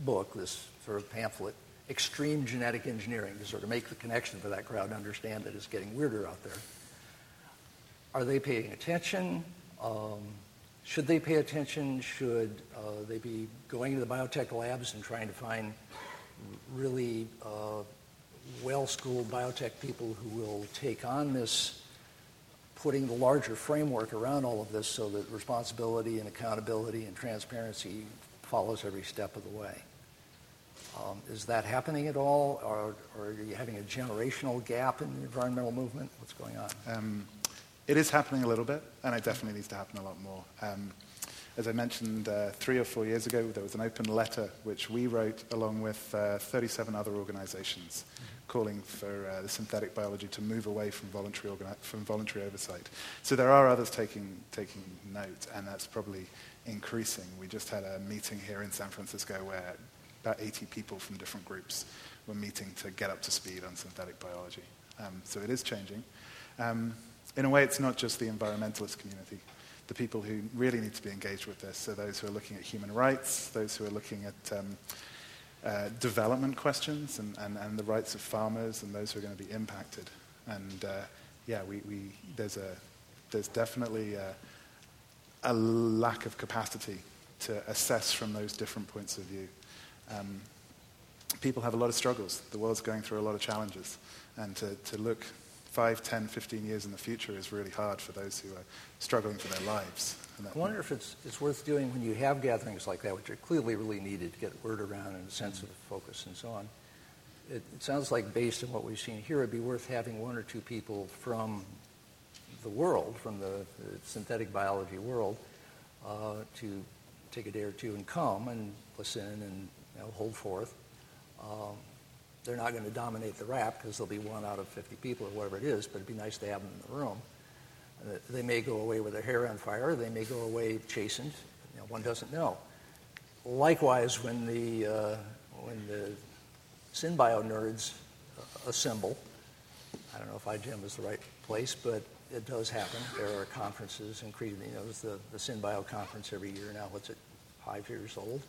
book, 0.00 0.32
this 0.34 0.66
sort 0.84 0.98
of 0.98 1.10
pamphlet, 1.10 1.54
Extreme 1.90 2.46
Genetic 2.46 2.86
Engineering, 2.86 3.36
to 3.38 3.44
sort 3.44 3.62
of 3.62 3.68
make 3.68 3.88
the 3.88 3.96
connection 3.96 4.38
for 4.38 4.48
that 4.50 4.64
crowd 4.64 4.90
to 4.90 4.96
understand 4.96 5.44
that 5.44 5.54
it's 5.54 5.66
getting 5.66 5.96
weirder 5.96 6.26
out 6.26 6.42
there. 6.44 6.56
Are 8.14 8.24
they 8.24 8.38
paying 8.38 8.72
attention? 8.72 9.44
Um, 9.82 10.20
should 10.84 11.06
they 11.06 11.18
pay 11.18 11.36
attention? 11.36 12.00
Should 12.00 12.62
uh, 12.76 13.04
they 13.08 13.18
be 13.18 13.48
going 13.68 13.94
to 13.94 14.00
the 14.00 14.06
biotech 14.06 14.52
labs 14.52 14.94
and 14.94 15.02
trying 15.02 15.28
to 15.28 15.34
find 15.34 15.72
really 16.74 17.26
uh, 17.42 17.82
well 18.62 18.86
schooled 18.86 19.30
biotech 19.30 19.72
people 19.80 20.14
who 20.22 20.40
will 20.40 20.66
take 20.74 21.04
on 21.04 21.32
this 21.32 21.80
putting 22.76 23.06
the 23.06 23.14
larger 23.14 23.56
framework 23.56 24.12
around 24.12 24.44
all 24.44 24.60
of 24.60 24.70
this 24.70 24.86
so 24.86 25.08
that 25.08 25.28
responsibility 25.30 26.18
and 26.18 26.28
accountability 26.28 27.06
and 27.06 27.16
transparency 27.16 28.04
follows 28.42 28.84
every 28.84 29.02
step 29.02 29.36
of 29.36 29.42
the 29.44 29.58
way. 29.58 29.82
Um, 30.98 31.22
is 31.30 31.46
that 31.46 31.64
happening 31.64 32.08
at 32.08 32.16
all, 32.16 32.60
or, 32.62 32.94
or, 33.18 33.28
are 33.28 33.32
you 33.32 33.54
having 33.54 33.78
a 33.78 33.82
generational 33.82 34.64
gap 34.64 35.00
in 35.00 35.12
the 35.16 35.22
environmental 35.22 35.72
movement? 35.72 36.10
What's 36.20 36.34
going 36.34 36.56
on? 36.56 36.70
Um, 36.86 37.26
it 37.86 37.96
is 37.96 38.10
happening 38.10 38.44
a 38.44 38.46
little 38.46 38.64
bit, 38.64 38.82
and 39.02 39.14
it 39.14 39.24
definitely 39.24 39.56
needs 39.56 39.68
to 39.68 39.74
happen 39.74 39.98
a 39.98 40.02
lot 40.02 40.20
more. 40.22 40.44
Um, 40.62 40.90
as 41.56 41.68
I 41.68 41.72
mentioned 41.72 42.28
uh, 42.28 42.50
three 42.50 42.78
or 42.78 42.84
four 42.84 43.06
years 43.06 43.26
ago, 43.26 43.48
there 43.52 43.62
was 43.62 43.74
an 43.74 43.80
open 43.80 44.06
letter 44.06 44.50
which 44.64 44.90
we 44.90 45.06
wrote 45.06 45.44
along 45.52 45.82
with 45.82 46.12
uh, 46.14 46.38
37 46.38 46.94
other 46.94 47.14
organizations. 47.14 48.04
Mm-hmm 48.14 48.34
calling 48.48 48.80
for 48.82 49.28
uh, 49.28 49.42
the 49.42 49.48
synthetic 49.48 49.94
biology 49.94 50.26
to 50.28 50.42
move 50.42 50.66
away 50.66 50.90
from 50.90 51.08
voluntary, 51.08 51.54
organi- 51.54 51.76
from 51.80 52.04
voluntary 52.04 52.44
oversight. 52.44 52.88
So 53.22 53.36
there 53.36 53.50
are 53.50 53.68
others 53.68 53.90
taking, 53.90 54.36
taking 54.52 54.82
note, 55.12 55.46
and 55.54 55.66
that's 55.66 55.86
probably 55.86 56.26
increasing. 56.66 57.24
We 57.40 57.46
just 57.46 57.68
had 57.70 57.84
a 57.84 57.98
meeting 58.00 58.40
here 58.46 58.62
in 58.62 58.70
San 58.70 58.88
Francisco 58.88 59.34
where 59.44 59.74
about 60.22 60.36
80 60.40 60.66
people 60.66 60.98
from 60.98 61.16
different 61.16 61.46
groups 61.46 61.84
were 62.26 62.34
meeting 62.34 62.70
to 62.76 62.90
get 62.90 63.10
up 63.10 63.22
to 63.22 63.30
speed 63.30 63.62
on 63.66 63.76
synthetic 63.76 64.18
biology. 64.18 64.62
Um, 64.98 65.22
so 65.24 65.40
it 65.40 65.50
is 65.50 65.62
changing. 65.62 66.02
Um, 66.58 66.94
in 67.36 67.44
a 67.44 67.50
way, 67.50 67.64
it's 67.64 67.80
not 67.80 67.96
just 67.96 68.20
the 68.20 68.26
environmentalist 68.26 68.98
community. 68.98 69.38
The 69.86 69.94
people 69.94 70.22
who 70.22 70.40
really 70.54 70.80
need 70.80 70.94
to 70.94 71.02
be 71.02 71.10
engaged 71.10 71.46
with 71.46 71.60
this 71.60 71.88
are 71.88 71.94
those 71.94 72.18
who 72.18 72.26
are 72.28 72.30
looking 72.30 72.56
at 72.56 72.62
human 72.62 72.92
rights, 72.92 73.48
those 73.48 73.76
who 73.76 73.84
are 73.84 73.90
looking 73.90 74.24
at 74.24 74.58
um, 74.58 74.76
uh, 75.64 75.88
development 76.00 76.56
questions 76.56 77.18
and, 77.18 77.36
and, 77.38 77.56
and, 77.56 77.78
the 77.78 77.82
rights 77.84 78.14
of 78.14 78.20
farmers 78.20 78.82
and 78.82 78.94
those 78.94 79.12
who 79.12 79.18
are 79.18 79.22
going 79.22 79.36
to 79.36 79.42
be 79.42 79.50
impacted. 79.50 80.10
And 80.46 80.84
uh, 80.84 81.02
yeah, 81.46 81.62
we, 81.64 81.78
we, 81.88 82.12
there's, 82.36 82.56
a, 82.56 82.76
there's 83.30 83.48
definitely 83.48 84.14
a, 84.14 84.34
a, 85.42 85.52
lack 85.54 86.26
of 86.26 86.36
capacity 86.36 86.98
to 87.40 87.62
assess 87.68 88.12
from 88.12 88.32
those 88.32 88.54
different 88.54 88.88
points 88.88 89.16
of 89.16 89.24
view. 89.24 89.48
Um, 90.10 90.40
people 91.40 91.62
have 91.62 91.74
a 91.74 91.78
lot 91.78 91.88
of 91.88 91.94
struggles. 91.94 92.40
The 92.50 92.58
world's 92.58 92.80
going 92.80 93.02
through 93.02 93.20
a 93.20 93.22
lot 93.22 93.34
of 93.34 93.40
challenges. 93.40 93.98
And 94.36 94.54
to, 94.56 94.74
to 94.74 94.98
look 94.98 95.24
5, 95.74 96.04
10, 96.04 96.28
15 96.28 96.64
years 96.64 96.84
in 96.84 96.92
the 96.92 96.98
future 96.98 97.36
is 97.36 97.50
really 97.50 97.70
hard 97.70 98.00
for 98.00 98.12
those 98.12 98.38
who 98.38 98.48
are 98.54 98.62
struggling 99.00 99.36
for 99.36 99.48
their 99.48 99.66
lives. 99.66 100.16
I 100.38 100.56
wonder 100.56 100.78
if 100.78 100.92
it's, 100.92 101.16
it's 101.24 101.40
worth 101.40 101.66
doing 101.66 101.92
when 101.92 102.00
you 102.00 102.14
have 102.14 102.42
gatherings 102.42 102.86
like 102.86 103.02
that, 103.02 103.16
which 103.16 103.28
are 103.28 103.34
clearly 103.36 103.74
really 103.74 103.98
needed 103.98 104.32
to 104.34 104.38
get 104.38 104.52
word 104.62 104.80
around 104.80 105.16
and 105.16 105.26
a 105.26 105.30
sense 105.32 105.64
of 105.64 105.68
focus 105.90 106.26
and 106.26 106.36
so 106.36 106.50
on. 106.50 106.68
It, 107.50 107.62
it 107.74 107.82
sounds 107.82 108.12
like, 108.12 108.32
based 108.32 108.62
on 108.62 108.70
what 108.70 108.84
we've 108.84 109.00
seen 109.00 109.20
here, 109.20 109.38
it'd 109.38 109.50
be 109.50 109.58
worth 109.58 109.88
having 109.88 110.22
one 110.22 110.36
or 110.36 110.42
two 110.42 110.60
people 110.60 111.08
from 111.18 111.64
the 112.62 112.68
world, 112.68 113.16
from 113.20 113.40
the, 113.40 113.66
the 113.80 113.98
synthetic 114.04 114.52
biology 114.52 114.98
world, 114.98 115.36
uh, 116.06 116.34
to 116.58 116.84
take 117.32 117.48
a 117.48 117.50
day 117.50 117.62
or 117.62 117.72
two 117.72 117.96
and 117.96 118.06
come 118.06 118.46
and 118.46 118.72
listen 118.96 119.24
and 119.24 119.68
you 119.96 120.02
know, 120.02 120.12
hold 120.12 120.36
forth. 120.36 120.72
Um, 121.42 121.74
they're 122.44 122.56
not 122.56 122.72
going 122.72 122.84
to 122.84 122.90
dominate 122.90 123.38
the 123.38 123.44
rap 123.44 123.80
because 123.80 123.96
there'll 123.96 124.08
be 124.08 124.18
one 124.18 124.44
out 124.44 124.58
of 124.58 124.68
50 124.68 124.96
people 124.96 125.26
or 125.26 125.30
whatever 125.30 125.56
it 125.56 125.64
is, 125.64 125.86
but 125.86 125.96
it'd 125.96 126.06
be 126.06 126.14
nice 126.14 126.38
to 126.38 126.46
have 126.46 126.60
them 126.60 126.70
in 126.74 126.90
the 126.90 126.96
room. 127.00 127.18
They 128.28 128.42
may 128.42 128.60
go 128.60 128.80
away 128.80 129.00
with 129.00 129.14
their 129.14 129.22
hair 129.22 129.48
on 129.48 129.56
fire. 129.56 129.94
They 129.94 130.10
may 130.10 130.24
go 130.24 130.42
away 130.42 130.78
chastened. 130.88 131.32
You 131.74 131.80
know, 131.80 131.86
one 131.88 132.02
doesn't 132.02 132.30
know. 132.32 132.58
Likewise, 133.46 134.22
when 134.22 134.46
the 134.46 134.86
uh, 134.86 135.16
when 135.62 135.86
the 135.88 136.10
synbio 136.92 137.42
nerds 137.42 137.92
assemble, 138.66 139.16
I 140.14 140.18
don't 140.18 140.28
know 140.28 140.36
if 140.36 140.44
IGEM 140.44 140.84
is 140.84 140.96
the 140.96 141.02
right 141.02 141.20
place, 141.46 141.74
but 141.74 142.02
it 142.30 142.46
does 142.46 142.68
happen. 142.68 143.00
There 143.16 143.40
are 143.40 143.46
conferences, 143.46 144.22
including 144.22 144.58
you 144.68 144.74
know, 144.74 144.84
there's 144.84 145.00
the 145.00 145.18
the 145.32 145.38
synbio 145.38 145.86
conference 145.86 146.32
every 146.34 146.50
year 146.50 146.72
now. 146.74 146.88
What's 146.90 147.08
it? 147.08 147.16
Five 147.64 147.88
years 147.88 148.18
old? 148.18 148.42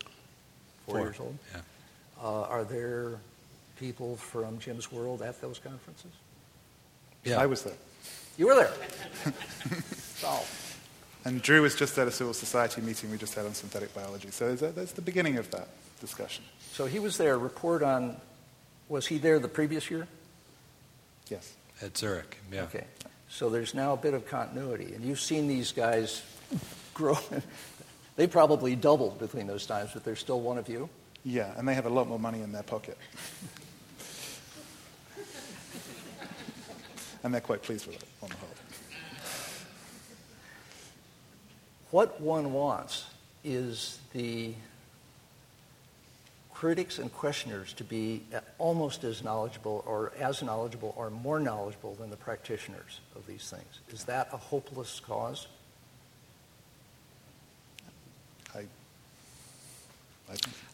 Four, 0.85 0.95
Four. 0.95 0.99
years 0.99 1.19
old? 1.21 1.37
Yeah. 1.53 1.61
Uh, 2.21 2.41
are 2.43 2.65
there 2.65 3.19
people 3.79 4.15
from 4.17 4.59
Jim's 4.59 4.91
world 4.91 5.21
at 5.21 5.39
those 5.41 5.59
conferences? 5.59 6.11
Yeah. 7.23 7.39
I 7.41 7.45
was 7.45 7.63
there. 7.63 7.73
You 8.37 8.47
were 8.47 8.55
there. 8.55 8.73
so, 10.15 10.27
oh. 10.27 10.45
And 11.23 11.41
Drew 11.41 11.61
was 11.63 11.73
just 11.75 11.97
at 11.97 12.07
a 12.07 12.11
civil 12.11 12.33
society 12.33 12.81
meeting 12.81 13.09
we 13.09 13.17
just 13.17 13.33
had 13.33 13.45
on 13.45 13.53
synthetic 13.53 13.93
biology. 13.95 14.29
So 14.31 14.53
there's- 14.53 14.75
that's 14.75 14.91
the 14.91 15.01
beginning 15.01 15.37
of 15.37 15.49
that 15.51 15.67
discussion. 15.99 16.43
so 16.73 16.85
he 16.85 16.99
was 16.99 17.17
there. 17.17 17.37
Report 17.37 17.81
on. 17.81 18.17
Was 18.89 19.07
he 19.07 19.17
there 19.17 19.39
the 19.39 19.47
previous 19.47 19.89
year? 19.89 20.07
Yes. 21.29 21.53
At 21.81 21.97
Zurich, 21.97 22.37
yeah. 22.51 22.63
Okay. 22.63 22.83
So 23.29 23.49
there's 23.49 23.73
now 23.73 23.93
a 23.93 23.97
bit 23.97 24.13
of 24.13 24.27
continuity, 24.27 24.93
and 24.93 25.03
you've 25.03 25.19
seen 25.19 25.47
these 25.47 25.71
guys 25.71 26.21
grow. 26.93 27.17
they 28.15 28.27
probably 28.27 28.75
doubled 28.75 29.17
between 29.19 29.47
those 29.47 29.65
times, 29.65 29.89
but 29.93 30.03
they're 30.05 30.15
still 30.15 30.39
one 30.39 30.57
of 30.59 30.69
you. 30.69 30.87
Yeah, 31.23 31.51
and 31.57 31.67
they 31.67 31.73
have 31.73 31.87
a 31.87 31.89
lot 31.89 32.07
more 32.07 32.19
money 32.19 32.41
in 32.41 32.51
their 32.51 32.63
pocket. 32.63 32.97
and 37.25 37.33
they're 37.33 37.41
quite 37.41 37.63
pleased 37.63 37.87
with 37.87 37.95
it 37.95 38.03
on 38.21 38.29
the 38.29 38.35
whole. 38.35 38.49
What 41.89 42.21
one 42.21 42.53
wants 42.53 43.05
is 43.43 43.97
the 44.13 44.53
critics 46.53 46.99
and 46.99 47.11
questioners 47.11 47.73
to 47.73 47.83
be 47.83 48.21
almost 48.59 49.03
as 49.03 49.23
knowledgeable 49.23 49.83
or 49.87 50.13
as 50.19 50.43
knowledgeable 50.43 50.93
or 50.95 51.09
more 51.09 51.39
knowledgeable 51.39 51.95
than 51.95 52.11
the 52.11 52.15
practitioners 52.15 52.99
of 53.15 53.25
these 53.25 53.49
things. 53.49 53.79
Is 53.89 54.03
that 54.03 54.29
a 54.31 54.37
hopeless 54.37 54.99
cause? 54.99 55.47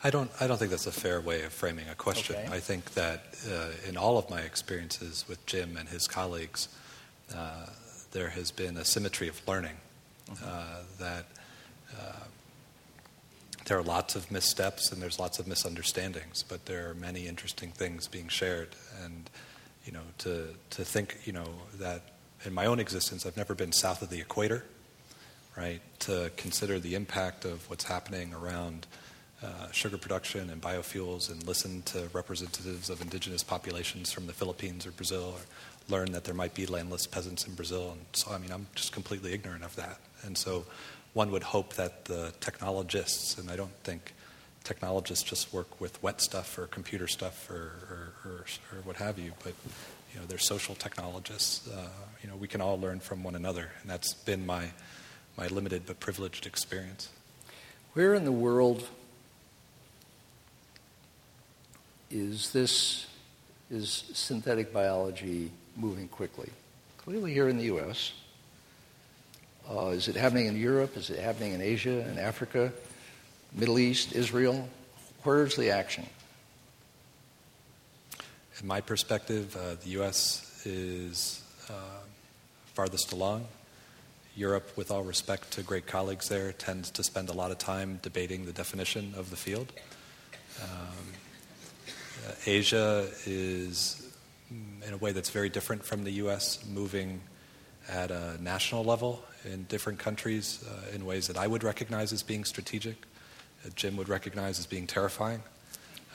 I 0.03 0.09
don't, 0.09 0.31
I 0.39 0.47
don't 0.47 0.57
think 0.57 0.71
that's 0.71 0.87
a 0.87 0.91
fair 0.91 1.21
way 1.21 1.43
of 1.43 1.53
framing 1.53 1.87
a 1.89 1.95
question. 1.95 2.35
Okay. 2.35 2.47
I 2.55 2.59
think 2.59 2.93
that 2.93 3.35
uh, 3.51 3.87
in 3.87 3.97
all 3.97 4.17
of 4.17 4.29
my 4.29 4.41
experiences 4.41 5.25
with 5.27 5.45
Jim 5.45 5.77
and 5.77 5.89
his 5.89 6.07
colleagues, 6.07 6.69
uh, 7.35 7.67
there 8.11 8.29
has 8.29 8.51
been 8.51 8.77
a 8.77 8.85
symmetry 8.85 9.27
of 9.27 9.41
learning. 9.47 9.75
Uh, 10.43 10.77
that 10.99 11.25
uh, 11.99 12.13
there 13.65 13.77
are 13.77 13.83
lots 13.83 14.15
of 14.15 14.31
missteps 14.31 14.91
and 14.91 15.01
there's 15.01 15.19
lots 15.19 15.39
of 15.39 15.47
misunderstandings, 15.47 16.43
but 16.43 16.65
there 16.65 16.89
are 16.89 16.93
many 16.93 17.27
interesting 17.27 17.71
things 17.71 18.07
being 18.07 18.29
shared. 18.29 18.69
And 19.03 19.29
you 19.85 19.91
know, 19.91 20.01
to 20.19 20.47
to 20.71 20.85
think, 20.85 21.17
you 21.25 21.33
know, 21.33 21.47
that 21.75 22.01
in 22.45 22.53
my 22.53 22.65
own 22.65 22.79
existence, 22.79 23.25
I've 23.25 23.37
never 23.37 23.53
been 23.53 23.71
south 23.71 24.01
of 24.01 24.09
the 24.09 24.19
equator, 24.19 24.63
right? 25.57 25.81
To 25.99 26.31
consider 26.37 26.79
the 26.79 26.95
impact 26.95 27.45
of 27.45 27.69
what's 27.69 27.83
happening 27.83 28.33
around 28.33 28.87
uh, 29.43 29.71
sugar 29.71 29.97
production 29.97 30.49
and 30.49 30.61
biofuels, 30.61 31.31
and 31.31 31.45
listen 31.47 31.81
to 31.83 32.09
representatives 32.13 32.89
of 32.89 33.01
indigenous 33.01 33.43
populations 33.43 34.11
from 34.11 34.27
the 34.27 34.33
Philippines 34.33 34.85
or 34.85 34.91
Brazil, 34.91 35.35
or 35.35 35.41
learn 35.89 36.11
that 36.11 36.23
there 36.23 36.35
might 36.35 36.53
be 36.53 36.65
landless 36.65 37.07
peasants 37.07 37.47
in 37.47 37.55
Brazil. 37.55 37.91
And 37.91 38.05
so, 38.13 38.31
I 38.31 38.37
mean, 38.37 38.51
I'm 38.51 38.67
just 38.75 38.91
completely 38.91 39.33
ignorant 39.33 39.63
of 39.63 39.75
that. 39.75 39.99
And 40.23 40.37
so, 40.37 40.65
one 41.13 41.31
would 41.31 41.43
hope 41.43 41.73
that 41.73 42.05
the 42.05 42.33
technologists, 42.39 43.37
and 43.37 43.49
I 43.49 43.55
don't 43.55 43.75
think 43.83 44.13
technologists 44.63 45.23
just 45.23 45.51
work 45.51 45.81
with 45.81 46.01
wet 46.03 46.21
stuff 46.21 46.57
or 46.57 46.67
computer 46.67 47.07
stuff 47.07 47.49
or, 47.49 47.55
or, 47.55 48.13
or, 48.23 48.45
or 48.71 48.81
what 48.83 48.95
have 48.97 49.17
you, 49.17 49.33
but 49.43 49.53
you 50.13 50.19
know, 50.19 50.25
they're 50.27 50.37
social 50.37 50.75
technologists. 50.75 51.67
Uh, 51.67 51.87
you 52.21 52.29
know, 52.29 52.35
we 52.35 52.47
can 52.47 52.61
all 52.61 52.79
learn 52.79 52.99
from 52.99 53.23
one 53.23 53.35
another, 53.35 53.71
and 53.81 53.89
that's 53.89 54.13
been 54.13 54.45
my 54.45 54.71
my 55.37 55.47
limited 55.47 55.83
but 55.85 55.99
privileged 55.99 56.45
experience. 56.45 57.09
Where 57.93 58.13
in 58.13 58.25
the 58.25 58.31
world 58.31 58.87
is 62.11 62.51
this 62.51 63.07
is 63.69 64.03
synthetic 64.13 64.73
biology 64.73 65.51
moving 65.77 66.07
quickly? 66.07 66.49
Clearly 66.97 67.33
here 67.33 67.47
in 67.47 67.57
the 67.57 67.65
U.S. 67.65 68.11
Uh, 69.69 69.87
is 69.87 70.07
it 70.07 70.15
happening 70.15 70.47
in 70.47 70.59
Europe? 70.59 70.97
Is 70.97 71.09
it 71.09 71.19
happening 71.19 71.53
in 71.53 71.61
Asia 71.61 72.01
and 72.01 72.19
Africa, 72.19 72.73
Middle 73.53 73.79
East, 73.79 74.13
Israel? 74.13 74.67
Where's 75.23 75.55
the 75.55 75.69
action? 75.69 76.05
In 78.59 78.67
my 78.67 78.81
perspective, 78.81 79.55
uh, 79.55 79.75
the 79.83 79.91
U.S. 79.91 80.65
is 80.65 81.41
uh, 81.69 81.73
farthest 82.73 83.13
along. 83.13 83.47
Europe, 84.35 84.71
with 84.75 84.91
all 84.91 85.03
respect 85.03 85.51
to 85.51 85.63
great 85.63 85.87
colleagues 85.87 86.29
there, 86.29 86.51
tends 86.53 86.89
to 86.91 87.03
spend 87.03 87.29
a 87.29 87.33
lot 87.33 87.51
of 87.51 87.57
time 87.57 87.99
debating 88.01 88.45
the 88.45 88.53
definition 88.53 89.13
of 89.17 89.29
the 89.29 89.35
field. 89.35 89.71
Um, 90.61 90.97
Asia 92.45 93.07
is, 93.25 94.05
in 94.85 94.93
a 94.93 94.97
way 94.97 95.11
that's 95.11 95.29
very 95.29 95.49
different 95.49 95.83
from 95.83 96.03
the 96.03 96.11
U.S., 96.13 96.63
moving 96.65 97.21
at 97.89 98.11
a 98.11 98.41
national 98.41 98.83
level 98.83 99.23
in 99.45 99.63
different 99.63 99.99
countries 99.99 100.63
uh, 100.69 100.95
in 100.95 101.05
ways 101.05 101.27
that 101.27 101.37
I 101.37 101.47
would 101.47 101.63
recognize 101.63 102.13
as 102.13 102.23
being 102.23 102.43
strategic, 102.43 102.95
that 103.63 103.75
Jim 103.75 103.97
would 103.97 104.09
recognize 104.09 104.59
as 104.59 104.65
being 104.67 104.87
terrifying, 104.87 105.41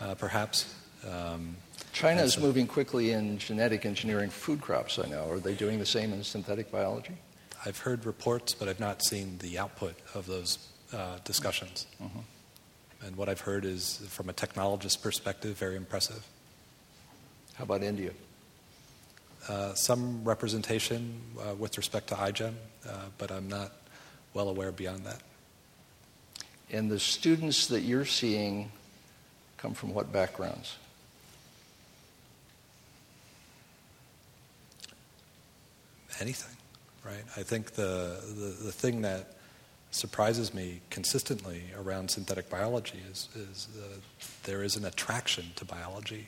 uh, 0.01 0.15
perhaps. 0.15 0.73
Um, 1.09 1.57
China 1.93 2.23
is 2.23 2.35
so- 2.35 2.41
moving 2.41 2.67
quickly 2.67 3.13
in 3.13 3.39
genetic 3.39 3.85
engineering 3.87 4.31
food 4.31 4.61
crops, 4.61 4.99
I 4.99 5.09
know. 5.09 5.31
Are 5.31 5.39
they 5.39 5.55
doing 5.55 5.79
the 5.79 5.87
same 5.87 6.13
in 6.13 6.23
synthetic 6.23 6.71
biology? 6.71 7.15
I've 7.65 7.79
heard 7.79 8.05
reports, 8.05 8.55
but 8.55 8.69
I've 8.69 8.81
not 8.81 9.05
seen 9.05 9.39
the 9.39 9.59
output 9.59 9.95
of 10.15 10.27
those 10.27 10.59
uh, 10.93 11.19
discussions. 11.25 11.87
And 13.05 13.17
what 13.17 13.29
I've 13.29 13.41
heard 13.41 13.65
is, 13.65 14.03
from 14.09 14.29
a 14.29 14.33
technologist 14.33 15.03
perspective, 15.03 15.57
very 15.57 15.77
impressive. 15.77 16.27
How 17.55 17.65
about 17.65 17.83
India? 17.83 18.11
Uh, 19.49 19.75
some 19.75 20.25
representation 20.25 21.21
uh, 21.41 21.55
with 21.55 21.77
respect 21.77 22.09
to 22.09 22.15
iGEM, 22.15 22.55
uh, 22.89 22.93
but 23.19 23.31
I'm 23.31 23.49
not 23.49 23.73
well 24.35 24.49
aware 24.49 24.73
beyond 24.73 25.05
that. 25.05 25.21
And 26.71 26.91
the 26.91 26.99
students 26.99 27.69
that 27.69 27.83
you're 27.83 28.05
seeing 28.07 28.73
come 29.57 29.75
from 29.75 29.95
what 29.95 30.13
backgrounds? 30.13 30.77
anything, 36.21 36.57
right? 37.05 37.25
I 37.37 37.43
think 37.43 37.73
the, 37.73 38.21
the, 38.27 38.65
the 38.65 38.73
thing 38.73 39.03
that 39.03 39.36
surprises 39.97 40.53
me 40.53 40.81
consistently 40.91 41.63
around 41.77 42.11
synthetic 42.11 42.51
biology 42.51 43.01
is, 43.11 43.29
is 43.35 43.69
uh, 43.81 43.97
there 44.45 44.63
is 44.63 44.77
an 44.77 44.85
attraction 44.85 45.47
to 45.57 45.65
biology, 45.65 46.27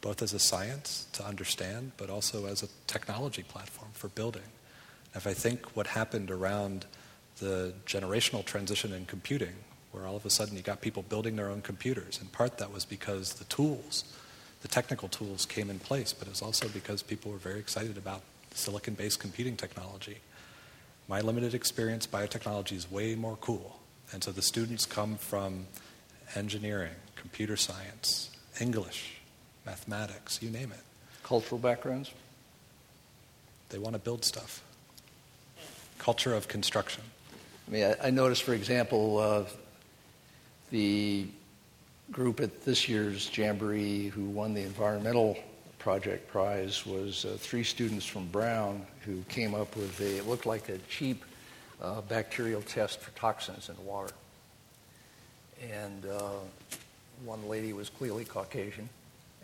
both 0.00 0.22
as 0.22 0.32
a 0.32 0.38
science 0.38 1.06
to 1.12 1.22
understand, 1.24 1.92
but 1.98 2.08
also 2.08 2.46
as 2.46 2.62
a 2.62 2.68
technology 2.86 3.42
platform 3.42 3.90
for 3.92 4.08
building. 4.08 4.50
If 5.14 5.26
I 5.26 5.34
think 5.34 5.76
what 5.76 5.88
happened 5.88 6.30
around 6.30 6.86
the 7.40 7.74
generational 7.84 8.42
transition 8.42 8.92
in 8.92 9.04
computing, 9.04 9.54
where 9.92 10.06
all 10.06 10.16
of 10.16 10.24
a 10.24 10.30
sudden 10.30 10.56
you 10.56 10.62
got 10.62 10.80
people 10.80 11.02
building 11.02 11.36
their 11.36 11.50
own 11.50 11.60
computers, 11.60 12.18
in 12.22 12.28
part 12.28 12.56
that 12.56 12.72
was 12.72 12.86
because 12.86 13.34
the 13.34 13.44
tools, 13.44 14.04
the 14.62 14.68
technical 14.68 15.08
tools 15.08 15.44
came 15.44 15.68
in 15.68 15.78
place, 15.78 16.14
but 16.14 16.26
it 16.26 16.30
was 16.30 16.42
also 16.42 16.68
because 16.68 17.02
people 17.02 17.30
were 17.30 17.38
very 17.38 17.58
excited 17.58 17.98
about 17.98 18.22
silicon 18.54 18.94
based 18.94 19.20
computing 19.20 19.56
technology. 19.56 20.18
My 21.10 21.22
limited 21.22 21.54
experience, 21.54 22.06
biotechnology 22.06 22.76
is 22.76 22.88
way 22.88 23.16
more 23.16 23.36
cool. 23.40 23.80
And 24.12 24.22
so 24.22 24.30
the 24.30 24.42
students 24.42 24.86
come 24.86 25.16
from 25.16 25.66
engineering, 26.36 26.94
computer 27.16 27.56
science, 27.56 28.30
English, 28.60 29.16
mathematics, 29.66 30.40
you 30.40 30.50
name 30.50 30.70
it. 30.70 30.78
Cultural 31.24 31.58
backgrounds? 31.58 32.12
They 33.70 33.78
want 33.78 33.94
to 33.94 33.98
build 33.98 34.24
stuff. 34.24 34.62
Culture 35.98 36.32
of 36.32 36.46
construction. 36.46 37.02
I 37.66 37.70
mean, 37.72 37.84
I, 37.86 38.06
I 38.06 38.10
noticed, 38.10 38.44
for 38.44 38.54
example, 38.54 39.18
uh, 39.18 39.44
the 40.70 41.26
group 42.12 42.38
at 42.38 42.64
this 42.64 42.88
year's 42.88 43.36
Jamboree 43.36 44.10
who 44.10 44.26
won 44.26 44.54
the 44.54 44.62
environmental 44.62 45.36
project 45.80 46.28
prize 46.28 46.86
was 46.86 47.24
uh, 47.24 47.36
three 47.36 47.64
students 47.64 48.06
from 48.06 48.28
Brown 48.28 48.86
who 49.04 49.22
came 49.28 49.54
up 49.54 49.76
with 49.76 50.00
a, 50.00 50.18
it 50.18 50.26
looked 50.26 50.46
like 50.46 50.68
a 50.68 50.78
cheap 50.88 51.24
uh, 51.82 52.00
bacterial 52.02 52.62
test 52.62 53.00
for 53.00 53.10
toxins 53.18 53.68
in 53.68 53.86
water. 53.86 54.12
And 55.72 56.06
uh, 56.06 56.38
one 57.24 57.48
lady 57.48 57.72
was 57.72 57.88
clearly 57.90 58.24
Caucasian, 58.24 58.88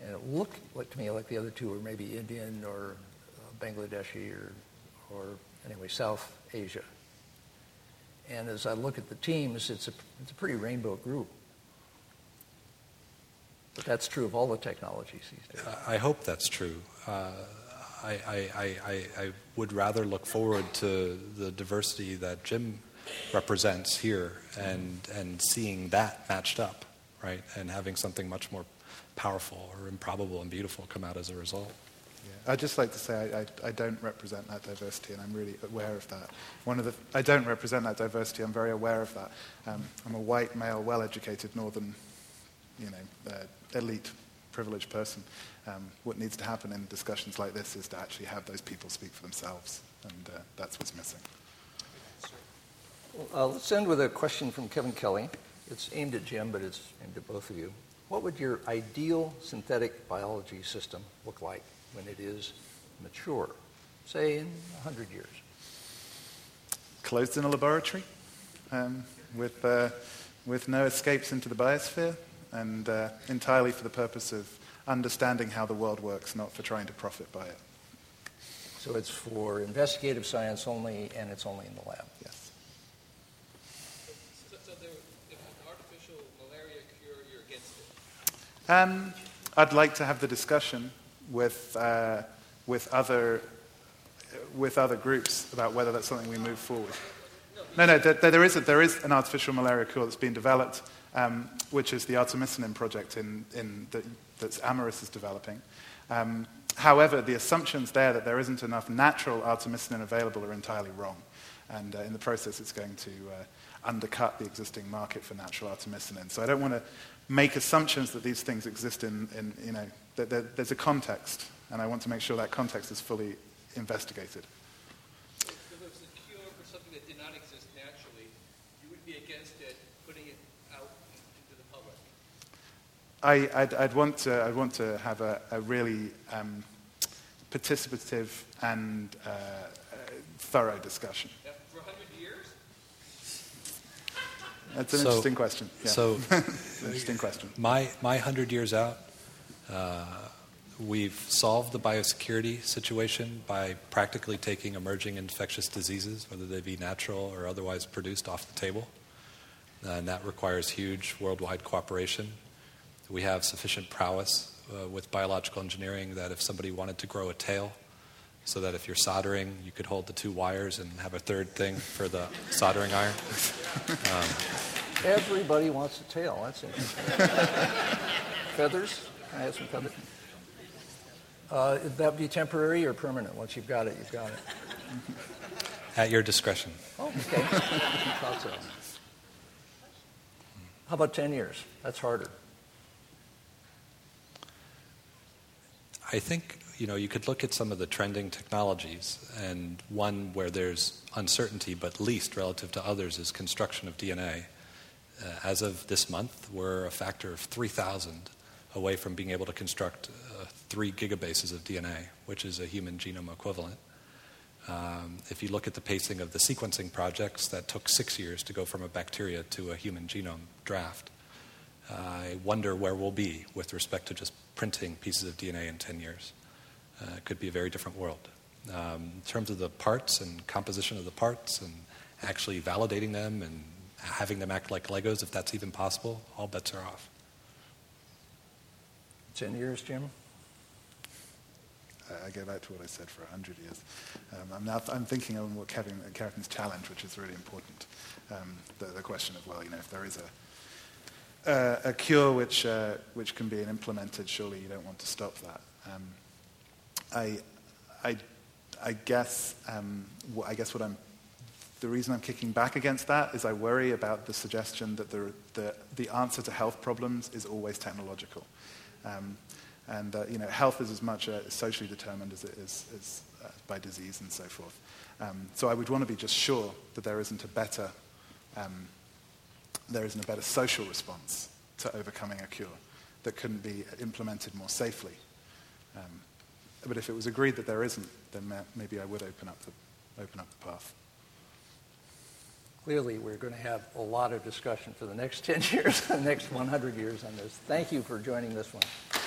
and 0.01 0.11
it 0.11 0.27
looked 0.27 0.57
like 0.75 0.89
to 0.91 0.97
me 0.97 1.09
like 1.11 1.27
the 1.27 1.37
other 1.37 1.51
two 1.51 1.69
were 1.69 1.79
maybe 1.79 2.17
Indian 2.17 2.63
or 2.65 2.95
uh, 3.37 3.65
Bangladeshi 3.65 4.31
or, 4.31 4.51
or 5.11 5.25
anyway, 5.65 5.87
South 5.87 6.37
Asia. 6.53 6.83
And 8.29 8.49
as 8.49 8.65
I 8.65 8.73
look 8.73 8.97
at 8.97 9.09
the 9.09 9.15
teams, 9.15 9.69
it's 9.69 9.87
a, 9.87 9.93
it's 10.21 10.31
a 10.31 10.35
pretty 10.35 10.55
rainbow 10.55 10.95
group. 10.95 11.27
But 13.75 13.85
that's 13.85 14.07
true 14.07 14.25
of 14.25 14.33
all 14.33 14.47
the 14.47 14.57
technologies 14.57 15.21
these 15.31 15.63
days. 15.63 15.75
I 15.87 15.97
hope 15.97 16.23
that's 16.23 16.49
true. 16.49 16.81
Uh, 17.05 17.31
I, 18.03 18.11
I, 18.27 18.49
I, 18.85 19.05
I, 19.17 19.31
would 19.55 19.73
rather 19.73 20.05
look 20.05 20.25
forward 20.25 20.71
to 20.75 21.19
the 21.37 21.51
diversity 21.51 22.15
that 22.15 22.43
Jim 22.43 22.79
represents 23.33 23.97
here 23.97 24.33
and, 24.59 24.99
and 25.15 25.41
seeing 25.41 25.89
that 25.89 26.27
matched 26.29 26.59
up, 26.59 26.85
right? 27.23 27.41
And 27.55 27.71
having 27.71 27.95
something 27.95 28.29
much 28.29 28.51
more 28.51 28.65
powerful 29.15 29.71
or 29.73 29.87
improbable 29.87 30.41
and 30.41 30.49
beautiful 30.49 30.85
come 30.89 31.03
out 31.03 31.17
as 31.17 31.29
a 31.29 31.35
result. 31.35 31.73
I'd 32.47 32.59
just 32.59 32.77
like 32.77 32.93
to 32.93 32.99
say 32.99 33.33
I, 33.33 33.39
I, 33.39 33.45
I, 33.69 33.71
don't 33.71 34.01
represent 34.01 34.47
that 34.47 34.63
diversity, 34.63 35.13
and 35.13 35.21
I'm 35.21 35.33
really 35.33 35.55
aware 35.63 35.93
of 35.93 36.07
that. 36.07 36.29
One 36.63 36.79
of 36.79 36.85
the, 36.85 36.93
I 37.13 37.21
don't 37.21 37.45
represent 37.45 37.83
that 37.83 37.97
diversity. 37.97 38.41
I'm 38.41 38.53
very 38.53 38.71
aware 38.71 39.01
of 39.01 39.13
that. 39.15 39.31
Um, 39.65 39.83
I'm 40.05 40.15
a 40.15 40.19
white, 40.19 40.55
male, 40.55 40.81
well-educated, 40.81 41.53
northern, 41.57 41.93
you 42.79 42.89
know, 42.89 43.33
uh, 43.33 43.77
elite, 43.77 44.11
privileged 44.53 44.89
person. 44.89 45.23
Um, 45.67 45.91
what 46.05 46.17
needs 46.17 46.37
to 46.37 46.45
happen 46.45 46.71
in 46.71 46.87
discussions 46.87 47.39
like 47.39 47.53
this 47.53 47.75
is 47.75 47.89
to 47.89 47.97
actually 47.99 48.27
have 48.27 48.45
those 48.45 48.61
people 48.61 48.89
speak 48.89 49.11
for 49.11 49.21
themselves, 49.21 49.81
and 50.03 50.29
uh, 50.33 50.39
that's 50.55 50.79
what's 50.79 50.95
missing. 50.95 51.19
Well, 53.13 53.27
uh, 53.33 53.47
let's 53.47 53.71
end 53.71 53.87
with 53.87 53.99
a 53.99 54.07
question 54.07 54.49
from 54.49 54.69
Kevin 54.69 54.93
Kelly. 54.93 55.29
It's 55.69 55.89
aimed 55.93 56.15
at 56.15 56.23
Jim, 56.23 56.51
but 56.51 56.61
it's 56.61 56.93
aimed 57.03 57.17
at 57.17 57.27
both 57.27 57.49
of 57.49 57.57
you. 57.57 57.73
What 58.07 58.23
would 58.23 58.39
your 58.39 58.61
ideal 58.67 59.33
synthetic 59.41 60.07
biology 60.07 60.63
system 60.63 61.01
look 61.25 61.41
like 61.41 61.63
when 61.93 62.07
it 62.07 62.19
is 62.19 62.53
mature, 63.03 63.49
say 64.05 64.37
in 64.37 64.45
100 64.83 65.11
years? 65.11 65.27
Closed 67.03 67.35
in 67.35 67.43
a 67.43 67.49
laboratory 67.49 68.03
um, 68.71 69.03
with, 69.35 69.65
uh, 69.65 69.89
with 70.45 70.69
no 70.69 70.85
escapes 70.85 71.33
into 71.33 71.49
the 71.49 71.55
biosphere 71.55 72.15
and 72.53 72.87
uh, 72.87 73.09
entirely 73.27 73.71
for 73.71 73.83
the 73.83 73.89
purpose 73.89 74.31
of 74.31 74.47
understanding 74.87 75.49
how 75.49 75.65
the 75.65 75.73
world 75.73 75.99
works, 75.99 76.35
not 76.35 76.51
for 76.51 76.63
trying 76.63 76.85
to 76.87 76.93
profit 76.93 77.31
by 77.31 77.45
it. 77.45 77.57
So 78.79 78.95
it's 78.95 79.09
for 79.09 79.59
investigative 79.59 80.25
science 80.25 80.67
only, 80.67 81.09
and 81.15 81.29
it's 81.29 81.45
only 81.45 81.65
in 81.65 81.75
the 81.75 81.89
lab? 81.89 82.05
Yes. 82.23 82.51
So, 84.49 84.57
so 84.65 84.71
there, 84.79 84.89
if 85.29 85.37
an 85.37 85.67
artificial 85.67 86.15
malaria 86.39 86.81
cure, 87.01 87.17
you're 87.31 87.41
against 87.47 87.73
it? 87.79 88.71
Um, 88.71 89.13
I'd 89.57 89.73
like 89.73 89.95
to 89.95 90.05
have 90.05 90.21
the 90.21 90.27
discussion 90.27 90.91
with, 91.31 91.75
uh, 91.77 92.21
with, 92.65 92.87
other, 92.93 93.41
with 94.55 94.77
other 94.77 94.95
groups 94.95 95.51
about 95.51 95.73
whether 95.73 95.91
that's 95.91 96.07
something 96.07 96.29
we 96.29 96.37
move 96.37 96.59
forward. 96.59 96.93
No, 97.77 97.85
no, 97.85 97.97
there, 97.99 98.13
there, 98.15 98.43
is, 98.43 98.55
a, 98.55 98.61
there 98.61 98.81
is 98.81 99.03
an 99.03 99.11
artificial 99.11 99.53
malaria 99.53 99.85
cure 99.85 100.03
that's 100.03 100.15
been 100.15 100.33
developed, 100.33 100.81
um, 101.13 101.49
which 101.69 101.93
is 101.93 102.05
the 102.05 102.15
artemisinin 102.15 102.73
project 102.73 103.17
in, 103.17 103.45
in 103.53 103.85
the, 103.91 104.03
that 104.39 104.51
Amyris 104.63 105.03
is 105.03 105.09
developing. 105.09 105.61
Um, 106.09 106.47
however, 106.75 107.21
the 107.21 107.35
assumptions 107.35 107.91
there 107.91 108.13
that 108.13 108.25
there 108.25 108.39
isn't 108.39 108.63
enough 108.63 108.89
natural 108.89 109.41
artemisinin 109.41 110.01
available 110.01 110.43
are 110.43 110.53
entirely 110.53 110.91
wrong. 110.91 111.17
And 111.69 111.95
uh, 111.95 112.01
in 112.01 112.13
the 112.13 112.19
process, 112.19 112.59
it's 112.59 112.71
going 112.71 112.95
to 112.95 113.11
uh, 113.11 113.43
undercut 113.83 114.39
the 114.39 114.45
existing 114.45 114.89
market 114.89 115.23
for 115.23 115.35
natural 115.35 115.69
artemisinin. 115.69 116.31
So 116.31 116.41
I 116.41 116.45
don't 116.45 116.61
want 116.61 116.73
to 116.73 116.81
make 117.29 117.55
assumptions 117.55 118.11
that 118.11 118.23
these 118.23 118.41
things 118.41 118.65
exist 118.65 119.03
in, 119.03 119.27
in 119.37 119.53
you 119.63 119.71
know, 119.71 119.85
that 120.15 120.29
there, 120.29 120.41
there's 120.55 120.71
a 120.71 120.75
context, 120.75 121.47
and 121.71 121.81
I 121.81 121.87
want 121.87 122.01
to 122.03 122.09
make 122.09 122.21
sure 122.21 122.37
that 122.37 122.51
context 122.51 122.91
is 122.91 123.01
fully 123.01 123.35
investigated. 123.75 124.43
If 125.41 125.49
it 125.71 125.79
was 125.83 126.01
a 126.01 126.09
cure 126.27 126.39
for 126.39 126.65
something 126.71 126.93
that 126.93 127.05
did 127.07 127.17
not 127.17 127.35
exist 127.35 127.67
naturally, 127.75 128.31
you 128.81 128.89
would 128.89 129.05
be 129.05 129.17
against 129.17 129.59
it 129.61 129.75
putting 130.07 130.27
it 130.27 130.39
out 130.73 130.89
into 131.13 131.55
the 131.55 131.67
public? 131.71 131.95
I, 133.23 133.39
would 133.39 133.73
I'd 133.73 133.93
want, 133.93 134.17
to, 134.19 134.43
I'd 134.43 134.55
want 134.55 134.73
to 134.75 134.97
have 134.99 135.21
a, 135.21 135.41
a 135.51 135.61
really 135.61 136.11
um, 136.31 136.63
participative 137.51 138.43
and 138.61 139.15
uh, 139.25 139.29
uh, 139.29 139.95
thorough 140.37 140.77
discussion. 140.79 141.29
That's 144.75 144.93
an 144.93 144.99
so, 144.99 145.05
interesting 145.07 145.35
question. 145.35 145.69
Yeah. 145.83 145.89
So, 145.89 146.19
interesting 146.85 147.17
question. 147.17 147.49
My 147.57 147.89
my 148.03 148.17
hundred 148.17 148.51
years 148.51 148.75
out, 148.75 148.99
uh, 149.71 150.05
we've 150.79 151.19
solved 151.29 151.71
the 151.71 151.79
biosecurity 151.79 152.61
situation 152.63 153.41
by 153.47 153.75
practically 153.89 154.37
taking 154.37 154.75
emerging 154.75 155.17
infectious 155.17 155.67
diseases, 155.67 156.27
whether 156.29 156.45
they 156.45 156.61
be 156.61 156.77
natural 156.77 157.33
or 157.33 157.47
otherwise 157.47 157.87
produced, 157.87 158.29
off 158.29 158.53
the 158.53 158.59
table, 158.59 158.87
and 159.83 160.07
that 160.07 160.23
requires 160.23 160.69
huge 160.69 161.15
worldwide 161.19 161.63
cooperation. 161.63 162.33
We 163.09 163.21
have 163.21 163.43
sufficient 163.43 163.89
prowess 163.89 164.53
uh, 164.71 164.87
with 164.87 165.09
biological 165.11 165.61
engineering 165.61 166.15
that 166.15 166.31
if 166.31 166.41
somebody 166.41 166.71
wanted 166.71 166.97
to 166.99 167.07
grow 167.07 167.29
a 167.29 167.33
tail, 167.33 167.71
so 168.47 168.61
that 168.61 168.73
if 168.73 168.87
you're 168.87 168.95
soldering, 168.95 169.57
you 169.65 169.71
could 169.71 169.85
hold 169.85 170.07
the 170.07 170.13
two 170.13 170.31
wires 170.31 170.79
and 170.79 170.89
have 171.01 171.13
a 171.13 171.19
third 171.19 171.49
thing 171.49 171.75
for 171.75 172.07
the 172.07 172.27
soldering 172.49 172.93
iron. 172.93 173.13
Um, 173.89 174.25
Everybody 175.05 175.69
wants 175.69 176.01
a 176.01 176.03
tail. 176.05 176.39
That's 176.43 176.63
interesting. 176.63 177.27
feathers? 178.55 179.07
Can 179.29 179.39
I 179.39 179.43
have 179.43 179.55
some 179.55 179.67
feathers? 179.67 179.91
Uh, 181.51 181.77
that 181.97 182.17
be 182.17 182.27
temporary 182.27 182.85
or 182.85 182.93
permanent? 182.93 183.35
Once 183.35 183.55
you've 183.55 183.67
got 183.67 183.85
it, 183.87 183.95
you've 183.99 184.11
got 184.11 184.31
it. 184.31 184.39
At 185.97 186.09
your 186.09 186.23
discretion. 186.23 186.71
Oh, 186.97 187.07
okay. 187.27 187.41
How 190.87 190.95
about 190.95 191.13
10 191.13 191.33
years? 191.33 191.63
That's 191.83 191.99
harder. 191.99 192.27
I 196.11 196.19
think 196.19 196.59
you 196.77 196.87
know 196.87 196.95
you 196.95 197.09
could 197.09 197.27
look 197.27 197.43
at 197.43 197.53
some 197.53 197.71
of 197.71 197.79
the 197.79 197.85
trending 197.85 198.29
technologies, 198.29 199.19
and 199.37 199.81
one 199.89 200.31
where 200.33 200.49
there's 200.49 201.03
uncertainty, 201.15 201.73
but 201.73 201.99
least 201.99 202.37
relative 202.37 202.71
to 202.73 202.85
others, 202.85 203.19
is 203.19 203.31
construction 203.31 203.87
of 203.87 203.97
DNA. 203.97 204.45
Uh, 205.21 205.31
as 205.43 205.61
of 205.61 205.87
this 205.87 206.09
month, 206.09 206.49
we're 206.51 206.85
a 206.85 206.91
factor 206.91 207.33
of 207.33 207.39
3,000 207.39 208.29
away 208.75 208.95
from 208.95 209.15
being 209.15 209.31
able 209.31 209.47
to 209.47 209.53
construct 209.53 210.09
uh, 210.09 210.45
three 210.69 210.91
gigabases 210.91 211.51
of 211.51 211.63
DNA, 211.63 212.07
which 212.27 212.45
is 212.45 212.59
a 212.59 212.67
human 212.67 212.99
genome 212.99 213.31
equivalent. 213.31 213.77
Um, 214.67 215.17
if 215.29 215.41
you 215.41 215.49
look 215.49 215.65
at 215.65 215.73
the 215.73 215.81
pacing 215.81 216.21
of 216.21 216.33
the 216.33 216.39
sequencing 216.39 216.91
projects, 216.91 217.47
that 217.47 217.67
took 217.67 217.89
six 217.89 218.19
years 218.19 218.43
to 218.43 218.53
go 218.53 218.63
from 218.63 218.83
a 218.83 218.87
bacteria 218.87 219.43
to 219.43 219.71
a 219.71 219.75
human 219.75 220.07
genome 220.07 220.45
draft. 220.65 221.09
I 221.89 222.37
wonder 222.43 222.75
where 222.75 222.95
we'll 222.95 223.11
be 223.11 223.45
with 223.53 223.73
respect 223.73 224.07
to 224.07 224.13
just 224.13 224.33
printing 224.55 224.95
pieces 224.97 225.29
of 225.29 225.37
DNA 225.37 225.67
in 225.67 225.77
10 225.77 225.99
years. 225.99 226.33
Uh, 227.01 227.15
it 227.17 227.25
could 227.25 227.39
be 227.39 227.47
a 227.47 227.51
very 227.51 227.69
different 227.69 227.97
world. 227.97 228.27
Um, 228.73 229.11
in 229.15 229.21
terms 229.25 229.49
of 229.49 229.59
the 229.59 229.69
parts 229.69 230.19
and 230.19 230.45
composition 230.47 230.97
of 230.97 231.05
the 231.05 231.11
parts 231.11 231.61
and 231.61 231.73
actually 232.23 232.59
validating 232.59 233.13
them 233.13 233.41
and 233.41 233.63
having 233.99 234.39
them 234.39 234.51
act 234.51 234.71
like 234.71 234.87
Legos, 234.87 235.23
if 235.23 235.31
that's 235.31 235.53
even 235.53 235.71
possible, 235.71 236.21
all 236.37 236.47
bets 236.47 236.73
are 236.73 236.81
off. 236.81 237.09
10 239.35 239.55
years, 239.55 239.81
Jim? 239.81 240.09
I 242.25 242.29
go 242.29 242.45
back 242.45 242.61
to 242.61 242.73
what 242.73 242.81
I 242.81 242.85
said 242.85 243.09
for 243.09 243.21
100 243.23 243.57
years. 243.59 243.81
Um, 244.33 244.47
I'm 244.53 244.65
now 244.65 244.79
th- 244.79 244.95
I'm 244.95 245.05
thinking 245.05 245.37
of 245.37 245.55
what 245.55 245.67
Kevin, 245.67 245.99
Kevin's 246.13 246.47
challenge, 246.47 246.89
which 246.89 247.03
is 247.03 247.17
really 247.17 247.33
important. 247.33 247.85
Um, 248.31 248.55
the, 248.79 248.85
the, 248.85 249.01
question 249.01 249.35
of, 249.35 249.45
well, 249.45 249.63
you 249.63 249.69
know, 249.69 249.77
if 249.77 249.89
there 249.89 250.05
is 250.05 250.17
a, 250.17 250.23
uh, 251.47 251.77
a 251.83 251.93
cure 251.93 252.31
which, 252.31 252.65
uh, 252.65 252.95
which 253.13 253.35
can 253.35 253.47
be 253.47 253.61
implemented, 253.61 254.27
surely 254.27 254.59
you 254.59 254.67
don't 254.67 254.85
want 254.85 254.99
to 254.99 255.07
stop 255.07 255.35
that. 255.39 255.61
Um, 255.93 256.03
I, 257.15 257.39
I, 258.03 258.17
I, 258.83 258.93
guess, 258.93 259.55
um, 259.67 260.05
I 260.45 260.53
guess 260.53 260.73
what 260.73 260.83
I'm 260.83 260.97
the 261.79 261.87
reason 261.87 262.13
I'm 262.13 262.21
kicking 262.21 262.51
back 262.51 262.75
against 262.75 263.07
that 263.07 263.35
is 263.35 263.45
I 263.45 263.53
worry 263.53 263.91
about 263.91 264.25
the 264.25 264.33
suggestion 264.33 264.95
that 264.95 265.11
the, 265.11 265.31
the, 265.53 265.75
the 265.95 266.09
answer 266.09 266.41
to 266.41 266.51
health 266.51 266.81
problems 266.81 267.29
is 267.33 267.45
always 267.45 267.77
technological. 267.77 268.45
Um, 269.05 269.37
and 269.87 270.15
you 270.29 270.37
know, 270.37 270.47
health 270.47 270.81
is 270.81 270.91
as 270.91 271.01
much 271.01 271.29
uh, 271.29 271.47
socially 271.49 271.87
determined 271.87 272.33
as 272.33 272.43
it 272.43 272.57
is, 272.57 272.85
is 272.93 273.21
uh, 273.43 273.49
by 273.67 273.79
disease 273.79 274.21
and 274.21 274.31
so 274.31 274.43
forth. 274.43 274.77
Um, 275.19 275.47
so 275.53 275.69
I 275.69 275.73
would 275.73 275.89
want 275.89 276.01
to 276.01 276.07
be 276.07 276.15
just 276.15 276.33
sure 276.33 276.73
that 276.95 277.03
there 277.03 277.19
isn't 277.19 277.43
a 277.43 277.47
better, 277.47 277.89
um, 278.55 278.87
there 279.89 280.05
isn't 280.05 280.23
a 280.23 280.27
better 280.27 280.41
social 280.41 280.85
response 280.85 281.49
to 281.79 281.95
overcoming 281.95 282.41
a 282.41 282.47
cure 282.47 282.67
that 283.23 283.35
couldn't 283.35 283.63
be 283.63 283.83
implemented 284.01 284.53
more 284.55 284.69
safely. 284.69 285.13
Um, 285.95 286.21
but 286.85 286.97
if 286.97 287.09
it 287.09 287.13
was 287.13 287.27
agreed 287.27 287.55
that 287.55 287.65
there 287.65 287.83
isn't, 287.83 288.07
then 288.31 288.51
maybe 288.75 288.99
I 288.99 289.05
would 289.05 289.23
open 289.23 289.47
up 289.47 289.59
the, 289.61 289.71
open 290.21 290.39
up 290.39 290.49
the 290.49 290.65
path 290.65 290.93
clearly 292.87 293.17
we're 293.17 293.35
going 293.35 293.51
to 293.51 293.59
have 293.59 293.81
a 293.97 294.01
lot 294.01 294.31
of 294.31 294.41
discussion 294.45 294.95
for 294.97 295.05
the 295.07 295.13
next 295.13 295.43
10 295.43 295.61
years, 295.71 295.99
the 296.07 296.21
next 296.21 296.49
100 296.53 296.95
years 296.95 297.25
on 297.25 297.35
this. 297.35 297.51
Thank 297.67 297.91
you 297.91 298.01
for 298.01 298.17
joining 298.17 298.55
this 298.55 298.73
one. 298.73 299.26